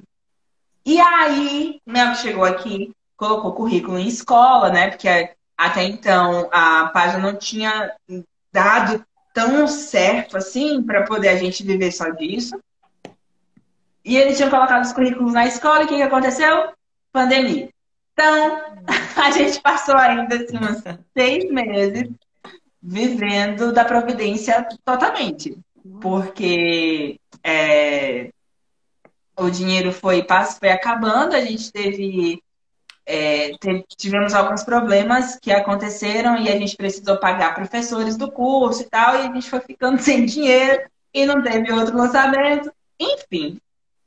E 0.86 1.00
aí, 1.00 1.82
Mel 1.86 2.16
chegou 2.16 2.44
aqui, 2.44 2.94
colocou 3.18 3.54
currículo 3.54 3.98
em 3.98 4.08
escola, 4.08 4.70
né? 4.70 4.90
Porque 4.90 5.08
até 5.58 5.84
então 5.84 6.50
a 6.52 6.88
página 6.88 7.20
não 7.20 7.38
tinha 7.38 7.96
dado 8.52 9.06
tão 9.34 9.68
certo 9.68 10.38
assim 10.38 10.82
para 10.82 11.04
poder 11.04 11.30
a 11.30 11.36
gente 11.36 11.64
viver 11.64 11.92
só 11.92 12.10
disso. 12.10 12.60
E 14.04 14.16
eles 14.16 14.38
tinham 14.38 14.52
colocado 14.52 14.84
os 14.84 14.94
currículos 14.94 15.34
na 15.34 15.48
escola 15.48 15.82
e 15.82 15.86
o 15.86 15.88
que, 15.88 15.96
que 15.96 16.04
aconteceu? 16.04 16.72
Pandemia. 17.12 17.70
Então, 18.16 18.62
a 19.22 19.32
gente 19.32 19.62
passou 19.62 19.96
ainda 19.96 20.38
assim, 20.38 20.58
uns 20.58 20.82
seis 21.16 21.52
meses 21.52 22.10
vivendo 22.82 23.74
da 23.74 23.84
providência 23.84 24.66
totalmente. 24.86 25.58
Porque 26.02 27.20
é, 27.44 28.32
o 29.38 29.50
dinheiro 29.50 29.92
foi, 29.92 30.26
foi 30.58 30.70
acabando, 30.70 31.36
a 31.36 31.42
gente 31.42 31.72
teve, 31.72 32.42
é, 33.06 33.56
teve, 33.60 33.84
tivemos 33.98 34.34
alguns 34.34 34.64
problemas 34.64 35.38
que 35.38 35.52
aconteceram 35.52 36.38
e 36.38 36.48
a 36.48 36.58
gente 36.58 36.78
precisou 36.78 37.18
pagar 37.18 37.54
professores 37.54 38.16
do 38.16 38.32
curso 38.32 38.82
e 38.82 38.90
tal, 38.90 39.16
e 39.16 39.28
a 39.28 39.34
gente 39.34 39.50
foi 39.50 39.60
ficando 39.60 40.00
sem 40.02 40.26
dinheiro 40.26 40.90
e 41.14 41.26
não 41.26 41.44
teve 41.44 41.72
outro 41.72 41.98
lançamento. 41.98 42.72
Enfim. 42.98 43.60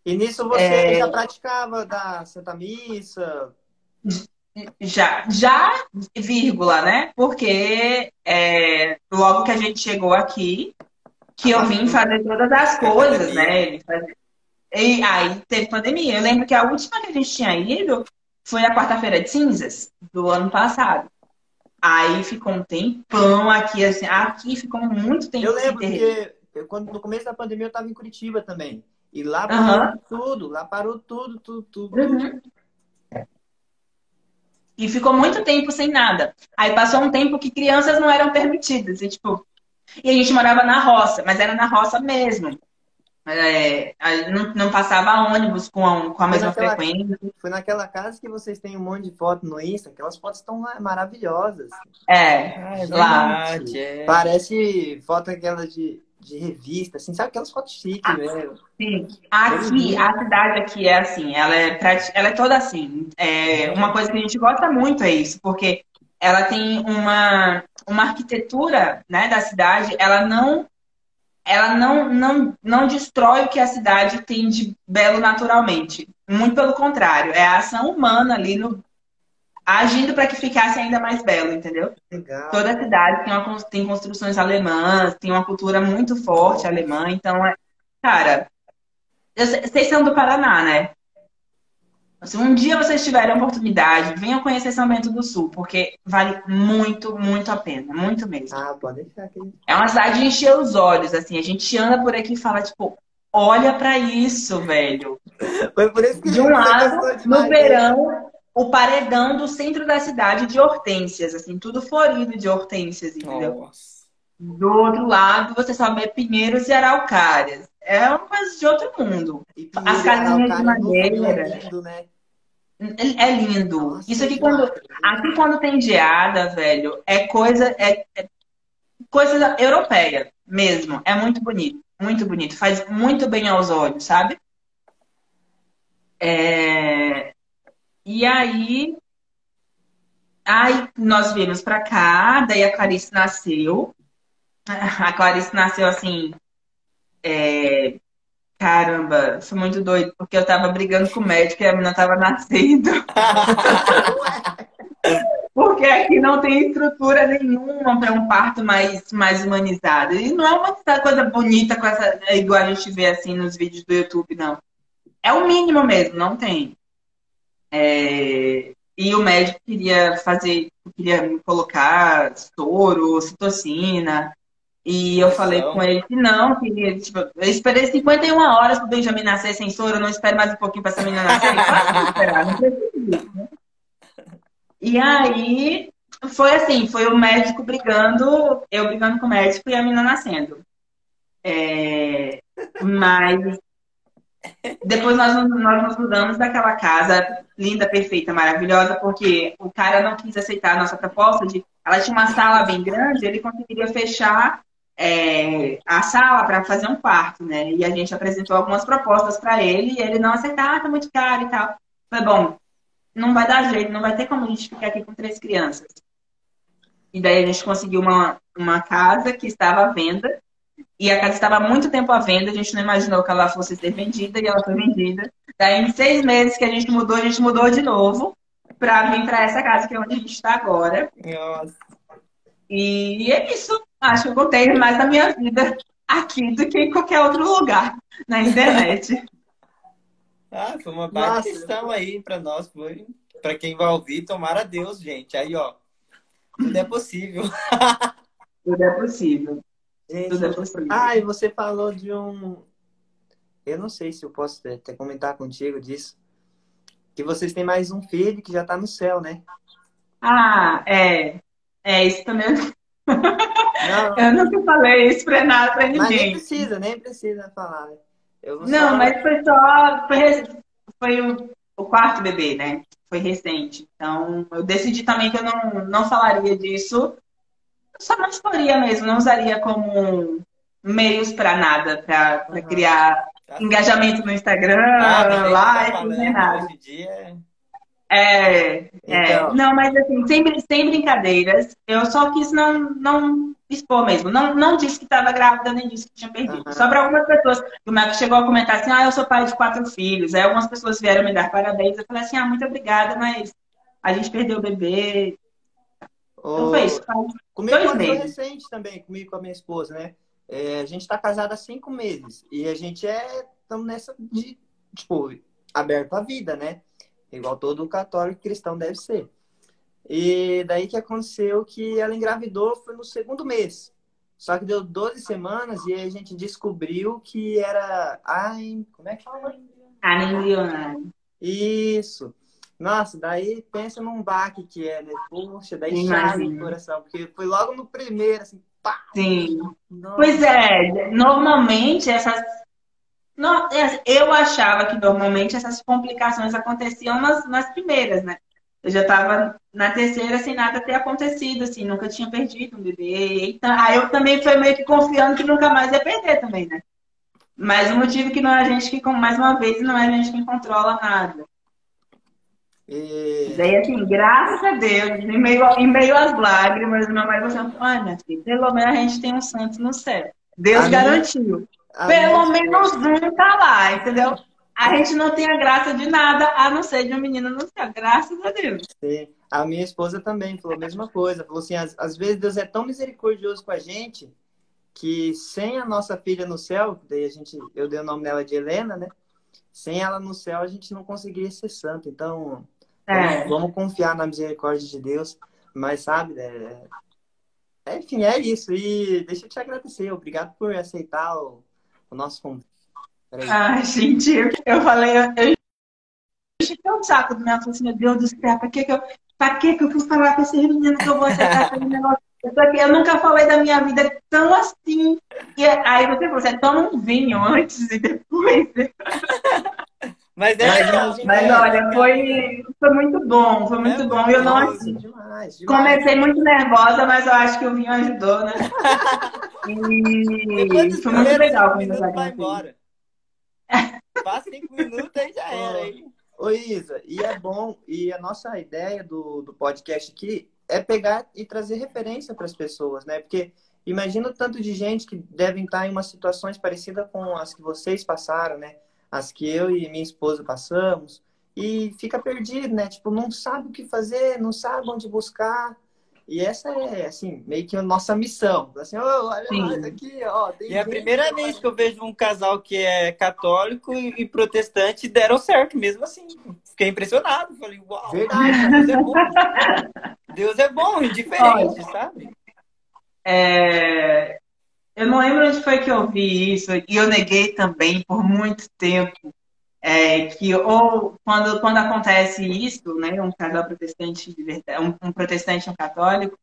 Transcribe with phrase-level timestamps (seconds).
[0.04, 0.98] E nisso você é...
[0.98, 3.54] já praticava da Santa Missa?
[4.80, 5.84] Já, já,
[6.16, 7.12] vírgula, né?
[7.14, 10.74] Porque é, logo que a gente chegou aqui,
[11.36, 13.78] que eu vim fazer todas as coisas, né?
[14.74, 16.16] E aí teve pandemia.
[16.16, 18.04] Eu lembro que a última que a gente tinha ido
[18.44, 21.08] foi a quarta-feira de cinzas do ano passado.
[21.80, 25.46] Aí ficou um tempão aqui, assim, aqui ficou muito tempo.
[25.46, 26.34] Eu lembro que
[26.66, 28.82] quando, no começo da pandemia eu estava em Curitiba também.
[29.12, 29.98] E lá parou uhum.
[30.08, 31.96] tudo, lá parou tudo, tudo, tudo.
[31.96, 32.40] Uhum.
[34.78, 36.32] E ficou muito tempo sem nada.
[36.56, 39.02] Aí passou um tempo que crianças não eram permitidas.
[39.02, 39.44] E, tipo,
[40.04, 42.56] e a gente morava na roça, mas era na roça mesmo.
[43.26, 43.94] É,
[44.30, 47.18] não, não, passava ônibus com a, com a mesma naquela, frequência.
[47.38, 50.64] Foi naquela casa que vocês têm um monte de foto no Insta, aquelas fotos estão
[50.80, 51.68] maravilhosas.
[52.08, 53.48] É, Ah, é lá.
[53.74, 54.04] é.
[54.06, 58.50] Parece foto aquela de, de revista, assim, sabe aquelas fotos chiques, Ah, né?
[58.80, 59.08] Sim.
[59.30, 61.78] Aqui, a cidade aqui é assim, ela é,
[62.14, 63.08] ela é toda assim.
[63.16, 65.84] É, uma coisa que a gente gosta muito é isso, porque
[66.20, 70.66] ela tem uma, uma arquitetura, né, da cidade, ela não
[71.44, 76.06] ela não, não, não destrói o que a cidade tem de belo naturalmente.
[76.28, 78.84] Muito pelo contrário, é a ação humana ali no,
[79.68, 81.92] agindo para que ficasse ainda mais belo, entendeu?
[82.10, 82.50] Legal.
[82.50, 87.44] Toda a cidade tem, uma, tem construções alemãs, tem uma cultura muito forte alemã, então,
[87.44, 87.54] é,
[88.02, 88.46] cara,
[89.36, 90.90] vocês são do Paraná, né?
[92.24, 96.42] Se um dia vocês tiverem a oportunidade, venham conhecer São Bento do Sul, porque vale
[96.48, 98.56] muito, muito a pena, muito mesmo.
[98.58, 99.38] Ah, pode deixar aqui.
[99.66, 102.62] É uma cidade de encher os olhos, assim, a gente anda por aqui e fala,
[102.62, 102.98] tipo,
[103.30, 105.20] olha pra isso, velho.
[105.74, 106.96] Foi por isso que De um lado,
[107.26, 107.48] no né?
[107.48, 113.54] verão, o paredão do centro da cidade de hortênsias, assim, tudo florido de hortênsias, entendeu?
[113.54, 113.98] Nossa.
[114.36, 117.68] Do outro lado, você só vê pinheiros e araucárias.
[117.80, 119.46] É uma coisa de outro mundo.
[119.56, 121.40] E As casinhas de madeira.
[121.40, 122.04] É lindo, né?
[123.16, 123.80] É lindo.
[123.90, 124.64] Nossa, Isso aqui, quando,
[125.04, 128.28] aqui quando tem geada, velho, é coisa, é, é
[129.08, 131.00] coisa europeia mesmo.
[131.04, 132.56] É muito bonito, muito bonito.
[132.56, 134.36] Faz muito bem aos olhos, sabe?
[136.20, 137.34] É,
[138.10, 138.96] E aí,
[140.42, 143.94] aí nós viemos pra cá, daí a Clarice nasceu.
[144.66, 146.32] A Clarice nasceu assim,
[147.22, 147.98] é,
[148.58, 152.16] Caramba, foi muito doido, porque eu tava brigando com o médico e a menina tava
[152.16, 152.88] nascendo.
[155.52, 160.14] Porque aqui não tem estrutura nenhuma para um parto mais, mais humanizado.
[160.14, 163.84] E não é uma coisa bonita com essa, igual a gente vê assim nos vídeos
[163.84, 164.56] do YouTube, não.
[165.22, 166.77] É o mínimo mesmo, não tem.
[167.70, 174.32] É, E o médico queria fazer, queria me colocar soro, citocina.
[174.84, 179.22] E eu falei com ele que não, que tipo, eu esperei 51 horas pro Benjamin
[179.22, 181.54] nascer sem soro, eu não espero mais um pouquinho pra essa menina nascer.
[181.54, 183.48] Claro que esperar, não preciso né?
[184.80, 185.90] E aí
[186.28, 190.60] foi assim, foi o médico brigando, eu brigando com o médico e a menina nascendo.
[191.44, 192.40] É,
[192.82, 193.58] mas
[194.84, 200.36] depois nós, nós nos mudamos daquela casa linda, perfeita, maravilhosa, porque o cara não quis
[200.36, 201.64] aceitar a nossa proposta de.
[201.84, 204.60] Ela tinha uma sala bem grande, ele conseguiria fechar
[204.96, 207.70] é, a sala para fazer um quarto, né?
[207.72, 211.10] E a gente apresentou algumas propostas para ele e ele não aceitar, ah, tá muito
[211.10, 211.76] caro e tal.
[212.10, 212.56] Foi bom,
[213.14, 215.88] não vai dar jeito, não vai ter como a gente ficar aqui com três crianças.
[217.12, 220.40] E daí a gente conseguiu uma, uma casa que estava à venda.
[220.98, 223.48] E a casa estava há muito tempo à venda, a gente não imaginou que ela
[223.48, 225.32] fosse ser vendida e ela foi vendida.
[225.58, 228.36] Daí, em seis meses que a gente mudou, a gente mudou de novo
[228.78, 231.10] para vir para essa casa que é onde a gente está agora.
[231.24, 231.76] Nossa.
[232.68, 233.80] E é isso.
[234.00, 235.76] Acho que eu contei mais da minha vida
[236.06, 237.96] aqui do que em qualquer outro lugar
[238.26, 239.24] na internet.
[240.50, 243.06] Ah, foi uma baita questão aí pra nós, foi.
[243.42, 245.36] Pra quem vai ouvir, tomara a Deus, gente.
[245.36, 245.74] Aí, ó,
[246.56, 247.42] tudo é possível.
[248.64, 249.62] Tudo é possível.
[250.10, 250.86] Gente, Tudo é possível.
[250.90, 252.62] Ah, e você falou de um.
[253.64, 256.16] Eu não sei se eu posso até comentar contigo disso.
[257.14, 259.42] Que vocês têm mais um filho que já tá no céu, né?
[260.20, 261.38] Ah, é.
[261.84, 262.46] É, isso também.
[262.48, 262.74] Não,
[264.18, 266.32] Eu nunca falei isso pra nada pra mas nem ninguém.
[266.32, 267.96] precisa, nem precisa falar, né?
[268.66, 270.06] Não, só- mas foi só.
[270.08, 270.42] Foi,
[270.98, 272.82] foi o, o quarto bebê, né?
[273.08, 273.88] Foi recente.
[273.96, 277.16] Então, eu decidi também que eu não, não falaria disso.
[277.98, 280.40] Só não exporia mesmo, não usaria como
[280.82, 282.62] meios pra nada, pra, pra Uhum.
[282.62, 283.26] criar
[283.60, 286.64] engajamento no Instagram, Nada, tá live, nem nada.
[286.64, 287.36] Hoje em dia,
[288.10, 288.90] É, é.
[289.06, 289.54] Então.
[289.54, 294.30] Não, mas assim, sem, sem brincadeiras, eu só quis não, não expor mesmo.
[294.30, 296.62] Não, não disse que estava grávida, nem disse que tinha perdido.
[296.66, 296.72] Aham.
[296.72, 297.62] Só para algumas pessoas.
[297.86, 300.34] O Marco chegou a comentar assim: ah, eu sou pai de quatro filhos.
[300.34, 301.98] Aí algumas pessoas vieram me dar parabéns.
[301.98, 303.52] Eu falei assim: ah, muito obrigada, mas
[304.02, 305.36] a gente perdeu o bebê.
[306.38, 307.00] Então foi isso.
[307.54, 308.22] Comigo Dois meses.
[308.22, 310.14] recente também, comigo com a minha esposa, né?
[310.48, 314.58] É, a gente tá casado há cinco meses e a gente é, estamos nessa de,
[314.94, 315.30] tipo,
[315.74, 316.80] aberto à vida, né?
[317.30, 319.28] Igual todo católico cristão deve ser.
[320.08, 323.92] E daí que aconteceu que ela engravidou foi no segundo mês.
[324.38, 328.20] Só que deu 12 semanas e a gente descobriu que era.
[328.24, 329.54] Ai, como é que fala?
[330.02, 331.12] Nem milionário.
[331.40, 332.32] Isso.
[332.78, 335.12] Nossa, daí pensa num baque que é, né?
[335.28, 339.04] Poxa, daí chave no coração, porque foi logo no primeiro, assim, pá!
[339.14, 339.58] Sim.
[339.90, 340.16] Nossa.
[340.16, 342.40] Pois é, normalmente essas
[343.72, 348.36] é, eu achava que normalmente essas complicações aconteciam nas, nas primeiras, né?
[348.82, 353.50] Eu já estava na terceira sem nada ter acontecido, assim, nunca tinha perdido um bebê.
[353.50, 356.80] Então, aí eu também fui meio que confiando que nunca mais ia perder também, né?
[357.56, 360.10] Mas o motivo que não é a gente que, mais uma vez, não é a
[360.10, 361.44] gente que controla nada.
[362.88, 363.54] E...
[363.56, 368.02] Daí, assim, graças a Deus, em meio, em meio às lágrimas, minha mãe falou assim,
[368.02, 370.32] minha filha, pelo menos a gente tem um santo no céu.
[370.56, 371.42] Deus a garantiu.
[371.44, 371.68] Minha...
[372.06, 374.36] Pelo menos um tá lá, entendeu?
[374.74, 377.60] A gente não tem a graça de nada, a não ser de um menino no
[377.60, 378.82] céu, graças a Deus.
[379.00, 379.28] Sim.
[379.50, 381.44] A minha esposa também falou a mesma coisa.
[381.44, 384.32] Falou assim, às, às vezes Deus é tão misericordioso com a gente
[384.94, 388.44] que sem a nossa filha no céu, daí a gente, eu dei o nome dela
[388.44, 389.08] de Helena, né?
[389.72, 392.08] Sem ela no céu, a gente não conseguiria ser santo.
[392.08, 392.66] Então,
[393.08, 393.38] é.
[393.38, 395.38] vamos, vamos, confiar na misericórdia de Deus.
[395.74, 396.88] Mas, sabe, é,
[397.86, 398.72] é, enfim, é isso.
[398.72, 400.12] E deixa eu te agradecer.
[400.12, 401.64] Obrigado por aceitar o,
[402.10, 402.66] o nosso convite.
[403.48, 404.30] Ai, gente,
[404.64, 405.54] eu falei, eu, eu
[406.62, 409.02] enchi um saco do meu, falei assim, meu Deus do céu, pra que que eu,
[409.36, 412.18] pra que que eu fui falar com esse menino que eu vou aceitar negócio?
[412.42, 415.18] Eu, eu nunca falei da minha vida tão assim.
[415.56, 418.68] E aí você falou, você toma um vinho antes e depois.
[420.38, 424.30] Mas, é, mas, mas olha, foi, foi muito bom, foi muito é bom.
[424.30, 425.66] Eu não assim, demais, demais.
[425.66, 428.52] comecei muito nervosa, mas eu acho que o vinho ajudou, né?
[429.68, 431.74] E foi muito legal
[432.14, 432.76] vai embora.
[434.22, 436.14] Passa cinco minutos e já era, hein?
[436.38, 441.26] Ô Isa, e é bom, e a nossa ideia do, do podcast aqui é pegar
[441.34, 443.18] e trazer referência para as pessoas, né?
[443.18, 443.52] Porque
[443.84, 447.60] imagina o tanto de gente que devem estar em umas situações parecidas com as que
[447.60, 448.76] vocês passaram, né?
[449.10, 451.22] As que eu e minha esposa passamos,
[451.56, 452.86] e fica perdido, né?
[452.86, 455.76] Tipo, não sabe o que fazer, não sabe onde buscar.
[456.28, 458.70] E essa é, assim, meio que a nossa missão.
[458.76, 459.84] Assim, oh, olha Sim.
[459.84, 460.52] aqui, ó.
[460.60, 465.08] e é a primeira vez que eu vejo um casal que é católico e protestante
[465.08, 466.28] deram certo mesmo assim.
[466.64, 467.56] Fiquei impressionado.
[467.56, 468.86] Falei, uau, Verdade.
[468.86, 469.14] Deus é bom.
[470.34, 472.30] Deus é bom, indiferente, Olha, sabe?
[473.24, 474.38] É...
[474.98, 478.68] Eu não lembro onde foi que eu vi isso, e eu neguei também por muito
[478.76, 479.32] tempo.
[479.80, 484.34] É, que ou quando, quando acontece isso, né, um casal protestante
[484.80, 486.36] um, um protestante e um católico,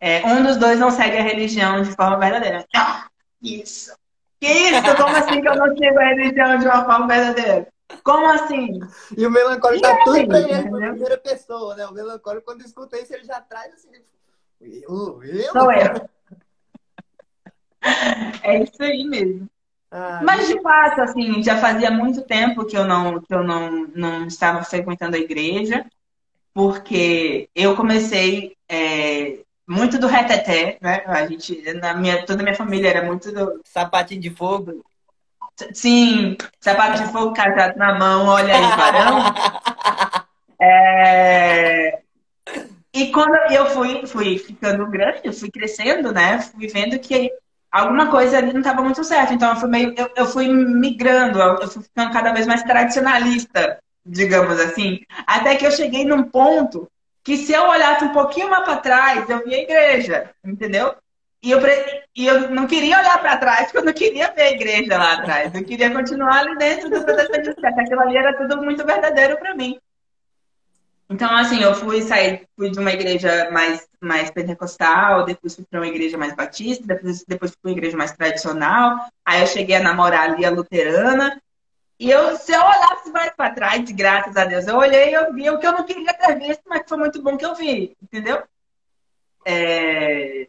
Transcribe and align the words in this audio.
é, 0.00 0.24
um 0.24 0.42
dos 0.42 0.56
dois 0.56 0.80
não 0.80 0.90
segue 0.90 1.18
a 1.18 1.22
religião 1.22 1.82
de 1.82 1.94
forma 1.94 2.18
verdadeira. 2.18 2.64
Ah, 2.74 3.08
isso. 3.42 3.94
Que 4.40 4.48
isso? 4.48 4.96
Como 4.96 5.14
assim 5.14 5.42
que 5.42 5.48
eu 5.48 5.54
não 5.54 5.76
sigo 5.76 5.98
a 5.98 6.04
religião 6.04 6.58
de 6.58 6.64
uma 6.64 6.86
forma 6.86 7.06
verdadeira? 7.06 7.68
Como 8.02 8.26
assim? 8.26 8.80
E 9.18 9.26
o 9.26 9.30
melancólico 9.30 9.82
tá 9.82 10.02
tudo 10.02 10.26
pra 10.28 10.40
ele 10.40 10.62
por 10.62 10.80
primeira 10.80 11.18
pessoa, 11.18 11.76
né? 11.76 11.86
O 11.86 11.92
melancólico, 11.92 12.46
quando 12.46 12.62
escuta 12.62 12.98
isso, 12.98 13.12
ele 13.12 13.24
já 13.24 13.38
traz 13.42 13.74
assim. 13.74 13.90
Eu? 14.62 15.22
Eu? 15.22 15.52
Sou 15.52 15.70
eu. 15.70 16.08
É 18.42 18.62
isso 18.62 18.82
aí 18.82 19.04
mesmo. 19.04 19.48
Ah, 19.90 20.20
Mas 20.22 20.48
de 20.48 20.60
fato, 20.62 21.02
assim, 21.02 21.42
já 21.42 21.58
fazia 21.58 21.90
muito 21.90 22.22
tempo 22.22 22.64
que 22.64 22.76
eu 22.76 22.84
não, 22.84 23.20
que 23.20 23.32
eu 23.32 23.42
não, 23.42 23.86
não 23.94 24.26
estava 24.26 24.64
frequentando 24.64 25.16
a 25.16 25.20
igreja, 25.20 25.84
porque 26.54 27.48
eu 27.54 27.76
comecei 27.76 28.56
é, 28.68 29.38
muito 29.68 29.98
do 29.98 30.06
reteté, 30.06 30.78
né? 30.80 31.02
A 31.06 31.26
gente, 31.26 31.60
na 31.74 31.94
minha, 31.94 32.24
toda 32.24 32.40
a 32.40 32.42
minha 32.42 32.54
família 32.56 32.88
era 32.88 33.04
muito 33.04 33.32
do. 33.32 33.60
Sapatinho 33.64 34.20
de 34.20 34.30
fogo. 34.30 34.84
Sim, 35.74 36.36
sapato 36.60 37.02
de 37.02 37.12
fogo 37.12 37.34
casado 37.34 37.76
na 37.76 37.98
mão, 37.98 38.26
olha 38.26 38.54
aí, 38.54 38.76
varão. 38.76 39.18
É... 40.64 41.98
E 42.94 43.10
quando 43.10 43.34
eu 43.50 43.66
fui, 43.66 44.06
fui 44.06 44.38
ficando 44.38 44.86
grande, 44.86 45.22
eu 45.24 45.32
fui 45.32 45.50
crescendo, 45.50 46.12
né? 46.12 46.40
Fui 46.40 46.68
vendo 46.68 46.96
que 47.00 47.32
alguma 47.72 48.10
coisa 48.10 48.38
ali 48.38 48.52
não 48.52 48.60
estava 48.60 48.82
muito 48.82 49.02
certo. 49.02 49.32
Então 49.32 49.50
eu 49.50 49.56
fui 49.56 49.68
meio, 49.68 49.94
eu, 49.96 50.10
eu 50.14 50.26
fui 50.26 50.46
migrando, 50.48 51.40
eu 51.40 51.68
fui 51.68 51.82
ficando 51.82 52.12
cada 52.12 52.32
vez 52.32 52.46
mais 52.46 52.62
tradicionalista, 52.62 53.78
digamos 54.04 54.60
assim, 54.60 55.00
até 55.26 55.56
que 55.56 55.66
eu 55.66 55.70
cheguei 55.70 56.04
num 56.04 56.24
ponto 56.24 56.88
que 57.24 57.36
se 57.36 57.52
eu 57.52 57.62
olhasse 57.68 58.04
um 58.04 58.12
pouquinho 58.12 58.50
mais 58.50 58.64
para 58.64 58.76
trás, 58.76 59.30
eu 59.30 59.44
via 59.44 59.56
a 59.56 59.60
igreja, 59.60 60.30
entendeu? 60.44 60.94
E 61.40 61.50
eu, 61.50 61.60
e 62.16 62.26
eu 62.26 62.50
não 62.50 62.66
queria 62.66 62.98
olhar 62.98 63.20
para 63.20 63.36
trás, 63.36 63.64
porque 63.64 63.78
eu 63.78 63.84
não 63.84 63.92
queria 63.92 64.32
ver 64.32 64.42
a 64.42 64.50
igreja 64.50 64.96
lá 64.96 65.14
atrás. 65.14 65.52
Eu 65.52 65.64
queria 65.64 65.90
continuar 65.90 66.38
ali 66.38 66.56
dentro 66.56 66.88
do 66.88 67.04
protestantismo, 67.04 67.66
aquilo 67.66 68.00
ali 68.00 68.16
era 68.16 68.36
tudo 68.36 68.62
muito 68.62 68.84
verdadeiro 68.84 69.36
para 69.38 69.54
mim. 69.54 69.78
Então, 71.12 71.30
assim, 71.36 71.62
eu 71.62 71.74
fui 71.74 72.00
sair, 72.00 72.48
fui 72.56 72.70
de 72.70 72.78
uma 72.78 72.90
igreja 72.90 73.50
mais, 73.50 73.86
mais 74.00 74.30
pentecostal, 74.30 75.26
depois 75.26 75.54
fui 75.54 75.64
para 75.70 75.80
uma 75.80 75.86
igreja 75.86 76.16
mais 76.16 76.34
batista, 76.34 76.86
depois, 76.86 77.22
depois 77.28 77.50
fui 77.50 77.58
para 77.60 77.68
uma 77.70 77.76
igreja 77.76 77.96
mais 77.98 78.12
tradicional. 78.12 78.96
Aí 79.22 79.42
eu 79.42 79.46
cheguei 79.46 79.76
a 79.76 79.82
namorar 79.82 80.30
ali 80.30 80.46
a 80.46 80.50
luterana. 80.50 81.38
E 82.00 82.10
eu, 82.10 82.34
se 82.38 82.52
eu 82.52 82.60
olhasse 82.60 83.10
mais 83.10 83.30
para 83.36 83.52
trás, 83.52 83.90
graças 83.90 84.34
a 84.38 84.46
Deus, 84.46 84.66
eu 84.66 84.76
olhei 84.76 85.10
e 85.10 85.12
eu 85.12 85.34
vi 85.34 85.50
o 85.50 85.58
que 85.58 85.66
eu 85.66 85.72
não 85.72 85.84
queria 85.84 86.14
ter 86.14 86.38
visto, 86.38 86.62
mas 86.66 86.82
foi 86.88 86.96
muito 86.96 87.22
bom 87.22 87.36
que 87.36 87.44
eu 87.44 87.54
vi, 87.54 87.94
entendeu? 88.02 88.42
É... 89.44 90.48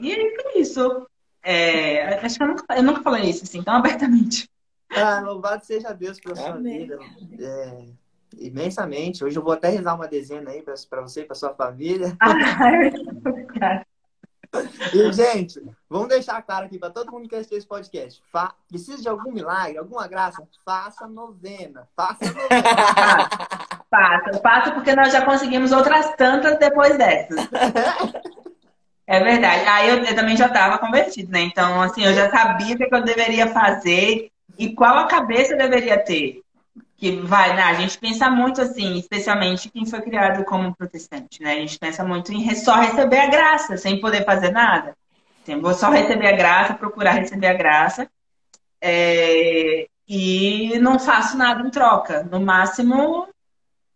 E 0.00 0.12
é 0.12 0.58
isso. 0.58 1.06
É... 1.42 2.14
Acho 2.24 2.38
que 2.38 2.42
eu 2.42 2.48
nunca, 2.48 2.76
eu 2.76 2.82
nunca 2.82 3.02
falei 3.02 3.28
isso 3.28 3.44
assim 3.44 3.62
tão 3.62 3.74
abertamente. 3.74 4.48
Ah, 4.88 5.20
louvado 5.20 5.62
seja 5.66 5.92
Deus 5.92 6.18
pela 6.18 6.34
sua 6.34 6.56
vida. 6.56 6.98
É 7.38 8.07
imensamente. 8.36 9.24
Hoje 9.24 9.36
eu 9.36 9.42
vou 9.42 9.52
até 9.52 9.68
rezar 9.68 9.94
uma 9.94 10.08
dezena 10.08 10.50
aí 10.50 10.62
para 10.62 11.00
você 11.00 11.22
e 11.22 11.24
para 11.24 11.34
sua 11.34 11.54
família. 11.54 12.16
e, 14.94 15.12
gente, 15.12 15.62
vamos 15.88 16.08
deixar 16.08 16.42
claro 16.42 16.66
aqui 16.66 16.78
para 16.78 16.90
todo 16.90 17.12
mundo 17.12 17.28
que 17.28 17.34
assistiu 17.34 17.58
esse 17.58 17.66
podcast. 17.66 18.22
Fa 18.30 18.52
precisa 18.68 19.00
de 19.00 19.08
algum 19.08 19.32
milagre, 19.32 19.78
alguma 19.78 20.06
graça? 20.06 20.46
Faça 20.64 21.06
novena. 21.06 21.88
Faça 21.96 22.24
novena. 22.24 23.28
faça, 23.90 24.40
faça, 24.42 24.72
porque 24.72 24.94
nós 24.94 25.12
já 25.12 25.24
conseguimos 25.24 25.72
outras 25.72 26.14
tantas 26.16 26.58
depois 26.58 26.96
dessas. 26.96 27.38
É 29.10 29.24
verdade. 29.24 29.66
Aí 29.66 29.88
eu, 29.88 30.04
eu 30.04 30.14
também 30.14 30.36
já 30.36 30.48
estava 30.48 30.76
convertido, 30.76 31.32
né? 31.32 31.40
Então, 31.40 31.80
assim, 31.80 32.04
eu 32.04 32.12
já 32.12 32.30
sabia 32.30 32.74
o 32.74 32.78
que 32.78 32.94
eu 32.94 33.02
deveria 33.02 33.46
fazer 33.48 34.30
e 34.58 34.74
qual 34.74 34.98
a 34.98 35.06
cabeça 35.06 35.54
eu 35.54 35.56
deveria 35.56 35.98
ter 35.98 36.42
que 36.98 37.12
vai, 37.12 37.54
né? 37.54 37.62
A 37.62 37.74
gente 37.74 37.96
pensa 37.96 38.28
muito 38.28 38.60
assim, 38.60 38.98
especialmente 38.98 39.70
quem 39.70 39.86
foi 39.86 40.02
criado 40.02 40.44
como 40.44 40.74
protestante, 40.74 41.40
né? 41.40 41.52
A 41.52 41.60
gente 41.60 41.78
pensa 41.78 42.04
muito 42.04 42.32
em 42.32 42.54
só 42.56 42.74
receber 42.74 43.20
a 43.20 43.28
graça, 43.28 43.76
sem 43.76 44.00
poder 44.00 44.24
fazer 44.24 44.50
nada. 44.50 44.96
Assim, 45.40 45.60
vou 45.60 45.72
só 45.72 45.90
receber 45.90 46.26
a 46.26 46.36
graça, 46.36 46.74
procurar 46.74 47.12
receber 47.12 47.46
a 47.46 47.54
graça, 47.54 48.10
é... 48.82 49.86
e 50.08 50.76
não 50.80 50.98
faço 50.98 51.38
nada 51.38 51.66
em 51.66 51.70
troca. 51.70 52.24
No 52.24 52.40
máximo, 52.40 53.28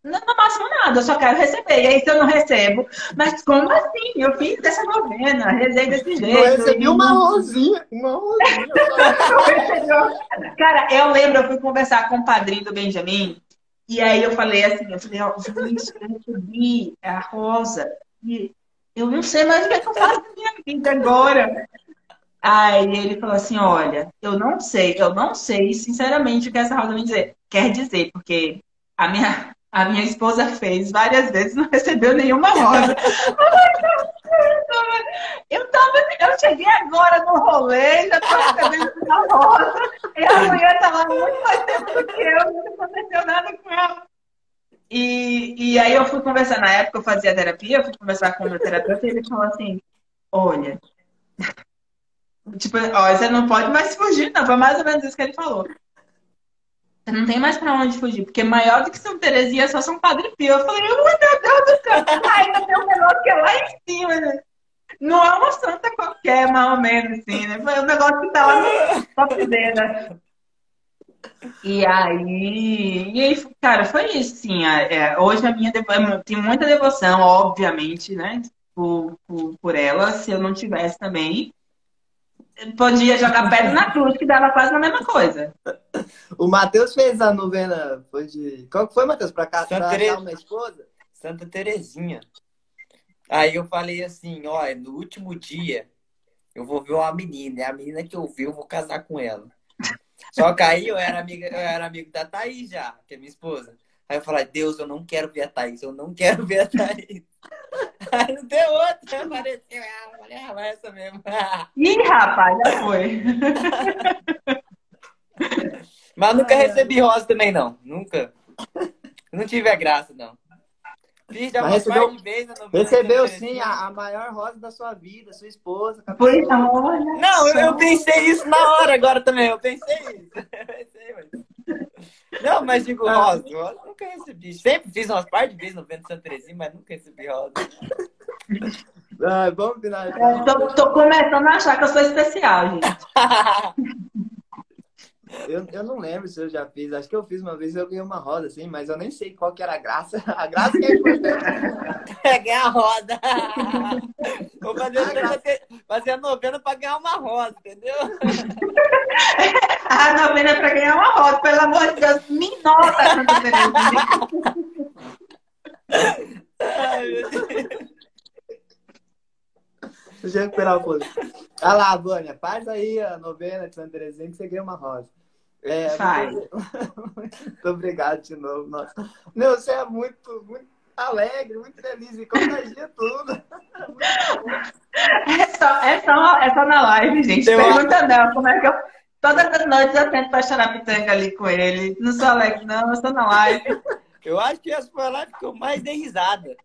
no 0.03 0.35
máximo 0.37 0.69
nada, 0.69 0.99
eu 0.99 1.03
só 1.03 1.15
quero 1.15 1.37
receber. 1.37 1.81
E 1.81 1.87
aí, 1.87 1.99
se 2.01 2.09
eu 2.09 2.17
não 2.19 2.25
recebo, 2.25 2.85
mas 3.15 3.41
como 3.43 3.71
assim? 3.71 4.11
Eu 4.15 4.37
fiz 4.37 4.59
dessa 4.61 4.83
novena, 4.83 5.51
rezei 5.51 5.87
desse 5.87 6.17
jeito. 6.17 6.37
Eu 6.37 6.57
recebi 6.57 6.87
uma 6.87 7.11
rosinha, 7.13 7.85
uma 7.89 8.15
rosinha. 8.15 8.67
Cara, 10.57 10.93
eu 10.93 11.11
lembro, 11.11 11.39
eu 11.39 11.47
fui 11.47 11.57
conversar 11.59 12.09
com 12.09 12.17
o 12.17 12.25
padrinho 12.25 12.65
do 12.65 12.73
Benjamin, 12.73 13.41
e 13.87 14.01
aí 14.01 14.21
eu 14.21 14.31
falei 14.31 14.65
assim, 14.65 14.91
eu 14.91 14.99
falei, 14.99 15.21
ó, 15.21 15.33
gente, 15.37 15.57
eu 15.57 16.07
recebi 16.09 16.97
a 17.01 17.19
rosa, 17.19 17.89
e 18.23 18.51
eu 18.95 19.07
não 19.07 19.23
sei 19.23 19.45
mais 19.45 19.65
o 19.65 19.69
que, 19.69 19.75
é 19.75 19.79
que 19.79 19.87
eu 19.87 19.93
faço 19.93 20.21
na 20.21 20.35
minha 20.35 20.53
vida 20.65 20.91
agora. 20.91 21.67
Aí 22.41 22.91
ele 22.97 23.19
falou 23.21 23.37
assim, 23.37 23.57
olha, 23.57 24.09
eu 24.21 24.37
não 24.37 24.59
sei, 24.59 24.95
eu 24.97 25.13
não 25.13 25.33
sei, 25.33 25.73
sinceramente, 25.73 26.49
o 26.49 26.51
que 26.51 26.57
essa 26.57 26.75
rosa 26.75 26.93
me 26.93 27.03
dizer, 27.03 27.37
quer 27.49 27.71
dizer, 27.71 28.11
porque 28.11 28.61
a 28.97 29.07
minha 29.07 29.55
a 29.73 29.85
minha 29.85 30.03
esposa 30.03 30.45
fez 30.45 30.91
várias 30.91 31.31
vezes, 31.31 31.55
não 31.55 31.67
recebeu 31.67 32.13
nenhuma 32.13 32.51
rosa. 32.51 32.95
eu, 35.49 35.67
tava, 35.71 35.97
eu 36.19 36.39
cheguei 36.39 36.67
agora 36.67 37.25
no 37.25 37.39
rolê, 37.39 38.07
já 38.07 38.21
tô 38.21 38.27
recebendo 38.27 38.93
uma 39.01 39.25
rosa. 39.25 39.73
E 40.15 40.23
a 40.23 40.43
mulher 40.43 40.79
tá 40.79 40.91
lá 40.91 41.07
muito 41.07 41.41
mais 41.41 41.65
tempo 41.65 41.91
do 41.91 42.05
que 42.05 42.21
eu, 42.21 42.53
não 42.53 42.67
aconteceu 42.73 43.25
nada 43.25 43.57
com 43.57 43.71
ela. 43.71 44.03
E, 44.91 45.55
e 45.57 45.79
aí 45.79 45.93
eu 45.93 46.05
fui 46.05 46.21
conversar, 46.21 46.59
na 46.59 46.71
época 46.71 46.99
eu 46.99 47.03
fazia 47.03 47.35
terapia, 47.35 47.77
eu 47.77 47.83
fui 47.83 47.97
conversar 47.97 48.33
com 48.33 48.45
o 48.45 48.49
meu 48.51 48.59
terapeuta 48.59 49.07
e 49.07 49.09
ele 49.09 49.27
falou 49.27 49.45
assim, 49.45 49.81
olha, 50.31 50.79
tipo, 52.59 52.77
ó, 52.77 53.11
você 53.11 53.27
não 53.27 53.47
pode 53.47 53.71
mais 53.71 53.95
fugir, 53.95 54.31
não. 54.31 54.45
Foi 54.45 54.55
mais 54.55 54.77
ou 54.77 54.85
menos 54.85 55.03
isso 55.03 55.15
que 55.15 55.23
ele 55.23 55.33
falou. 55.33 55.67
Você 57.03 57.11
não 57.11 57.25
tem 57.25 57.37
mais 57.37 57.57
pra 57.57 57.73
onde 57.73 57.97
fugir, 57.97 58.23
porque 58.23 58.43
maior 58.43 58.83
do 58.83 58.91
que 58.91 58.97
São 58.97 59.19
Terezinha 59.19 59.65
é 59.65 59.67
só 59.67 59.81
São 59.81 59.99
Padre 59.99 60.33
Pio. 60.37 60.53
Eu 60.53 60.65
falei, 60.65 60.81
meu 60.81 60.95
Deus 60.95 61.61
do 61.65 61.83
céu, 61.83 62.05
ainda 62.31 62.65
tem 62.65 62.77
um 62.77 62.87
menor 62.87 63.21
que 63.21 63.29
é 63.29 63.35
lá 63.35 63.55
em 63.55 63.77
cima, 63.87 64.15
né? 64.21 64.39
Não 65.01 65.21
é 65.23 65.35
uma 65.35 65.51
santa 65.51 65.91
qualquer, 65.95 66.49
mais 66.49 66.71
ou 66.71 66.79
menos, 66.79 67.19
assim, 67.19 67.45
né? 67.45 67.59
Foi 67.59 67.79
um 67.79 67.85
negócio 67.85 68.21
que 68.21 68.31
tá 68.31 68.45
lá 68.45 68.61
no 68.61 69.05
top 69.15 69.47
né? 69.47 70.17
E 71.61 71.85
aí, 71.85 73.11
e 73.13 73.21
aí, 73.21 73.47
cara, 73.61 73.83
foi 73.83 74.05
isso, 74.11 74.37
sim. 74.37 74.65
É, 74.65 75.19
hoje 75.19 75.45
a 75.45 75.53
minha 75.53 75.71
devoção, 75.73 76.21
tem 76.21 76.37
muita 76.37 76.65
devoção, 76.65 77.19
obviamente, 77.19 78.15
né? 78.15 78.41
Por, 78.73 79.17
por, 79.27 79.57
por 79.61 79.75
ela, 79.75 80.13
se 80.13 80.31
eu 80.31 80.39
não 80.39 80.53
tivesse 80.53 80.97
também 80.97 81.53
podia 82.77 83.17
jogar 83.17 83.49
pedra 83.49 83.71
na 83.71 83.91
cruz, 83.91 84.17
que 84.17 84.25
dava 84.25 84.51
quase 84.51 84.73
a 84.73 84.79
mesma 84.79 85.03
coisa. 85.05 85.53
O 86.37 86.47
Matheus 86.47 86.93
fez 86.93 87.21
a 87.21 87.33
novena, 87.33 88.05
foi 88.11 88.25
de. 88.25 88.67
Qual 88.71 88.87
que 88.87 88.93
foi, 88.93 89.05
Matheus? 89.05 89.31
Pra 89.31 89.49
Santa 89.65 89.89
Tere... 89.89 90.11
uma 90.11 90.31
esposa? 90.31 90.87
Santa 91.13 91.45
Terezinha. 91.45 92.21
Aí 93.29 93.55
eu 93.55 93.65
falei 93.65 94.03
assim, 94.03 94.45
ó, 94.45 94.63
no 94.75 94.91
último 94.91 95.35
dia 95.35 95.89
eu 96.53 96.65
vou 96.65 96.83
ver 96.83 96.93
uma 96.93 97.13
menina, 97.13 97.61
é 97.61 97.65
a 97.65 97.73
menina 97.73 98.03
que 98.03 98.15
eu 98.15 98.27
vi, 98.27 98.43
eu 98.43 98.53
vou 98.53 98.65
casar 98.65 98.99
com 99.03 99.19
ela. 99.19 99.47
Só 100.31 100.53
que 100.53 100.61
aí 100.61 100.87
eu 100.87 100.97
era, 100.97 101.19
amiga, 101.19 101.47
eu 101.47 101.57
era 101.57 101.85
amigo 101.85 102.11
da 102.11 102.25
Thaís 102.25 102.69
já, 102.69 102.97
que 103.07 103.15
é 103.15 103.17
minha 103.17 103.29
esposa. 103.29 103.75
Aí 104.07 104.17
eu 104.17 104.21
falei, 104.21 104.45
Deus, 104.45 104.77
eu 104.77 104.87
não 104.87 105.05
quero 105.05 105.31
ver 105.31 105.41
a 105.41 105.47
Thaís, 105.47 105.81
eu 105.81 105.91
não 105.91 106.13
quero 106.13 106.45
ver 106.45 106.59
a 106.61 106.67
Thaís. 106.67 107.23
Aí 108.11 108.35
não 108.35 108.45
deu 108.45 108.71
outra, 108.71 109.23
apareceu 109.23 109.81
ela. 109.83 110.17
Falei, 110.19 110.37
ah, 110.37 110.53
vai 110.53 110.69
essa 110.69 110.91
mesmo. 110.91 111.23
Ih, 111.75 112.03
rapaz, 112.03 112.57
já 112.65 112.83
foi. 112.83 113.23
Mas 116.15 116.35
nunca 116.35 116.55
recebi 116.55 116.99
rosa 116.99 117.25
também, 117.25 117.51
não. 117.51 117.77
Nunca. 117.83 118.33
Não 119.31 119.45
tive 119.45 119.69
a 119.69 119.75
graça, 119.75 120.13
não. 120.13 120.37
Fiz 121.31 121.51
já 121.51 121.65
recebeu, 121.65 122.15
vezes, 122.19 122.53
recebeu 122.71 123.27
sim 123.27 123.59
a, 123.59 123.87
a, 123.87 123.91
maior 123.91 124.31
rosa 124.31 124.59
da 124.59 124.69
sua 124.69 124.93
vida, 124.93 125.33
sua 125.33 125.47
esposa. 125.47 126.03
Pois 126.17 126.47
olha. 126.47 126.99
Não, 126.99 127.47
eu, 127.47 127.55
eu, 127.55 127.75
pensei 127.75 128.29
isso 128.29 128.47
na 128.47 128.73
hora 128.73 128.93
agora 128.93 129.21
também. 129.21 129.49
Eu 129.49 129.59
pensei 129.59 129.95
isso. 129.95 130.31
Eu 130.35 130.65
pensei, 130.67 131.13
mas... 131.15 131.52
Não, 132.41 132.65
mas 132.65 132.85
digo 132.85 133.07
ah. 133.07 133.13
rosa. 133.13 133.43
Rosa 133.51 133.79
nunca 133.85 134.05
recebi. 134.05 134.53
Sempre 134.53 134.91
fiz 134.91 135.09
umas 135.09 135.25
par 135.29 135.47
de 135.47 135.55
vezes 135.55 135.75
no 135.75 135.85
Vento 135.85 136.07
Santa 136.07 136.21
Terezinha, 136.21 136.55
mas 136.55 136.73
nunca 136.73 136.93
recebi 136.93 137.27
rosa. 137.27 137.53
Ah, 139.23 139.49
vamos 139.51 139.79
finalizar. 139.79 140.19
É, 140.19 140.43
tô, 140.43 140.67
tô 140.73 140.91
começando 140.91 141.47
a 141.47 141.51
achar 141.51 141.77
que 141.77 141.83
eu 141.83 141.87
sou 141.87 142.01
especial, 142.01 142.69
gente. 142.71 142.87
Eu, 145.47 145.65
eu 145.71 145.83
não 145.83 145.97
lembro 145.99 146.27
se 146.27 146.39
eu 146.39 146.49
já 146.49 146.65
fiz. 146.65 146.93
Acho 146.93 147.09
que 147.09 147.15
eu 147.15 147.25
fiz 147.25 147.41
uma 147.41 147.57
vez 147.57 147.75
eu 147.75 147.87
ganhei 147.87 148.01
uma 148.01 148.17
roda, 148.17 148.47
assim, 148.47 148.67
mas 148.67 148.89
eu 148.89 148.97
nem 148.97 149.09
sei 149.09 149.33
qual 149.33 149.53
que 149.53 149.63
era 149.63 149.73
a 149.73 149.77
graça. 149.77 150.23
A 150.35 150.47
graça 150.47 150.77
que 150.77 150.85
é 150.85 150.95
importante. 150.95 151.43
É 152.23 152.37
ganhar 152.39 152.65
a 152.65 152.69
roda. 152.69 153.19
Vou 154.61 154.77
fazer, 154.77 154.99
a 154.99 155.07
fazer, 155.87 156.11
a 156.11 156.17
novena 156.17 156.59
para 156.59 156.77
ganhar 156.77 156.97
uma 156.97 157.15
roda, 157.15 157.55
entendeu? 157.59 157.95
A 159.89 160.27
novena 160.27 160.49
é 160.49 160.55
para 160.55 160.73
ganhar 160.73 160.95
uma 160.95 161.11
roda, 161.11 161.39
pelo 161.41 161.61
amor 161.61 161.93
de 161.93 162.01
Deus. 162.01 162.29
Me 162.29 162.49
nota, 162.61 163.25
Teresa. 163.41 163.73
Ai, 166.59 167.07
meu 167.07 167.29
Deus. 167.29 167.93
Deixa 170.21 170.37
eu 170.37 170.43
recuperar 170.43 170.77
o 170.77 170.83
poder. 170.83 171.09
Olha 171.61 171.73
lá, 171.73 171.97
Vânia, 171.97 172.37
faz 172.39 172.67
aí 172.67 172.99
a 172.99 173.17
novena 173.17 173.67
de 173.67 173.75
Santa 173.75 173.91
Terezinha 173.91 174.29
que 174.29 174.35
você 174.37 174.47
ganha 174.47 174.63
uma 174.63 174.75
rosa. 174.75 175.09
É, 175.63 175.89
Faz. 175.91 176.33
Muito 177.15 177.69
obrigado 177.69 178.21
de 178.21 178.35
novo. 178.35 178.69
Nossa. 178.69 178.93
Meu, 179.33 179.51
você 179.51 179.71
é 179.71 179.85
muito, 179.85 180.43
muito 180.45 180.67
alegre, 180.95 181.57
muito 181.57 181.81
feliz 181.81 182.17
e 182.17 182.25
contagia 182.25 182.89
tudo. 182.95 183.41
É 184.95 185.47
só, 185.47 185.81
é, 185.81 185.99
só, 186.01 186.37
é 186.37 186.53
só 186.53 186.65
na 186.65 186.81
live, 186.83 187.23
gente. 187.23 187.49
Eu 187.49 187.57
Pergunta 187.57 187.95
acho... 187.95 188.07
não, 188.07 188.33
como 188.33 188.47
é 188.47 188.59
que 188.59 188.67
eu. 188.67 188.73
Todas 189.19 189.45
as 189.45 189.65
noites 189.65 189.95
eu 189.95 190.11
tento 190.11 190.47
chorar 190.47 190.71
pitanga 190.71 191.11
ali 191.11 191.31
com 191.35 191.47
ele. 191.47 191.97
Não 191.99 192.13
sou 192.13 192.27
alegre, 192.27 192.63
não, 192.63 192.89
eu 192.89 192.95
sou 192.95 193.11
na 193.11 193.25
live. 193.25 193.81
Eu 194.23 194.39
acho 194.39 194.59
que 194.61 194.71
essa 194.71 194.89
foi 194.91 195.03
a 195.03 195.09
live 195.09 195.31
que 195.33 195.45
eu 195.45 195.55
mais 195.55 195.81
dei 195.81 195.95
risada. 195.95 196.55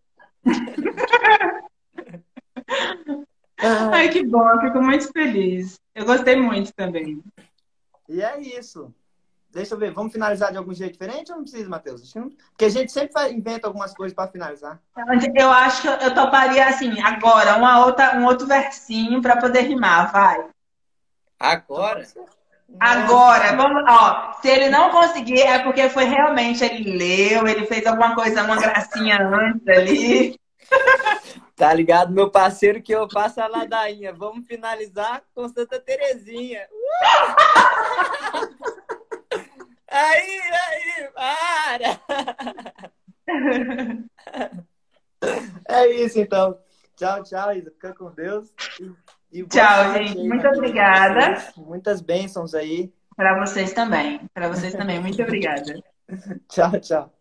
Ai, 3.92 4.08
que 4.10 4.22
bom, 4.24 4.46
eu 4.50 4.60
fico 4.60 4.82
muito 4.82 5.10
feliz. 5.10 5.80
Eu 5.94 6.04
gostei 6.04 6.36
muito 6.36 6.72
também. 6.74 7.22
E 8.08 8.22
é 8.22 8.40
isso. 8.40 8.92
Deixa 9.50 9.74
eu 9.74 9.78
ver, 9.78 9.92
vamos 9.92 10.12
finalizar 10.12 10.52
de 10.52 10.58
algum 10.58 10.74
jeito 10.74 10.92
diferente 10.92 11.30
ou 11.30 11.38
não 11.38 11.44
precisa, 11.44 11.68
Matheus? 11.68 12.12
Porque 12.50 12.66
a 12.66 12.68
gente 12.68 12.92
sempre 12.92 13.32
inventa 13.32 13.66
algumas 13.66 13.94
coisas 13.94 14.14
para 14.14 14.30
finalizar. 14.30 14.78
Eu 15.34 15.50
acho 15.50 15.82
que 15.82 15.88
eu 15.88 16.14
toparia 16.14 16.66
assim, 16.66 17.00
agora, 17.00 17.56
uma 17.56 17.86
outra, 17.86 18.16
um 18.16 18.26
outro 18.26 18.46
versinho 18.46 19.22
para 19.22 19.38
poder 19.38 19.62
rimar, 19.62 20.12
vai. 20.12 20.48
Agora? 21.40 22.06
Agora, 22.78 23.56
vamos, 23.56 23.82
ó, 23.88 24.34
se 24.42 24.48
ele 24.48 24.68
não 24.68 24.90
conseguir, 24.90 25.40
é 25.40 25.58
porque 25.60 25.88
foi 25.88 26.04
realmente, 26.04 26.62
ele 26.62 26.98
leu, 26.98 27.48
ele 27.48 27.64
fez 27.64 27.86
alguma 27.86 28.14
coisa, 28.14 28.44
uma 28.44 28.56
gracinha 28.56 29.18
antes 29.22 29.66
ali. 29.66 30.38
Tá 31.56 31.74
ligado, 31.74 32.12
meu 32.12 32.30
parceiro, 32.30 32.80
que 32.80 32.92
eu 32.92 33.10
faço 33.10 33.40
a 33.40 33.48
ladainha. 33.48 34.12
Vamos 34.12 34.46
finalizar 34.46 35.24
com 35.34 35.48
Santa 35.48 35.80
Terezinha. 35.80 36.68
Uh! 36.70 37.28
aí, 39.90 40.40
aí, 40.68 41.08
para! 41.12 42.00
É 45.68 45.86
isso, 45.88 46.18
então. 46.18 46.58
Tchau, 46.96 47.22
tchau, 47.22 47.52
Isa. 47.54 47.70
Fica 47.70 47.94
com 47.94 48.10
Deus. 48.10 48.52
E, 49.30 49.40
e 49.40 49.46
tchau, 49.46 49.92
gente. 49.94 50.18
Aí, 50.18 50.28
Muito 50.28 50.46
obrigada. 50.48 51.52
Muitas 51.56 52.00
bênçãos 52.00 52.54
aí. 52.54 52.92
Para 53.16 53.38
vocês 53.38 53.72
também. 53.72 54.20
Para 54.32 54.48
vocês 54.48 54.74
também. 54.74 55.00
Muito 55.00 55.20
obrigada. 55.22 55.82
tchau, 56.48 56.80
tchau. 56.80 57.17